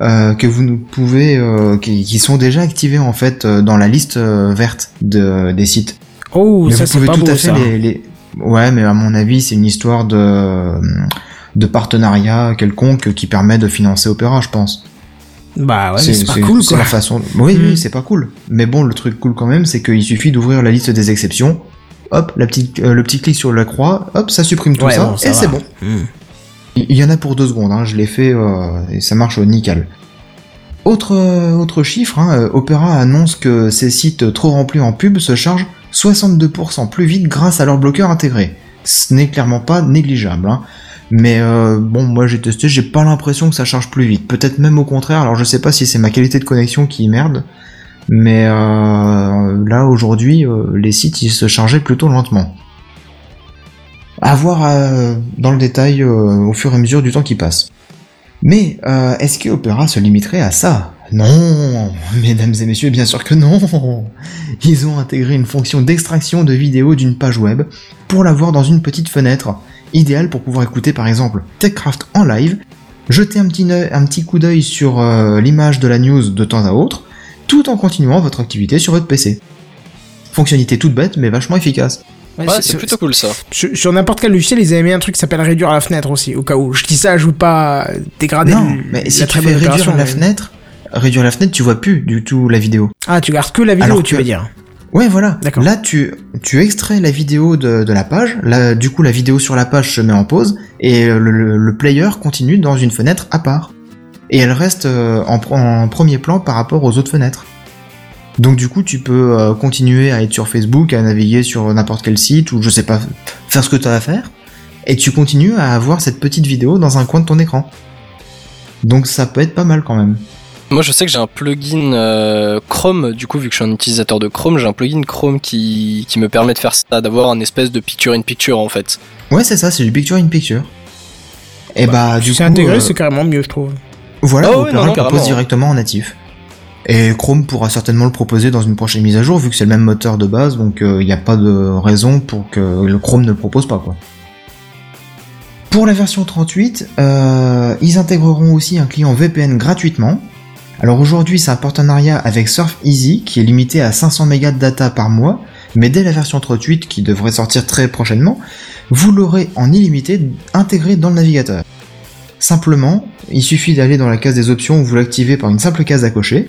euh, 0.00 0.34
que 0.34 0.46
vous 0.46 0.76
pouvez, 0.76 1.36
euh, 1.36 1.76
qui, 1.76 2.04
qui 2.04 2.18
sont 2.18 2.36
déjà 2.36 2.62
activés 2.62 2.98
en 2.98 3.12
fait 3.12 3.44
euh, 3.44 3.60
dans 3.62 3.76
la 3.76 3.88
liste 3.88 4.16
verte 4.16 4.90
de, 5.02 5.52
des 5.52 5.66
sites. 5.66 5.98
Oh, 6.32 6.66
mais 6.68 6.74
ça 6.74 6.84
vous 6.84 6.92
pouvez 6.92 7.06
pas 7.06 7.14
tout 7.14 7.20
beau 7.24 7.30
à 7.30 7.34
fait 7.34 7.48
ça. 7.48 7.54
les, 7.54 7.78
les- 7.78 8.02
Ouais, 8.38 8.70
mais 8.70 8.84
à 8.84 8.94
mon 8.94 9.14
avis, 9.14 9.40
c'est 9.42 9.56
une 9.56 9.64
histoire 9.66 10.04
de 10.04 10.72
de 11.56 11.66
partenariat 11.66 12.54
quelconque 12.56 13.12
qui 13.14 13.26
permet 13.26 13.58
de 13.58 13.66
financer 13.66 14.08
Opera, 14.08 14.40
je 14.40 14.48
pense. 14.48 14.84
Bah 15.56 15.92
ouais, 15.94 16.00
c'est 16.00 16.24
pas 16.24 16.34
cool 16.34 16.64
quoi. 16.64 16.78
la 16.78 16.84
façon. 16.84 17.20
Oui, 17.36 17.56
Mm. 17.56 17.60
oui, 17.70 17.76
c'est 17.76 17.90
pas 17.90 18.02
cool. 18.02 18.30
Mais 18.48 18.66
bon, 18.66 18.84
le 18.84 18.94
truc 18.94 19.18
cool 19.18 19.34
quand 19.34 19.46
même, 19.46 19.66
c'est 19.66 19.82
qu'il 19.82 20.02
suffit 20.04 20.30
d'ouvrir 20.30 20.62
la 20.62 20.70
liste 20.70 20.90
des 20.90 21.10
exceptions. 21.10 21.60
Hop, 22.12 22.32
la 22.36 22.46
petite, 22.46 22.78
euh, 22.78 22.94
le 22.94 23.02
petit 23.02 23.20
clic 23.20 23.34
sur 23.34 23.52
la 23.52 23.64
croix, 23.64 24.10
hop, 24.14 24.30
ça 24.30 24.44
supprime 24.44 24.76
tout 24.76 24.86
Ouais, 24.86 24.92
ça, 24.92 25.04
bon, 25.06 25.16
ça 25.16 25.30
et 25.30 25.32
c'est 25.32 25.48
bon. 25.48 25.60
Hmm. 25.82 26.04
Il 26.76 26.96
y 26.96 27.04
en 27.04 27.10
a 27.10 27.16
pour 27.16 27.36
deux 27.36 27.48
secondes, 27.48 27.72
hein, 27.72 27.84
je 27.84 27.96
l'ai 27.96 28.06
fait 28.06 28.32
euh, 28.32 28.80
et 28.90 29.00
ça 29.00 29.14
marche 29.14 29.38
nickel. 29.38 29.86
Autre, 30.84 31.14
euh, 31.14 31.52
autre 31.54 31.82
chiffre, 31.82 32.18
hein, 32.18 32.32
euh, 32.32 32.50
Opera 32.52 32.96
annonce 32.96 33.36
que 33.36 33.70
ces 33.70 33.90
sites 33.90 34.32
trop 34.32 34.50
remplis 34.50 34.80
en 34.80 34.92
pub 34.92 35.18
se 35.18 35.34
chargent 35.34 35.66
62% 35.92 36.88
plus 36.88 37.06
vite 37.06 37.24
grâce 37.24 37.60
à 37.60 37.64
leur 37.64 37.78
bloqueur 37.78 38.10
intégré. 38.10 38.56
Ce 38.84 39.12
n'est 39.12 39.28
clairement 39.28 39.60
pas 39.60 39.82
négligeable. 39.82 40.48
Hein. 40.48 40.62
Mais 41.10 41.40
euh, 41.40 41.78
bon, 41.80 42.04
moi 42.04 42.26
j'ai 42.26 42.40
testé, 42.40 42.68
j'ai 42.68 42.82
pas 42.82 43.02
l'impression 43.02 43.50
que 43.50 43.56
ça 43.56 43.64
charge 43.64 43.90
plus 43.90 44.04
vite. 44.04 44.28
Peut-être 44.28 44.58
même 44.58 44.78
au 44.78 44.84
contraire, 44.84 45.22
alors 45.22 45.34
je 45.34 45.44
sais 45.44 45.60
pas 45.60 45.72
si 45.72 45.86
c'est 45.86 45.98
ma 45.98 46.10
qualité 46.10 46.38
de 46.38 46.44
connexion 46.44 46.86
qui 46.86 47.08
merde, 47.08 47.44
mais 48.08 48.46
euh, 48.46 49.64
là 49.66 49.86
aujourd'hui, 49.86 50.46
euh, 50.46 50.66
les 50.76 50.92
sites 50.92 51.16
se 51.16 51.48
chargeaient 51.48 51.80
plutôt 51.80 52.08
lentement. 52.08 52.54
À 54.22 54.34
voir 54.34 54.64
euh, 54.64 55.14
dans 55.38 55.50
le 55.50 55.58
détail 55.58 56.02
euh, 56.02 56.46
au 56.46 56.52
fur 56.52 56.72
et 56.72 56.76
à 56.76 56.78
mesure 56.78 57.02
du 57.02 57.10
temps 57.10 57.22
qui 57.22 57.34
passe. 57.34 57.70
Mais 58.42 58.78
euh, 58.86 59.16
est-ce 59.18 59.38
que 59.38 59.48
Opera 59.48 59.88
se 59.88 59.98
limiterait 60.00 60.40
à 60.40 60.50
ça? 60.50 60.94
Non, 61.12 61.92
mesdames 62.22 62.54
et 62.60 62.66
messieurs, 62.66 62.90
bien 62.90 63.04
sûr 63.04 63.24
que 63.24 63.34
non. 63.34 63.58
Ils 64.64 64.86
ont 64.86 64.98
intégré 64.98 65.34
une 65.34 65.46
fonction 65.46 65.80
d'extraction 65.80 66.44
de 66.44 66.52
vidéo 66.52 66.94
d'une 66.94 67.16
page 67.16 67.38
web 67.38 67.62
pour 68.08 68.22
la 68.22 68.32
voir 68.32 68.52
dans 68.52 68.62
une 68.62 68.82
petite 68.82 69.08
fenêtre, 69.08 69.54
idéale 69.92 70.28
pour 70.28 70.42
pouvoir 70.42 70.64
écouter 70.64 70.92
par 70.92 71.08
exemple 71.08 71.42
TechCraft 71.58 72.06
en 72.14 72.24
live 72.24 72.58
Jetez 73.08 73.40
un 73.40 73.48
petit, 73.48 73.66
un 73.72 74.04
petit 74.04 74.24
coup 74.24 74.38
d'œil 74.38 74.62
sur 74.62 75.02
l'image 75.40 75.80
de 75.80 75.88
la 75.88 75.98
news 75.98 76.30
de 76.30 76.44
temps 76.44 76.64
à 76.64 76.70
autre, 76.70 77.02
tout 77.48 77.68
en 77.68 77.76
continuant 77.76 78.20
votre 78.20 78.38
activité 78.38 78.78
sur 78.78 78.92
votre 78.92 79.08
PC. 79.08 79.40
Fonctionnalité 80.32 80.78
toute 80.78 80.94
bête, 80.94 81.16
mais 81.16 81.28
vachement 81.28 81.56
efficace. 81.56 82.04
Ouais, 82.40 82.54
Ouais, 82.54 82.62
c'est- 82.62 82.76
plutôt 82.76 82.96
cool 82.96 83.14
ça. 83.14 83.28
Sur, 83.50 83.68
sur 83.74 83.92
n'importe 83.92 84.20
quel 84.20 84.32
logiciel, 84.32 84.60
ils 84.60 84.72
avaient 84.72 84.82
mis 84.82 84.92
un 84.92 84.98
truc 84.98 85.14
qui 85.14 85.20
s'appelle 85.20 85.40
réduire 85.40 85.70
la 85.70 85.80
fenêtre 85.80 86.10
aussi, 86.10 86.34
au 86.36 86.42
cas 86.42 86.56
où. 86.56 86.72
Je 86.72 86.84
dis 86.84 86.96
ça, 86.96 87.16
je 87.18 87.26
veux 87.26 87.32
pas 87.32 87.88
dégrader 88.18 88.52
non, 88.52 88.64
le- 88.74 88.82
mais 88.92 89.10
si 89.10 89.20
la 89.20 89.26
tu 89.26 89.38
très 89.38 89.42
fais 89.48 89.54
réduire 89.54 89.90
la 89.90 89.96
mais- 89.96 90.06
fenêtre, 90.06 90.52
réduire 90.92 91.22
la 91.24 91.30
fenêtre, 91.30 91.52
tu 91.52 91.62
vois 91.62 91.80
plus 91.80 92.00
du 92.00 92.24
tout 92.24 92.48
la 92.48 92.58
vidéo. 92.58 92.90
Ah, 93.06 93.20
tu 93.20 93.32
gardes 93.32 93.52
que 93.52 93.62
la 93.62 93.74
vidéo, 93.74 93.92
Alors 93.92 94.02
tu 94.02 94.14
que- 94.14 94.18
veux 94.18 94.24
dire. 94.24 94.48
Ouais, 94.92 95.06
voilà. 95.06 95.38
D'accord. 95.42 95.62
Là, 95.62 95.76
tu, 95.76 96.12
tu 96.42 96.60
extrais 96.60 96.98
la 96.98 97.12
vidéo 97.12 97.56
de, 97.56 97.84
de 97.84 97.92
la 97.92 98.02
page. 98.02 98.36
Là, 98.42 98.74
du 98.74 98.90
coup, 98.90 99.02
la 99.04 99.12
vidéo 99.12 99.38
sur 99.38 99.54
la 99.54 99.64
page 99.64 99.94
se 99.94 100.00
met 100.00 100.12
en 100.12 100.24
pause 100.24 100.56
et 100.80 101.06
le, 101.06 101.18
le- 101.30 101.56
le 101.56 101.76
player 101.76 102.08
continue 102.20 102.58
dans 102.58 102.76
une 102.76 102.90
fenêtre 102.90 103.28
à 103.30 103.38
part. 103.38 103.72
Et 104.30 104.38
elle 104.38 104.50
reste 104.50 104.86
euh, 104.86 105.22
en 105.26 105.38
premier 105.88 106.18
plan 106.18 106.40
par 106.40 106.56
rapport 106.56 106.82
aux 106.82 106.98
autres 106.98 107.10
fenêtres. 107.12 107.44
Donc, 108.40 108.56
du 108.56 108.70
coup, 108.70 108.82
tu 108.82 109.00
peux 109.00 109.38
euh, 109.38 109.52
continuer 109.52 110.10
à 110.12 110.22
être 110.22 110.32
sur 110.32 110.48
Facebook, 110.48 110.94
à 110.94 111.02
naviguer 111.02 111.42
sur 111.42 111.72
n'importe 111.74 112.02
quel 112.02 112.16
site 112.16 112.52
ou 112.52 112.62
je 112.62 112.70
sais 112.70 112.84
pas, 112.84 112.98
faire 113.48 113.62
ce 113.62 113.68
que 113.68 113.76
tu 113.76 113.86
as 113.86 113.92
à 113.94 114.00
faire. 114.00 114.30
Et 114.86 114.96
tu 114.96 115.12
continues 115.12 115.56
à 115.58 115.74
avoir 115.74 116.00
cette 116.00 116.18
petite 116.20 116.46
vidéo 116.46 116.78
dans 116.78 116.96
un 116.96 117.04
coin 117.04 117.20
de 117.20 117.26
ton 117.26 117.38
écran. 117.38 117.70
Donc, 118.82 119.06
ça 119.06 119.26
peut 119.26 119.42
être 119.42 119.54
pas 119.54 119.64
mal 119.64 119.82
quand 119.84 119.94
même. 119.94 120.16
Moi, 120.70 120.80
je 120.80 120.90
sais 120.90 121.04
que 121.04 121.12
j'ai 121.12 121.18
un 121.18 121.26
plugin 121.26 121.92
euh, 121.92 122.60
Chrome, 122.66 123.12
du 123.12 123.26
coup, 123.26 123.38
vu 123.38 123.50
que 123.50 123.54
je 123.54 123.62
suis 123.62 123.70
un 123.70 123.74
utilisateur 123.74 124.18
de 124.18 124.28
Chrome, 124.28 124.56
j'ai 124.56 124.66
un 124.66 124.72
plugin 124.72 125.02
Chrome 125.02 125.38
qui, 125.38 126.06
qui 126.08 126.18
me 126.18 126.30
permet 126.30 126.54
de 126.54 126.58
faire 126.58 126.74
ça, 126.74 127.02
d'avoir 127.02 127.28
un 127.28 127.40
espèce 127.40 127.70
de 127.70 127.80
picture-in-picture 127.80 128.58
en 128.58 128.70
fait. 128.70 128.98
Ouais, 129.30 129.44
c'est 129.44 129.58
ça, 129.58 129.70
c'est 129.70 129.84
du 129.84 129.92
picture 129.92 130.16
in 130.16 130.28
picture. 130.28 130.62
Et 131.76 131.86
bah, 131.86 132.20
du 132.20 132.30
Si 132.30 132.36
c'est 132.36 132.44
coup. 132.44 132.50
intégré, 132.52 132.76
euh, 132.76 132.80
c'est 132.80 132.94
carrément 132.94 133.24
mieux, 133.24 133.42
je 133.42 133.48
trouve. 133.48 133.72
Voilà, 134.22 134.48
Ah 134.52 134.58
ouais, 134.60 134.72
non, 134.72 134.86
non, 134.86 134.92
propose 134.94 135.24
directement 135.24 135.68
en 135.68 135.74
natif. 135.74 136.16
Et 136.92 137.14
Chrome 137.16 137.46
pourra 137.46 137.70
certainement 137.70 138.04
le 138.04 138.10
proposer 138.10 138.50
dans 138.50 138.62
une 138.62 138.74
prochaine 138.74 139.02
mise 139.02 139.16
à 139.16 139.22
jour, 139.22 139.38
vu 139.38 139.48
que 139.48 139.54
c'est 139.54 139.64
le 139.64 139.70
même 139.70 139.82
moteur 139.82 140.18
de 140.18 140.26
base, 140.26 140.58
donc 140.58 140.78
il 140.80 141.06
n'y 141.06 141.12
a 141.12 141.16
pas 141.16 141.36
de 141.36 141.70
raison 141.78 142.18
pour 142.18 142.50
que 142.50 142.96
Chrome 142.96 143.22
ne 143.22 143.28
le 143.28 143.36
propose 143.36 143.68
pas. 143.68 143.80
Pour 145.70 145.86
la 145.86 145.92
version 145.92 146.24
38, 146.24 146.88
euh, 146.98 147.76
ils 147.80 147.96
intégreront 147.96 148.54
aussi 148.54 148.80
un 148.80 148.86
client 148.86 149.14
VPN 149.14 149.56
gratuitement. 149.56 150.20
Alors 150.80 150.98
aujourd'hui, 150.98 151.38
c'est 151.38 151.52
un 151.52 151.56
partenariat 151.56 152.18
avec 152.18 152.48
Surf 152.48 152.76
Easy, 152.82 153.22
qui 153.22 153.38
est 153.38 153.44
limité 153.44 153.80
à 153.80 153.92
500 153.92 154.26
mégas 154.26 154.50
de 154.50 154.58
data 154.58 154.90
par 154.90 155.10
mois, 155.10 155.40
mais 155.76 155.90
dès 155.90 156.02
la 156.02 156.10
version 156.10 156.40
38, 156.40 156.88
qui 156.88 157.02
devrait 157.02 157.30
sortir 157.30 157.66
très 157.66 157.86
prochainement, 157.86 158.40
vous 158.90 159.12
l'aurez 159.12 159.48
en 159.54 159.72
illimité 159.72 160.20
intégré 160.54 160.96
dans 160.96 161.10
le 161.10 161.14
navigateur. 161.14 161.62
Simplement, 162.40 163.06
il 163.30 163.42
suffit 163.42 163.74
d'aller 163.74 163.96
dans 163.96 164.08
la 164.08 164.16
case 164.16 164.34
des 164.34 164.50
options 164.50 164.80
où 164.80 164.84
vous 164.84 164.96
l'activez 164.96 165.36
par 165.36 165.50
une 165.50 165.60
simple 165.60 165.84
case 165.84 166.02
à 166.02 166.10
cocher. 166.10 166.48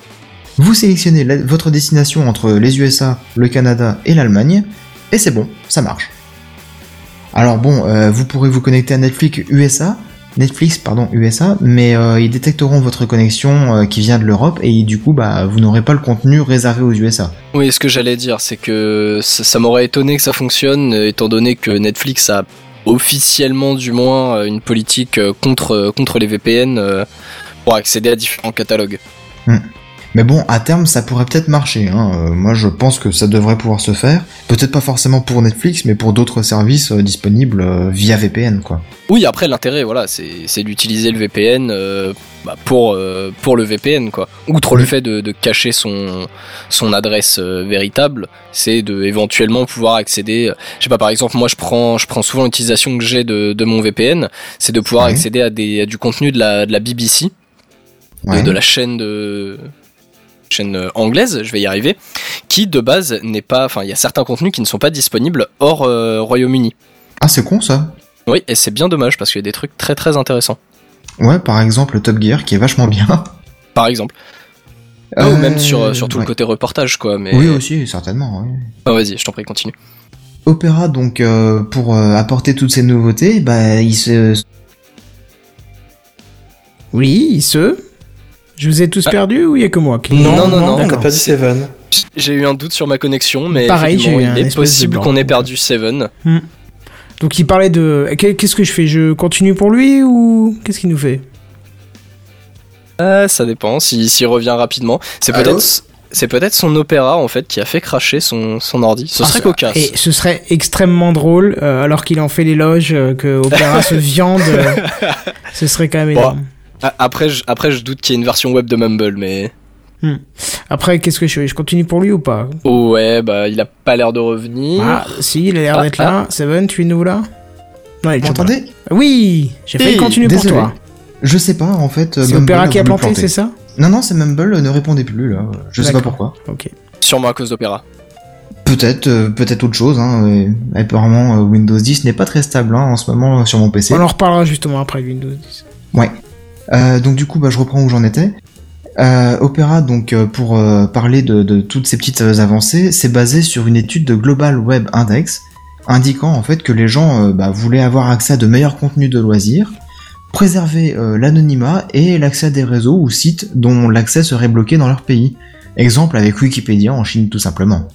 Vous 0.58 0.74
sélectionnez 0.74 1.24
la- 1.24 1.38
votre 1.38 1.72
destination 1.72 2.28
entre 2.28 2.52
les 2.52 2.80
USA, 2.80 3.20
le 3.36 3.48
Canada 3.48 4.00
et 4.06 4.14
l'Allemagne, 4.14 4.64
et 5.12 5.18
c'est 5.18 5.32
bon, 5.32 5.48
ça 5.70 5.82
marche. 5.82 6.10
Alors 7.34 7.58
bon, 7.58 7.86
euh, 7.86 8.12
vous 8.12 8.26
pourrez 8.26 8.50
vous 8.50 8.62
connecter 8.62 8.94
à 8.94 8.98
Netflix 8.98 9.40
USA, 9.50 9.98
Netflix 10.38 10.78
pardon 10.78 11.08
USA, 11.14 11.58
mais 11.62 11.96
euh, 11.96 12.20
ils 12.20 12.30
détecteront 12.30 12.80
votre 12.82 13.06
connexion 13.06 13.76
euh, 13.76 13.86
qui 13.86 14.02
vient 14.02 14.20
de 14.20 14.24
l'Europe 14.26 14.60
et 14.62 14.84
du 14.84 15.00
coup 15.00 15.14
bah 15.14 15.46
vous 15.46 15.60
n'aurez 15.60 15.82
pas 15.82 15.94
le 15.94 16.00
contenu 16.00 16.42
réservé 16.42 16.82
aux 16.84 16.92
USA. 16.94 17.34
Oui, 17.54 17.72
ce 17.72 17.80
que 17.80 17.88
j'allais 17.90 18.16
dire, 18.18 18.40
c'est 18.42 18.58
que 18.58 19.20
ça, 19.22 19.44
ça 19.44 19.60
m'aurait 19.60 19.86
étonné 19.86 20.16
que 20.18 20.22
ça 20.24 20.34
fonctionne, 20.34 20.94
étant 20.94 21.28
donné 21.30 21.56
que 21.56 21.72
Netflix 21.72 22.30
a 22.30 22.44
officiellement, 22.86 23.76
du 23.76 23.92
moins, 23.92 24.44
une 24.46 24.60
politique 24.62 25.20
contre, 25.42 25.92
contre 25.96 26.18
les 26.20 26.28
VPN 26.28 27.06
pour 27.64 27.76
accéder 27.76 28.10
à 28.10 28.16
différents 28.16 28.52
catalogues. 28.52 29.00
Mais 30.14 30.26
bon, 30.26 30.44
à 30.50 30.60
terme, 30.60 30.86
ça 30.86 31.02
pourrait 31.04 31.24
peut-être 31.26 31.48
marcher. 31.48 31.88
Hein. 31.88 32.12
Euh, 32.14 32.30
moi, 32.34 32.54
je 32.54 32.68
pense 32.68 33.00
que 33.00 33.12
ça 33.12 33.28
devrait 33.28 33.58
pouvoir 33.58 33.80
se 33.80 33.94
faire. 33.94 34.24
Peut-être 34.50 34.72
pas 34.72 34.82
forcément 34.82 35.22
pour 35.22 35.42
Netflix, 35.42 35.86
mais 35.86 35.96
pour 35.96 36.12
d'autres 36.12 36.42
services 36.42 36.92
euh, 36.92 37.02
disponibles 37.02 37.62
euh, 37.62 37.90
via 37.92 38.18
VPN, 38.18 38.60
quoi. 38.62 38.82
Oui, 39.10 39.26
après 39.26 39.48
l'intérêt, 39.48 39.84
voilà, 39.84 40.08
c'est 40.08 40.64
d'utiliser 40.64 41.12
le 41.12 41.18
VPN 41.20 41.68
bah, 42.46 42.56
pour 42.64 42.98
pour 43.42 43.58
le 43.58 43.64
VPN 43.66 44.10
quoi. 44.10 44.30
Outre 44.48 44.78
le 44.78 44.86
fait 44.86 45.02
de, 45.02 45.20
de 45.20 45.32
cacher 45.34 45.74
son 45.74 46.28
son 46.70 46.94
adresse 46.94 47.38
véritable, 47.38 48.28
c'est 48.54 48.82
de 48.84 49.04
éventuellement 49.04 49.66
pouvoir 49.66 49.96
accéder. 49.96 50.50
Je 50.80 50.84
sais 50.86 50.90
pas, 50.90 50.98
par 50.98 51.10
exemple, 51.10 51.36
moi 51.36 51.50
je 51.50 51.58
prends 51.58 51.98
je 51.98 52.08
prends 52.08 52.22
souvent 52.22 52.46
l'utilisation 52.46 52.98
que 52.98 53.04
j'ai 53.04 53.26
de, 53.26 53.52
de 53.52 53.66
mon 53.66 53.82
VPN, 53.82 54.30
c'est 54.60 54.72
de 54.72 54.80
pouvoir 54.80 55.08
Ouais. 55.08 55.12
accéder 55.12 55.42
à 55.42 55.50
des 55.50 55.82
à 55.82 55.86
du 55.86 55.98
contenu 55.98 56.32
de 56.32 56.40
la 56.40 56.66
de 56.66 56.72
la 56.72 56.80
BBC, 56.80 57.26
de, 57.26 57.32
Ouais. 58.32 58.44
de 58.44 58.52
la 58.52 58.62
chaîne 58.62 58.96
de 58.96 59.58
chaîne 60.52 60.76
euh, 60.76 60.90
anglaise, 60.96 61.42
je 61.44 61.52
vais 61.52 61.62
y 61.62 61.66
arriver, 61.66 61.98
qui 62.48 62.68
de 62.68 62.80
base 62.80 63.20
n'est 63.24 63.42
pas, 63.42 63.66
enfin 63.66 63.84
il 63.84 63.90
y 63.90 63.94
a 63.94 63.96
certains 63.96 64.24
contenus 64.24 64.52
qui 64.52 64.62
ne 64.62 64.66
sont 64.66 64.78
pas 64.80 64.90
disponibles 64.90 65.48
hors 65.60 65.84
euh, 65.84 66.22
Royaume-Uni. 66.22 66.76
Ah, 67.22 67.28
c'est 67.28 67.44
con 67.44 67.62
ça. 67.62 67.94
Oui, 68.28 68.44
et 68.48 68.56
c'est 68.56 68.72
bien 68.72 68.88
dommage 68.90 69.18
parce 69.18 69.32
qu'il 69.32 69.40
y 69.40 69.44
a 69.44 69.44
des 69.44 69.52
trucs 69.52 69.76
très 69.78 69.96
très 69.96 70.18
intéressants. 70.18 70.58
Ouais, 71.20 71.40
par 71.40 71.60
exemple, 71.62 71.96
le 71.96 72.02
Top 72.02 72.22
Gear 72.22 72.46
qui 72.46 72.56
est 72.56 72.58
vachement 72.60 72.88
bien. 72.88 73.08
par 73.74 73.88
exemple. 73.88 74.16
Ah, 75.16 75.28
ou 75.28 75.34
Euh, 75.34 75.38
même 75.38 75.60
sur, 75.60 75.96
sur 75.96 76.08
tout 76.08 76.18
ouais. 76.18 76.24
le 76.24 76.28
côté 76.28 76.44
reportage, 76.44 76.98
quoi. 76.98 77.18
Mais... 77.18 77.36
Oui, 77.36 77.50
aussi, 77.50 77.86
certainement. 77.88 78.44
oui. 78.46 78.54
Ah, 78.86 78.94
vas-y, 78.94 79.18
je 79.18 79.24
t'en 79.26 79.32
prie, 79.34 79.44
continue. 79.44 79.74
Opera, 80.46 80.88
donc, 80.88 81.20
euh, 81.20 81.62
pour 81.64 81.96
euh, 81.96 82.16
apporter 82.16 82.56
toutes 82.56 82.72
ces 82.72 82.82
nouveautés, 82.82 83.40
bah, 83.42 83.82
il 83.82 83.94
se... 83.94 84.42
Oui, 86.94 87.28
il 87.32 87.42
se. 87.42 87.78
Je 88.62 88.70
vous 88.70 88.82
ai 88.84 88.90
tous 88.92 89.08
Ah. 89.08 89.10
perdus 89.10 89.44
ou 89.46 89.56
il 89.56 89.64
y 89.64 89.66
a 89.66 89.70
que 89.70 89.80
moi 89.80 89.98
qui... 89.98 90.14
Non, 90.14 90.48
non, 90.48 90.60
non, 90.60 90.78
T'as 90.78 90.84
d'accord. 90.84 91.00
pas 91.00 91.10
dit 91.10 91.18
Seven. 91.18 91.68
J'ai 92.16 92.34
eu 92.34 92.46
un 92.46 92.54
doute 92.54 92.74
sur 92.74 92.86
ma 92.86 93.00
connexion, 93.00 93.50
mais 93.50 93.66
Pareil, 93.66 93.96
effectivement, 93.96 94.20
j'ai 94.20 94.26
eu 94.26 94.28
un 94.30 94.36
il 94.38 94.46
est 94.48 94.56
possible 94.56 95.00
qu'on 95.00 95.16
ait 95.16 95.24
perdu 95.26 95.58
Seven. 95.58 96.10
Donc 97.20 97.40
il 97.40 97.46
parlait 97.48 97.72
de. 97.72 98.08
Qu'est- 98.20 98.36
Qu'est-ce 98.36 98.56
que 98.56 98.64
je 98.64 98.72
fais? 98.72 98.86
Je 98.86 99.14
continue 99.14 99.56
pour 99.56 99.72
lui 99.72 100.04
ou 100.04 100.56
qu'est-ce 100.64 100.80
qu'il 100.80 100.90
nous 100.92 100.98
fait? 100.98 101.22
Ah, 103.00 103.28
ça 103.28 103.46
dépend, 103.46 103.80
s'il 103.80 104.28
revient 104.28 104.52
rapidement. 104.52 105.00
C'est 105.22 105.32
peut-être 105.34 105.60
c'est 106.14 106.28
peut-être 106.28 106.54
son 106.54 106.76
opéra, 106.76 107.18
en 107.18 107.28
fait, 107.30 107.48
qui 107.48 107.62
a 107.62 107.66
fait 107.66 107.80
cracher 107.82 108.20
son, 108.20 108.60
son 108.60 108.84
ordi. 108.84 109.08
Ce 109.08 109.24
Ah, 109.24 109.26
serait 109.26 109.40
ça- 109.40 109.44
cocasse. 109.44 109.76
Et 109.78 109.92
ce 109.96 110.12
serait 110.12 110.44
extrêmement 110.50 111.14
drôle, 111.14 111.58
euh, 111.62 111.82
alors 111.84 112.04
qu'il 112.04 112.20
en 112.20 112.28
fait 112.28 112.44
l'éloge, 112.44 112.92
euh, 112.94 113.14
que 113.16 113.38
Opera 113.40 113.82
se 113.82 113.96
viande. 113.96 114.42
euh, 114.48 114.76
ce 115.54 115.68
serait 115.68 115.88
quand 115.90 116.00
même 116.06 116.14
Bon. 116.14 116.20
énorme. 116.22 116.44
Après, 117.00 117.30
je, 117.30 117.44
après, 117.48 117.72
je 117.72 117.84
doute 117.84 118.02
qu'il 118.02 118.14
y 118.14 118.16
ait 118.16 118.20
une 118.20 118.26
version 118.26 118.52
web 118.52 118.66
de 118.68 118.76
Mumble, 118.76 119.16
mais... 119.18 119.52
Après, 120.70 120.98
qu'est-ce 121.00 121.20
que 121.20 121.28
je 121.28 121.34
fais? 121.42 121.48
Je 121.48 121.54
continue 121.54 121.86
pour 121.86 122.02
lui 122.02 122.12
ou 122.12 122.18
pas? 122.20 122.50
Oh, 122.64 122.92
ouais, 122.94 123.22
bah, 123.22 123.48
il 123.48 123.60
a 123.62 123.66
pas 123.66 123.96
l'air 123.96 124.12
de 124.14 124.20
revenir. 124.20 124.82
Ah, 124.84 125.06
si, 125.20 125.48
il 125.50 125.58
a 125.58 125.62
l'air 125.62 125.78
Ah, 125.78 125.84
d'être 125.84 125.98
là. 125.98 126.26
Seven, 126.30 126.66
tu 126.66 126.82
es 126.82 126.86
nouveau 126.86 127.04
là? 127.04 127.22
Non, 128.04 128.12
il 128.12 128.22
m'entendez? 128.24 128.66
Oui 128.90 129.52
J'ai 129.66 129.78
failli 129.78 129.94
Eh, 129.96 129.98
continuer 129.98 130.28
pour 130.28 130.44
toi. 130.44 130.74
Je 131.22 131.38
sais 131.38 131.54
pas, 131.56 131.66
en 131.68 131.88
fait... 131.88 132.20
C'est 132.24 132.34
Mumble 132.34 132.54
Opera 132.54 132.68
qui 132.68 132.80
a 132.80 132.84
planté, 132.84 133.14
c'est 133.14 133.28
ça? 133.28 133.52
Non, 133.78 133.90
non, 133.90 134.02
c'est 134.02 134.16
Mumble 134.16 134.60
ne 134.60 134.70
répondait 134.70 135.04
plus, 135.04 135.34
là. 135.34 135.44
Je 135.72 135.84
sais 135.84 135.94
pas 135.94 136.02
pourquoi. 136.02 136.34
Ok. 136.48 136.70
Sûrement 137.00 137.28
à 137.28 137.34
cause 137.34 137.50
d'Opéra. 137.52 137.84
Peut-être, 138.66 139.08
euh, 139.08 139.30
peut-être 139.30 139.64
autre 139.64 139.74
chose. 139.74 140.00
Hein. 140.00 140.28
et 140.28 140.50
apparemment, 140.80 141.36
euh, 141.38 141.42
Windows 141.42 141.78
10 141.78 142.06
n'est 142.06 142.14
pas 142.14 142.26
très 142.26 142.42
stable 142.42 142.76
hein, 142.76 142.84
en 142.92 142.96
ce 142.96 143.12
moment 143.12 143.46
sur 143.46 143.60
mon 143.60 143.70
PC. 143.70 143.94
On 143.94 144.00
en 144.00 144.08
reparlera 144.08 144.46
justement 144.46 144.80
après 144.80 145.02
Windows 145.02 145.28
10. 145.30 145.66
Euh, 145.98 146.06
donc 146.70 147.16
du 147.16 147.26
coup, 147.26 147.40
bah, 147.40 147.50
je 147.50 147.58
reprends 147.58 147.82
où 147.82 147.90
j'en 147.90 148.04
étais. 148.04 148.34
Euh, 149.00 149.38
Opera, 149.40 149.82
donc 149.82 150.12
euh, 150.12 150.26
pour 150.26 150.58
euh, 150.58 150.86
parler 150.86 151.22
de, 151.22 151.62
toutes 151.62 151.88
ces 151.88 151.98
petites 151.98 152.22
euh, 152.22 152.40
avancées, 152.40 152.92
c'est 152.92 153.12
basé 153.12 153.42
sur 153.42 153.68
une 153.68 153.78
étude 153.78 154.06
de 154.06 154.16
Global 154.16 154.58
Web 154.60 154.90
Index, 154.92 155.42
indiquant 155.88 156.34
en 156.34 156.44
fait 156.44 156.62
que 156.62 156.74
les 156.74 156.88
gens 156.88 157.24
euh, 157.24 157.32
bah, 157.32 157.52
voulaient 157.52 157.82
avoir 157.82 158.10
accès 158.10 158.34
à 158.34 158.38
de 158.38 158.48
meilleurs 158.48 158.78
contenus 158.78 159.10
de 159.10 159.20
loisirs, 159.20 159.72
préserver 160.34 160.96
euh, 160.96 161.18
l'anonymat 161.18 161.86
et 161.94 162.18
l'accès 162.18 162.48
à 162.48 162.50
des 162.50 162.66
réseaux 162.66 163.00
ou 163.00 163.10
sites 163.10 163.58
dont 163.58 163.90
l'accès 163.90 164.24
serait 164.24 164.50
bloqué 164.50 164.78
dans 164.78 164.88
leur 164.88 165.04
pays. 165.04 165.38
Exemple 165.78 166.18
avec 166.18 166.42
Wikipédia 166.42 166.94
en 166.94 167.06
Chine 167.06 167.30
tout 167.30 167.40
simplement. 167.40 167.88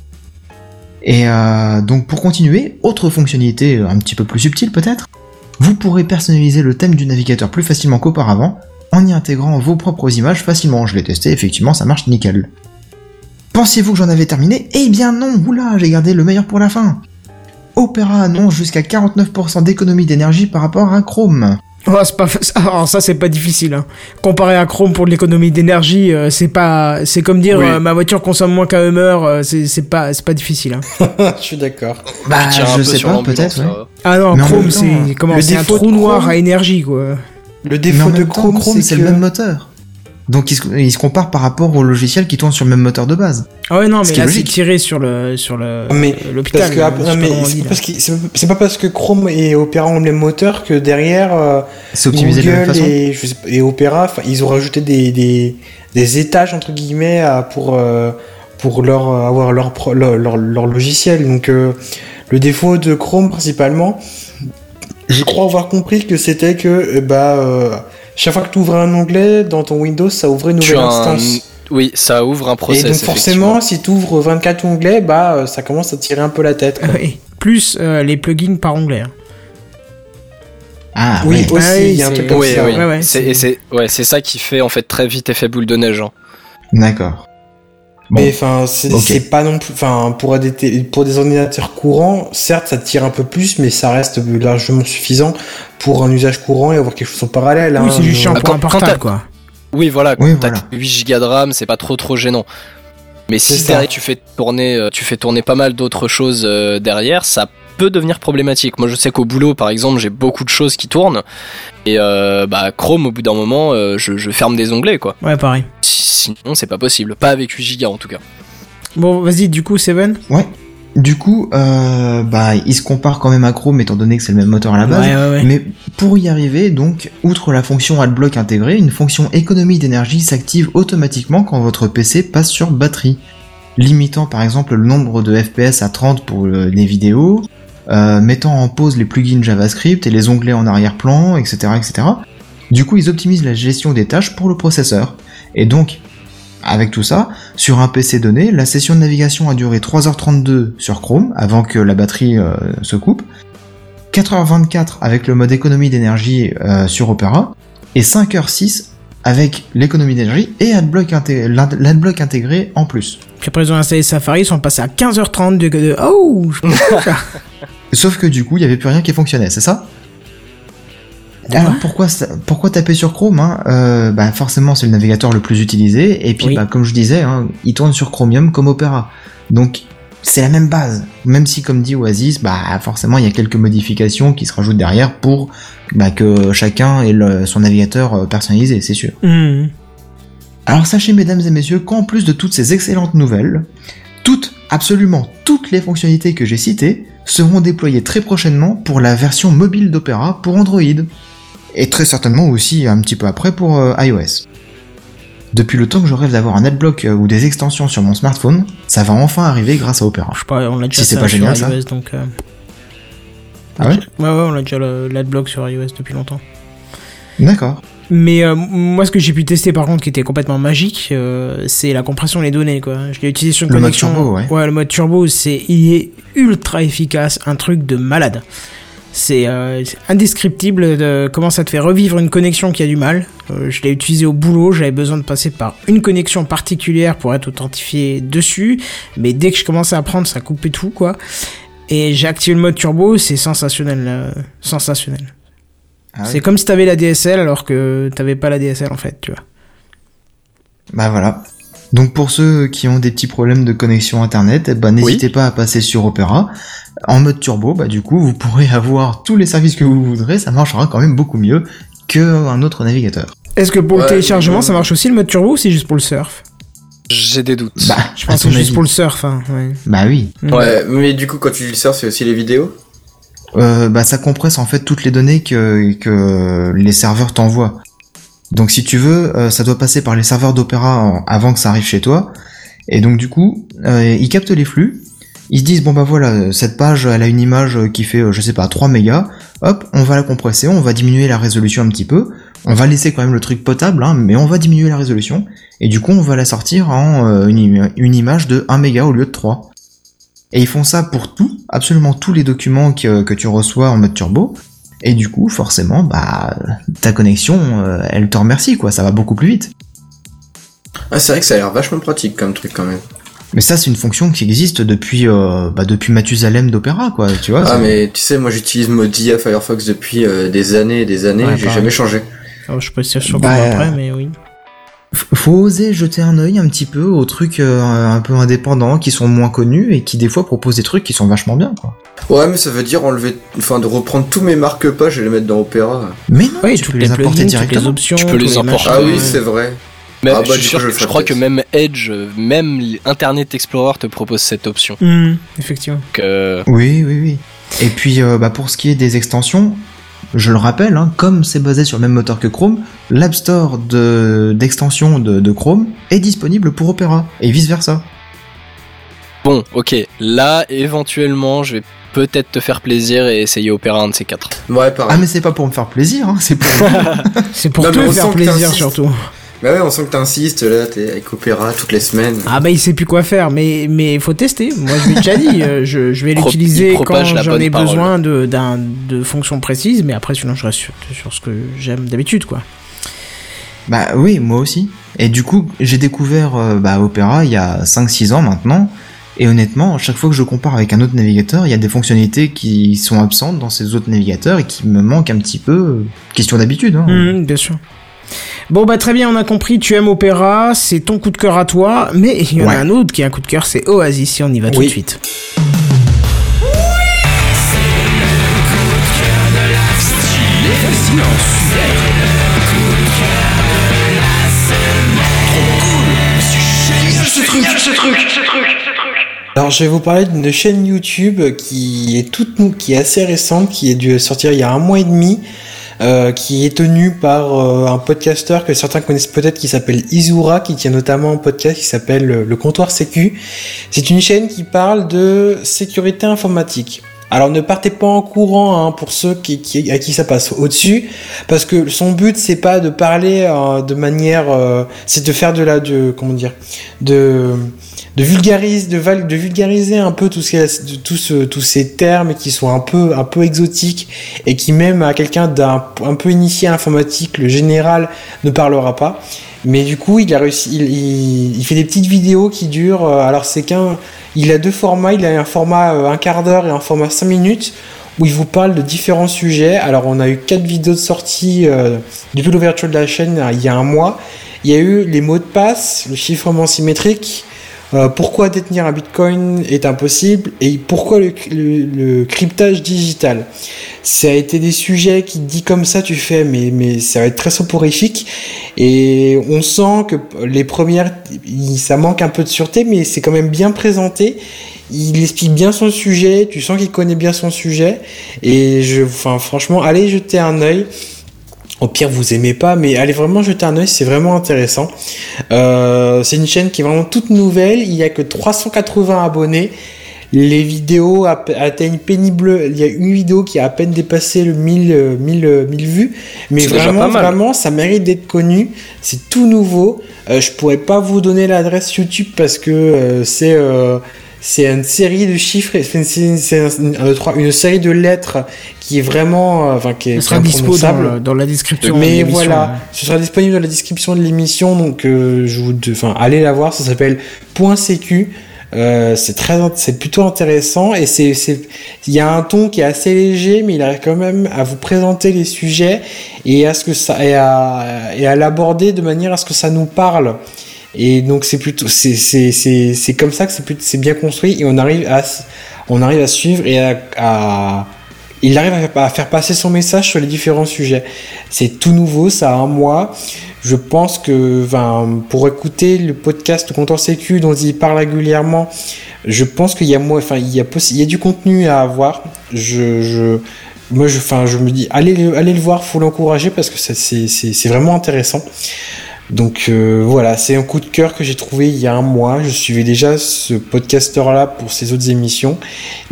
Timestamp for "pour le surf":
265.86-266.42, 268.74-269.24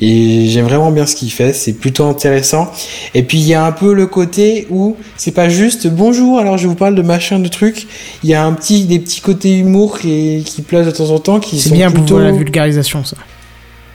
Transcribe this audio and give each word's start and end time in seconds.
et 0.00 0.46
j'aime 0.48 0.64
vraiment 0.64 0.90
bien 0.90 1.06
ce 1.06 1.14
qu'il 1.14 1.30
fait. 1.30 1.52
C'est 1.52 1.74
plutôt 1.74 2.06
intéressant. 2.06 2.72
Et 3.14 3.22
puis 3.22 3.38
il 3.38 3.46
y 3.46 3.54
a 3.54 3.64
un 3.64 3.70
peu 3.72 3.94
le 3.94 4.06
côté 4.06 4.66
où 4.68 4.96
c'est 5.16 5.30
pas 5.30 5.48
juste 5.48 5.86
bonjour. 5.86 6.40
Alors 6.40 6.58
je 6.58 6.66
vous 6.66 6.74
parle 6.74 6.96
de 6.96 7.02
machin 7.02 7.38
de 7.38 7.48
trucs. 7.48 7.86
Il 8.24 8.30
y 8.30 8.34
a 8.34 8.44
un 8.44 8.52
petit 8.52 8.84
des 8.84 8.98
petits 8.98 9.20
côtés 9.20 9.58
humour 9.58 10.00
qui 10.00 10.42
qui 10.44 10.62
placent 10.62 10.86
de 10.86 10.90
temps 10.90 11.10
en 11.10 11.20
temps 11.20 11.38
qui 11.38 11.60
C'est 11.60 11.68
sont 11.68 11.74
bien 11.76 11.92
plutôt 11.92 12.16
pour 12.16 12.18
la 12.18 12.32
vulgarisation, 12.32 13.04
ça. 13.04 13.16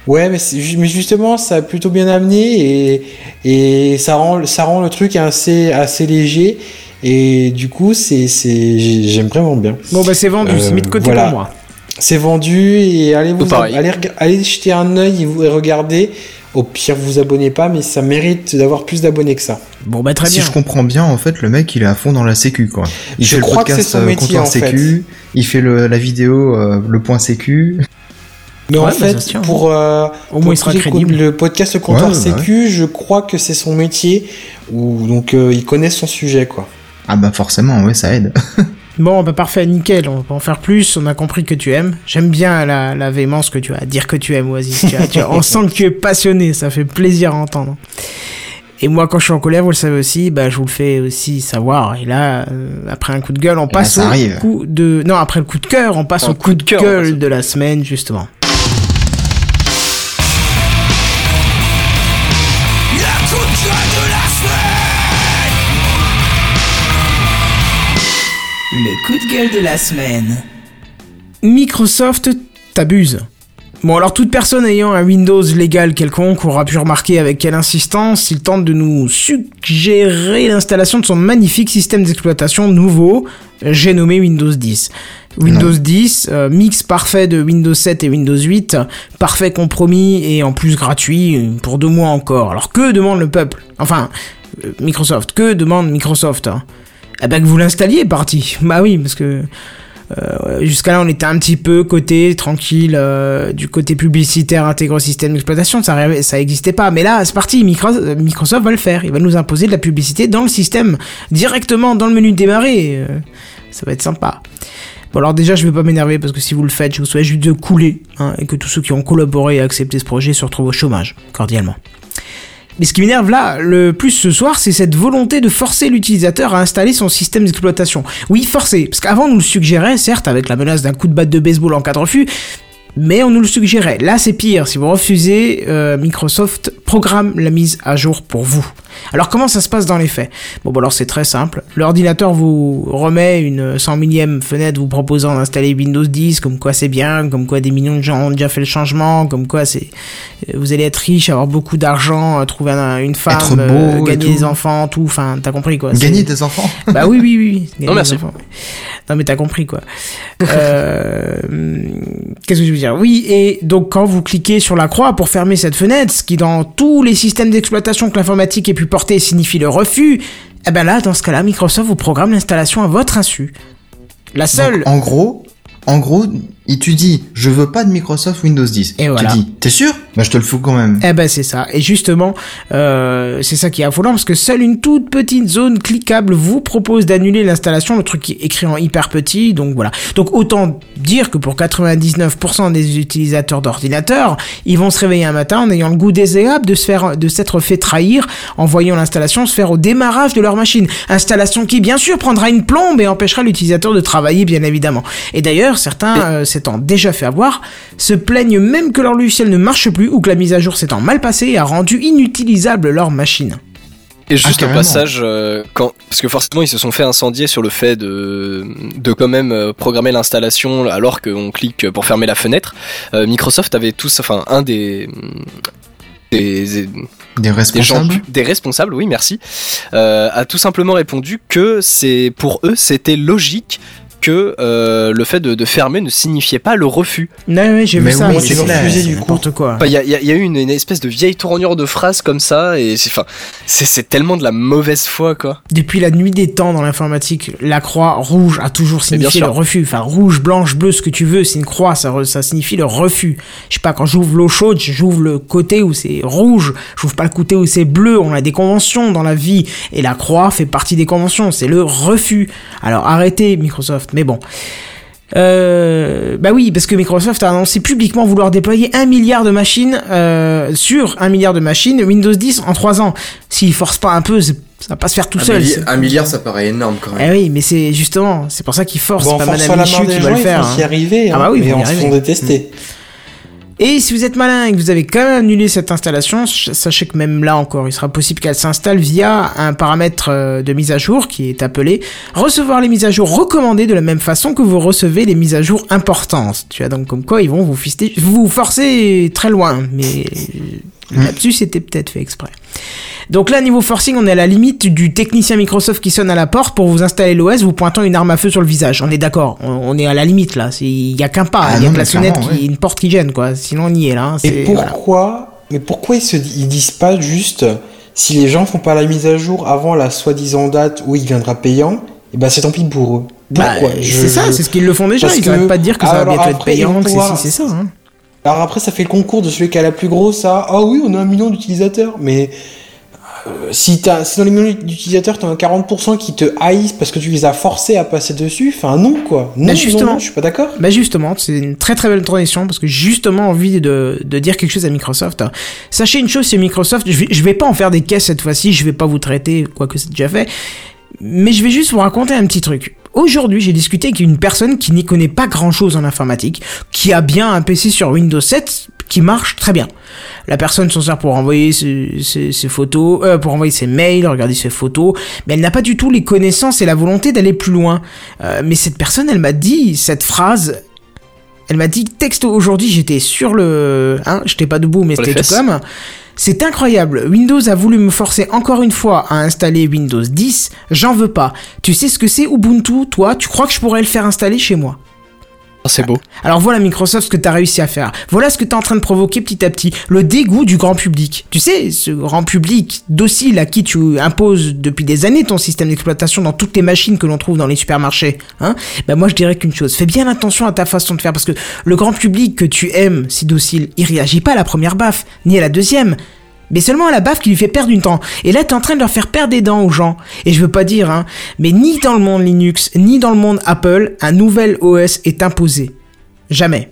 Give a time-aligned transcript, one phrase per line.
[0.08, 0.40] Ouais, mais,
[0.88, 5.72] justement, ça a plutôt bien amené et, et ça, rend, ça rend le truc assez,
[5.72, 6.58] assez léger.
[7.04, 9.78] Et du coup, c'est, c'est, j'ai- j'aime vraiment bien.
[9.92, 11.24] Bon, bah, c'est vendu, Euh, c'est mis de côté voilà.
[11.30, 11.54] pour moi.
[11.98, 16.12] C'est vendu et allez vous allez, allez jeter un œil et vous et regardez.
[16.56, 19.60] Au pire, vous vous abonnez pas, mais ça mérite d'avoir plus d'abonnés que ça.
[19.86, 20.46] Bon, bah, très si bien.
[20.48, 22.86] je comprends bien, en fait, le mec, il est à fond dans la sécu, quoi.
[23.20, 24.60] Il Je fait crois le que podcast c'est son euh, métier, comptoir en fait.
[24.62, 25.04] sécu,
[25.36, 27.78] il fait le, la vidéo, euh, le point sécu.
[28.72, 31.16] Mais en Ouais, bah, fait, tient, pour, euh, Au moins, pour il sera écouter crédible.
[31.18, 34.28] le podcast Comptoir Ouais, bah Sécu, je crois que c'est son métier,
[34.72, 36.68] ou donc euh, il connaît son sujet, quoi.
[37.10, 38.32] Ah bah forcément, ouais, ça aide.
[38.98, 41.72] Bon, bah parfait, nickel, on va pas en faire plus, on a compris que tu
[41.72, 41.96] aimes.
[42.06, 44.86] J'aime bien la, la véhémence que tu as à dire que tu aimes, Oasis.
[44.90, 47.78] Tu as- tu as- on sent que tu es passionné, ça fait plaisir à entendre.
[48.82, 50.70] Et moi, quand je suis en colère, vous le savez aussi, bah, je vous le
[50.70, 51.96] fais aussi savoir.
[51.96, 54.38] Et là, euh, après un coup de gueule, on là, passe au arrive.
[54.40, 55.02] coup de...
[55.06, 57.20] Non, après le coup de cœur, on passe Un au coup de cœur, gueule passe.
[57.20, 58.28] de la semaine, justement.
[69.06, 70.38] Coup de gueule de la semaine.
[71.42, 72.30] Microsoft
[72.74, 73.20] t'abuse.
[73.82, 78.30] Bon alors toute personne ayant un Windows légal quelconque aura pu remarquer avec quelle insistance
[78.30, 83.26] il tente de nous suggérer l'installation de son magnifique système d'exploitation nouveau,
[83.62, 84.90] j'ai nommé Windows 10.
[85.38, 88.78] Windows 10, euh, mix parfait de Windows 7 et Windows 8,
[89.18, 92.52] parfait compromis et en plus gratuit euh, pour deux mois encore.
[92.52, 93.64] Alors que demande le peuple?
[93.78, 94.10] Enfin,
[94.66, 96.64] euh, Microsoft, que demande Microsoft hein?
[97.22, 98.58] Eh ben que vous l'installiez, parti.
[98.62, 99.44] Bah oui, parce que
[100.18, 104.96] euh, jusqu'à là on était un petit peu côté tranquille euh, du côté publicitaire intégré
[104.96, 105.84] au système d'exploitation.
[105.84, 105.94] Ça
[106.24, 106.38] ça
[106.74, 106.90] pas.
[106.92, 107.64] Mais là c'est parti.
[107.64, 109.04] Micro- Microsoft va le faire.
[109.06, 110.98] Il va nous imposer de la publicité dans le système
[111.32, 112.98] directement dans le menu de démarrer.
[112.98, 113.20] Euh,
[113.72, 114.42] ça va être sympa.
[115.14, 117.06] Bon alors déjà je vais pas m'énerver parce que si vous le faites je vous
[117.06, 120.06] souhaite juste de couler hein, et que tous ceux qui ont collaboré et accepté ce
[120.06, 121.76] projet se retrouvent au chômage cordialement
[122.80, 126.56] mais ce qui m'énerve là le plus ce soir, c'est cette volonté de forcer l'utilisateur
[126.56, 128.04] à installer son système d'exploitation.
[128.30, 131.30] Oui, forcer, parce qu'avant nous le suggérait, certes, avec la menace d'un coup de batte
[131.30, 132.28] de baseball en cas de refus,
[133.00, 133.98] mais on nous le suggérait.
[134.00, 134.68] Là, c'est pire.
[134.68, 138.66] Si vous refusez, euh, Microsoft programme la mise à jour pour vous.
[139.14, 140.30] Alors, comment ça se passe dans les faits?
[140.66, 141.64] Bon, alors c'est très simple.
[141.76, 146.88] L'ordinateur vous remet une 100 millième fenêtre vous proposant d'installer Windows 10, comme quoi c'est
[146.90, 149.90] bien, comme quoi des millions de gens ont déjà fait le changement, comme quoi c'est
[150.50, 153.62] euh, vous allez être riche, avoir beaucoup d'argent, euh, trouver un- une femme, Être beau
[154.02, 155.04] euh, gagner des enfants, tout.
[155.06, 155.94] Enfin, t'as compris quoi.
[155.94, 157.86] Gagner des enfants bah oui, oui, oui.
[157.86, 158.16] Non, merci.
[159.10, 159.82] Non, mais t'as compris, quoi.
[160.44, 161.38] Euh,
[162.48, 162.89] Qu'est-ce que je veux dire?
[162.96, 166.38] Oui, et donc quand vous cliquez sur la croix pour fermer cette fenêtre, ce qui
[166.38, 170.22] dans tous les systèmes d'exploitation que l'informatique ait pu porter signifie le refus,
[170.68, 173.54] eh ben là, dans ce cas-là, Microsoft vous programme l'installation à votre insu.
[174.36, 174.84] La seule...
[174.84, 175.44] Donc, en gros,
[175.88, 176.26] en gros,
[176.70, 178.96] il tu dis, je veux pas de Microsoft Windows 10.
[179.00, 179.32] Et voilà.
[179.32, 179.92] Tu dis, t'es sûr?
[180.16, 181.00] Bah je te le fous quand même.
[181.04, 181.66] Eh ben c'est ça.
[181.74, 182.36] Et justement,
[182.72, 186.62] euh, c'est ça qui est affolant parce que seule une toute petite zone cliquable vous
[186.62, 187.98] propose d'annuler l'installation.
[187.98, 189.90] Le truc est écrit en hyper petit, donc voilà.
[190.16, 195.62] Donc autant dire que pour 99% des utilisateurs d'ordinateurs, ils vont se réveiller un matin
[195.62, 198.28] en ayant le goût désagréable de se faire, de s'être fait trahir
[198.58, 200.88] en voyant l'installation se faire au démarrage de leur machine.
[201.08, 205.04] Installation qui bien sûr prendra une plombe et empêchera l'utilisateur de travailler bien évidemment.
[205.34, 207.62] Et d'ailleurs, certains euh, s'étant déjà fait avoir,
[207.98, 210.76] se plaignent même que leur logiciel ne marche plus ou que la mise à jour
[210.76, 213.58] s'étant mal passée et a rendu inutilisable leur machine.
[214.32, 214.80] Et juste au carrément.
[214.80, 218.64] passage, euh, quand, parce que forcément ils se sont fait incendier sur le fait de,
[218.96, 222.76] de quand même euh, programmer l'installation alors qu'on clique pour fermer la fenêtre.
[223.16, 225.10] Euh, Microsoft avait tous, enfin un des
[226.32, 226.88] des, Des
[227.38, 229.40] des gens, responsables des responsables, oui merci,
[229.94, 233.80] euh, a tout simplement répondu que c'est pour eux c'était logique
[234.22, 237.30] que euh, le fait de, de fermer ne signifiait pas le refus.
[237.48, 238.28] Ouais, ouais, j'ai vu Mais ça.
[238.30, 239.20] oui, mais c'est refusé, du coup.
[239.22, 239.76] N'importe quoi.
[239.76, 242.22] Enfin, Il y, a, y y eu une, une espèce de vieille tournure de phrase
[242.22, 243.12] comme ça et c'est
[243.66, 245.62] c'est tellement de la mauvaise foi quoi.
[245.72, 249.48] Depuis la nuit des temps dans l'informatique, la croix rouge a toujours Mais signifié le
[249.50, 249.84] refus.
[249.84, 252.86] Enfin, rouge, blanche, bleu, ce que tu veux, c'est une croix, ça, ça signifie le
[252.86, 253.38] refus.
[253.70, 257.24] Je sais pas, quand j'ouvre l'eau chaude, j'ouvre le côté où c'est rouge, j'ouvre pas
[257.24, 258.20] le côté où c'est bleu.
[258.20, 261.52] On a des conventions dans la vie et la croix fait partie des conventions.
[261.52, 262.50] C'est le refus.
[262.82, 264.09] Alors arrêtez Microsoft.
[264.14, 264.40] Mais bon.
[265.36, 270.02] Euh, bah oui, parce que Microsoft a annoncé publiquement vouloir déployer un milliard de machines
[270.10, 273.14] euh, sur un milliard de machines Windows 10 en 3 ans.
[273.48, 274.54] S'il force pas un peu, ça
[274.90, 275.64] va pas se faire tout un, seul.
[275.86, 277.32] un milliard, ça paraît énorme quand Eh même.
[277.34, 279.26] oui, mais c'est justement, c'est pour ça qu'il force.
[279.26, 280.64] Bon, pas Madame Michu qui va gens, le ils faire.
[280.64, 280.86] vont s'y hein.
[280.86, 282.72] arriver, Ah hein, bah oui, ils mais vont y en se font détester.
[283.82, 286.72] Et si vous êtes malin et que vous avez quand même annulé cette installation, ch-
[286.74, 290.74] sachez que même là encore, il sera possible qu'elle s'installe via un paramètre euh, de
[290.74, 292.02] mise à jour qui est appelé
[292.34, 295.56] recevoir les mises à jour recommandées de la même façon que vous recevez les mises
[295.56, 296.66] à jour importantes.
[296.70, 300.26] Tu vois donc comme quoi ils vont vous fister, vous forcer très loin, mais
[301.12, 301.24] Mmh.
[301.24, 302.50] là-dessus c'était peut-être fait exprès.
[303.30, 306.36] Donc là, niveau forcing, on est à la limite du technicien Microsoft qui sonne à
[306.36, 309.04] la porte pour vous installer l'OS, vous pointant une arme à feu sur le visage.
[309.04, 310.70] On est d'accord, on, on est à la limite là.
[310.82, 312.60] Il y a qu'un pas, Ah il y a non, que la sonnette, clairement, qui,
[312.62, 312.66] ouais.
[312.66, 313.54] une porte qui gêne quoi.
[313.56, 314.24] Sinon on y est là.
[314.24, 314.38] hein.
[314.44, 314.90] Et C'est- voilà.
[314.90, 317.66] pourquoi Mais pourquoi ils se ils disent pas juste
[318.16, 321.24] si les gens font pas la mise à jour avant la soi-disant date où il
[321.24, 322.02] viendra payant,
[322.34, 323.24] et ben c'est tant pis pour eux.
[323.52, 323.92] Bah, Pourquoi?
[324.02, 325.28] C'est ça, je- c'est ce qu'ils le font déjà.
[325.28, 327.50] Parce Ils que- arrêtent pas de dire que ça va bientôt être payant, que c'est
[327.52, 327.64] ça.
[327.70, 327.88] Hein.
[328.46, 330.46] Alors après, ça fait le concours de celui qui a la plus grosse.
[330.46, 332.50] Ah oui, on a un million d'utilisateurs, mais
[333.48, 337.12] euh, si, t'as, si dans les millions d'utilisateurs, t'en as 40% qui te haïssent parce
[337.12, 339.54] que tu les as forcés à passer dessus, enfin non quoi.
[339.56, 340.14] Non, Bah, non, justement.
[340.14, 340.68] non, je suis pas d'accord.
[340.80, 344.40] Bah justement, c'est une très très belle transition parce que j'ai justement envie de, de
[344.40, 345.44] dire quelque chose à Microsoft.
[345.92, 348.42] Sachez une chose, c'est Microsoft, je vais, je vais pas en faire des caisses cette
[348.42, 350.48] fois-ci, je vais pas vous traiter, quoique c'est déjà fait,
[351.22, 352.96] mais je vais juste vous raconter un petit truc.
[353.14, 356.62] Aujourd'hui, j'ai discuté avec une personne qui n'y connaît pas grand-chose en informatique,
[356.92, 359.88] qui a bien un PC sur Windows 7 qui marche très bien.
[360.48, 364.28] La personne s'en sert pour envoyer ses, ses- ses photos, euh, pour envoyer ses mails,
[364.28, 365.14] regarder ses photos,
[365.48, 368.02] mais elle n'a pas du tout les connaissances et la volonté d'aller plus loin.
[368.44, 370.84] Euh, mais cette personne, elle m'a dit cette phrase.
[371.70, 375.56] Elle m'a dit texte aujourd'hui, j'étais sur le, hein, j'étais pas debout, mais c'était tout
[375.56, 375.80] comme.
[376.42, 377.26] C'est incroyable.
[377.28, 380.70] Windows a voulu me forcer encore une fois à installer Windows 10.
[380.90, 381.52] J'en veux pas.
[381.82, 384.58] Tu sais ce que c'est Ubuntu, toi Tu crois que je pourrais le faire installer
[384.58, 384.98] chez moi?
[385.86, 386.20] C'est beau.
[386.44, 388.12] alors voilà Microsoft ce que t'as réussi à faire.
[388.30, 389.94] Voilà ce que t'es en train de provoquer petit à petit.
[390.08, 391.46] Le dégoût du grand public.
[391.50, 395.90] Tu sais, ce grand public docile à qui tu imposes depuis des années ton système
[395.90, 398.38] d'exploitation dans toutes les machines que l'on trouve dans les supermarchés.
[398.60, 398.76] Hein
[399.08, 399.96] ben moi je dirais qu'une chose.
[399.96, 401.54] Fais bien attention à ta façon de faire parce que
[401.86, 405.26] le grand public que tu aimes si docile, il réagit pas à la première baffe,
[405.46, 406.16] ni à la deuxième.
[406.72, 408.20] Mais seulement à la baffe qui lui fait perdre du temps.
[408.44, 410.18] Et là, t'es en train de leur faire perdre des dents aux gens.
[410.46, 411.26] Et je veux pas dire, hein,
[411.58, 415.42] mais ni dans le monde Linux, ni dans le monde Apple, un nouvel OS est
[415.42, 415.92] imposé.
[416.50, 416.92] Jamais.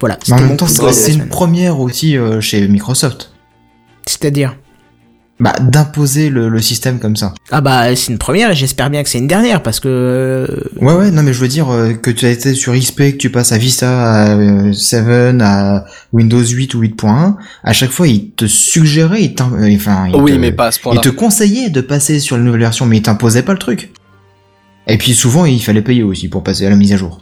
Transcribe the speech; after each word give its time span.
Voilà. 0.00 0.18
C'est 0.22 1.12
une 1.12 1.28
première 1.28 1.80
aussi 1.80 2.16
euh, 2.16 2.40
chez 2.40 2.68
Microsoft. 2.68 3.32
C'est-à-dire 4.06 4.56
Bah, 5.40 5.52
d'imposer 5.60 6.30
le, 6.30 6.48
le 6.48 6.60
système 6.62 7.00
comme 7.00 7.16
ça. 7.16 7.34
Ah 7.50 7.60
bah 7.60 7.96
c'est 7.96 8.12
une 8.12 8.18
première 8.18 8.52
et 8.52 8.54
j'espère 8.54 8.88
bien 8.88 9.02
que 9.02 9.08
c'est 9.08 9.18
une 9.18 9.26
dernière 9.26 9.64
parce 9.64 9.80
que 9.80 9.88
euh, 9.88 10.46
Ouais, 10.80 10.94
ouais, 10.94 11.10
non, 11.10 11.24
mais 11.24 11.32
je 11.32 11.40
veux 11.40 11.48
dire 11.48 11.68
euh, 11.70 11.92
que 11.92 12.12
tu 12.12 12.24
as 12.24 12.30
été 12.30 12.54
sur 12.54 12.72
XP, 12.72 12.98
que 13.12 13.16
tu 13.16 13.30
passes 13.30 13.50
à 13.50 13.58
Vista, 13.58 14.12
à 14.12 14.36
euh, 14.36 14.72
7, 14.72 15.40
à 15.40 15.86
Windows 16.12 16.40
8 16.40 16.74
ou 16.76 16.82
8.1, 16.82 17.34
à 17.64 17.72
chaque 17.72 17.90
fois, 17.90 18.06
ils 18.06 18.30
te 18.30 18.46
suggéraient, 18.46 19.24
ils 19.24 19.34
t'im- 19.34 19.50
euh, 19.58 19.74
enfin, 19.74 20.06
ils 20.08 20.14
oui, 20.20 20.32
te- 20.34 20.36
mais 20.38 20.52
pas 20.52 20.66
à 20.68 20.70
ce 20.70 20.78
ils 20.92 21.00
te 21.00 21.08
conseillaient 21.08 21.68
de 21.68 21.80
passer 21.80 22.20
sur 22.20 22.36
la 22.36 22.44
nouvelle 22.44 22.60
version, 22.60 22.86
mais 22.86 22.98
ils 22.98 23.02
t'imposaient 23.02 23.42
pas 23.42 23.54
le 23.54 23.58
truc. 23.58 23.90
Et 24.86 24.98
puis 24.98 25.14
souvent, 25.14 25.46
il 25.46 25.60
fallait 25.60 25.82
payer 25.82 26.04
aussi 26.04 26.28
pour 26.28 26.44
passer 26.44 26.64
à 26.64 26.70
la 26.70 26.76
mise 26.76 26.92
à 26.92 26.96
jour. 26.96 27.20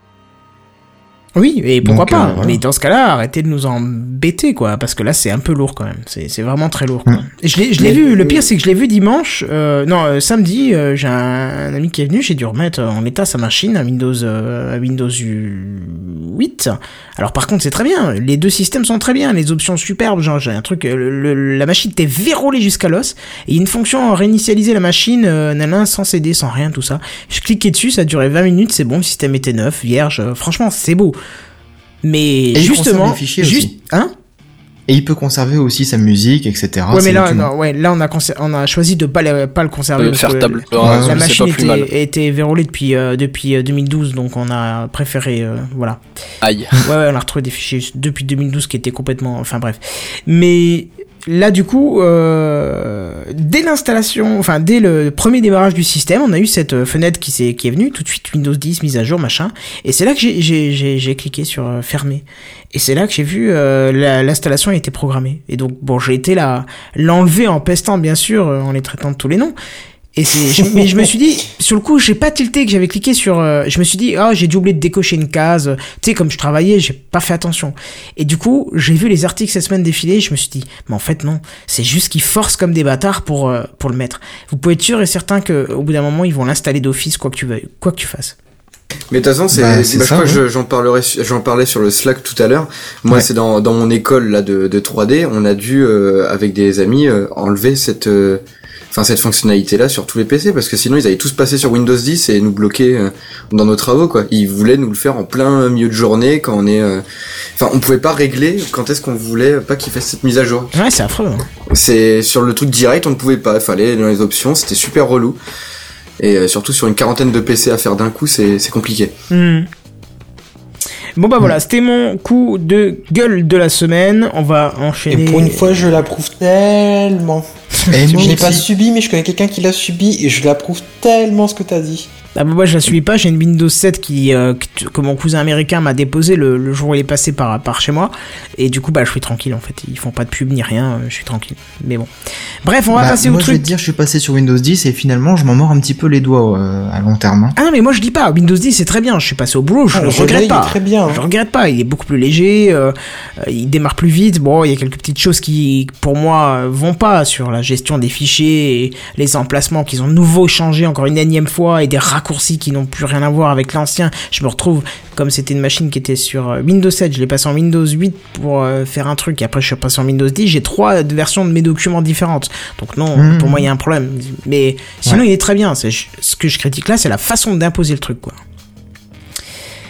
Oui 1.35 1.63
et 1.65 1.81
pourquoi 1.81 2.05
Donc, 2.05 2.11
pas. 2.11 2.29
euh, 2.29 2.33
voilà. 2.35 2.47
Mais 2.47 2.59
dans 2.59 2.73
ce 2.73 2.81
cas-là, 2.81 3.13
arrêtez 3.15 3.43
de 3.43 3.49
nous 3.49 3.65
embêter 3.67 4.53
quoi 4.55 4.77
parce 4.77 4.95
que 4.95 5.03
là 5.03 5.13
c'est 5.13 5.31
un 5.31 5.39
peu 5.39 5.53
lourd 5.55 5.75
quand 5.75 5.85
même. 5.85 6.01
C'est 6.07 6.43
vraiment 6.43 6.69
très 6.69 6.87
lourd. 6.87 7.05
Quoi. 7.05 7.15
Mm. 7.15 7.25
Et 7.43 7.49
je 7.49 7.83
l'ai 7.83 7.93
vu. 7.93 8.15
Le 8.15 8.27
pire 8.27 8.43
c'est 8.43 8.55
que 8.57 8.63
je 8.63 8.67
l'ai 8.67 8.75
vu 8.75 8.87
dimanche. 8.89 9.45
euh, 9.49 9.87
non 9.87 10.05
euh, 10.05 10.21
samedi. 10.21 10.75
euh, 10.75 10.95
J'ai 10.95 11.09
un, 11.09 11.13
un 11.71 11.75
ami 11.75 11.91
qui 11.91 12.03
est 12.03 12.07
venu. 12.07 12.21
J'ai 12.23 12.35
dû 12.35 12.45
remettre 12.45 12.83
en 12.83 13.05
état 13.05 13.25
sa 13.25 13.39
machine 13.39 13.77
à 13.77 13.83
Windows 13.83 14.23
euh, 14.25 14.77
à 14.77 14.79
Windows 14.79 15.09
8. 15.09 16.71
Alors 17.17 17.33
par 17.33 17.47
contre 17.47 17.63
c'est 17.63 17.71
très 17.71 17.85
bien. 17.85 18.13
Les 18.13 18.37
deux 18.37 18.51
systèmes 18.51 18.85
sont 18.85 18.99
très 18.99 19.13
bien. 19.15 19.33
Les 19.33 19.53
options 19.53 19.77
superbes. 19.77 20.21
Genre 20.21 20.39
j'ai 20.39 20.51
un 20.51 20.63
truc. 20.63 20.85
le- 20.85 21.11
le- 21.35 21.57
la 21.57 21.67
machine 21.67 21.91
était 21.91 22.07
verrouillée 22.07 22.61
jusqu'à 22.61 22.89
l'os. 22.89 23.15
Et 23.49 23.57
une 23.57 23.67
fonction 23.67 24.15
réinitialiser 24.15 24.75
la 24.75 24.81
machine, 24.81 25.23
nanana, 25.23 25.87
sans 25.87 26.05
CD, 26.05 26.33
sans 26.35 26.49
rien, 26.49 26.71
tout 26.71 26.83
ça. 26.83 27.01
Je 27.29 27.41
cliquais 27.41 27.71
dessus, 27.71 27.91
ça 27.91 28.03
a 28.03 28.05
duré 28.05 28.29
20 28.29 28.43
minutes, 28.43 28.73
c'est 28.73 28.85
bon, 28.85 28.99
le 28.99 29.03
système 29.03 29.35
était 29.35 29.53
neuf, 29.53 29.83
vierge. 29.85 30.23
franchement, 30.35 30.71
c'est 30.71 30.95
beau. 30.95 31.13
Mais 32.03 32.51
il 32.51 32.59
justement, 32.63 33.13
fichiers 33.15 33.45
juste, 33.45 33.67
aussi. 33.69 33.81
hein 33.93 34.11
Et 34.89 34.95
il 34.95 35.05
peut 35.05 35.15
conserver 35.15 35.57
aussi 35.59 35.85
sa 35.85 35.97
musique, 35.99 36.47
etc. 36.47 36.85
Ouais, 36.93 37.01
mais 37.05 37.13
là, 37.13 37.33
non, 37.33 37.55
ouais, 37.57 37.73
là, 37.73 37.93
on 37.93 38.01
a, 38.01 38.09
on 38.41 38.55
a 38.55 38.67
choisi 38.67 38.97
de 38.97 39.07
pas 39.07 39.23
le, 39.23 39.47
pas 39.47 39.63
le 39.63 39.69
conserver. 39.69 40.07
Euh, 40.07 40.09
parce 40.11 40.21
faire 40.21 40.31
que 40.31 40.39
table 40.39 40.65
la- 40.73 40.79
rase, 40.81 41.09
la 41.09 41.15
machine 41.15 41.47
était, 41.49 42.03
était 42.03 42.31
verrouillée 42.31 42.65
depuis, 42.65 42.95
euh, 42.97 43.15
depuis 43.17 43.55
euh, 43.55 43.63
2012, 43.63 44.15
donc 44.15 44.37
on 44.37 44.51
a 44.51 44.89
préféré, 44.89 45.43
euh, 45.43 45.57
voilà. 45.77 46.01
Aïe. 46.41 46.67
Ouais, 46.89 46.97
ouais, 46.97 47.09
on 47.13 47.15
a 47.15 47.19
retrouvé 47.21 47.43
des 47.43 47.51
fichiers 47.51 47.81
depuis 47.95 48.25
2012 48.25 48.67
qui 48.67 48.77
étaient 48.77 48.91
complètement. 48.91 49.39
Enfin 49.39 49.61
bref. 49.61 49.79
Mais 50.27 50.89
là, 51.29 51.53
du 51.53 51.63
coup, 51.63 52.01
euh, 52.01 53.12
dès 53.33 53.63
l'installation, 53.63 54.39
enfin 54.39 54.61
dès 54.61 54.81
le 54.81 55.11
premier 55.11 55.41
démarrage 55.41 55.75
du 55.75 55.83
système, 55.85 56.23
on 56.23 56.33
a 56.33 56.39
eu 56.39 56.47
cette 56.47 56.73
euh, 56.73 56.85
fenêtre 56.85 57.21
qui, 57.21 57.43
est 57.43 57.71
venue, 57.71 57.91
tout 57.91 58.03
de 58.03 58.09
suite 58.09 58.33
Windows 58.33 58.55
10, 58.55 58.83
mise 58.83 58.97
à 58.97 59.05
jour, 59.05 59.19
machin. 59.19 59.51
Et 59.85 59.93
c'est 59.93 60.05
là 60.05 60.15
que 60.15 60.21
j'ai- 60.21 61.17
cliqué 61.17 61.45
sur 61.45 61.67
euh, 61.67 61.83
fermer. 61.83 62.25
Et 62.73 62.79
c'est 62.79 62.95
là 62.95 63.07
que 63.07 63.13
j'ai 63.13 63.23
vu 63.23 63.51
euh, 63.51 63.93
la- 63.93 64.23
l'installation 64.23 64.71
a 64.71 64.75
été 64.75 64.91
programmée. 64.91 65.43
Et 65.49 65.57
donc, 65.57 65.73
bon, 65.83 65.99
j'ai 65.99 66.15
été 66.15 66.35
là 66.35 66.65
l'enlever 66.97 67.47
en 67.49 67.61
pestant, 67.61 67.99
bien 67.99 68.15
sûr, 68.15 68.47
en 68.47 68.73
les 68.73 68.81
traitant 68.83 69.11
de 69.11 69.17
tous 69.17 69.29
les 69.29 69.37
noms. 69.37 69.55
Et 70.15 70.25
c'est, 70.25 70.49
je- 70.49 70.69
mais 70.75 70.87
je 70.87 70.95
me 70.95 71.05
suis 71.05 71.19
dit, 71.19 71.43
sur 71.59 71.75
le 71.75 71.81
coup, 71.81 71.99
j'ai 71.99 72.15
pas 72.15 72.31
tilté 72.31 72.67
que 72.67 72.71
j'avais 72.71 72.87
cliqué 72.89 73.15
sur, 73.15 73.39
euh, 73.39 73.65
je 73.67 73.79
me 73.79 73.85
suis 73.85 73.97
dit, 73.97 74.15
ah, 74.17 74.35
j'ai 74.35 74.47
dû 74.47 74.57
oublier 74.59 74.75
de 74.75 74.79
décocher 74.81 75.17
une 75.17 75.29
case. 75.29 75.75
Tu 76.03 76.11
sais, 76.11 76.15
comme 76.15 76.31
je 76.31 76.37
travaillais, 76.37 76.81
j'ai 76.81 76.93
pas 76.93 77.21
fait 77.21 77.33
attention. 77.33 77.73
Et 78.19 78.27
du 78.27 78.37
coup, 78.37 78.71
j'ai 78.75 78.93
vu 78.93 79.09
les 79.09 79.25
articles 79.25 79.51
cette 79.51 79.63
semaine 79.63 79.83
défiler, 79.83 80.17
et 80.17 80.21
je 80.21 80.31
me 80.31 80.37
suis 80.37 80.51
dit, 80.51 80.65
mais 80.89 80.95
en 80.95 80.99
fait, 80.99 81.25
non. 81.25 81.41
C'est 81.67 81.83
juste 81.83 82.11
qu'ils 82.11 82.21
forcent 82.23 82.57
comme 82.57 82.73
des 82.75 82.85
bâtards 82.85 83.23
pour, 83.23 83.49
euh, 83.49 83.63
pour 83.79 83.89
le 83.89 83.97
mettre. 83.97 84.21
Vous 84.51 84.59
pouvez 84.59 84.75
être 84.75 84.83
sûr 84.83 85.01
et 85.01 85.07
certain 85.07 85.41
que, 85.41 85.73
au 85.73 85.83
bout 85.83 85.95
d'un 85.95 86.03
moment, 86.03 86.25
ils 86.25 86.35
vont 86.35 86.45
l'installer 86.45 86.81
d'office, 86.81 87.17
quoi 87.17 87.31
que 87.31 87.37
tu 87.37 87.47
veuilles, 87.47 87.69
quoi 87.81 87.91
que 87.93 87.97
tu 87.97 88.07
fasses. 88.07 88.37
Mais 89.11 89.21
de 89.21 89.25
toute 89.25 89.33
façon, 89.33 89.49
c'est, 89.49 89.63
Bah, 89.63 89.77
c'est- 89.79 89.85
c'est 89.85 89.99
bah, 89.99 90.05
je 90.07 90.13
crois 90.15 90.25
que 90.27 90.49
j'en 90.49 90.65
parlerai, 90.65 91.01
j'en 91.23 91.41
parlais 91.41 91.65
sur 91.65 91.81
le 91.81 91.89
Slack 91.91 92.23
tout 92.23 92.41
à 92.43 92.49
l'heure. 92.49 92.69
Moi, 93.05 93.17
Ouais. 93.17 93.23
c'est 93.23 93.33
dans, 93.33 93.61
dans 93.63 93.73
mon 93.73 93.89
école 93.89 94.29
là 94.29 94.43
de, 94.43 94.69
de 94.69 94.79
3D, 94.81 95.27
on 95.33 95.47
a 95.47 95.55
dû 95.55 95.83
euh, 95.83 96.29
avec 96.31 96.53
des 96.53 96.81
amis 96.81 97.07
euh, 97.09 97.27
enlever 97.35 97.75
cette, 97.77 98.07
euh, 98.07 98.37
enfin 98.93 99.05
cette 99.05 99.21
fonctionnalité 99.21 99.79
là 99.79 99.89
sur 99.89 100.05
tous 100.07 100.19
les 100.19 100.25
PC 100.27 100.53
parce 100.53 100.69
que 100.69 100.77
sinon 100.77 100.99
ils 100.99 101.07
allaient 101.07 101.17
tous 101.17 101.33
passer 101.33 101.57
sur 101.57 101.73
Windows 101.73 101.97
10 101.97 102.29
et 102.29 102.41
nous 102.43 102.53
bloquer 102.53 102.95
euh, 102.97 103.09
dans 103.51 103.65
nos 103.65 103.75
travaux 103.75 104.07
quoi. 104.07 104.25
Ils 104.31 104.47
voulaient 104.47 104.77
nous 104.77 104.89
le 104.91 104.95
faire 104.95 105.17
en 105.17 105.25
plein 105.25 105.69
milieu 105.71 105.89
de 105.89 105.95
journée 105.95 106.41
quand 106.41 106.55
on 106.59 106.67
est, 106.67 106.81
euh, 106.81 107.01
enfin 107.55 107.71
on 107.73 107.81
pouvait 107.81 107.97
pas 107.99 108.13
régler 108.13 108.63
quand 108.71 108.91
est-ce 108.91 109.01
qu'on 109.01 109.15
voulait 109.15 109.61
pas 109.61 109.77
qu'ils 109.77 109.93
fassent 109.93 110.09
cette 110.09 110.25
mise 110.25 110.37
à 110.39 110.45
jour. 110.45 110.69
Ouais, 110.79 110.91
c'est 110.91 111.03
affreux. 111.03 111.27
hein. 111.27 111.39
C'est 111.73 112.21
sur 112.23 112.43
le 112.43 112.53
truc 112.55 112.69
direct, 112.69 113.07
on 113.07 113.11
ne 113.11 113.15
pouvait 113.15 113.39
pas. 113.39 113.55
Il 113.55 113.61
fallait 113.63 113.93
aller 113.93 113.97
dans 113.97 114.09
les 114.09 114.21
options, 114.21 114.55
c'était 114.55 114.75
super 114.75 115.09
relou. 115.09 115.37
Et 116.21 116.37
euh, 116.37 116.47
surtout 116.47 116.75
sur 116.75 116.87
une 116.87 116.95
quarantaine 116.95 117.33
de 117.33 117.41
PC 117.41 117.71
à 117.71 117.79
faire 117.79 117.97
d'un 117.97 118.11
coup, 118.11 118.27
c'est 118.27 118.59
compliqué. 118.71 119.11
Hmm. 119.31 119.61
Bon 121.17 121.29
bah 121.29 121.37
voilà, 121.41 121.61
c'était 121.61 121.81
mon 121.81 122.17
coup 122.17 122.57
de 122.59 122.97
gueule 123.13 123.47
de 123.47 123.57
la 123.57 123.69
semaine. 123.69 124.31
On 124.35 124.43
va 124.43 124.75
Et 124.77 124.81
enchaîner. 124.83 125.25
pour 125.27 125.41
une 125.41 125.51
fois, 125.51 125.73
je 125.73 125.89
l'approuve 125.89 126.29
tellement. 126.39 127.45
Et 127.93 128.07
moi 128.13 128.23
Je 128.23 128.29
l'ai 128.29 128.37
pas 128.37 128.53
subi, 128.53 128.91
mais 128.91 129.01
je 129.01 129.11
connais 129.11 129.23
quelqu'un 129.23 129.49
qui 129.49 129.61
l'a 129.61 129.73
subi 129.73 130.17
et 130.25 130.29
je 130.29 130.45
l'approuve 130.45 130.81
tellement 131.01 131.49
ce 131.49 131.55
que 131.55 131.63
t'as 131.63 131.81
dit. 131.81 132.09
Ah 132.35 132.45
bah 132.45 132.55
moi 132.55 132.65
je 132.65 132.73
la 132.73 132.81
suis 132.81 133.03
pas, 133.03 133.19
j'ai 133.19 133.29
une 133.29 133.37
Windows 133.37 133.69
7 133.69 134.01
qui, 134.01 134.33
euh, 134.33 134.55
que, 134.55 134.87
que 134.89 135.01
mon 135.03 135.17
cousin 135.17 135.39
américain 135.39 135.83
m'a 135.83 135.93
déposé 135.93 136.35
le, 136.35 136.57
le 136.57 136.73
jour 136.73 136.89
où 136.89 136.95
il 136.95 136.99
est 137.01 137.05
passé 137.05 137.33
par, 137.33 137.61
par 137.61 137.83
chez 137.83 137.93
moi. 137.93 138.11
Et 138.57 138.71
du 138.71 138.81
coup 138.81 138.91
bah 138.91 139.05
je 139.05 139.11
suis 139.11 139.21
tranquille 139.21 139.53
en 139.53 139.59
fait, 139.59 139.75
ils 139.87 139.99
font 139.99 140.13
pas 140.13 140.25
de 140.25 140.31
pub 140.31 140.51
ni 140.51 140.63
rien, 140.63 140.93
euh, 140.93 140.99
je 141.11 141.15
suis 141.15 141.25
tranquille. 141.27 141.59
Mais 141.85 141.99
bon. 141.99 142.07
Bref, 142.65 142.89
on 142.89 142.95
va 142.95 143.03
Bah, 143.03 143.09
passer 143.11 143.29
moi, 143.29 143.37
au 143.37 143.41
je 143.43 143.47
vais 143.49 143.53
truc. 143.53 143.63
te 143.63 143.67
dire, 143.67 143.77
je 143.77 143.83
suis 143.83 143.93
passé 143.93 144.19
sur 144.19 144.33
Windows 144.33 144.57
10 144.57 144.87
et 144.87 144.93
finalement, 144.93 145.37
je 145.37 145.45
m'en 145.45 145.55
mords 145.55 145.73
un 145.73 145.79
petit 145.81 145.93
peu 145.93 146.07
les 146.07 146.21
doigts 146.23 146.59
euh, 146.59 146.89
à 146.91 147.01
long 147.01 147.17
terme. 147.17 147.45
hein. 147.45 147.51
Ah 147.59 147.65
non 147.65 147.71
mais 147.71 147.83
moi 147.83 147.93
je 147.93 148.01
dis 148.01 148.11
pas, 148.11 148.31
Windows 148.31 148.57
10 148.57 148.73
c'est 148.73 148.87
très 148.87 149.03
bien, 149.03 149.19
je 149.19 149.27
suis 149.27 149.37
passé 149.37 149.59
au 149.59 149.63
boulot, 149.63 149.87
je 149.89 149.99
Ah, 149.99 150.03
le 150.03 150.09
regrette 150.09 150.45
il 150.45 150.49
pas. 150.49 150.63
est 150.63 150.67
très 150.71 150.81
bien, 150.81 151.05
hein. 151.05 151.11
Je 151.15 151.21
regrette 151.21 151.51
pas, 151.51 151.69
il 151.69 151.81
est 151.81 151.85
beaucoup 151.85 152.07
plus 152.07 152.17
léger, 152.19 152.69
euh, 152.73 152.93
il 153.47 153.69
démarre 153.69 153.95
plus 153.95 154.09
vite. 154.09 154.39
Bon, 154.41 154.65
il 154.65 154.71
y 154.71 154.75
a 154.75 154.77
quelques 154.77 154.97
petites 154.97 155.19
choses 155.19 155.41
qui 155.41 155.87
pour 156.01 156.17
moi 156.17 156.63
vont 156.67 156.95
pas 156.95 157.27
sur 157.27 157.51
la 157.51 157.61
gestion 157.63 157.99
des 157.99 158.09
fichiers 158.09 158.85
et 158.85 158.93
les 159.17 159.37
emplacements 159.37 159.85
qu'ils 159.85 160.03
ont 160.03 160.07
nouveau 160.09 160.49
changé 160.49 160.87
encore 160.87 161.07
une 161.07 161.17
énième 161.19 161.47
fois 161.47 161.83
et 161.83 161.87
des 161.87 161.99
raccourcis 161.99 162.59
qui 162.59 162.73
n'ont 162.73 162.87
plus 162.87 163.05
rien 163.05 163.23
à 163.23 163.31
voir 163.31 163.51
avec 163.51 163.73
l'ancien. 163.73 164.11
Je 164.31 164.43
me 164.43 164.49
retrouve 164.49 164.83
comme 165.15 165.31
c'était 165.31 165.55
une 165.55 165.61
machine 165.61 165.91
qui 165.91 165.99
était 165.99 166.17
sur 166.17 166.51
euh, 166.51 166.63
Windows 166.63 166.91
7, 166.91 167.13
je 167.15 167.21
l'ai 167.21 167.27
passé 167.27 167.49
en 167.49 167.55
Windows 167.55 167.87
8 167.87 168.15
pour 168.35 168.63
euh, 168.63 168.85
faire 168.85 169.07
un 169.07 169.15
truc 169.15 169.41
et 169.43 169.45
après 169.45 169.61
je 169.61 169.67
suis 169.67 169.77
passé 169.77 170.01
en 170.01 170.07
Windows 170.07 170.29
10, 170.29 170.49
j'ai 170.49 170.63
trois 170.63 171.03
versions 171.03 171.45
de 171.45 171.51
mes 171.53 171.63
documents 171.63 172.03
différentes. 172.03 172.49
Donc 172.79 172.97
non, 172.97 173.17
Mhm. 173.17 173.39
pour 173.39 173.49
moi 173.49 173.61
il 173.61 173.65
y 173.65 173.67
a 173.67 173.73
un 173.73 173.77
problème. 173.77 174.11
Mais 174.47 174.77
sinon 175.01 175.23
il 175.23 175.31
est 175.31 175.41
très 175.41 175.55
bien, 175.55 175.75
c'est 175.75 175.91
ce 176.21 176.37
que 176.37 176.49
je 176.49 176.59
critique 176.59 176.89
là, 176.89 176.97
c'est 176.97 177.09
la 177.11 177.19
façon 177.19 177.55
d'imposer 177.57 177.93
le 177.95 178.01
truc 178.01 178.21
quoi. 178.21 178.33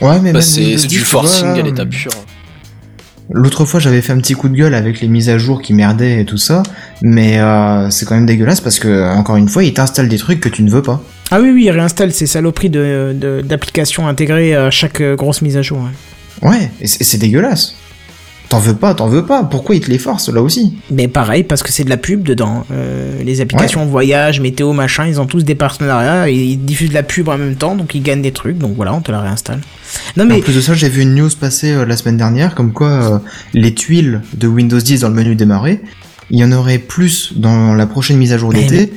Ouais, 0.01 0.19
mais 0.21 0.33
Bah, 0.33 0.41
c'est 0.43 0.61
Windows 0.61 0.79
c'est 0.79 0.89
10, 0.89 0.95
du 0.95 0.99
vois, 1.01 1.23
forcing 1.23 1.47
à 1.49 1.63
l'état 1.63 1.87
pur. 1.87 2.11
L'autre 3.35 3.65
fois, 3.65 3.81
j'avais 3.81 4.03
fait 4.03 4.13
un 4.13 4.19
petit 4.19 4.35
coup 4.35 4.49
de 4.49 4.55
gueule 4.55 4.75
avec 4.75 5.01
les 5.01 5.09
mises 5.09 5.29
à 5.31 5.39
jour 5.39 5.63
qui 5.63 5.73
merdaient 5.75 6.21
et 6.21 6.25
tout 6.25 6.37
ça, 6.37 6.63
mais 7.01 7.39
euh, 7.41 7.89
c'est 7.91 8.07
quand 8.07 8.15
même 8.15 8.27
dégueulasse 8.27 8.61
parce 8.61 8.79
que, 8.79 9.15
encore 9.17 9.37
une 9.37 9.49
fois, 9.49 9.65
il 9.65 9.73
t'installe 9.73 10.09
des 10.09 10.19
trucs 10.19 10.41
que 10.41 10.49
tu 10.49 10.63
ne 10.63 10.71
veux 10.71 10.83
pas. 10.83 11.03
Ah 11.31 11.41
oui, 11.41 11.51
oui, 11.51 11.65
il 11.65 11.71
réinstalle 11.71 12.13
ces 12.13 12.27
saloperies 12.27 12.69
de- 12.71 13.13
de- 13.19 13.41
d'applications 13.43 14.07
intégrées 14.07 14.55
à 14.55 14.71
chaque 14.71 15.01
euh, 15.01 15.17
grosse 15.17 15.41
mise 15.43 15.57
à 15.57 15.63
jour. 15.63 15.79
ouais. 16.43 16.49
Ouais, 16.51 16.71
et 16.81 16.87
c'est 16.89 17.19
dégueulasse. 17.19 17.75
T'en 18.53 18.59
veux 18.59 18.75
pas, 18.75 18.93
t'en 18.93 19.09
veux 19.09 19.25
pas. 19.25 19.45
Pourquoi 19.45 19.77
ils 19.77 19.81
te 19.81 19.91
les 19.91 19.97
forcent 19.97 20.29
là 20.29 20.43
aussi? 20.43 20.75
Mais 20.91 21.09
pareil, 21.09 21.43
parce 21.43 21.63
que 21.63 21.73
c'est 21.73 21.85
de 21.85 21.89
la 21.89 21.97
pub 21.97 22.23
dedans. 22.23 22.67
Euh, 22.71 23.23
les 23.23 23.41
applications 23.41 23.87
voyage, 23.87 24.41
météo, 24.41 24.75
machin, 24.75 25.07
ils 25.07 25.19
ont 25.23 25.25
tous 25.25 25.43
des 25.43 25.55
partenariats 25.55 26.29
et 26.29 26.35
ils 26.35 26.59
diffusent 26.63 26.91
de 26.91 26.95
la 26.95 27.03
pub 27.03 27.31
en 27.31 27.39
même 27.39 27.55
temps, 27.55 27.75
donc 27.77 27.95
ils 27.95 28.03
gagnent 28.03 28.21
des 28.21 28.33
trucs, 28.33 28.59
donc 28.59 28.77
voilà, 28.77 28.93
on 28.93 29.01
te 29.01 29.11
la 29.11 29.23
réinstalle. 29.23 29.61
Non 30.19 30.25
En 30.25 30.27
mais 30.27 30.41
plus 30.41 30.55
de 30.55 30.61
ça, 30.61 30.75
j'ai 30.75 30.91
vu 30.91 31.01
une 31.01 31.15
news 31.15 31.31
passer 31.41 31.71
euh, 31.71 31.87
la 31.87 31.97
semaine 31.97 32.19
dernière, 32.19 32.55
comme 32.55 32.75
quoi 32.75 32.89
euh, 32.91 33.19
les 33.55 33.73
tuiles 33.73 34.21
de 34.35 34.49
Windows 34.49 34.79
10 34.79 35.01
dans 35.01 35.09
le 35.09 35.15
menu 35.15 35.35
démarrer, 35.35 35.81
il 36.29 36.39
y 36.39 36.45
en 36.45 36.53
aurait 36.53 36.77
plus 36.77 37.33
dans 37.35 37.73
la 37.73 37.87
prochaine 37.87 38.19
mise 38.19 38.35
à 38.35 38.37
jour 38.37 38.53
Mais 38.53 38.67
d'été, 38.67 38.93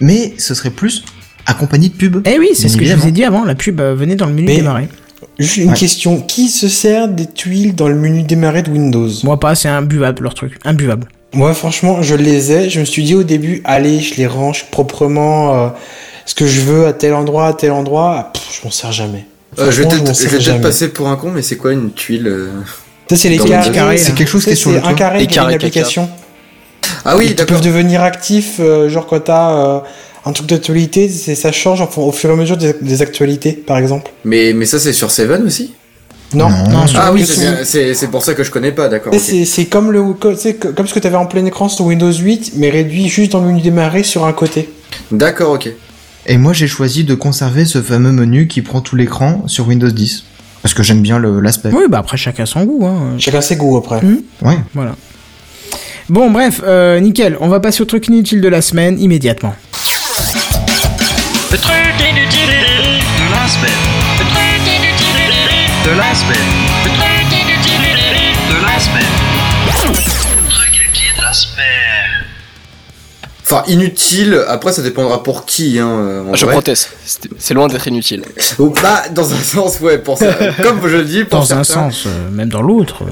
mais 0.00 0.34
ce 0.38 0.54
serait 0.54 0.70
plus 0.70 1.04
accompagné 1.46 1.88
de 1.88 1.94
pub. 1.94 2.18
Eh 2.24 2.38
oui, 2.38 2.50
c'est 2.54 2.68
ce 2.68 2.76
que 2.76 2.84
je 2.84 2.94
vous 2.94 3.08
ai 3.08 3.10
dit 3.10 3.24
avant, 3.24 3.44
la 3.44 3.56
pub 3.56 3.80
venait 3.80 4.14
dans 4.14 4.26
le 4.26 4.32
menu 4.34 4.46
Mais- 4.46 4.56
démarrer. 4.58 4.88
Juste 5.38 5.56
une 5.56 5.70
Ouais. 5.70 5.76
question. 5.76 6.20
Qui 6.20 6.48
se 6.48 6.68
sert 6.68 7.08
des 7.08 7.26
tuiles 7.26 7.74
dans 7.74 7.88
le 7.88 7.94
menu 7.94 8.22
démarrer 8.22 8.62
de 8.62 8.70
Windows? 8.70 9.08
Moi 9.24 9.38
pas, 9.40 9.54
c'est 9.54 9.68
imbuvable 9.68 10.22
leur 10.22 10.34
truc, 10.34 10.58
imbuvable. 10.64 11.08
Moi, 11.34 11.54
franchement, 11.54 12.02
je 12.02 12.14
les 12.14 12.52
ai. 12.52 12.68
Je 12.70 12.80
me 12.80 12.84
suis 12.84 13.02
dit 13.04 13.14
au 13.14 13.22
début, 13.22 13.62
allez, 13.64 14.00
je 14.00 14.14
les 14.16 14.26
range 14.26 14.66
proprement, 14.70 15.54
euh, 15.54 15.68
ce 16.26 16.34
que 16.34 16.46
je 16.46 16.60
veux 16.60 16.86
à 16.86 16.92
tel 16.92 17.14
endroit, 17.14 17.46
à 17.46 17.52
tel 17.54 17.72
endroit. 17.72 18.30
Pff, 18.34 18.58
je 18.60 18.66
m'en 18.66 18.70
sers 18.70 18.92
jamais. 18.92 19.24
Euh, 19.58 19.70
je 19.70 19.82
vais 19.82 19.88
peut-être 19.88 20.60
passer 20.60 20.88
pour 20.92 21.08
un 21.08 21.16
con, 21.16 21.30
mais 21.34 21.42
c'est 21.42 21.56
quoi 21.56 21.72
une 21.72 21.90
tuile 21.92 22.26
euh 22.26 22.48
Ça, 23.08 23.16
c'est 23.16 23.28
les 23.30 23.38
carrés. 23.38 23.96
C'est 23.98 24.10
là. 24.10 24.14
quelque 24.14 24.28
chose 24.28 24.44
qui 24.44 24.50
est 24.50 24.54
sur 24.54 24.72
le 24.72 24.84
un 24.84 24.94
carré 24.94 25.24
une 25.24 25.38
application. 25.38 26.08
Ah 27.04 27.16
oui, 27.16 27.26
Ils 27.30 27.34
d'accord. 27.34 27.56
peuvent 27.56 27.64
devenir 27.66 28.02
actifs, 28.02 28.56
euh, 28.60 28.88
genre 28.88 29.06
quand 29.06 29.20
t'as 29.20 29.50
euh, 29.52 29.80
un 30.24 30.32
truc 30.32 30.48
d'actualité, 30.48 31.08
c'est- 31.08 31.34
ça 31.34 31.52
change 31.52 31.82
au 31.96 32.12
fur 32.12 32.30
et 32.30 32.32
à 32.32 32.36
mesure 32.36 32.56
des, 32.56 32.74
des 32.80 33.02
actualités, 33.02 33.52
par 33.52 33.78
exemple. 33.78 34.10
Mais 34.24 34.52
mais 34.52 34.64
ça 34.66 34.78
c'est 34.78 34.92
sur 34.92 35.10
Seven 35.10 35.44
aussi? 35.46 35.74
Non, 36.34 36.48
Non. 36.48 36.70
Non, 36.70 36.84
Ah 36.96 37.12
oui, 37.12 37.26
c'est 37.26 38.10
pour 38.10 38.24
ça 38.24 38.32
que 38.34 38.42
je 38.42 38.50
connais 38.50 38.72
pas, 38.72 38.88
d'accord. 38.88 39.12
Tu 39.12 39.18
ok. 39.18 39.24
sais, 39.24 39.30
C'est 39.32 39.44
c'est 39.44 39.64
comme 39.66 39.92
le 39.92 40.02
co- 40.14 40.32
tu 40.32 40.38
sais, 40.38 40.54
que- 40.54 40.68
comme 40.68 40.86
ce 40.86 40.94
que 40.94 40.98
tu 41.00 41.06
avais 41.06 41.16
en 41.16 41.26
plein 41.26 41.44
écran 41.44 41.68
sur 41.68 41.84
Windows 41.84 42.12
8, 42.12 42.52
mais 42.56 42.70
réduit 42.70 43.08
juste 43.08 43.32
dans 43.32 43.40
le 43.40 43.48
menu 43.48 43.60
démarrer 43.60 44.02
sur 44.02 44.24
un 44.24 44.32
côté. 44.32 44.70
D'accord, 45.10 45.52
ok. 45.52 45.68
Et 46.26 46.38
moi, 46.38 46.52
j'ai 46.54 46.68
choisi 46.68 47.04
de 47.04 47.14
conserver 47.14 47.64
ce 47.66 47.82
fameux 47.82 48.12
menu 48.12 48.46
qui 48.46 48.62
prend 48.62 48.80
tout 48.80 48.96
l'écran 48.96 49.42
sur 49.46 49.66
Windows 49.68 49.90
10. 49.90 50.24
Parce 50.62 50.72
que 50.72 50.82
j'aime 50.84 51.02
bien 51.02 51.18
le- 51.18 51.40
l'aspect. 51.40 51.70
Oui, 51.72 51.82
bah 51.90 51.98
après 51.98 52.16
chacun 52.16 52.46
son 52.46 52.62
goût. 52.64 52.86
Hein. 52.86 53.16
Chacun 53.18 53.40
ses 53.40 53.56
goûts 53.56 53.76
après. 53.76 54.00
Ouais. 54.42 54.56
Voilà. 54.74 54.94
Bon, 56.08 56.30
bref, 56.30 56.60
euh, 56.64 56.98
nickel. 57.00 57.36
On 57.40 57.48
va 57.48 57.58
passer 57.60 57.82
au 57.82 57.84
truc 57.86 58.06
inutile 58.08 58.40
de 58.40 58.48
la 58.48 58.62
semaine 58.62 58.98
immédiatement. 59.00 59.54
Le 61.52 61.58
truc 61.58 62.00
inutile. 62.00 62.42
de 62.46 62.76
la 62.76 62.81
Enfin, 73.52 73.70
inutile, 73.70 74.40
après 74.48 74.72
ça 74.72 74.80
dépendra 74.82 75.22
pour 75.22 75.44
qui, 75.44 75.78
hein. 75.78 75.88
euh, 75.88 76.30
en 76.30 76.34
Je 76.34 76.44
vrai. 76.46 76.54
proteste. 76.54 76.90
C'est- 77.38 77.52
loin 77.54 77.68
d'être 77.68 77.86
inutile. 77.86 78.22
Ou 78.58 78.70
pas, 78.70 79.04
dans 79.14 79.30
un 79.32 79.36
sens, 79.36 79.78
ouais, 79.80 79.98
pour 79.98 80.16
ça. 80.16 80.32
Comme 80.62 80.80
je 80.88 80.96
le 80.96 81.04
dis, 81.04 81.24
pour 81.24 81.40
Dans 81.40 81.54
un 81.54 81.64
sens, 81.64 82.04
euh, 82.06 82.30
même 82.30 82.48
dans 82.48 82.62
l'autre. 82.62 83.04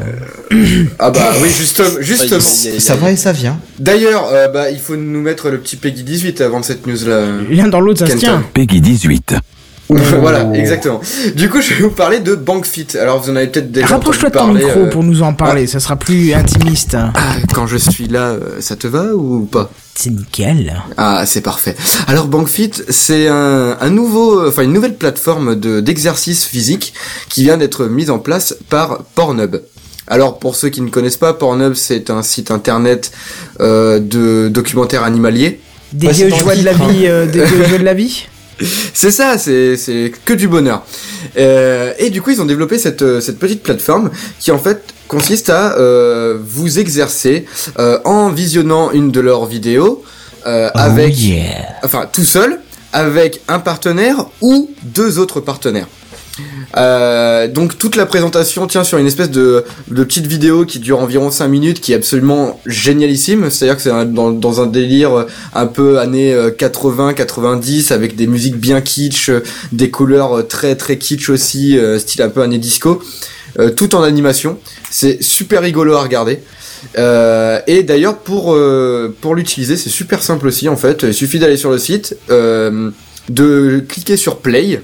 euh. 0.53 0.85
Ah 0.99 1.11
bah 1.11 1.33
oui, 1.43 1.51
justement. 1.51 1.89
justement. 2.01 2.41
Ça 2.41 2.97
va 2.97 3.11
et 3.11 3.17
ça 3.17 3.33
vient. 3.33 3.59
D'ailleurs, 3.79 4.29
euh, 4.33 4.49
bah, 4.49 4.71
il 4.71 4.79
faut 4.79 4.97
nous 4.97 5.21
mettre 5.21 5.51
le 5.51 5.59
petit 5.59 5.77
Peggy 5.77 6.03
18 6.05 6.41
avant 6.41 6.62
cette 6.62 6.87
news-là. 6.87 7.27
L'un 7.51 7.69
dans 7.69 7.81
l'autre, 7.81 8.01
ça 8.07 8.12
se 8.12 8.17
tient. 8.17 8.43
Peggy 8.55 8.81
18. 8.81 9.35
voilà, 9.91 10.49
exactement. 10.55 11.01
Du 11.35 11.51
coup, 11.51 11.61
je 11.61 11.75
vais 11.75 11.83
vous 11.83 11.91
parler 11.91 12.21
de 12.21 12.35
BankFit. 12.35 12.87
Alors, 12.99 13.21
vous 13.21 13.29
en 13.31 13.37
avez 13.37 13.49
peut-être 13.49 13.73
déjà 13.73 13.89
Rapproche-toi 13.89 14.31
de 14.31 14.35
ton 14.39 14.55
micro 14.55 14.81
euh, 14.81 14.89
pour 14.91 15.03
nous 15.03 15.23
en 15.23 15.35
parler, 15.35 15.67
ça 15.67 15.81
sera 15.81 15.97
plus 15.97 16.33
intimiste. 16.33 16.97
ah, 16.97 17.35
quand 17.53 17.67
je 17.67 17.77
suis 17.77 18.07
là, 18.07 18.37
ça 18.61 18.77
te 18.77 18.87
va 18.87 19.15
ou 19.15 19.47
pas? 19.47 19.71
C'est 20.02 20.09
nickel. 20.09 20.82
Ah, 20.97 21.27
c'est 21.27 21.43
parfait. 21.43 21.77
Alors 22.06 22.27
BankFit, 22.27 22.70
c'est 22.89 23.28
un, 23.28 23.77
un 23.78 23.90
nouveau, 23.90 24.48
enfin 24.48 24.62
une 24.62 24.72
nouvelle 24.72 24.97
plateforme 24.97 25.60
de 25.60 25.81
d'exercice 25.81 26.47
physique 26.47 26.94
qui 27.28 27.43
vient 27.43 27.59
d'être 27.59 27.85
mise 27.85 28.09
en 28.09 28.18
place 28.18 28.56
par 28.70 29.02
Pornhub. 29.14 29.56
Alors 30.06 30.39
pour 30.39 30.56
ceux 30.56 30.70
qui 30.70 30.81
ne 30.81 30.89
connaissent 30.89 31.18
pas, 31.18 31.35
Pornhub 31.35 31.74
c'est 31.74 32.09
un 32.09 32.22
site 32.22 32.51
internet 32.51 33.12
euh, 33.60 34.01
de 34.01 34.48
documentaires 34.48 35.02
animaliers. 35.02 35.60
Des 35.93 36.09
vieux 36.12 36.31
joies 36.31 36.56
de 36.56 36.64
la 36.64 36.72
vie, 36.72 37.06
euh, 37.06 37.27
des 37.27 37.44
vieux 37.44 37.64
jeux 37.64 37.78
de 37.78 37.85
la 37.85 37.93
vie. 37.93 38.27
C'est 38.94 39.10
ça, 39.10 39.36
c'est 39.36 39.77
c'est 39.77 40.12
que 40.24 40.32
du 40.32 40.48
bonheur. 40.48 40.82
Euh, 41.36 41.93
et 41.98 42.09
du 42.09 42.22
coup, 42.22 42.31
ils 42.31 42.40
ont 42.40 42.47
développé 42.47 42.78
cette 42.78 43.02
euh, 43.02 43.20
cette 43.20 43.39
petite 43.39 43.62
plateforme 43.62 44.10
qui 44.39 44.51
en 44.51 44.59
fait 44.59 44.82
consiste 45.11 45.51
à 45.51 45.77
euh, 45.77 46.39
vous 46.41 46.78
exercer 46.78 47.45
euh, 47.81 47.99
en 48.05 48.31
visionnant 48.31 48.93
une 48.93 49.11
de 49.11 49.19
leurs 49.19 49.45
vidéos 49.45 50.05
euh, 50.47 50.70
avec 50.74 51.16
enfin 51.82 52.09
tout 52.11 52.24
seul 52.24 52.61
avec 52.93 53.41
un 53.49 53.59
partenaire 53.59 54.27
ou 54.41 54.70
deux 54.85 55.19
autres 55.19 55.41
partenaires. 55.41 55.89
Euh, 56.77 57.49
donc 57.49 57.77
toute 57.77 57.97
la 57.97 58.07
présentation 58.07 58.66
tient 58.69 58.85
sur 58.85 58.99
une 58.99 59.07
espèce 59.07 59.31
de, 59.31 59.65
de 59.89 60.05
petite 60.05 60.27
vidéo 60.27 60.65
qui 60.65 60.78
dure 60.78 61.01
environ 61.01 61.31
5 61.31 61.49
minutes 61.49 61.81
qui 61.81 61.93
est 61.93 61.97
absolument 61.97 62.61
génialissime, 62.65 63.51
c'est-à-dire 63.51 63.77
que 63.77 63.82
c'est 63.82 64.12
dans, 64.12 64.31
dans 64.31 64.61
un 64.61 64.66
délire 64.66 65.27
un 65.55 65.66
peu 65.66 65.99
années 65.99 66.35
80-90 66.35 67.93
avec 67.93 68.15
des 68.15 68.28
musiques 68.28 68.57
bien 68.57 68.81
kitsch, 68.81 69.28
euh, 69.28 69.43
des 69.73 69.91
couleurs 69.91 70.39
euh, 70.39 70.43
très 70.43 70.77
très 70.77 70.97
kitsch 70.97 71.28
aussi, 71.28 71.77
euh, 71.77 71.99
style 71.99 72.23
un 72.23 72.28
peu 72.28 72.43
année 72.43 72.59
disco, 72.59 73.03
euh, 73.61 73.70
tout 73.70 73.95
en 73.95 74.03
animation. 74.03 74.59
C'est 74.91 75.23
super 75.23 75.62
rigolo 75.62 75.95
à 75.95 76.03
regarder. 76.03 76.41
Euh, 76.99 77.61
et 77.66 77.82
d'ailleurs 77.82 78.16
pour 78.19 78.55
euh, 78.55 79.15
pour 79.20 79.35
l'utiliser 79.35 79.77
c'est 79.77 79.91
super 79.91 80.23
simple 80.23 80.47
aussi 80.49 80.69
en 80.69 80.77
fait. 80.77 81.03
Il 81.03 81.12
suffit 81.15 81.39
d'aller 81.39 81.59
sur 81.59 81.70
le 81.70 81.78
site, 81.78 82.16
de 83.28 83.85
cliquer 83.89 84.16
sur 84.16 84.39
play 84.39 84.81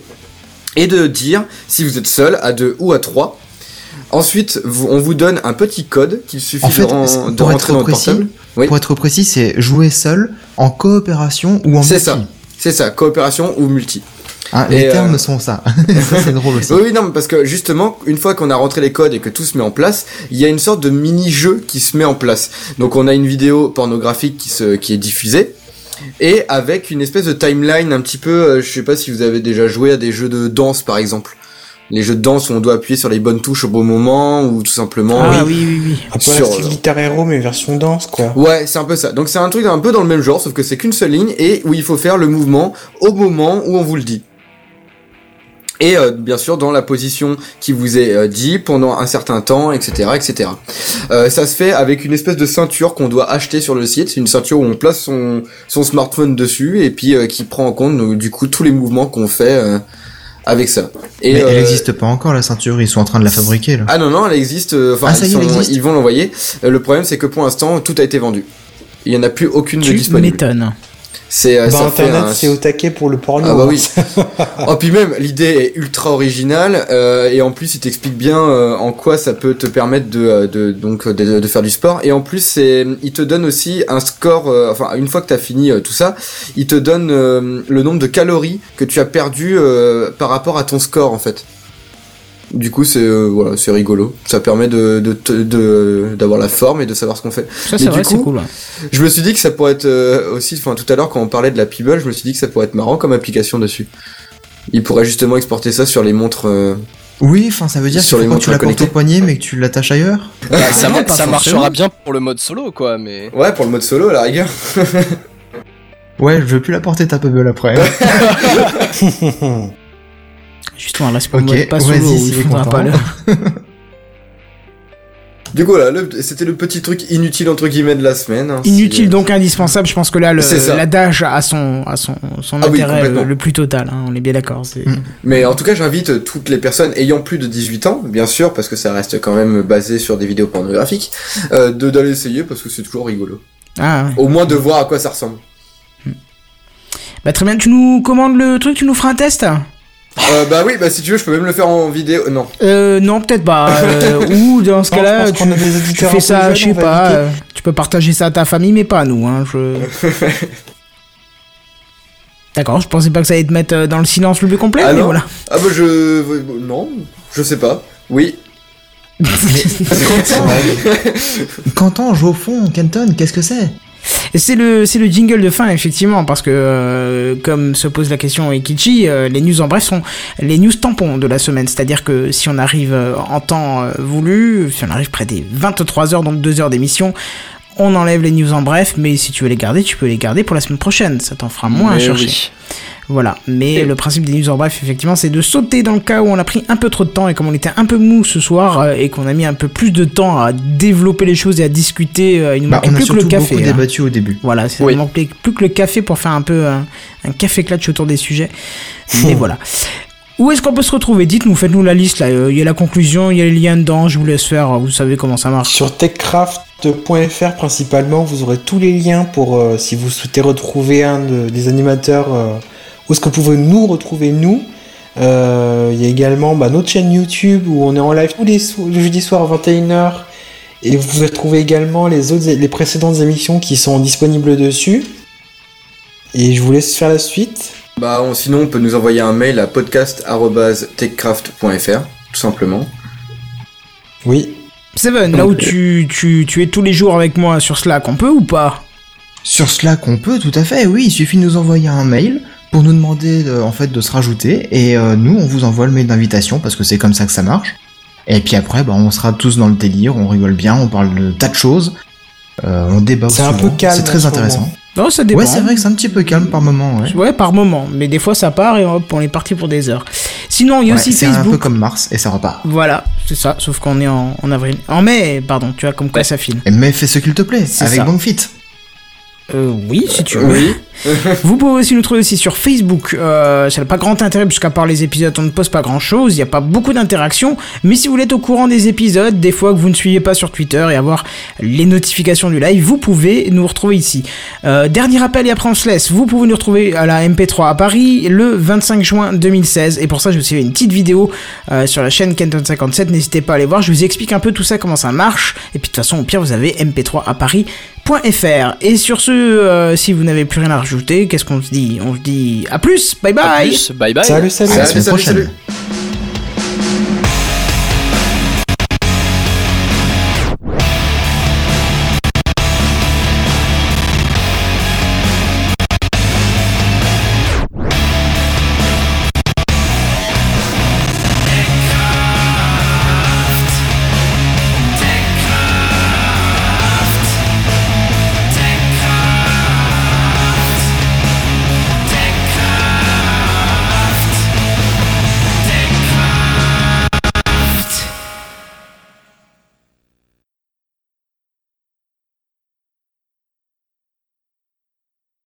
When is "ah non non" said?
63.89-64.27